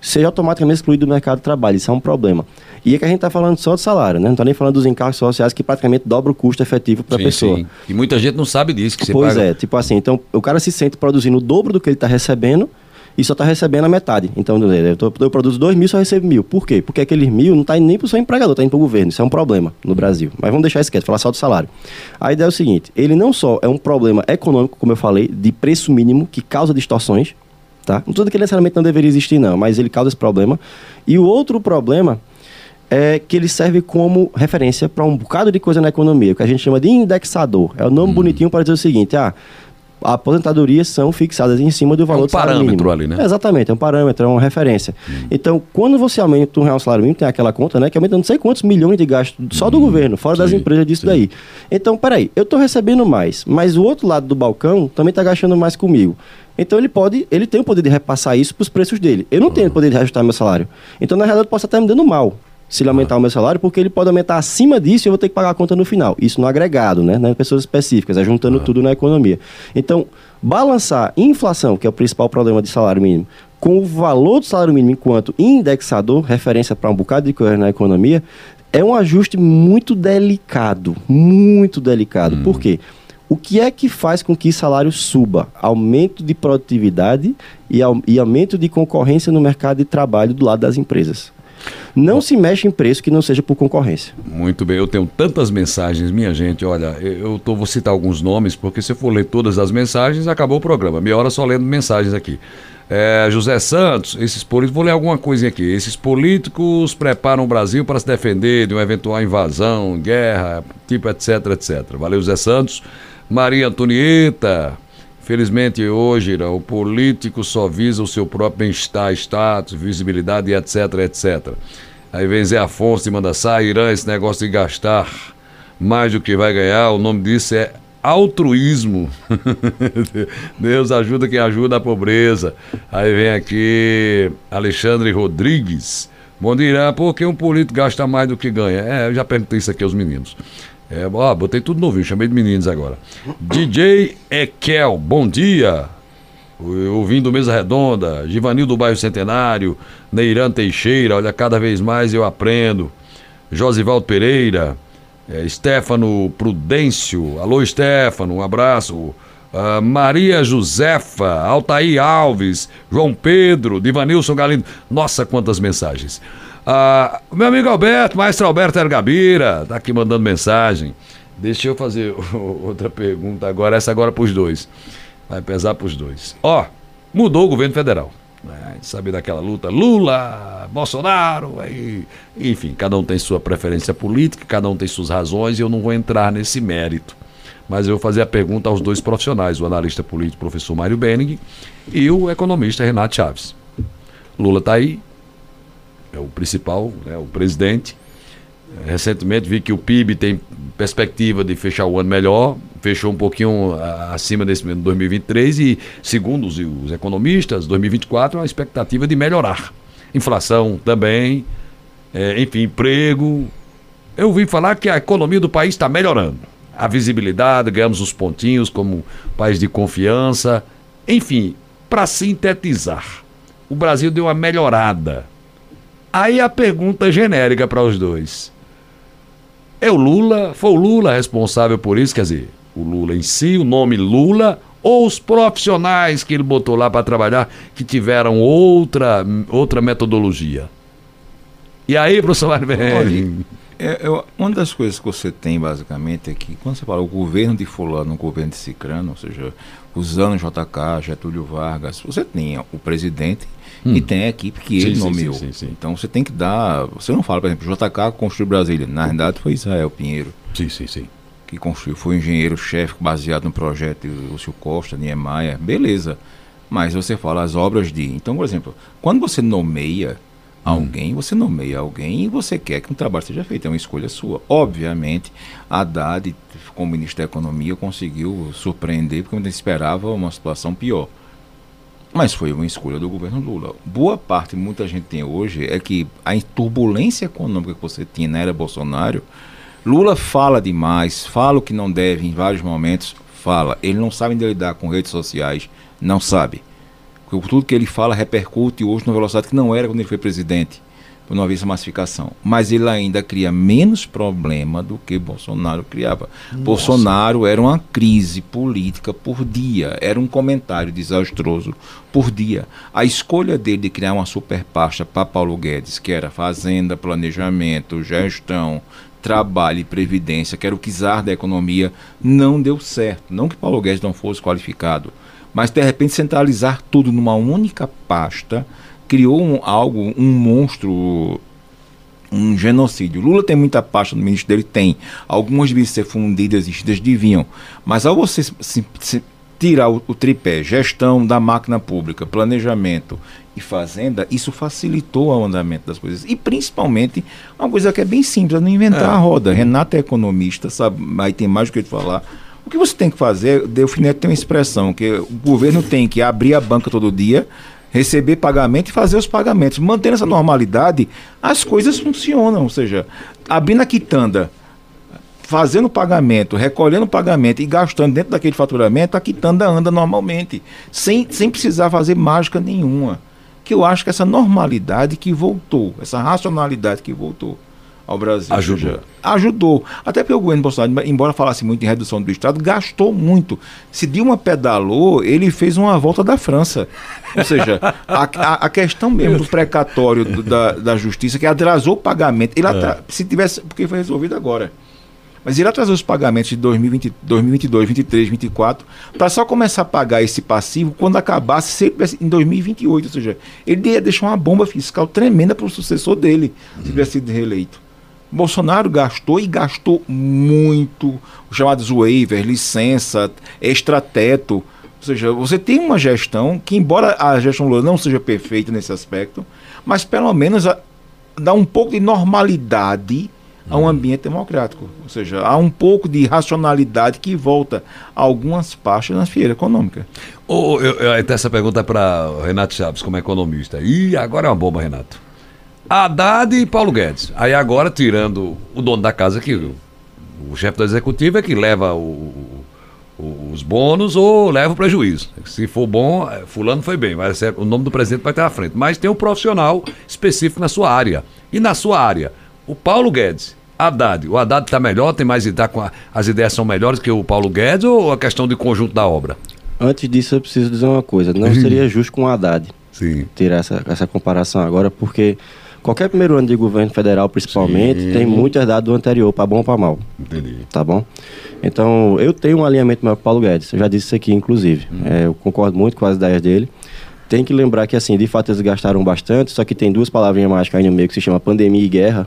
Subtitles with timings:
[0.06, 1.76] seja automaticamente excluído do mercado de trabalho.
[1.76, 2.44] Isso é um problema.
[2.84, 4.26] E é que a gente está falando só de salário, né?
[4.26, 7.18] Não está nem falando dos encargos sociais que praticamente dobra o custo efetivo para a
[7.18, 7.56] pessoa.
[7.56, 7.66] sim.
[7.88, 8.98] E muita gente não sabe disso.
[8.98, 9.46] Que você Pois paga...
[9.46, 12.06] é, tipo assim, então o cara se sente produzindo o dobro do que ele está
[12.06, 12.68] recebendo
[13.16, 14.28] e só está recebendo a metade.
[14.36, 16.42] Então, eu, tô- eu produzo dois mil, só recebo mil.
[16.44, 16.82] Por quê?
[16.82, 18.80] Porque aqueles mil não está indo nem para o seu empregador, está indo para o
[18.80, 19.08] governo.
[19.10, 20.30] Isso é um problema no Brasil.
[20.38, 21.68] Mas vamos deixar isso quieto, falar só do salário.
[22.20, 25.28] A ideia é o seguinte: ele não só é um problema econômico, como eu falei,
[25.28, 27.34] de preço mínimo, que causa distorções,
[27.84, 27.94] tá?
[27.94, 30.58] Não estou dizendo que necessariamente não deveria existir, não, mas ele causa esse problema.
[31.06, 32.20] E o outro problema
[32.90, 36.42] é que ele serve como referência para um bocado de coisa na economia, o que
[36.42, 37.74] a gente chama de indexador.
[37.76, 38.14] É o nome Hum.
[38.14, 39.34] bonitinho para dizer o seguinte: ah,
[40.04, 42.90] aposentadorias são fixadas em cima do valor um do salário parâmetro mínimo.
[42.92, 43.16] ali, né?
[43.18, 43.24] Hum.
[43.24, 44.94] Exatamente, é um parâmetro, é uma referência.
[45.30, 48.24] Então, quando você aumenta um real salário mínimo, tem aquela conta, né, que aumenta não
[48.24, 50.54] sei quantos milhões de gastos só do governo, fora das Hum.
[50.54, 51.06] sim, empresas disso sim.
[51.06, 51.30] daí.
[51.70, 55.56] Então, peraí, eu estou recebendo mais, mas o outro lado do balcão também está gastando
[55.56, 56.16] mais comigo.
[56.56, 59.26] Então ele pode, ele tem o poder de repassar isso para os preços dele.
[59.28, 60.68] Eu não tenho o poder de reajustar meu salário.
[61.00, 62.36] Então, na realidade, eu posso estar me dando mal
[62.68, 65.18] se ele aumentar o meu salário, porque ele pode aumentar acima disso e eu vou
[65.18, 66.16] ter que pagar a conta no final.
[66.20, 67.18] Isso no agregado, né?
[67.18, 69.38] Não é pessoas específicas, é juntando tudo na economia.
[69.74, 70.06] Então,
[70.42, 73.26] balançar inflação, que é o principal problema de salário mínimo,
[73.60, 77.70] com o valor do salário mínimo enquanto indexador, referência para um bocado de coisa na
[77.70, 78.22] economia,
[78.72, 82.38] é um ajuste muito delicado, muito delicado.
[82.38, 82.80] Por quê?
[83.28, 85.48] O que é que faz com que salário suba?
[85.54, 87.34] Aumento de produtividade
[87.70, 91.32] e, e aumento de concorrência no mercado de trabalho do lado das empresas.
[91.94, 94.12] Não se mexe em preço que não seja por concorrência.
[94.26, 96.64] Muito bem, eu tenho tantas mensagens, minha gente.
[96.64, 100.26] Olha, eu tô, vou citar alguns nomes, porque se eu for ler todas as mensagens,
[100.26, 101.00] acabou o programa.
[101.00, 102.38] Meia hora só lendo mensagens aqui.
[102.90, 105.62] É, José Santos, esses políticos, vou ler alguma coisinha aqui.
[105.62, 111.46] Esses políticos preparam o Brasil para se defender de uma eventual invasão, guerra, tipo etc,
[111.52, 111.84] etc.
[111.92, 112.82] Valeu, José Santos.
[113.28, 114.76] Maria Antonieta,
[115.24, 121.54] Felizmente hoje o político só visa o seu próprio bem-estar, status, visibilidade e etc, etc.
[122.12, 125.10] Aí vem Zé Afonso de Mandassá, Irã, esse negócio de gastar
[125.80, 127.72] mais do que vai ganhar, o nome disso é
[128.02, 129.08] altruísmo.
[130.60, 132.54] Deus ajuda quem ajuda a pobreza.
[132.92, 136.10] Aí vem aqui Alexandre Rodrigues.
[136.38, 138.80] Bom dia, Irã, por que um político gasta mais do que ganha?
[138.80, 140.36] É, eu já perguntei isso aqui aos meninos.
[140.94, 142.96] É, ó, botei tudo novinho, chamei de meninos agora.
[143.40, 145.86] DJ Ekel, bom dia.
[146.60, 149.76] Ouvindo Mesa Redonda, Givanil do Bairro Centenário,
[150.12, 152.92] Neiran Teixeira, olha, cada vez mais eu aprendo.
[153.50, 154.76] Josivaldo Pereira,
[155.28, 159.12] é, Stefano Prudêncio, alô Stefano, um abraço.
[159.52, 164.64] Ah, Maria Josefa, Altair Alves, João Pedro, Divanilson Galindo.
[164.90, 166.20] Nossa, quantas mensagens.
[166.66, 170.94] Ah, meu amigo Alberto, maestro Alberto Ergabira, tá aqui mandando mensagem.
[171.36, 174.68] Deixa eu fazer outra pergunta agora, essa agora para os dois.
[175.28, 176.34] Vai pesar para os dois.
[176.42, 176.64] Ó,
[177.12, 178.10] mudou o governo federal.
[178.42, 178.54] né?
[178.70, 179.68] A gente sabe daquela luta.
[179.68, 182.06] Lula, Bolsonaro, aí,
[182.38, 185.80] enfim, cada um tem sua preferência política, cada um tem suas razões e eu não
[185.82, 187.16] vou entrar nesse mérito.
[187.68, 191.38] Mas eu vou fazer a pergunta aos dois profissionais, o analista político professor Mário Benning
[191.92, 193.54] e o economista Renato Chaves.
[194.38, 195.00] Lula está aí,
[196.14, 197.96] é o principal, né, o presidente.
[198.86, 200.40] Recentemente vi que o PIB tem
[200.76, 203.74] perspectiva de fechar o ano melhor, fechou um pouquinho
[204.10, 209.72] acima desse de 2023 e, segundo os, os economistas, 2024 é uma expectativa de melhorar.
[210.14, 211.44] Inflação também,
[212.12, 213.48] é, enfim, emprego.
[214.16, 216.38] Eu ouvi falar que a economia do país está melhorando.
[216.76, 219.04] A visibilidade, ganhamos os pontinhos como
[219.36, 220.64] país de confiança.
[221.06, 221.54] Enfim,
[221.88, 223.22] para sintetizar,
[223.68, 225.24] o Brasil deu uma melhorada.
[226.14, 228.52] Aí a pergunta genérica para os dois.
[229.80, 233.58] É o Lula, foi o Lula responsável por isso, quer dizer, o Lula em si,
[233.58, 239.26] o nome Lula, ou os profissionais que ele botou lá para trabalhar que tiveram outra,
[239.48, 240.70] outra metodologia?
[241.88, 243.44] E aí, professor Marvelli?
[243.76, 247.08] É, é, uma das coisas que você tem, basicamente, é que quando você fala o
[247.08, 249.52] governo de fulano, o governo de cicrano, ou seja,
[249.96, 253.48] usando JK, Getúlio Vargas, você tem o presidente
[253.84, 253.94] hum.
[253.94, 255.34] e tem a equipe que sim, ele nomeou.
[255.34, 256.86] Sim, sim, então você tem que dar.
[256.86, 258.86] Você não fala, por exemplo, JK construiu Brasília.
[258.86, 260.32] Na verdade foi Israel Pinheiro.
[260.54, 261.08] Sim, sim, sim.
[261.46, 266.18] Que construiu, foi engenheiro-chefe baseado no projeto de Lúcio Costa, Niemeyer, beleza.
[266.70, 268.04] Mas você fala as obras de.
[268.04, 270.16] Então, por exemplo, quando você nomeia
[270.64, 271.16] alguém, hum.
[271.16, 274.40] você nomeia alguém e você quer que um trabalho seja feito, é uma escolha sua.
[274.48, 275.30] Obviamente,
[275.68, 276.34] a Haddad,
[276.74, 281.08] como ministro da Economia, conseguiu surpreender, porque a gente esperava uma situação pior.
[282.16, 283.74] Mas foi uma escolha do governo Lula.
[283.84, 288.38] Boa parte, muita gente tem hoje, é que a turbulência econômica que você tinha na
[288.38, 289.20] era Bolsonaro,
[289.84, 293.76] Lula fala demais, fala o que não deve em vários momentos, fala.
[293.82, 295.68] Ele não sabe lidar com redes sociais,
[296.00, 296.62] não sabe.
[297.28, 300.80] Tudo que ele fala repercute hoje numa velocidade que não era quando ele foi presidente
[301.26, 302.32] por não haver essa massificação.
[302.42, 306.28] Mas ele ainda cria menos problema do que Bolsonaro criava.
[306.52, 306.64] Nossa.
[306.64, 311.74] Bolsonaro era uma crise política por dia, era um comentário desastroso
[312.12, 312.66] por dia.
[312.92, 318.80] A escolha dele de criar uma superpasta para Paulo Guedes, que era fazenda, planejamento, gestão,
[319.22, 321.90] trabalho e previdência, que era o czar da economia,
[322.22, 323.32] não deu certo.
[323.32, 325.10] Não que Paulo Guedes não fosse qualificado,
[325.54, 328.66] mas de repente centralizar tudo numa única pasta
[329.08, 331.40] criou um, algo, um monstro,
[332.30, 333.20] um genocídio.
[333.20, 334.62] Lula tem muita pasta no ministro dele?
[334.62, 334.96] Tem.
[335.28, 337.46] Algumas deviam ser fundidas e deviam.
[337.84, 339.22] Mas ao você se, se
[339.58, 343.18] tirar o, o, tripé, gestão da máquina pública, planejamento
[343.56, 346.24] e fazenda, isso facilitou o andamento das coisas.
[346.28, 347.24] E principalmente,
[347.58, 349.06] uma coisa que é bem simples, é não inventar é.
[349.06, 349.52] a roda.
[349.52, 352.22] Renato é economista, sabe, aí tem mais do que falar.
[352.66, 356.22] O que você tem que fazer, Delfinete tem uma expressão, que o governo tem que
[356.22, 357.46] abrir a banca todo dia,
[357.94, 359.78] receber pagamento e fazer os pagamentos.
[359.78, 361.08] Mantendo essa normalidade,
[361.40, 362.64] as coisas funcionam.
[362.64, 363.06] Ou seja,
[363.48, 364.50] abrindo a quitanda,
[365.42, 370.60] fazendo pagamento, recolhendo pagamento e gastando dentro daquele faturamento, a quitanda anda normalmente,
[370.90, 373.20] sem, sem precisar fazer mágica nenhuma.
[373.62, 377.56] Que eu acho que essa normalidade que voltou, essa racionalidade que voltou
[378.06, 378.54] ao Brasil.
[378.54, 379.00] Ajudou.
[379.22, 379.84] Ajudou.
[380.04, 383.58] Até porque o governo Bolsonaro, embora falasse muito em redução do Estado, gastou muito.
[383.90, 386.86] Se Dilma pedalou, ele fez uma volta da França.
[387.36, 391.94] Ou seja, a, a, a questão mesmo do precatório do, da, da justiça, que atrasou
[391.94, 392.98] o pagamento, ele é.
[393.08, 393.60] se tivesse.
[393.60, 394.70] Porque foi resolvido agora.
[395.44, 398.86] Mas ele atrasou os pagamentos de 2020, 2022, 2023, 2024,
[399.18, 403.04] para só começar a pagar esse passivo quando acabasse sempre em 2028.
[403.04, 403.36] Ou seja,
[403.66, 407.83] ele ia deixar uma bomba fiscal tremenda para o sucessor dele, se tivesse sido reeleito.
[408.34, 413.30] Bolsonaro gastou e gastou muito, os chamados waiver, licença,
[413.62, 414.54] extrateto.
[414.54, 414.62] Ou
[415.00, 419.46] seja, você tem uma gestão que, embora a gestão Lula não seja perfeita nesse aspecto,
[419.86, 420.78] mas pelo menos a,
[421.36, 423.30] dá um pouco de normalidade
[423.70, 423.88] a um uhum.
[423.88, 424.88] ambiente democrático.
[425.02, 427.84] Ou seja, há um pouco de racionalidade que volta
[428.16, 430.06] a algumas partes na esfera econômica.
[430.48, 433.80] Oh, eu, eu, essa pergunta é para Renato Chaves, como economista.
[433.80, 435.23] E agora é uma bomba, Renato.
[435.88, 437.32] Haddad e Paulo Guedes.
[437.36, 439.74] Aí agora, tirando o dono da casa aqui, o,
[440.50, 442.64] o chefe do executivo é que leva o,
[443.18, 445.30] o, os bônus ou leva o prejuízo.
[445.44, 448.50] Se for bom, é, fulano foi bem, mas o nome do presidente vai estar à
[448.50, 448.72] frente.
[448.74, 451.24] Mas tem um profissional específico na sua área.
[451.52, 452.32] E na sua área,
[452.66, 454.28] o Paulo Guedes, Haddad.
[454.28, 455.72] O Haddad está melhor, tem mais idade,
[456.14, 459.36] as ideias são melhores que o Paulo Guedes ou a questão de conjunto da obra?
[459.78, 461.32] Antes disso, eu preciso dizer uma coisa.
[461.32, 463.26] Não seria justo com o Haddad Sim.
[463.34, 465.36] tirar essa, essa comparação agora, porque
[465.84, 468.12] Qualquer primeiro ano de governo federal, principalmente, Sim.
[468.12, 469.98] tem muito herdado do anterior, para bom ou para mal.
[470.18, 470.56] Entendi.
[470.72, 471.04] Tá bom?
[471.62, 473.70] Então, eu tenho um alinhamento maior com o Paulo Guedes.
[473.70, 474.86] Eu já disse isso aqui, inclusive.
[474.90, 475.02] Hum.
[475.04, 476.70] É, eu concordo muito com as ideias dele.
[477.28, 480.50] tem que lembrar que, assim, de fato eles gastaram bastante, só que tem duas palavrinhas
[480.50, 482.26] mágicas aí no meio que se chama pandemia e guerra,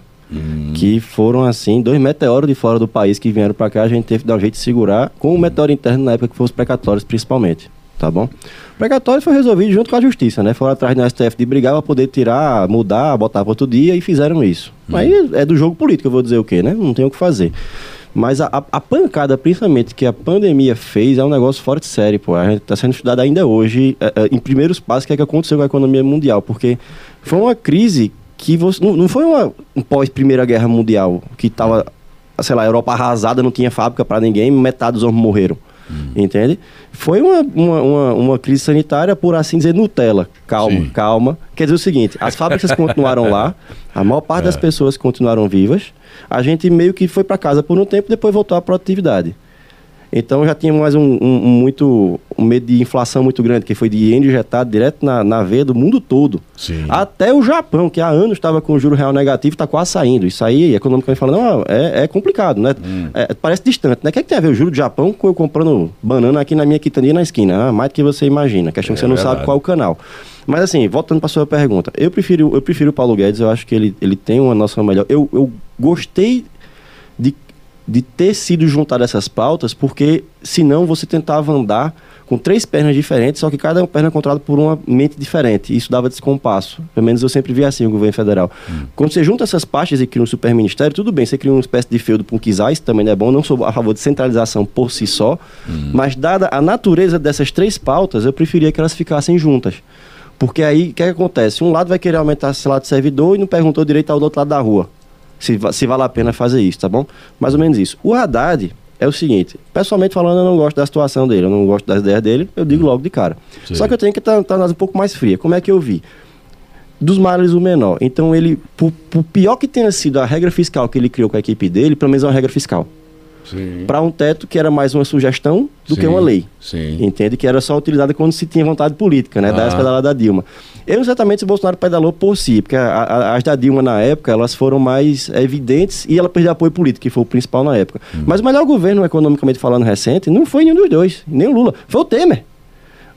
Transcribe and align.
que 0.76 1.00
foram, 1.00 1.44
assim, 1.44 1.82
dois 1.82 2.00
meteoros 2.00 2.48
de 2.48 2.54
fora 2.54 2.78
do 2.78 2.88
país 2.88 3.18
que 3.18 3.32
vieram 3.32 3.56
para 3.56 3.72
cá, 3.72 3.82
a 3.82 3.88
gente 3.88 4.06
teve 4.06 4.24
que 4.24 4.28
dar 4.28 4.36
um 4.36 4.40
jeito 4.40 4.54
de 4.54 4.60
segurar, 4.60 5.12
com 5.18 5.34
o 5.34 5.38
meteoro 5.40 5.72
interno 5.72 6.04
na 6.04 6.12
época 6.12 6.28
que 6.28 6.36
foram 6.36 6.46
os 6.46 6.52
precatórios, 6.52 7.04
principalmente, 7.04 7.72
tá 7.98 8.10
bom? 8.12 8.26
O 8.26 8.78
precatório 8.78 9.22
foi 9.22 9.34
resolvido 9.34 9.72
junto 9.72 9.90
com 9.90 9.96
a 9.96 10.02
justiça, 10.02 10.44
né? 10.44 10.54
Foram 10.54 10.74
atrás 10.74 10.96
do 10.96 11.04
STF 11.10 11.36
de 11.38 11.46
brigar 11.46 11.74
para 11.74 11.82
poder 11.82 12.08
tirar, 12.08 12.68
mudar, 12.68 13.18
botar 13.18 13.44
para 13.44 13.52
outro 13.52 13.66
dia 13.66 13.96
e 13.96 14.02
fizeram 14.02 14.44
isso. 14.44 14.72
Aí 14.94 15.12
é 15.34 15.46
do 15.46 15.56
jogo 15.58 15.76
político, 15.76 16.08
eu 16.08 16.12
vou 16.12 16.22
dizer 16.22 16.38
o 16.38 16.44
quê, 16.44 16.62
né? 16.62 16.74
Não 16.74 16.94
tem 16.94 17.04
o 17.04 17.10
que 17.10 17.18
fazer. 17.18 17.52
Mas 18.14 18.40
a, 18.42 18.64
a- 18.72 18.82
pancada, 18.82 19.38
principalmente, 19.38 19.94
que 19.94 20.06
a 20.06 20.14
pandemia 20.14 20.76
fez 20.76 21.18
é 21.20 21.24
um 21.24 21.30
negócio 21.30 21.62
fora 21.62 21.80
de 21.80 21.86
série, 21.86 22.18
pô. 22.18 22.36
A 22.36 22.50
gente 22.50 22.62
está 22.64 22.76
sendo 22.76 22.92
estudado 22.94 23.20
ainda 23.20 23.46
hoje, 23.46 23.96
é, 24.00 24.06
é, 24.16 24.28
em 24.32 24.40
primeiros 24.40 24.80
passos, 24.80 25.04
o 25.04 25.08
que, 25.08 25.14
é 25.14 25.16
que 25.18 25.22
aconteceu 25.22 25.58
com 25.58 25.64
a 25.64 25.68
economia 25.68 26.04
mundial. 26.04 26.42
Porque 26.42 26.78
foi 27.22 27.40
uma 27.40 27.54
crise 27.54 28.12
que 28.36 28.58
você. 28.58 28.84
Não, 28.84 28.96
não 28.96 29.08
foi 29.08 29.24
uma 29.24 29.52
um 29.76 29.82
pós-Primeira 29.82 30.46
Guerra 30.46 30.68
Mundial, 30.68 31.22
que 31.38 31.46
estava, 31.48 31.86
sei 32.42 32.56
lá, 32.56 32.64
a 32.64 32.66
Europa 32.66 32.92
arrasada, 32.94 33.44
não 33.44 33.52
tinha 33.52 33.70
fábrica 33.70 34.04
para 34.06 34.20
ninguém, 34.20 34.50
metade 34.50 34.94
dos 34.94 35.04
homens 35.04 35.22
morreram. 35.22 35.58
Entende? 36.16 36.60
Foi 36.98 37.22
uma, 37.22 37.42
uma, 37.42 37.82
uma, 37.82 38.14
uma 38.16 38.40
crise 38.40 38.64
sanitária, 38.64 39.16
por 39.16 39.36
assim 39.36 39.58
dizer, 39.58 39.74
Nutella. 39.74 40.28
Calma, 40.48 40.80
Sim. 40.80 40.90
calma. 40.90 41.38
Quer 41.56 41.66
dizer 41.66 41.76
o 41.76 41.80
seguinte: 41.80 42.18
as 42.20 42.36
fábricas 42.36 42.72
continuaram 42.74 43.30
lá, 43.30 43.54
a 43.94 44.04
maior 44.04 44.20
parte 44.20 44.46
das 44.46 44.58
pessoas 44.58 44.98
continuaram 44.98 45.48
vivas, 45.48 45.94
a 46.28 46.42
gente 46.42 46.70
meio 46.72 46.96
que 46.96 47.08
foi 47.08 47.24
para 47.24 47.38
casa 47.38 47.62
por 47.62 47.78
um 47.78 47.86
tempo 47.86 48.10
depois 48.10 48.34
voltou 48.34 48.58
à 48.58 48.62
produtividade. 48.62 49.36
Então 50.12 50.46
já 50.46 50.56
tinha 50.56 50.72
mais 50.72 50.96
um, 50.96 51.18
um- 51.22 51.40
muito 51.40 52.20
um 52.38 52.44
medo 52.44 52.66
de 52.66 52.82
inflação 52.82 53.22
muito 53.24 53.44
grande, 53.44 53.66
que 53.66 53.76
foi 53.76 53.90
de 53.90 54.16
injetado 54.16 54.70
direto 54.72 55.06
na, 55.06 55.24
na 55.24 55.44
veia 55.44 55.66
do 55.66 55.76
mundo 55.76 56.00
todo. 56.00 56.40
Sim. 56.56 56.86
Até 56.88 57.34
o 57.34 57.42
Japão, 57.42 57.90
que 57.90 58.00
há 58.00 58.08
anos 58.08 58.34
estava 58.34 58.62
com 58.62 58.74
o 58.74 58.80
juro 58.80 58.96
real 58.96 59.12
negativo, 59.12 59.54
está 59.56 59.68
quase 59.68 59.92
saindo. 59.92 60.26
Isso 60.26 60.46
aí, 60.46 60.74
economicamente 60.76 61.20
falando, 61.20 61.42
não, 61.42 61.64
é, 61.68 62.04
é 62.04 62.08
complicado, 62.08 62.62
né? 62.62 62.74
É, 63.14 63.34
parece 63.34 63.64
distante, 63.64 64.00
né? 64.04 64.10
O 64.10 64.14
que, 64.14 64.20
é 64.20 64.24
que 64.24 64.30
tem 64.30 64.38
a 64.38 64.42
ver 64.42 64.48
o 64.48 64.54
juro 64.54 64.72
do 64.72 64.78
Japão 64.78 65.12
com 65.12 65.28
eu 65.28 65.34
comprando 65.34 65.92
banana 66.02 66.40
aqui 66.40 66.56
na 66.56 66.66
minha 66.66 66.80
quitandinha 66.80 67.14
na 67.14 67.22
esquina? 67.22 67.68
Ah, 67.68 67.72
mais 67.74 67.90
do 67.90 67.94
que 67.96 68.04
você 68.04 68.26
imagina. 68.26 68.70
A 68.70 68.72
questão 68.72 68.94
é 68.94 68.98
que 68.98 69.00
É 69.00 69.02
você 69.04 69.08
não 69.08 69.16
verdade. 69.16 69.36
sabe 69.36 69.46
qual 69.46 69.56
é 69.56 69.58
o 69.58 69.62
canal. 69.62 69.98
Mas 70.46 70.62
assim, 70.62 70.88
voltando 70.88 71.20
para 71.20 71.28
sua 71.28 71.46
pergunta, 71.46 71.92
eu 71.98 72.10
prefiro, 72.10 72.52
eu 72.56 72.62
prefiro 72.62 72.92
o 72.92 72.94
Paulo 72.94 73.14
Guedes, 73.16 73.42
eu 73.42 73.50
acho 73.50 73.68
que 73.68 73.76
ele, 73.76 73.94
ele 74.02 74.16
tem 74.16 74.40
uma 74.40 74.56
noção 74.56 74.82
melhor. 74.86 75.06
Eu, 75.10 75.28
eu 75.34 75.52
gostei 75.78 76.46
de, 77.20 77.36
de 77.88 78.02
ter 78.02 78.34
sido 78.34 78.68
juntado 78.68 79.04
essas 79.04 79.28
pautas, 79.28 79.74
porque 79.74 80.24
senão 80.44 80.86
você 80.86 81.06
tentava 81.06 81.54
andar 81.54 81.96
com 82.28 82.38
três 82.38 82.66
pernas 82.66 82.94
diferentes, 82.94 83.40
só 83.40 83.50
que 83.50 83.58
cada 83.58 83.88
perna 83.88 84.12
controlada 84.12 84.42
por 84.42 84.60
uma 84.60 84.78
mente 84.86 85.18
diferente. 85.18 85.76
Isso 85.76 85.90
dava 85.90 86.10
descompasso. 86.10 86.82
Pelo 86.94 87.06
menos 87.06 87.24
eu 87.24 87.30
sempre 87.30 87.54
vi 87.54 87.64
assim 87.64 87.86
o 87.86 87.90
governo 87.90 88.12
federal. 88.12 88.52
Quando 88.96 89.14
você 89.14 89.24
junta 89.24 89.46
essas 89.46 89.64
pastas 89.64 90.02
e 90.02 90.08
cria 90.08 90.22
um 90.22 90.26
super 90.26 90.54
ministério, 90.54 90.94
tudo 90.94 91.12
bem, 91.12 91.26
você 91.26 91.38
cria 91.38 91.54
uma 91.54 91.62
espécie 91.62 91.88
de 91.90 91.98
feudo 91.98 92.26
para 92.26 92.36
um 92.36 92.72
isso 92.72 92.82
também 92.82 93.06
não 93.06 93.14
é 93.14 93.16
bom, 93.16 93.32
não 93.32 93.42
sou 93.42 93.64
a 93.64 93.72
favor 93.72 93.94
de 93.94 94.02
centralização 94.02 94.66
por 94.66 94.92
si 94.92 95.08
só, 95.08 95.40
mas 95.94 96.16
dada 96.16 96.50
a 96.52 96.62
natureza 96.62 97.18
dessas 97.18 97.52
três 97.52 97.78
pautas, 97.78 98.26
eu 98.26 98.34
preferia 98.34 98.72
que 98.72 98.80
elas 98.80 98.94
ficassem 98.94 99.38
juntas. 99.38 99.76
Porque 100.38 100.62
aí, 100.62 100.90
o 100.90 100.94
que, 100.94 101.02
é 101.02 101.06
que 101.08 101.12
acontece? 101.12 101.64
Um 101.64 101.72
lado 101.72 101.88
vai 101.88 101.98
querer 101.98 102.18
aumentar 102.18 102.52
esse 102.52 102.68
lado 102.68 102.84
de 102.84 102.88
servidor 102.88 103.36
e 103.36 103.40
não 103.40 103.48
perguntou 103.48 103.84
direito 103.84 104.12
ao 104.12 104.20
do 104.20 104.24
outro 104.24 104.40
lado 104.40 104.50
da 104.50 104.60
rua. 104.60 104.90
Se, 105.40 105.60
se 105.72 105.88
vale 105.88 106.04
a 106.04 106.10
pena 106.10 106.34
fazer 106.34 106.62
isso, 106.62 106.80
tá 106.80 106.90
bom? 106.90 107.06
Mais 107.40 107.54
ou 107.54 107.60
menos 107.60 107.78
isso. 107.78 107.98
O 108.04 108.14
Haddad 108.14 108.74
é 109.00 109.08
o 109.08 109.12
seguinte, 109.12 109.60
pessoalmente 109.74 110.14
falando, 110.14 110.40
eu 110.40 110.46
não 110.46 110.58
gosto 110.58 110.78
da 110.78 110.86
situação 110.86 111.28
dele, 111.28 111.46
eu 111.46 111.50
não 111.50 111.66
gosto 111.66 111.86
das 111.86 112.00
ideias 112.00 112.22
dele, 112.22 112.50
eu 112.56 112.66
digo 112.66 112.84
logo 112.86 113.04
de 113.04 113.10
cara. 113.10 113.38
Sim. 113.66 113.76
Só 113.76 113.88
que 113.88 113.94
eu 113.94 113.98
tenho 113.98 114.12
que 114.12 114.20
estar 114.20 114.40
um 114.40 114.74
pouco 114.74 114.98
mais 114.98 115.16
fria. 115.16 115.38
Como 115.38 115.54
é 115.54 115.62
que 115.62 115.70
eu 115.70 115.80
vi? 115.80 116.02
Dos 117.00 117.20
males 117.20 117.54
o 117.54 117.62
menor. 117.62 118.00
Então 118.02 118.36
ele, 118.36 118.58
por, 118.76 118.92
por 118.92 119.24
pior 119.24 119.56
que 119.56 119.68
tenha 119.68 119.92
sido 119.92 120.20
a 120.20 120.26
regra 120.26 120.50
fiscal 120.50 120.90
que 120.90 120.98
ele 120.98 121.10
criou 121.10 121.30
com 121.30 121.38
a 121.38 121.40
equipe 121.40 121.70
dele, 121.70 121.96
pelo 121.96 122.10
menos 122.10 122.24
é 122.24 122.28
uma 122.28 122.34
regra 122.34 122.52
fiscal. 122.52 122.88
Sim. 123.50 123.84
Para 123.88 124.02
um 124.02 124.12
teto 124.12 124.46
que 124.48 124.58
era 124.60 124.70
mais 124.70 124.94
uma 124.94 125.06
sugestão 125.06 125.70
do 125.88 125.96
que 125.96 126.02
Sim, 126.02 126.08
uma 126.08 126.20
lei. 126.20 126.46
Sim. 126.60 126.98
Entende? 127.04 127.38
Que 127.38 127.48
era 127.48 127.62
só 127.62 127.78
utilizada 127.78 128.14
quando 128.14 128.32
se 128.32 128.46
tinha 128.46 128.66
vontade 128.66 128.94
política, 128.96 129.40
né? 129.42 129.50
Ah. 129.50 129.54
Das 129.54 129.74
pedaladas 129.74 130.04
da 130.04 130.14
Dilma. 130.14 130.44
Eu 130.86 131.00
exatamente 131.02 131.40
se 131.40 131.44
o 131.44 131.48
Bolsonaro 131.48 131.78
pedalou 131.78 132.12
por 132.14 132.36
si, 132.38 132.62
porque 132.62 132.76
a- 132.76 132.88
a- 133.04 133.36
as 133.36 133.44
da 133.44 133.56
Dilma 133.56 133.82
na 133.82 134.00
época, 134.02 134.32
elas 134.32 134.54
foram 134.54 134.80
mais 134.80 135.30
evidentes 135.30 136.06
e 136.10 136.18
ela 136.20 136.30
perdeu 136.30 136.52
apoio 136.52 136.72
político, 136.72 137.02
que 137.04 137.10
foi 137.10 137.24
o 137.24 137.26
principal 137.26 137.64
na 137.64 137.76
época. 137.78 138.00
Hum. 138.16 138.24
Mas 138.26 138.40
o 138.42 138.44
melhor 138.46 138.66
governo, 138.66 139.04
economicamente 139.06 139.60
falando, 139.60 139.84
recente, 139.84 140.30
não 140.30 140.46
foi 140.46 140.64
nenhum 140.64 140.76
dos 140.78 140.90
dois, 140.90 141.24
nem 141.28 141.48
o 141.48 141.52
Lula, 141.54 141.74
foi 141.88 142.02
o 142.02 142.06
Temer. 142.06 142.44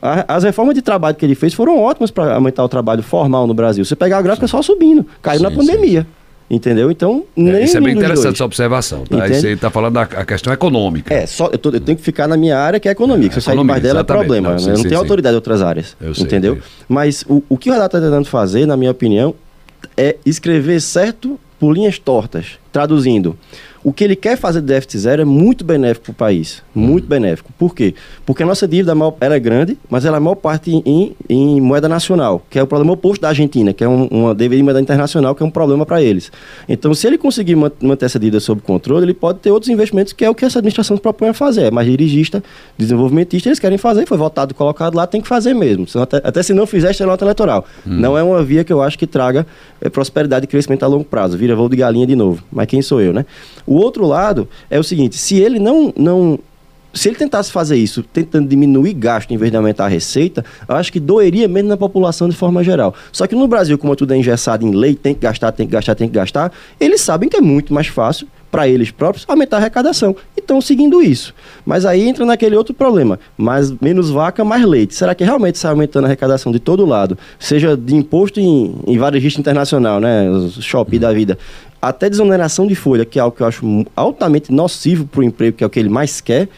As 0.02 0.44
reformas 0.44 0.74
de 0.74 0.81
trabalho 0.81 1.15
que 1.15 1.24
ele 1.27 1.35
fez 1.35 1.52
foram 1.52 1.78
ótimas 1.78 2.11
para 2.11 2.35
aumentar 2.35 2.65
o 2.65 2.69
trabalho 2.70 3.02
formal 3.02 3.47
no 3.47 3.52
Brasil. 3.52 3.85
Você 3.85 3.94
pegar 3.94 4.16
a 4.16 4.23
gráfica 4.23 4.47
só 4.47 4.62
subindo, 4.62 5.05
caiu 5.20 5.43
na 5.43 5.51
Sim, 5.51 5.57
pandemia. 5.57 6.07
Entendeu? 6.51 6.90
Então, 6.90 7.24
nem 7.36 7.55
É, 7.55 7.64
isso 7.64 7.77
é 7.77 7.81
bem 7.81 7.94
interessante 7.94 8.35
essa 8.35 8.44
observação. 8.44 9.05
Tá? 9.05 9.18
Entende? 9.18 9.36
Isso 9.36 9.47
aí 9.47 9.52
está 9.52 9.70
falando 9.70 9.94
da 9.94 10.02
a 10.02 10.24
questão 10.24 10.52
econômica. 10.52 11.14
É, 11.14 11.24
só, 11.24 11.48
eu, 11.52 11.56
tô- 11.59 11.70
eu 11.70 11.81
tenho 11.81 11.97
que 11.97 12.02
ficar 12.02 12.27
na 12.27 12.36
minha 12.36 12.59
área 12.59 12.81
que 12.81 12.89
é 12.89 12.90
economia. 12.90 13.28
que 13.28 13.35
se 13.35 13.39
eu 13.39 13.43
sair 13.43 13.62
mais 13.62 13.81
dela 13.81 14.01
é 14.01 14.02
problema. 14.02 14.48
Não, 14.48 14.55
né? 14.56 14.59
sim, 14.59 14.64
eu 14.66 14.70
não 14.70 14.77
sim, 14.78 14.82
tenho 14.89 14.94
sim. 14.98 15.05
autoridade 15.05 15.32
em 15.32 15.36
outras 15.36 15.62
áreas. 15.62 15.97
Eu 16.01 16.10
entendeu? 16.10 16.55
sei. 16.55 16.62
Mas 16.89 17.24
o, 17.28 17.40
o 17.48 17.56
que 17.56 17.70
o 17.70 17.72
Haddad 17.72 17.86
está 17.86 18.01
tentando 18.01 18.24
fazer, 18.27 18.66
na 18.66 18.77
minha 18.77 18.90
opinião, 18.90 19.32
é 19.97 20.16
escrever 20.27 20.81
certo 20.81 21.39
por 21.60 21.72
linhas 21.72 22.01
tortas. 22.01 22.59
Traduzindo, 22.72 23.39
o 23.82 23.93
que 23.93 24.05
ele 24.05 24.15
quer 24.15 24.36
fazer 24.36 24.61
de 24.61 24.66
déficit 24.66 24.98
zero 24.98 25.23
é 25.23 25.24
muito 25.24 25.65
benéfico 25.65 26.05
para 26.07 26.12
o 26.12 26.15
país. 26.15 26.62
Muito 26.74 27.07
benéfico. 27.09 27.51
Por 27.59 27.74
quê? 27.74 27.94
Porque 28.27 28.43
a 28.43 28.47
nossa 28.47 28.69
dívida 28.69 28.93
ela 29.20 29.35
é 29.35 29.40
grande, 29.40 29.78
mas 29.89 30.05
ela 30.05 30.16
é 30.16 30.19
a 30.19 30.20
maior 30.20 30.35
parte 30.35 30.70
em, 30.70 31.15
em- 31.28 31.61
moeda 31.61 31.89
nacional, 31.89 32.43
que 32.51 32.59
é 32.59 32.62
o 32.62 32.66
problema 32.66 32.93
oposto 32.93 33.23
da 33.23 33.28
Argentina, 33.28 33.73
que 33.73 33.82
é 33.82 33.89
um- 33.89 34.07
uma 34.09 34.35
dívida 34.35 34.61
em 34.61 34.62
moeda 34.62 34.81
internacional, 34.81 35.35
que 35.35 35.43
é 35.43 35.47
um 35.47 35.51
problema 35.51 35.86
para 35.86 36.02
eles. 36.02 36.31
Então, 36.69 36.93
se 36.93 37.07
ele 37.07 37.16
conseguir 37.16 37.57
man- 37.57 37.73
manter 37.81 38.05
essa 38.07 38.19
dívida 38.19 38.39
sob 38.40 38.61
controle, 38.61 39.05
ele 39.07 39.15
pode 39.15 39.39
ter 39.39 39.51
outros 39.51 39.70
investimentos, 39.70 40.12
que 40.12 40.24
é 40.24 40.31
o 40.31 40.35
que 40.35 40.44
essa 40.44 40.59
administração 40.59 40.97
se 40.97 41.02
propõe 41.02 41.28
a 41.31 41.35
fazer. 41.35 41.62
É 41.62 41.70
mais 41.70 41.86
dirigista, 41.89 42.43
desenvolvimentista, 42.77 43.48
eles 43.48 43.59
querem 43.59 43.78
fazer, 43.78 44.07
foi 44.07 44.19
votado, 44.19 44.55
colocado 44.55 44.94
lá, 44.94 45.07
tem 45.07 45.20
que 45.20 45.28
fazer 45.28 45.55
mesmo. 45.55 45.86
Senão 45.86 46.02
até, 46.05 46.16
até 46.23 46.43
se 46.43 46.52
não 46.52 46.66
fizer, 46.66 46.90
está 46.90 47.07
nota 47.07 47.24
eleitoral. 47.24 47.65
Não 47.86 48.16
é 48.16 48.23
uma 48.23 48.43
via 48.43 48.65
que 48.65 48.73
eu 48.73 48.82
acho 48.82 48.98
que 48.98 49.07
traga 49.07 49.47
eh, 49.81 49.89
prosperidade 49.89 50.44
e 50.44 50.47
crescimento 50.47 50.82
a 50.82 50.86
longo 50.86 51.05
prazo. 51.05 51.36
Vira 51.39 51.55
voo 51.57 51.69
de 51.69 51.77
galinha 51.77 52.07
de 52.07 52.16
novo. 52.16 52.43
Mas 52.52 52.66
quem 52.66 52.82
sou 52.82 53.01
eu, 53.01 53.12
né? 53.12 53.24
O 53.70 53.76
outro 53.76 54.05
lado 54.05 54.48
é 54.68 54.80
o 54.80 54.82
seguinte, 54.82 55.16
se 55.16 55.38
ele 55.38 55.60
não... 55.60 55.94
não 55.97 56.36
se 56.92 57.09
ele 57.09 57.14
tentasse 57.14 57.52
fazer 57.52 57.76
isso, 57.76 58.02
tentando 58.02 58.48
diminuir 58.48 58.94
gasto 58.94 59.30
em 59.30 59.36
vez 59.36 59.52
de 59.52 59.56
aumentar 59.56 59.84
a 59.84 59.88
receita, 59.88 60.44
eu 60.68 60.74
acho 60.74 60.92
que 60.92 60.98
doeria 60.98 61.47
mesmo 61.47 61.68
na 61.68 61.76
população 61.76 62.28
de 62.28 62.34
forma 62.34 62.64
geral. 62.64 62.92
Só 63.12 63.28
que 63.28 63.34
no 63.36 63.47
Brasil, 63.47 63.78
como 63.78 63.94
tudo 63.94 64.12
é 64.12 64.16
engessado 64.16 64.66
em 64.66 64.74
lei, 64.74 64.97
tem 64.97 65.14
que 65.14 65.20
gastar, 65.20 65.52
tem 65.52 65.68
que 65.68 65.72
gastar, 65.72 65.94
tem 65.94 66.09
que 66.09 66.14
gastar, 66.14 66.51
eles 66.80 67.01
sabem 67.01 67.28
que 67.28 67.36
é 67.36 67.40
muito 67.40 67.72
mais 67.72 67.86
fácil 67.86 68.26
para 68.51 68.66
eles 68.66 68.90
próprios 68.90 69.24
aumentar 69.28 69.59
a 69.59 69.60
arrecadação. 69.60 70.16
E 70.36 70.40
estão 70.40 70.60
seguindo 70.60 71.01
isso. 71.01 71.32
Mas 71.64 71.86
aí 71.86 72.09
entra 72.09 72.26
naquele 72.26 72.56
outro 72.56 72.74
problema. 72.74 73.20
Mais, 73.38 73.70
menos 73.80 74.10
vaca, 74.10 74.44
mais 74.44 74.64
leite. 74.64 74.94
Será 74.94 75.14
que 75.14 75.22
realmente 75.22 75.55
está 75.55 75.70
aumentando 75.70 76.05
a 76.05 76.06
arrecadação 76.09 76.51
de 76.51 76.59
todo 76.59 76.84
lado? 76.84 77.16
Seja 77.38 77.76
de 77.76 77.94
imposto 77.94 78.40
em, 78.40 78.74
em 78.86 78.98
varejista 78.98 79.40
internacional, 79.40 80.01
né? 80.01 80.26
Shopee 80.60 80.98
da 80.98 81.12
vida. 81.12 81.38
Até 81.81 82.11
desoneração 82.11 82.66
de 82.66 82.74
folha, 82.74 83.05
que 83.05 83.19
é 83.19 83.23
algo 83.23 83.36
que 83.36 83.43
eu 83.43 83.47
acho 83.47 83.86
altamente 83.97 84.52
nocivo 84.52 85.07
para 85.07 85.20
o 85.20 85.23
emprego, 85.24 85.57
que 85.57 85.65
é 85.65 85.66
o 85.66 85.70
que 85.70 85.78
ele 85.78 85.89
mais 85.89 86.20
quer. 86.20 86.48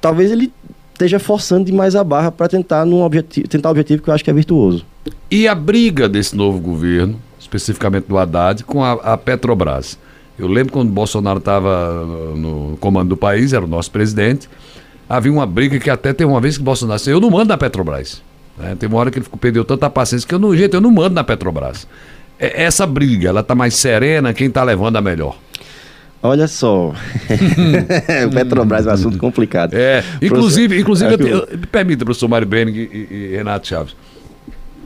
Talvez 0.00 0.30
ele 0.30 0.52
esteja 0.92 1.18
forçando 1.18 1.64
demais 1.64 1.96
a 1.96 2.04
barra 2.04 2.30
para 2.30 2.48
tentar 2.48 2.84
num 2.84 3.02
objetivo, 3.02 3.48
tentar 3.48 3.70
objetivo 3.70 4.02
que 4.02 4.08
eu 4.08 4.14
acho 4.14 4.22
que 4.22 4.30
é 4.30 4.32
virtuoso. 4.32 4.84
E 5.30 5.48
a 5.48 5.54
briga 5.54 6.08
desse 6.08 6.36
novo 6.36 6.60
governo, 6.60 7.18
especificamente 7.40 8.04
do 8.06 8.16
Haddad, 8.16 8.62
com 8.64 8.84
a, 8.84 8.92
a 8.92 9.16
Petrobras. 9.16 9.98
Eu 10.38 10.46
lembro 10.46 10.72
quando 10.72 10.90
Bolsonaro 10.90 11.38
estava 11.38 12.04
no 12.36 12.76
comando 12.80 13.10
do 13.10 13.16
país, 13.16 13.52
era 13.52 13.64
o 13.64 13.68
nosso 13.68 13.90
presidente, 13.90 14.48
havia 15.08 15.32
uma 15.32 15.46
briga 15.46 15.78
que 15.78 15.90
até 15.90 16.12
teve 16.12 16.30
uma 16.30 16.40
vez 16.40 16.56
que 16.56 16.62
Bolsonaro 16.62 16.98
disse, 16.98 17.10
eu 17.10 17.20
não 17.20 17.30
mando 17.30 17.46
na 17.46 17.58
Petrobras. 17.58 18.22
né? 18.56 18.76
Teve 18.78 18.94
uma 18.94 19.00
hora 19.00 19.10
que 19.10 19.18
ele 19.18 19.26
perdeu 19.40 19.64
tanta 19.64 19.90
paciência 19.90 20.26
que 20.26 20.34
eu 20.34 20.38
não, 20.38 20.56
gente, 20.56 20.74
eu 20.74 20.80
não 20.80 20.90
mando 20.90 21.14
na 21.14 21.24
Petrobras. 21.24 21.86
É- 22.42 22.64
Essa 22.64 22.86
briga, 22.86 23.28
ela 23.28 23.40
está 23.40 23.54
mais 23.54 23.74
serena, 23.74 24.34
quem 24.34 24.48
está 24.48 24.62
levando 24.64 24.96
a 24.96 25.00
melhor? 25.00 25.38
Olha 26.22 26.46
só. 26.46 26.92
o 28.26 28.30
Petrobras 28.34 28.86
é 28.86 28.90
um 28.90 28.92
assunto 28.92 29.18
complicado. 29.18 29.74
É, 29.74 30.04
inclusive, 30.20 30.78
inclusive 30.80 31.12
eu, 31.18 31.26
eu- 31.28 31.46
permita, 31.70 32.04
professor 32.04 32.28
Mário 32.28 32.46
Benig 32.46 32.78
e, 33.10 33.14
e 33.14 33.36
Renato 33.36 33.66
Chaves. 33.66 33.96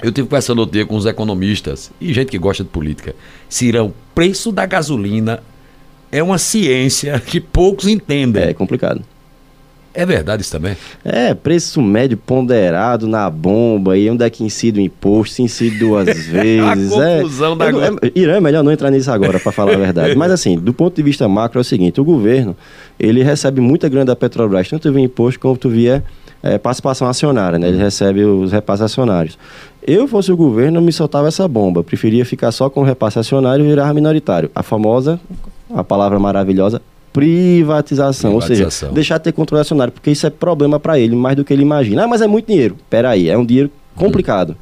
Eu 0.03 0.13
tive 0.13 0.29
conversando 0.29 0.59
outro 0.59 0.75
dia 0.75 0.85
com 0.87 0.95
os 0.97 1.07
economistas 1.07 1.91
e 2.01 2.13
gente 2.13 2.31
que 2.31 2.39
gosta 2.39 2.63
de 2.63 2.69
política. 2.71 3.15
Cirão, 3.49 3.93
preço 4.15 4.53
da 4.53 4.65
gasolina 4.67 5.43
é 6.13 6.23
uma 6.23 6.39
ciência 6.39 7.19
que 7.21 7.41
poucos 7.41 7.87
entendem. 7.87 8.43
É 8.45 8.55
complicado. 8.55 9.03
É 9.97 10.05
verdade 10.05 10.43
isso 10.43 10.53
também? 10.53 10.77
É, 11.03 11.33
preço 11.33 11.81
médio 11.81 12.19
ponderado 12.19 13.09
na 13.09 13.31
bomba, 13.31 13.97
e 13.97 14.11
onde 14.11 14.23
é 14.23 14.29
que 14.29 14.45
incide 14.45 14.79
o 14.79 14.83
imposto, 14.83 15.37
se 15.37 15.43
incide 15.43 15.79
duas 15.79 16.07
vezes. 16.29 16.93
é. 16.93 17.23
confusão 17.23 17.57
da 17.57 17.71
Eu 17.71 17.83
é, 17.83 17.91
Irã, 18.15 18.37
é 18.37 18.41
melhor 18.41 18.63
não 18.63 18.71
entrar 18.71 18.91
nisso 18.91 19.11
agora, 19.11 19.41
para 19.41 19.51
falar 19.51 19.73
a 19.73 19.79
verdade. 19.79 20.15
Mas 20.15 20.31
assim, 20.31 20.59
do 20.59 20.75
ponto 20.75 20.95
de 20.95 21.03
vista 21.03 21.27
macro 21.27 21.59
é 21.59 21.63
o 21.63 21.65
seguinte, 21.65 21.99
o 21.99 22.05
governo, 22.05 22.55
ele 23.01 23.23
recebe 23.23 23.59
muita 23.63 23.89
grana 23.89 24.05
da 24.05 24.17
Petrobras, 24.17 24.69
tanto 24.69 24.93
via 24.93 25.03
imposto 25.03 25.41
quanto 25.41 25.71
via 25.71 26.05
é, 26.43 26.59
participação 26.59 27.09
acionária, 27.09 27.59
né? 27.59 27.69
Ele 27.69 27.79
recebe 27.79 28.23
os 28.23 28.53
repasses 28.53 28.83
acionários. 28.83 29.39
Eu 29.83 30.07
fosse 30.07 30.31
o 30.31 30.37
governo, 30.37 30.79
eu 30.79 30.83
me 30.83 30.93
soltava 30.93 31.29
essa 31.29 31.49
bomba. 31.49 31.83
Preferia 31.83 32.25
ficar 32.27 32.53
só 32.53 32.69
com 32.69 32.81
o 32.81 32.85
repasse 32.85 33.19
acionário 33.19 33.65
e 33.65 33.69
virar 33.69 33.95
minoritário. 33.95 34.51
A 34.55 34.63
famosa, 34.63 35.19
a 35.75 35.83
palavra 35.83 36.19
maravilhosa, 36.19 36.83
privatização, 37.21 38.35
ou 38.35 38.41
seja, 38.41 38.55
Privatização. 38.65 38.93
deixar 38.93 39.19
de 39.19 39.25
ter 39.25 39.33
controle 39.33 39.61
acionário, 39.61 39.93
porque 39.93 40.11
isso 40.11 40.27
é 40.27 40.31
problema 40.31 40.79
para 40.79 40.99
ele, 40.99 41.15
mais 41.17 41.37
do 41.37 41.45
que 41.45 41.53
ele 41.53 41.63
imagina. 41.63 42.05
Ah, 42.05 42.09
mas 42.09 42.21
é 42.21 42.27
muito 42.27 42.47
dinheiro. 42.47 42.77
Peraí, 42.89 43.29
é 43.29 43.37
um 43.37 43.45
dinheiro 43.45 43.71
complicado. 43.95 44.55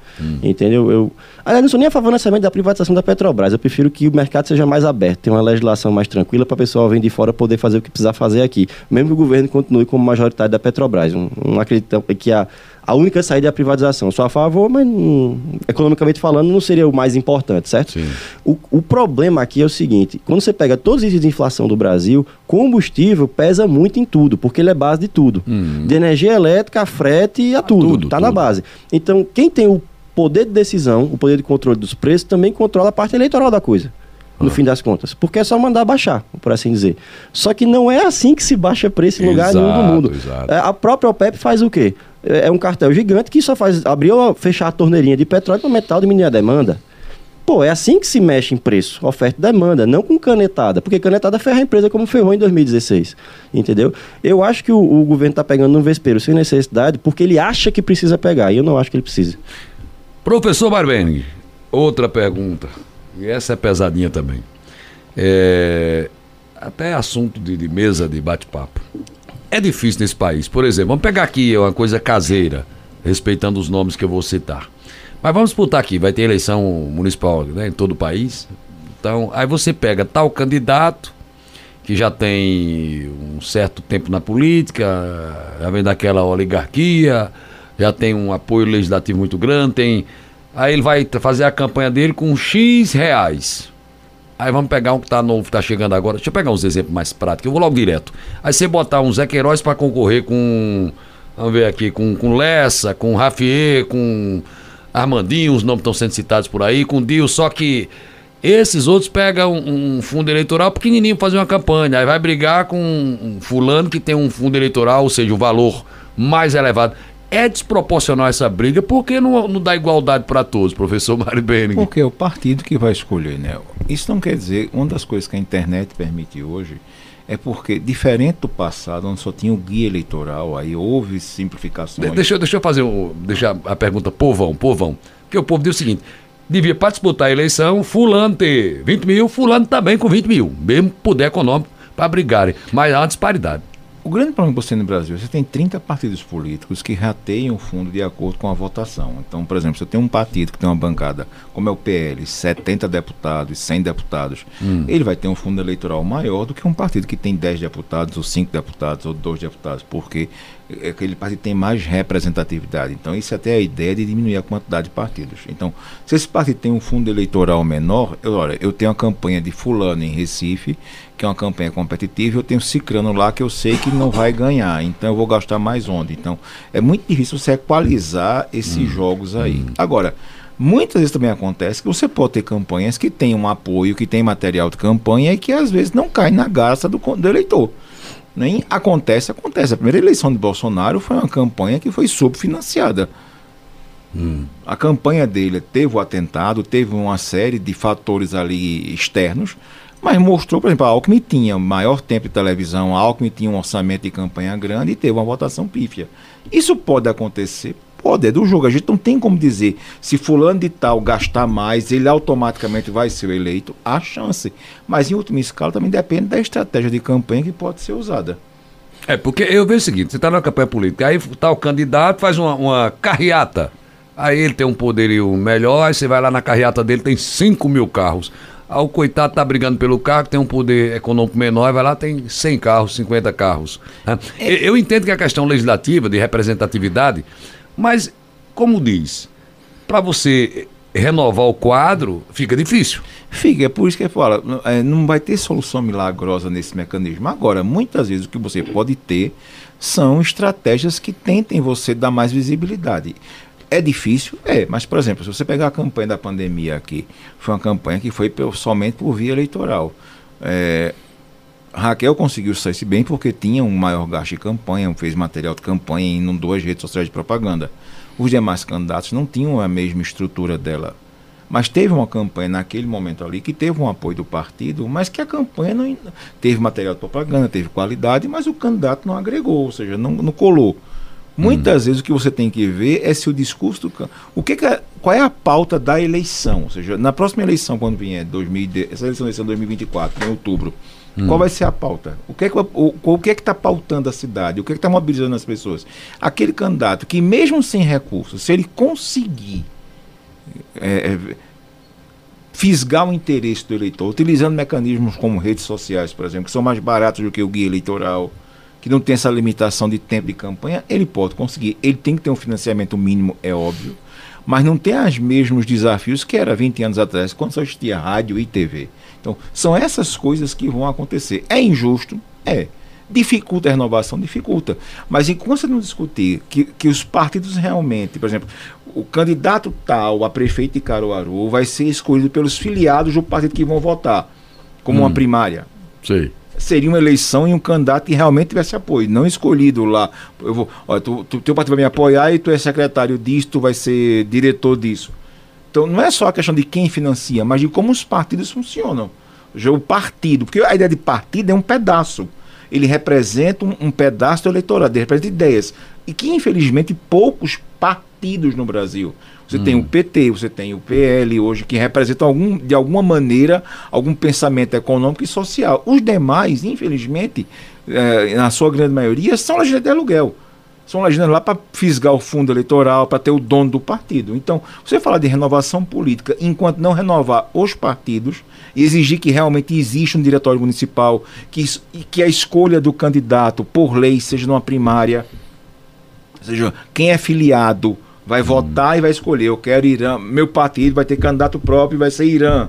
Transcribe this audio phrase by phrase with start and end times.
[0.42, 0.90] Entendeu?
[0.92, 1.12] Eu,
[1.44, 3.52] aliás, não sou nem a favor necessariamente da privatização da Petrobras.
[3.52, 6.58] Eu prefiro que o mercado seja mais aberto, tenha uma legislação mais tranquila para o
[6.58, 8.68] pessoal vir de fora poder fazer o que precisar fazer aqui.
[8.88, 11.12] Mesmo que o governo continue como majoritário da Petrobras.
[11.12, 12.46] Não, não acredito que a,
[12.86, 14.10] a única saída é a privatização.
[14.10, 17.98] Sou a favor, mas hum, economicamente falando não seria o mais importante, certo?
[18.44, 21.66] O, o problema aqui é o seguinte: quando você pega todos os índices de inflação
[21.66, 25.42] do Brasil, combustível pesa muito em tudo, porque ele é base de tudo.
[25.86, 27.88] De energia elétrica, a frete e a tudo.
[27.88, 28.62] tudo, tá na base.
[28.92, 29.80] Então, quem tem o
[30.14, 33.60] poder de decisão, o poder de controle dos preços, também controla a parte eleitoral da
[33.60, 33.92] coisa.
[34.40, 35.14] No fim das contas.
[35.14, 36.96] Porque é só mandar baixar, por assim dizer.
[37.32, 40.12] Só que não é assim que se baixa preço em lugar nenhum do Exato, mundo.
[40.12, 40.52] exato.
[40.52, 41.94] É, A própria OPEP faz o quê?
[42.24, 45.60] É é um cartel gigante que só faz abrir ou fechar a torneirinha de petróleo
[45.60, 46.78] para metal diminuir a demanda.
[47.46, 50.98] Pô, é assim que se mexe em preço, oferta e demanda, não com canetada, porque
[50.98, 53.14] canetada ferra a empresa como ferrou em 2016,
[53.52, 53.92] entendeu?
[54.22, 57.70] Eu acho que o, o governo está pegando no vespeiro sem necessidade, porque ele acha
[57.70, 59.36] que precisa pegar, e eu não acho que ele precisa.
[60.24, 61.22] Professor Barbeni,
[61.70, 62.66] outra pergunta.
[63.18, 64.42] E essa é pesadinha também.
[65.14, 66.08] É,
[66.56, 68.80] até assunto de, de mesa de bate-papo.
[69.54, 70.48] É difícil nesse país.
[70.48, 72.66] Por exemplo, vamos pegar aqui uma coisa caseira,
[73.04, 74.68] respeitando os nomes que eu vou citar.
[75.22, 76.60] Mas vamos disputar aqui, vai ter eleição
[76.90, 78.48] municipal né, em todo o país.
[78.98, 81.14] Então, aí você pega tal candidato
[81.84, 87.30] que já tem um certo tempo na política, já vem daquela oligarquia,
[87.78, 90.04] já tem um apoio legislativo muito grande, tem.
[90.52, 93.72] Aí ele vai fazer a campanha dele com X reais.
[94.44, 96.18] Aí vamos pegar um que tá novo, tá chegando agora.
[96.18, 98.12] Deixa eu pegar uns exemplos mais práticos, eu vou logo direto.
[98.42, 100.92] Aí você botar um Zé Queiroz para concorrer com.
[101.34, 104.42] Vamos ver aqui, com, com Lessa, com Rafier, com
[104.92, 107.88] Armandinho, os nomes estão sendo citados por aí, com Dio, só que
[108.42, 112.78] esses outros pegam um, fundo eleitoral pequenininho pra fazer uma campanha, aí vai brigar com
[112.78, 116.94] um fulano que tem um fundo eleitoral, ou seja, um valor mais elevado.
[117.34, 121.74] É desproporcional essa briga, porque não, não dá igualdade para todos, professor Mário Benning.
[121.74, 123.58] Porque é o partido que vai escolher, né?
[123.88, 126.76] Isso não quer dizer, uma das coisas que a internet permite hoje
[127.26, 132.08] é porque, diferente do passado, onde só tinha o guia eleitoral, aí houve simplificações.
[132.08, 134.96] De- deixa, eu- deixa eu fazer um, deixar a pergunta povão, povão.
[135.22, 136.02] Porque o povo diz o seguinte:
[136.48, 140.90] devia para disputar a eleição, fulano ter 20 mil, fulano também com 20 mil, mesmo
[141.02, 142.54] poder econômico para brigarem.
[142.72, 143.62] Mas há uma disparidade.
[144.04, 147.54] O grande problema que você tem no Brasil, você tem 30 partidos políticos que rateiam
[147.54, 149.14] o fundo de acordo com a votação.
[149.26, 152.26] Então, por exemplo, você tem um partido que tem uma bancada, como é o PL,
[152.26, 154.44] 70 deputados, 100 deputados,
[154.86, 158.18] ele vai ter um fundo eleitoral maior do que um partido que tem 10 deputados,
[158.18, 160.28] ou 5 deputados, ou 2 deputados, porque
[160.70, 162.94] aquele partido tem mais representatividade.
[162.94, 165.40] Então, isso é até a ideia de diminuir a quantidade de partidos.
[165.48, 165.72] Então,
[166.06, 169.50] se esse partido tem um fundo eleitoral menor, eu, olha, eu tenho a campanha de
[169.50, 170.76] fulano em Recife,
[171.16, 174.32] que é uma campanha competitiva, eu tenho Cicrano lá que eu sei que não vai
[174.32, 176.14] ganhar, então eu vou gastar mais onde.
[176.14, 176.38] Então,
[176.72, 179.64] é muito difícil você equalizar esses jogos aí.
[179.76, 180.14] Agora,
[180.58, 184.22] muitas vezes também acontece que você pode ter campanhas que têm um apoio, que tem
[184.22, 187.70] material de campanha e que às vezes não cai na graça do, do eleitor.
[188.36, 189.74] Nem acontece, acontece.
[189.74, 193.08] A primeira eleição de Bolsonaro foi uma campanha que foi subfinanciada.
[194.64, 199.56] A campanha dele teve o atentado, teve uma série de fatores ali externos,
[200.00, 203.56] mas mostrou, por exemplo, a Alckmin tinha maior tempo de televisão, a Alckmin tinha um
[203.56, 206.08] orçamento de campanha grande e teve uma votação pífia.
[206.52, 207.74] Isso pode acontecer?
[208.04, 208.66] Pode, é do jogo.
[208.66, 213.08] A gente não tem como dizer se fulano de tal gastar mais, ele automaticamente vai
[213.08, 213.74] ser eleito.
[213.82, 214.52] Há chance.
[214.86, 218.36] Mas em última escala também depende da estratégia de campanha que pode ser usada.
[219.06, 222.20] É, porque eu vejo o seguinte: você está na campanha política, aí tá o candidato,
[222.20, 223.72] faz uma, uma carreata.
[224.14, 227.66] Aí ele tem um poderio melhor, aí você vai lá na carreata dele, tem 5
[227.70, 228.30] mil carros.
[228.68, 231.96] Aí o coitado tá brigando pelo carro, que tem um poder econômico menor, vai lá,
[231.96, 233.80] tem 100 carros, 50 carros.
[234.06, 234.18] né?
[234.38, 237.24] Eu, entendo que é a questão legislativa, de representatividade,
[237.76, 238.12] mas,
[238.54, 239.28] como diz,
[239.86, 243.02] para você renovar o quadro, fica difícil.
[243.30, 246.76] Fica, é por isso que eu falo, não- é, não vai ter solução milagrosa nesse
[246.76, 247.26] mecanismo.
[247.28, 249.34] Agora, muitas vezes o que você pode ter
[249.80, 253.14] são estratégias que tentem você dar mais visibilidade.
[253.70, 254.38] É difícil?
[254.44, 257.04] É, mas, por exemplo, se você pegar a campanha da pandemia aqui,
[257.40, 259.92] foi uma campanha que foi somente por via eleitoral.
[260.40, 260.94] É,
[261.74, 266.06] Raquel conseguiu sair bem porque tinha um maior gasto de campanha, fez material de campanha
[266.06, 267.70] e inundou as redes sociais de propaganda.
[268.16, 270.96] Os demais candidatos não tinham a mesma estrutura dela.
[271.50, 275.20] Mas teve uma campanha naquele momento ali que teve um apoio do partido, mas que
[275.20, 275.96] a campanha não
[276.40, 280.32] teve material de propaganda, teve qualidade, mas o candidato não agregou, ou seja, não, não
[280.32, 280.76] colou.
[281.36, 284.54] Muitas vezes o que você tem que ver é se o discurso do o que,
[284.54, 288.24] que é, qual é a pauta da eleição, ou seja, na próxima eleição quando vier
[288.24, 290.72] 2000, essa eleição vai ser 2024, em outubro.
[291.16, 291.28] Hum.
[291.28, 292.18] Qual vai ser a pauta?
[292.26, 294.60] O que é que o, o que é está pautando a cidade?
[294.60, 295.86] O que é que está mobilizando as pessoas?
[296.20, 299.64] Aquele candidato que mesmo sem recursos, se ele conseguir
[300.80, 301.36] é, é
[302.52, 306.78] fisgar o interesse do eleitor, utilizando mecanismos como redes sociais, por exemplo, que são mais
[306.78, 308.30] baratos do que o guia eleitoral,
[308.80, 311.76] que não tem essa limitação de tempo de campanha, ele pode conseguir.
[311.82, 313.96] Ele tem que ter um financiamento mínimo, é óbvio,
[314.46, 318.38] mas não tem os mesmos desafios que era 20 anos atrás, quando só existia rádio
[318.38, 318.88] e TV.
[319.20, 321.44] Então, são essas coisas que vão acontecer.
[321.48, 322.20] É injusto?
[322.44, 322.68] É.
[323.08, 324.18] Dificulta a renovação?
[324.18, 324.76] Dificulta.
[325.08, 328.48] Mas enquanto você não discutir que, que os partidos realmente, por exemplo,
[328.94, 333.64] o candidato tal a prefeito de Caruaru vai ser escolhido pelos filiados do partido que
[333.64, 334.30] vão votar,
[334.82, 335.02] como hum.
[335.02, 335.66] uma primária.
[336.02, 340.10] Sim seria uma eleição e um candidato que realmente tivesse apoio, não escolhido lá.
[340.40, 343.48] Eu vou, olha, tu, tu, teu partido vai me apoiar e tu é secretário disso,
[343.48, 345.12] tu vai ser diretor disso.
[345.70, 349.10] Então não é só a questão de quem financia, mas de como os partidos funcionam.
[349.54, 352.28] O partido, porque a ideia de partido é um pedaço.
[352.70, 355.74] Ele representa um, um pedaço do eleitorado, ele representa ideias.
[356.06, 359.14] E que, infelizmente, poucos partidos no Brasil
[359.46, 359.64] você hum.
[359.64, 364.14] tem o PT, você tem o PL hoje, que representam algum, de alguma maneira algum
[364.14, 365.82] pensamento econômico e social.
[365.86, 367.46] Os demais, infelizmente,
[367.86, 370.34] é, na sua grande maioria, são legendas de aluguel.
[370.86, 374.36] São legendas lá para fisgar o fundo eleitoral, para ter o dono do partido.
[374.36, 378.44] Então, você falar de renovação política, enquanto não renovar os partidos
[378.76, 381.64] e exigir que realmente exista um diretório municipal, que,
[382.10, 385.24] que a escolha do candidato por lei seja numa primária,
[386.38, 387.96] ou seja, quem é filiado
[388.26, 388.44] vai hum.
[388.44, 389.46] votar e vai escolher.
[389.46, 390.18] Eu quero Irã.
[390.18, 392.68] Meu partido vai ter candidato próprio e vai ser Irã.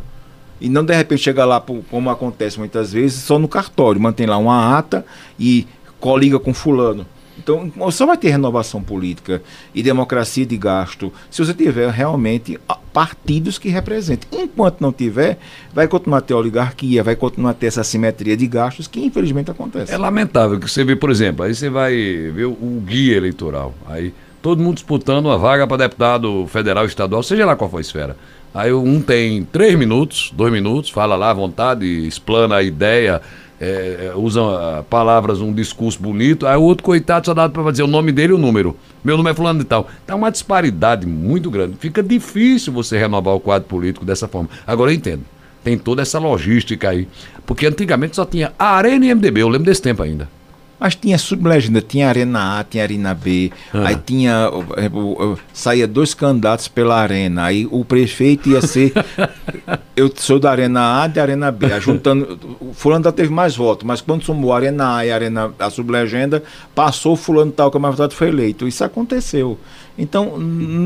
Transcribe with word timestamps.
E 0.60 0.70
não 0.70 0.86
de 0.86 0.96
repente 0.96 1.22
chegar 1.22 1.46
lá, 1.46 1.62
como 1.90 2.10
acontece 2.10 2.58
muitas 2.58 2.94
vezes, 2.94 3.24
só 3.24 3.38
no 3.38 3.48
cartório. 3.48 4.00
Mantém 4.00 4.26
lá 4.26 4.38
uma 4.38 4.78
ata 4.78 5.06
e 5.40 5.68
coliga 6.00 6.40
com 6.40 6.54
fulano. 6.54 7.06
Então, 7.38 7.70
só 7.92 8.06
vai 8.06 8.18
ter 8.18 8.30
renovação 8.30 8.82
política 8.82 9.42
e 9.74 9.84
democracia 9.84 10.46
de 10.46 10.58
gasto 10.58 11.12
se 11.30 11.44
você 11.44 11.54
tiver 11.54 11.90
realmente 11.90 12.58
partidos 12.94 13.58
que 13.58 13.68
representem. 13.68 14.42
Enquanto 14.42 14.80
não 14.80 14.94
tiver, 14.94 15.38
vai 15.74 15.86
continuar 15.86 16.20
a 16.20 16.22
ter 16.22 16.34
oligarquia, 16.34 17.04
vai 17.04 17.16
continuar 17.16 17.52
a 17.52 17.54
ter 17.54 17.68
essa 17.68 17.84
simetria 17.84 18.38
de 18.38 18.48
gastos 18.48 18.88
que 18.88 19.04
infelizmente 19.04 19.52
acontece. 19.52 19.94
É 19.94 19.98
lamentável 19.98 20.58
que 20.58 20.70
você 20.70 20.86
vê, 20.86 20.96
por 20.96 21.12
exemplo, 21.12 21.44
aí 21.44 21.54
você 21.54 21.70
vai 21.70 21.94
ver 21.94 22.46
o 22.46 22.82
guia 22.86 23.18
eleitoral. 23.18 23.76
Aí 23.86 24.14
todo 24.46 24.62
mundo 24.62 24.76
disputando 24.76 25.26
uma 25.26 25.40
vaga 25.40 25.66
para 25.66 25.78
deputado 25.78 26.46
federal, 26.46 26.86
estadual, 26.86 27.24
seja 27.24 27.48
lá 27.48 27.56
qual 27.56 27.68
for 27.68 27.80
a 27.80 27.82
esfera. 27.82 28.16
Aí 28.54 28.72
um 28.72 29.02
tem 29.02 29.44
três 29.44 29.74
minutos, 29.74 30.32
dois 30.36 30.54
minutos, 30.54 30.92
fala 30.92 31.16
lá 31.16 31.32
à 31.32 31.34
vontade, 31.34 31.84
explana 32.08 32.58
a 32.58 32.62
ideia, 32.62 33.24
é, 33.60 34.12
é 34.12 34.16
usa 34.16 34.42
ah, 34.42 34.84
palavras, 34.88 35.42
um 35.42 35.52
discurso 35.52 36.00
bonito. 36.00 36.46
Aí 36.46 36.56
o 36.56 36.62
outro, 36.62 36.84
coitado, 36.84 37.26
só 37.26 37.34
dá 37.34 37.50
para 37.50 37.72
dizer 37.72 37.82
o 37.82 37.88
nome 37.88 38.12
dele 38.12 38.34
e 38.34 38.36
o 38.36 38.38
número. 38.38 38.78
Meu 39.04 39.18
nome 39.18 39.32
é 39.32 39.34
fulano 39.34 39.58
de 39.58 39.66
tal. 39.66 39.90
Tá 40.06 40.14
uma 40.14 40.30
disparidade 40.30 41.08
muito 41.08 41.50
grande. 41.50 41.76
Fica 41.80 42.04
difícil 42.04 42.72
você 42.72 43.00
renovar 43.00 43.34
o 43.34 43.40
quadro 43.40 43.68
político 43.68 44.06
dessa 44.06 44.28
forma. 44.28 44.48
Agora 44.68 44.92
eu 44.92 44.96
entendo. 44.96 45.24
Tem 45.64 45.76
toda 45.76 46.04
essa 46.04 46.20
logística 46.20 46.88
aí. 46.88 47.08
Porque 47.48 47.66
antigamente 47.66 48.16
só 48.16 48.26
tinha 48.26 48.54
Arena 48.60 49.08
e 49.08 49.16
MDB, 49.16 49.42
eu 49.42 49.50
lembro 49.50 49.66
desse 49.66 49.82
tempo 49.82 50.04
ainda. 50.04 50.30
Mas 50.80 50.94
tinha 50.96 51.18
sublegenda, 51.18 51.82
tinha 51.82 52.10
Arena 52.10 52.60
A, 52.60 52.64
tinha 52.64 52.84
Arena 52.84 53.14
B, 53.14 53.52
ah. 53.74 53.88
aí 53.88 53.96
tinha. 53.96 54.50
saía 55.54 55.88
dois 55.88 56.14
candidatos 56.14 56.68
pela 56.68 57.00
Arena, 57.00 57.46
aí 57.46 57.68
o 57.72 57.86
prefeito 57.86 58.50
ia 58.50 58.62
ser. 58.62 58.92
eu 59.96 60.12
sou 60.16 60.38
da 60.38 60.52
Arena 60.52 61.02
A 61.02 61.06
e 61.06 61.10
da 61.10 61.22
Arena 61.22 61.52
B. 61.52 61.72
Aí 61.72 61.80
juntando. 61.80 62.38
O 62.60 62.74
fulano 62.74 63.00
ainda 63.00 63.12
teve 63.12 63.32
mais 63.32 63.56
votos, 63.56 63.86
mas 63.86 64.02
quando 64.02 64.24
somou 64.24 64.52
a 64.52 64.58
Arena 64.58 64.98
A 64.98 65.06
e 65.06 65.12
a 65.12 65.16
Arena 65.16 65.54
a 65.58 65.70
sublegenda, 65.70 66.44
passou 66.74 67.14
o 67.14 67.18
fulano 67.18 67.52
tal 67.52 67.72
que 67.72 67.78
é 67.78 67.80
mais 67.80 67.96
votado 67.96 68.14
foi 68.14 68.28
eleito. 68.28 68.68
Isso 68.68 68.84
aconteceu. 68.84 69.58
Então, 69.98 70.34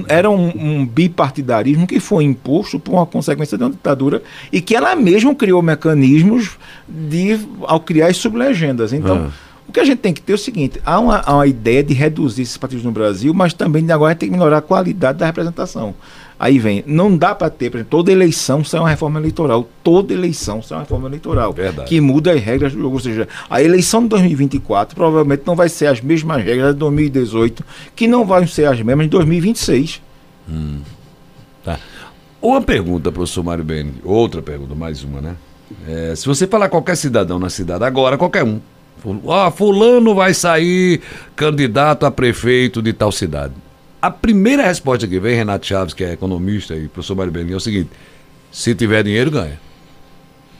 era 0.07 0.29
um, 0.29 0.49
um, 0.55 0.85
bipartidarismo 0.85 1.87
que 1.87 1.99
foi 1.99 2.23
imposto 2.23 2.79
por 2.79 2.93
uma 2.93 3.07
consequência 3.07 3.57
de 3.57 3.63
uma 3.63 3.71
ditadura 3.71 4.21
e 4.51 4.61
que 4.61 4.75
ela 4.75 4.95
mesma 4.95 5.33
criou 5.33 5.63
mecanismos 5.63 6.59
de, 6.87 7.39
ao 7.63 7.79
criar 7.79 8.07
as 8.07 8.17
sublegendas. 8.17 8.93
Então. 8.93 9.29
Ah 9.29 9.48
o 9.69 9.71
que 9.71 9.79
a 9.79 9.85
gente 9.85 9.99
tem 9.99 10.11
que 10.11 10.21
ter 10.21 10.31
é 10.31 10.35
o 10.35 10.37
seguinte: 10.37 10.81
há 10.83 10.99
uma, 10.99 11.19
há 11.19 11.35
uma 11.35 11.47
ideia 11.47 11.83
de 11.83 11.93
reduzir 11.93 12.41
esses 12.41 12.57
partidos 12.57 12.83
no 12.83 12.91
Brasil, 12.91 13.33
mas 13.35 13.53
também 13.53 13.89
agora 13.91 14.15
tem 14.15 14.27
que 14.27 14.35
melhorar 14.35 14.57
a 14.57 14.61
qualidade 14.61 15.19
da 15.19 15.27
representação. 15.27 15.93
Aí 16.39 16.57
vem, 16.57 16.83
não 16.87 17.15
dá 17.15 17.35
para 17.35 17.49
ter, 17.49 17.69
por 17.69 17.77
exemplo, 17.77 17.91
toda 17.91 18.11
eleição 18.11 18.63
sai 18.63 18.79
uma 18.79 18.89
reforma 18.89 19.19
eleitoral. 19.19 19.69
Toda 19.83 20.11
eleição 20.11 20.61
sai 20.63 20.77
uma 20.77 20.83
reforma 20.85 21.07
eleitoral. 21.07 21.53
Verdade. 21.53 21.87
Que 21.87 22.01
muda 22.01 22.31
as 22.31 22.41
regras 22.41 22.73
do 22.73 22.79
jogo. 22.79 22.95
Ou 22.95 22.99
seja, 22.99 23.27
a 23.47 23.61
eleição 23.61 24.01
de 24.01 24.09
2024 24.09 24.95
provavelmente 24.95 25.43
não 25.45 25.55
vai 25.55 25.69
ser 25.69 25.85
as 25.85 26.01
mesmas 26.01 26.43
regras 26.43 26.73
de 26.73 26.79
2018, 26.79 27.63
que 27.95 28.07
não 28.07 28.25
vão 28.25 28.47
ser 28.47 28.65
as 28.65 28.81
mesmas 28.81 29.05
de 29.05 29.11
2026. 29.11 30.01
Hum. 30.49 30.79
Tá. 31.63 31.77
Uma 32.41 32.61
pergunta, 32.61 33.11
professor 33.11 33.43
Mário 33.43 33.63
Beni. 33.63 33.95
Outra 34.03 34.41
pergunta, 34.41 34.73
mais 34.73 35.03
uma, 35.03 35.21
né? 35.21 35.35
É, 35.87 36.15
se 36.15 36.25
você 36.25 36.47
falar 36.47 36.69
qualquer 36.69 36.95
cidadão 36.95 37.37
na 37.37 37.49
cidade 37.49 37.83
agora, 37.83 38.17
qualquer 38.17 38.43
um, 38.43 38.59
ah, 39.29 39.51
fulano 39.51 40.13
vai 40.13 40.33
sair 40.33 41.01
candidato 41.35 42.05
a 42.05 42.11
prefeito 42.11 42.81
de 42.81 42.93
tal 42.93 43.11
cidade. 43.11 43.53
A 44.01 44.09
primeira 44.09 44.63
resposta 44.63 45.07
que 45.07 45.19
vem, 45.19 45.35
Renato 45.35 45.65
Chaves, 45.65 45.93
que 45.93 46.03
é 46.03 46.13
economista, 46.13 46.75
e 46.75 46.87
professor 46.87 47.15
Mário 47.15 47.31
Benin, 47.31 47.53
é 47.53 47.55
o 47.55 47.59
seguinte: 47.59 47.89
se 48.51 48.73
tiver 48.73 49.03
dinheiro, 49.03 49.29
ganha. 49.31 49.59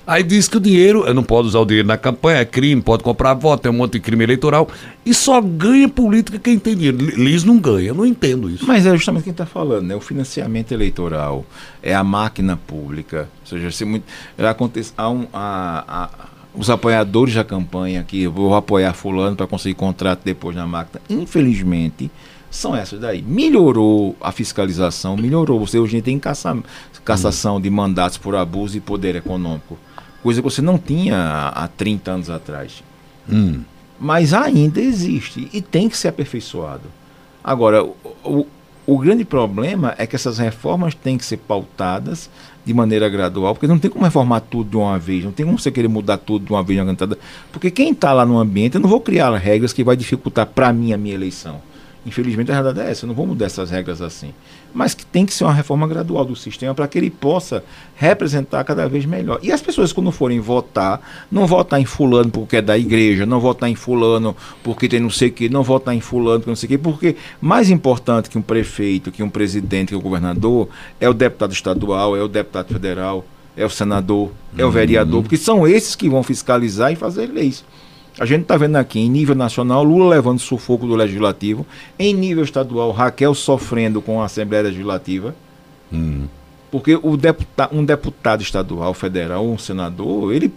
Aí 0.10 0.24
diz 0.24 0.48
que 0.48 0.58
o 0.58 0.60
dinheiro, 0.60 1.06
eu 1.06 1.14
não 1.14 1.22
pode 1.22 1.50
usar 1.50 1.60
o 1.60 1.66
dinheiro 1.66 1.88
na 1.88 1.96
campanha, 1.96 2.40
é 2.40 2.46
crime, 2.46 2.82
pode 2.82 3.04
comprar 3.04 3.36
voto, 3.36 3.62
tem 3.62 3.72
um 3.72 3.76
monte 3.76 3.94
de 3.94 4.00
crime 4.00 4.24
eleitoral. 4.24 4.68
E 5.06 5.14
só 5.14 5.40
ganha 5.40 5.88
política 5.88 6.40
quem 6.40 6.58
tem 6.58 6.76
dinheiro. 6.76 6.98
Liz 6.98 7.44
não 7.44 7.60
ganha, 7.60 7.90
eu 7.90 7.94
não 7.94 8.04
entendo 8.04 8.50
isso. 8.50 8.66
Mas 8.66 8.88
é 8.88 8.92
justamente 8.96 9.26
quem 9.26 9.32
está 9.32 9.46
falando, 9.46 9.86
né? 9.86 9.96
O 9.96 10.02
financiamento 10.02 10.72
eleitoral 10.72 11.46
é 11.84 11.94
a 11.94 12.04
máquina 12.04 12.58
pública. 12.58 13.30
Ou 13.42 13.48
seja, 13.48 13.70
se 13.70 13.86
muito, 13.86 14.04
acontece, 14.36 14.92
há 14.98 15.08
um, 15.12 15.28
a, 15.32 15.86
a 15.88 16.29
os 16.54 16.70
apoiadores 16.70 17.36
da 17.36 17.44
campanha 17.44 18.04
que 18.04 18.24
eu 18.24 18.32
vou 18.32 18.56
apoiar 18.56 18.94
fulano 18.94 19.36
para 19.36 19.48
conseguir 19.48 19.76
contrato 19.76 20.22
depois 20.24 20.56
na 20.56 20.66
máquina, 20.66 21.02
infelizmente, 21.10 22.12
são 22.50 22.76
essas 22.76 23.00
daí. 23.00 23.22
Melhorou 23.22 24.16
a 24.20 24.32
fiscalização, 24.32 25.16
melhorou. 25.16 25.60
Você 25.60 25.78
hoje 25.78 26.02
tem 26.02 26.18
caça, 26.18 26.58
cassação 27.06 27.62
de 27.62 27.70
mandatos 27.70 28.18
por 28.18 28.36
abuso 28.36 28.78
e 28.78 28.80
poder 28.80 29.16
econômico. 29.16 29.78
Coisa 30.24 30.42
que 30.42 30.50
você 30.50 30.62
não 30.62 30.78
tinha 30.78 31.52
há 31.54 31.68
30 31.68 32.12
anos 32.12 32.30
atrás. 32.30 32.84
Hum. 33.32 33.62
Mas 34.00 34.34
ainda 34.34 34.82
existe 34.82 35.48
e 35.54 35.62
tem 35.62 35.88
que 35.88 35.98
ser 35.98 36.08
aperfeiçoado. 36.08 36.84
Agora, 37.44 37.84
o, 37.84 37.96
o, 38.24 38.48
o 38.86 38.98
grande 38.98 39.24
problema 39.24 39.94
é 39.98 40.08
que 40.08 40.16
essas 40.16 40.40
reformas 40.40 40.96
têm 40.96 41.18
que 41.18 41.26
ser 41.26 41.38
pautadas 41.38 42.30
de 42.70 42.74
maneira 42.76 43.10
gradual, 43.10 43.56
porque 43.56 43.66
não 43.66 43.80
tem 43.80 43.90
como 43.90 44.06
reformar 44.06 44.42
tudo 44.42 44.70
de 44.70 44.78
uma 44.78 45.00
vez, 45.00 45.24
não 45.24 45.32
tem 45.32 45.44
como 45.44 45.58
você 45.58 45.72
querer 45.72 45.88
mudar 45.88 46.18
tudo 46.18 46.46
de 46.46 46.52
uma 46.52 46.62
vez 46.62 46.80
na 46.80 46.86
cantada, 46.86 47.18
porque 47.52 47.72
quem 47.72 47.94
está 47.94 48.14
lá 48.14 48.24
no 48.24 48.38
ambiente, 48.38 48.76
eu 48.76 48.82
não 48.82 48.88
vou 48.88 49.02
criar 49.02 49.36
regras 49.38 49.74
que 49.74 49.84
vai 49.84 49.98
dificultar 49.98 50.46
para 50.46 50.72
mim 50.72 50.94
a 50.94 50.98
minha 50.98 51.16
eleição. 51.16 51.60
Infelizmente 52.06 52.52
a 52.52 52.54
realidade 52.54 52.88
é 52.88 52.92
essa, 52.92 53.06
eu 53.06 53.08
não 53.08 53.16
vou 53.16 53.26
mudar 53.26 53.48
essas 53.48 53.72
regras 53.72 54.04
assim. 54.04 54.36
Mas 54.74 54.94
que 54.94 55.06
tem 55.06 55.26
que 55.26 55.34
ser 55.34 55.44
uma 55.44 55.54
reforma 55.54 55.88
gradual 55.88 56.24
do 56.24 56.36
sistema 56.36 56.74
para 56.74 56.88
que 56.88 56.98
ele 56.98 57.10
possa 57.10 57.64
representar 57.96 58.64
cada 58.64 58.88
vez 58.88 59.06
melhor. 59.06 59.40
E 59.42 59.52
as 59.52 59.62
pessoas, 59.62 59.92
quando 59.92 60.12
forem 60.12 60.40
votar, 60.40 61.02
não 61.32 61.48
votar 61.48 61.82
em 61.82 61.86
fulano 61.86 62.30
porque 62.30 62.58
é 62.58 62.62
da 62.62 62.78
igreja, 62.78 63.26
não 63.26 63.40
votar 63.40 63.70
em 63.70 63.76
fulano 63.76 64.36
porque 64.64 64.88
tem 64.88 65.00
não 65.00 65.10
sei 65.10 65.30
o 65.30 65.32
quê, 65.32 65.50
não 65.50 65.64
votar 65.64 65.96
em 65.96 66.02
fulano 66.02 66.40
porque 66.40 66.52
não 66.52 66.56
sei 66.56 66.68
o 66.68 66.70
quê, 66.70 66.78
porque 66.78 67.16
mais 67.42 67.70
importante 67.70 68.30
que 68.30 68.38
um 68.38 68.42
prefeito, 68.42 69.12
que 69.12 69.24
um 69.24 69.30
presidente, 69.30 69.90
que 69.90 69.96
um 69.96 70.02
governador, 70.02 70.70
é 71.00 71.10
o 71.10 71.14
deputado 71.14 71.52
estadual, 71.52 72.16
é 72.16 72.22
o 72.22 72.28
deputado 72.28 72.72
federal, 72.72 73.26
é 73.58 73.66
o 73.66 73.70
senador, 73.70 74.32
é 74.58 74.64
o 74.64 74.72
vereador, 74.72 75.22
porque 75.22 75.36
são 75.36 75.68
esses 75.68 75.96
que 75.96 76.08
vão 76.08 76.24
fiscalizar 76.24 76.94
e 76.94 76.96
fazer 76.96 77.28
leis. 77.28 77.66
A 78.20 78.26
gente 78.26 78.42
está 78.42 78.58
vendo 78.58 78.76
aqui, 78.76 79.00
em 79.00 79.10
nível 79.10 79.34
nacional, 79.34 79.84
Lula 79.84 80.10
levando 80.10 80.40
sufoco 80.40 80.86
do 80.86 80.96
Legislativo. 80.96 81.66
Em 81.98 82.14
nível 82.14 82.44
estadual, 82.44 82.92
Raquel 82.92 83.34
sofrendo 83.34 84.02
com 84.02 84.22
a 84.22 84.26
Assembleia 84.26 84.64
Legislativa. 84.64 85.34
Hum. 85.92 86.28
Porque 86.70 87.00
o 87.02 87.18
deputa, 87.18 87.70
um 87.72 87.84
deputado 87.84 88.42
estadual, 88.42 88.94
federal, 88.94 89.46
um 89.46 89.58
senador, 89.58 90.34
ele, 90.34 90.54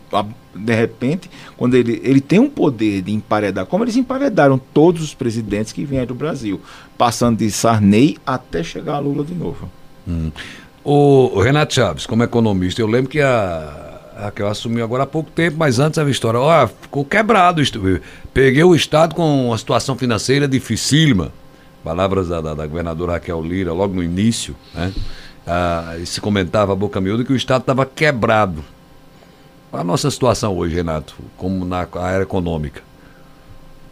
de 0.55 0.75
repente, 0.75 1.31
quando 1.57 1.75
ele, 1.75 2.01
ele 2.05 2.21
tem 2.21 2.39
um 2.39 2.51
poder 2.51 3.01
de 3.01 3.13
emparedar, 3.13 3.65
como 3.65 3.85
eles 3.85 3.97
emparedaram 3.97 4.61
todos 4.75 5.01
os 5.01 5.15
presidentes 5.15 5.73
que 5.73 5.85
vieram 5.85 6.07
do 6.07 6.15
Brasil, 6.15 6.61
passando 6.99 7.39
de 7.39 7.51
Sarney 7.51 8.19
até 8.27 8.63
chegar 8.63 8.97
a 8.97 8.99
Lula 8.99 9.25
de 9.25 9.35
novo. 9.35 9.71
O, 10.85 11.31
o 11.35 11.41
Renato 11.41 11.73
Chaves, 11.73 12.05
como 12.05 12.23
economista, 12.23 12.83
eu 12.83 12.87
lembro 12.87 13.09
que 13.09 13.21
a 13.21 13.92
Raquel 14.23 14.47
assumiu 14.49 14.85
agora 14.85 15.03
há 15.03 15.07
pouco 15.07 15.31
tempo, 15.31 15.57
mas 15.59 15.79
antes 15.79 15.99
a 15.99 16.09
história, 16.09 16.39
ó, 16.39 16.67
ficou 16.67 17.05
quebrado. 17.05 17.61
Peguei 18.33 18.63
o 18.65 18.75
Estado 18.75 19.15
com 19.15 19.49
uma 19.49 19.59
situação 19.59 19.97
financeira 19.97 20.47
dificílima. 20.47 21.33
Palavras 21.83 22.29
da, 22.29 22.41
da- 22.41 22.55
da 22.55 22.67
governadora 22.67 23.13
Raquel 23.13 23.43
Lira, 23.43 23.73
logo 23.73 23.93
no 23.95 24.03
início, 24.03 24.55
né? 24.75 24.93
Ah, 25.47 25.97
e 26.01 26.07
se 26.07 26.21
comentava 26.21 26.73
a 26.73 26.77
boca 26.77 27.01
miúda 27.01 27.25
que 27.25 27.33
o 27.33 27.37
Estado 27.37 27.63
estava 27.63 27.85
quebrado. 27.85 28.63
Qual 29.71 29.81
a 29.81 29.85
nossa 29.85 30.09
situação 30.11 30.57
hoje, 30.57 30.75
Renato, 30.77 31.15
como 31.37 31.65
na 31.65 31.89
área 32.01 32.23
econômica? 32.23 32.81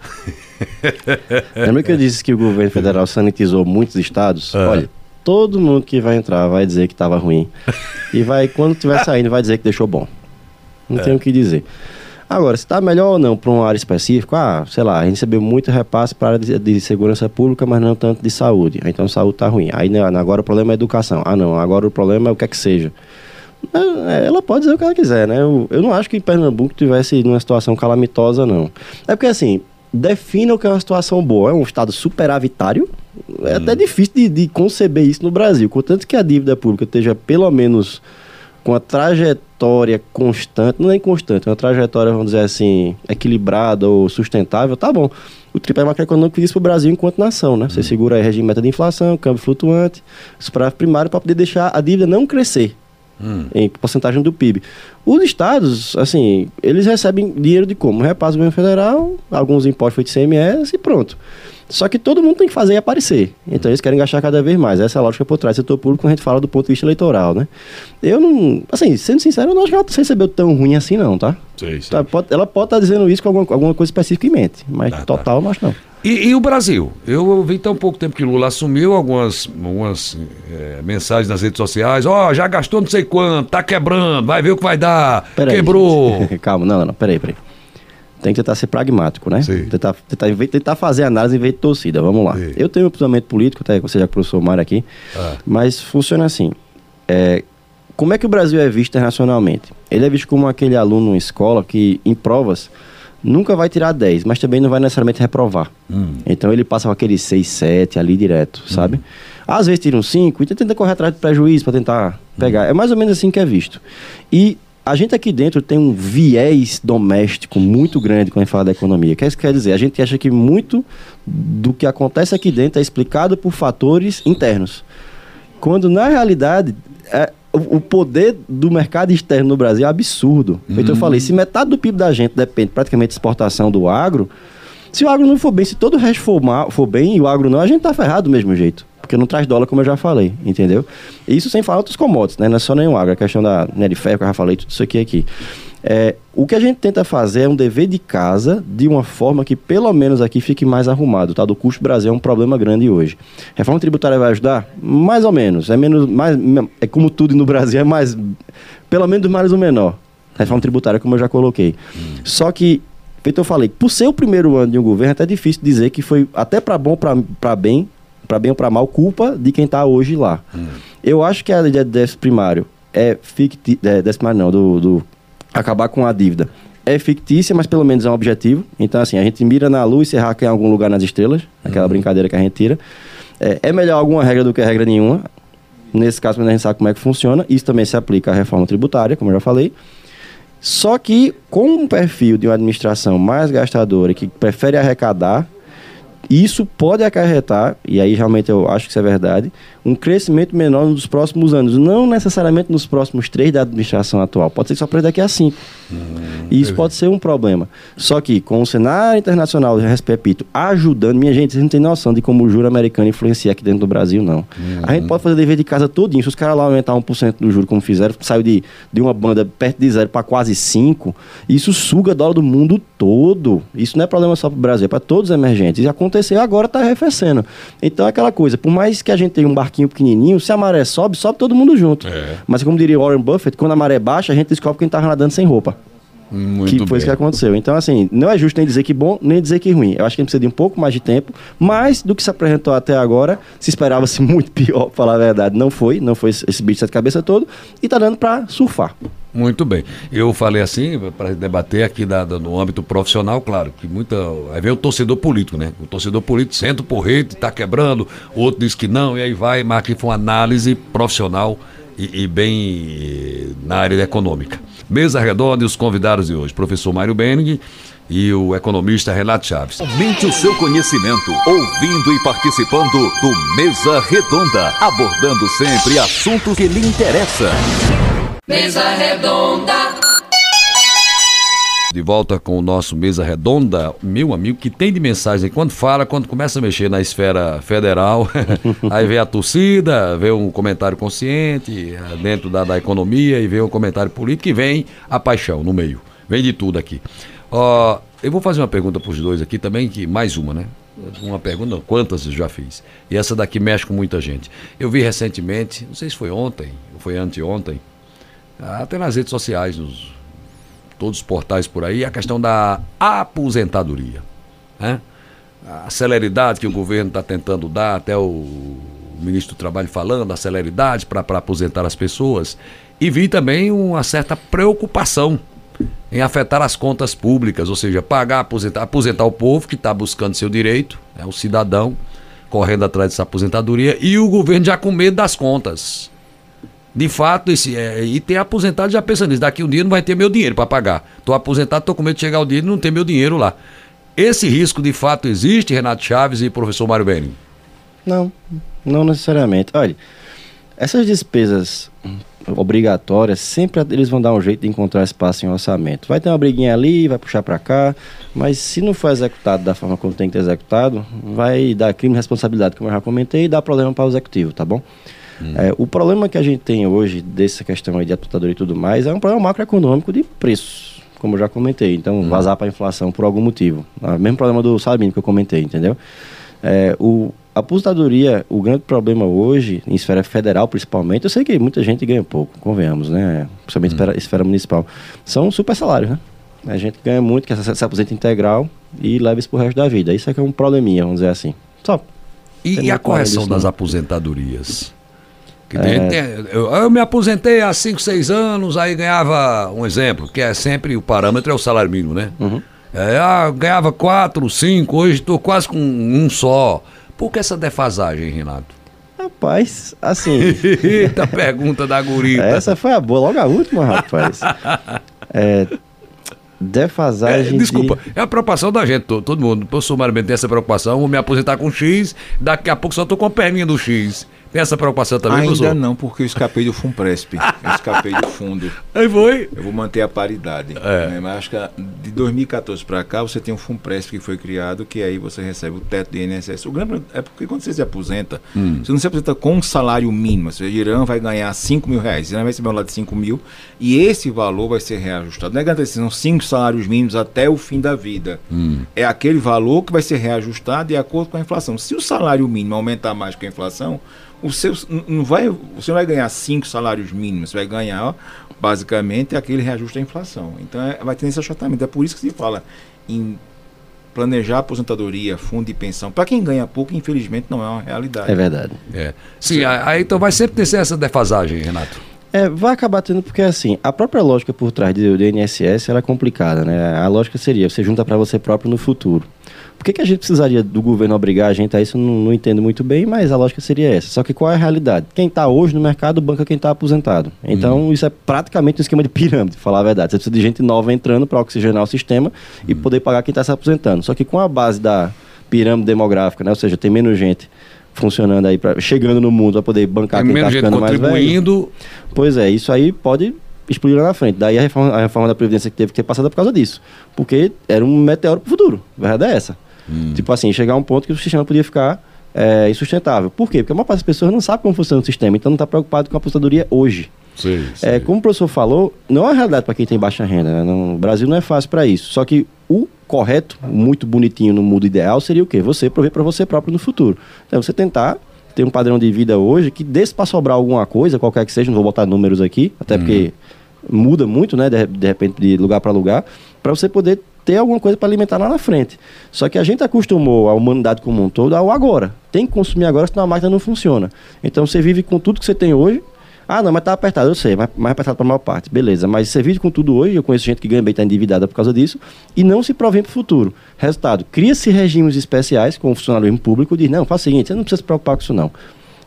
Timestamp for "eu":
1.93-1.97, 25.41-25.67, 25.71-25.83, 68.03-68.21, 69.51-69.55, 75.39-75.43, 77.07-77.43, 92.57-92.69, 130.91-130.97, 139.81-139.85, 144.25-144.29, 161.15-161.19, 163.39-163.45, 171.03-171.25, 189.33-189.35, 198.51-198.69, 239.99-240.07, 250.11-250.33, 298.23-298.31, 302.27-302.33, 304.79-304.91, 362.89-362.95, 371.35-371.39, 375.19-375.23, 381.25-381.31, 396.53-396.69, 396.75-396.91, 419.71-419.81, 426.23-426.27, 427.63-427.71, 429.55-429.63, 481.97-482.03, 547.29-547.35, 550.15-550.23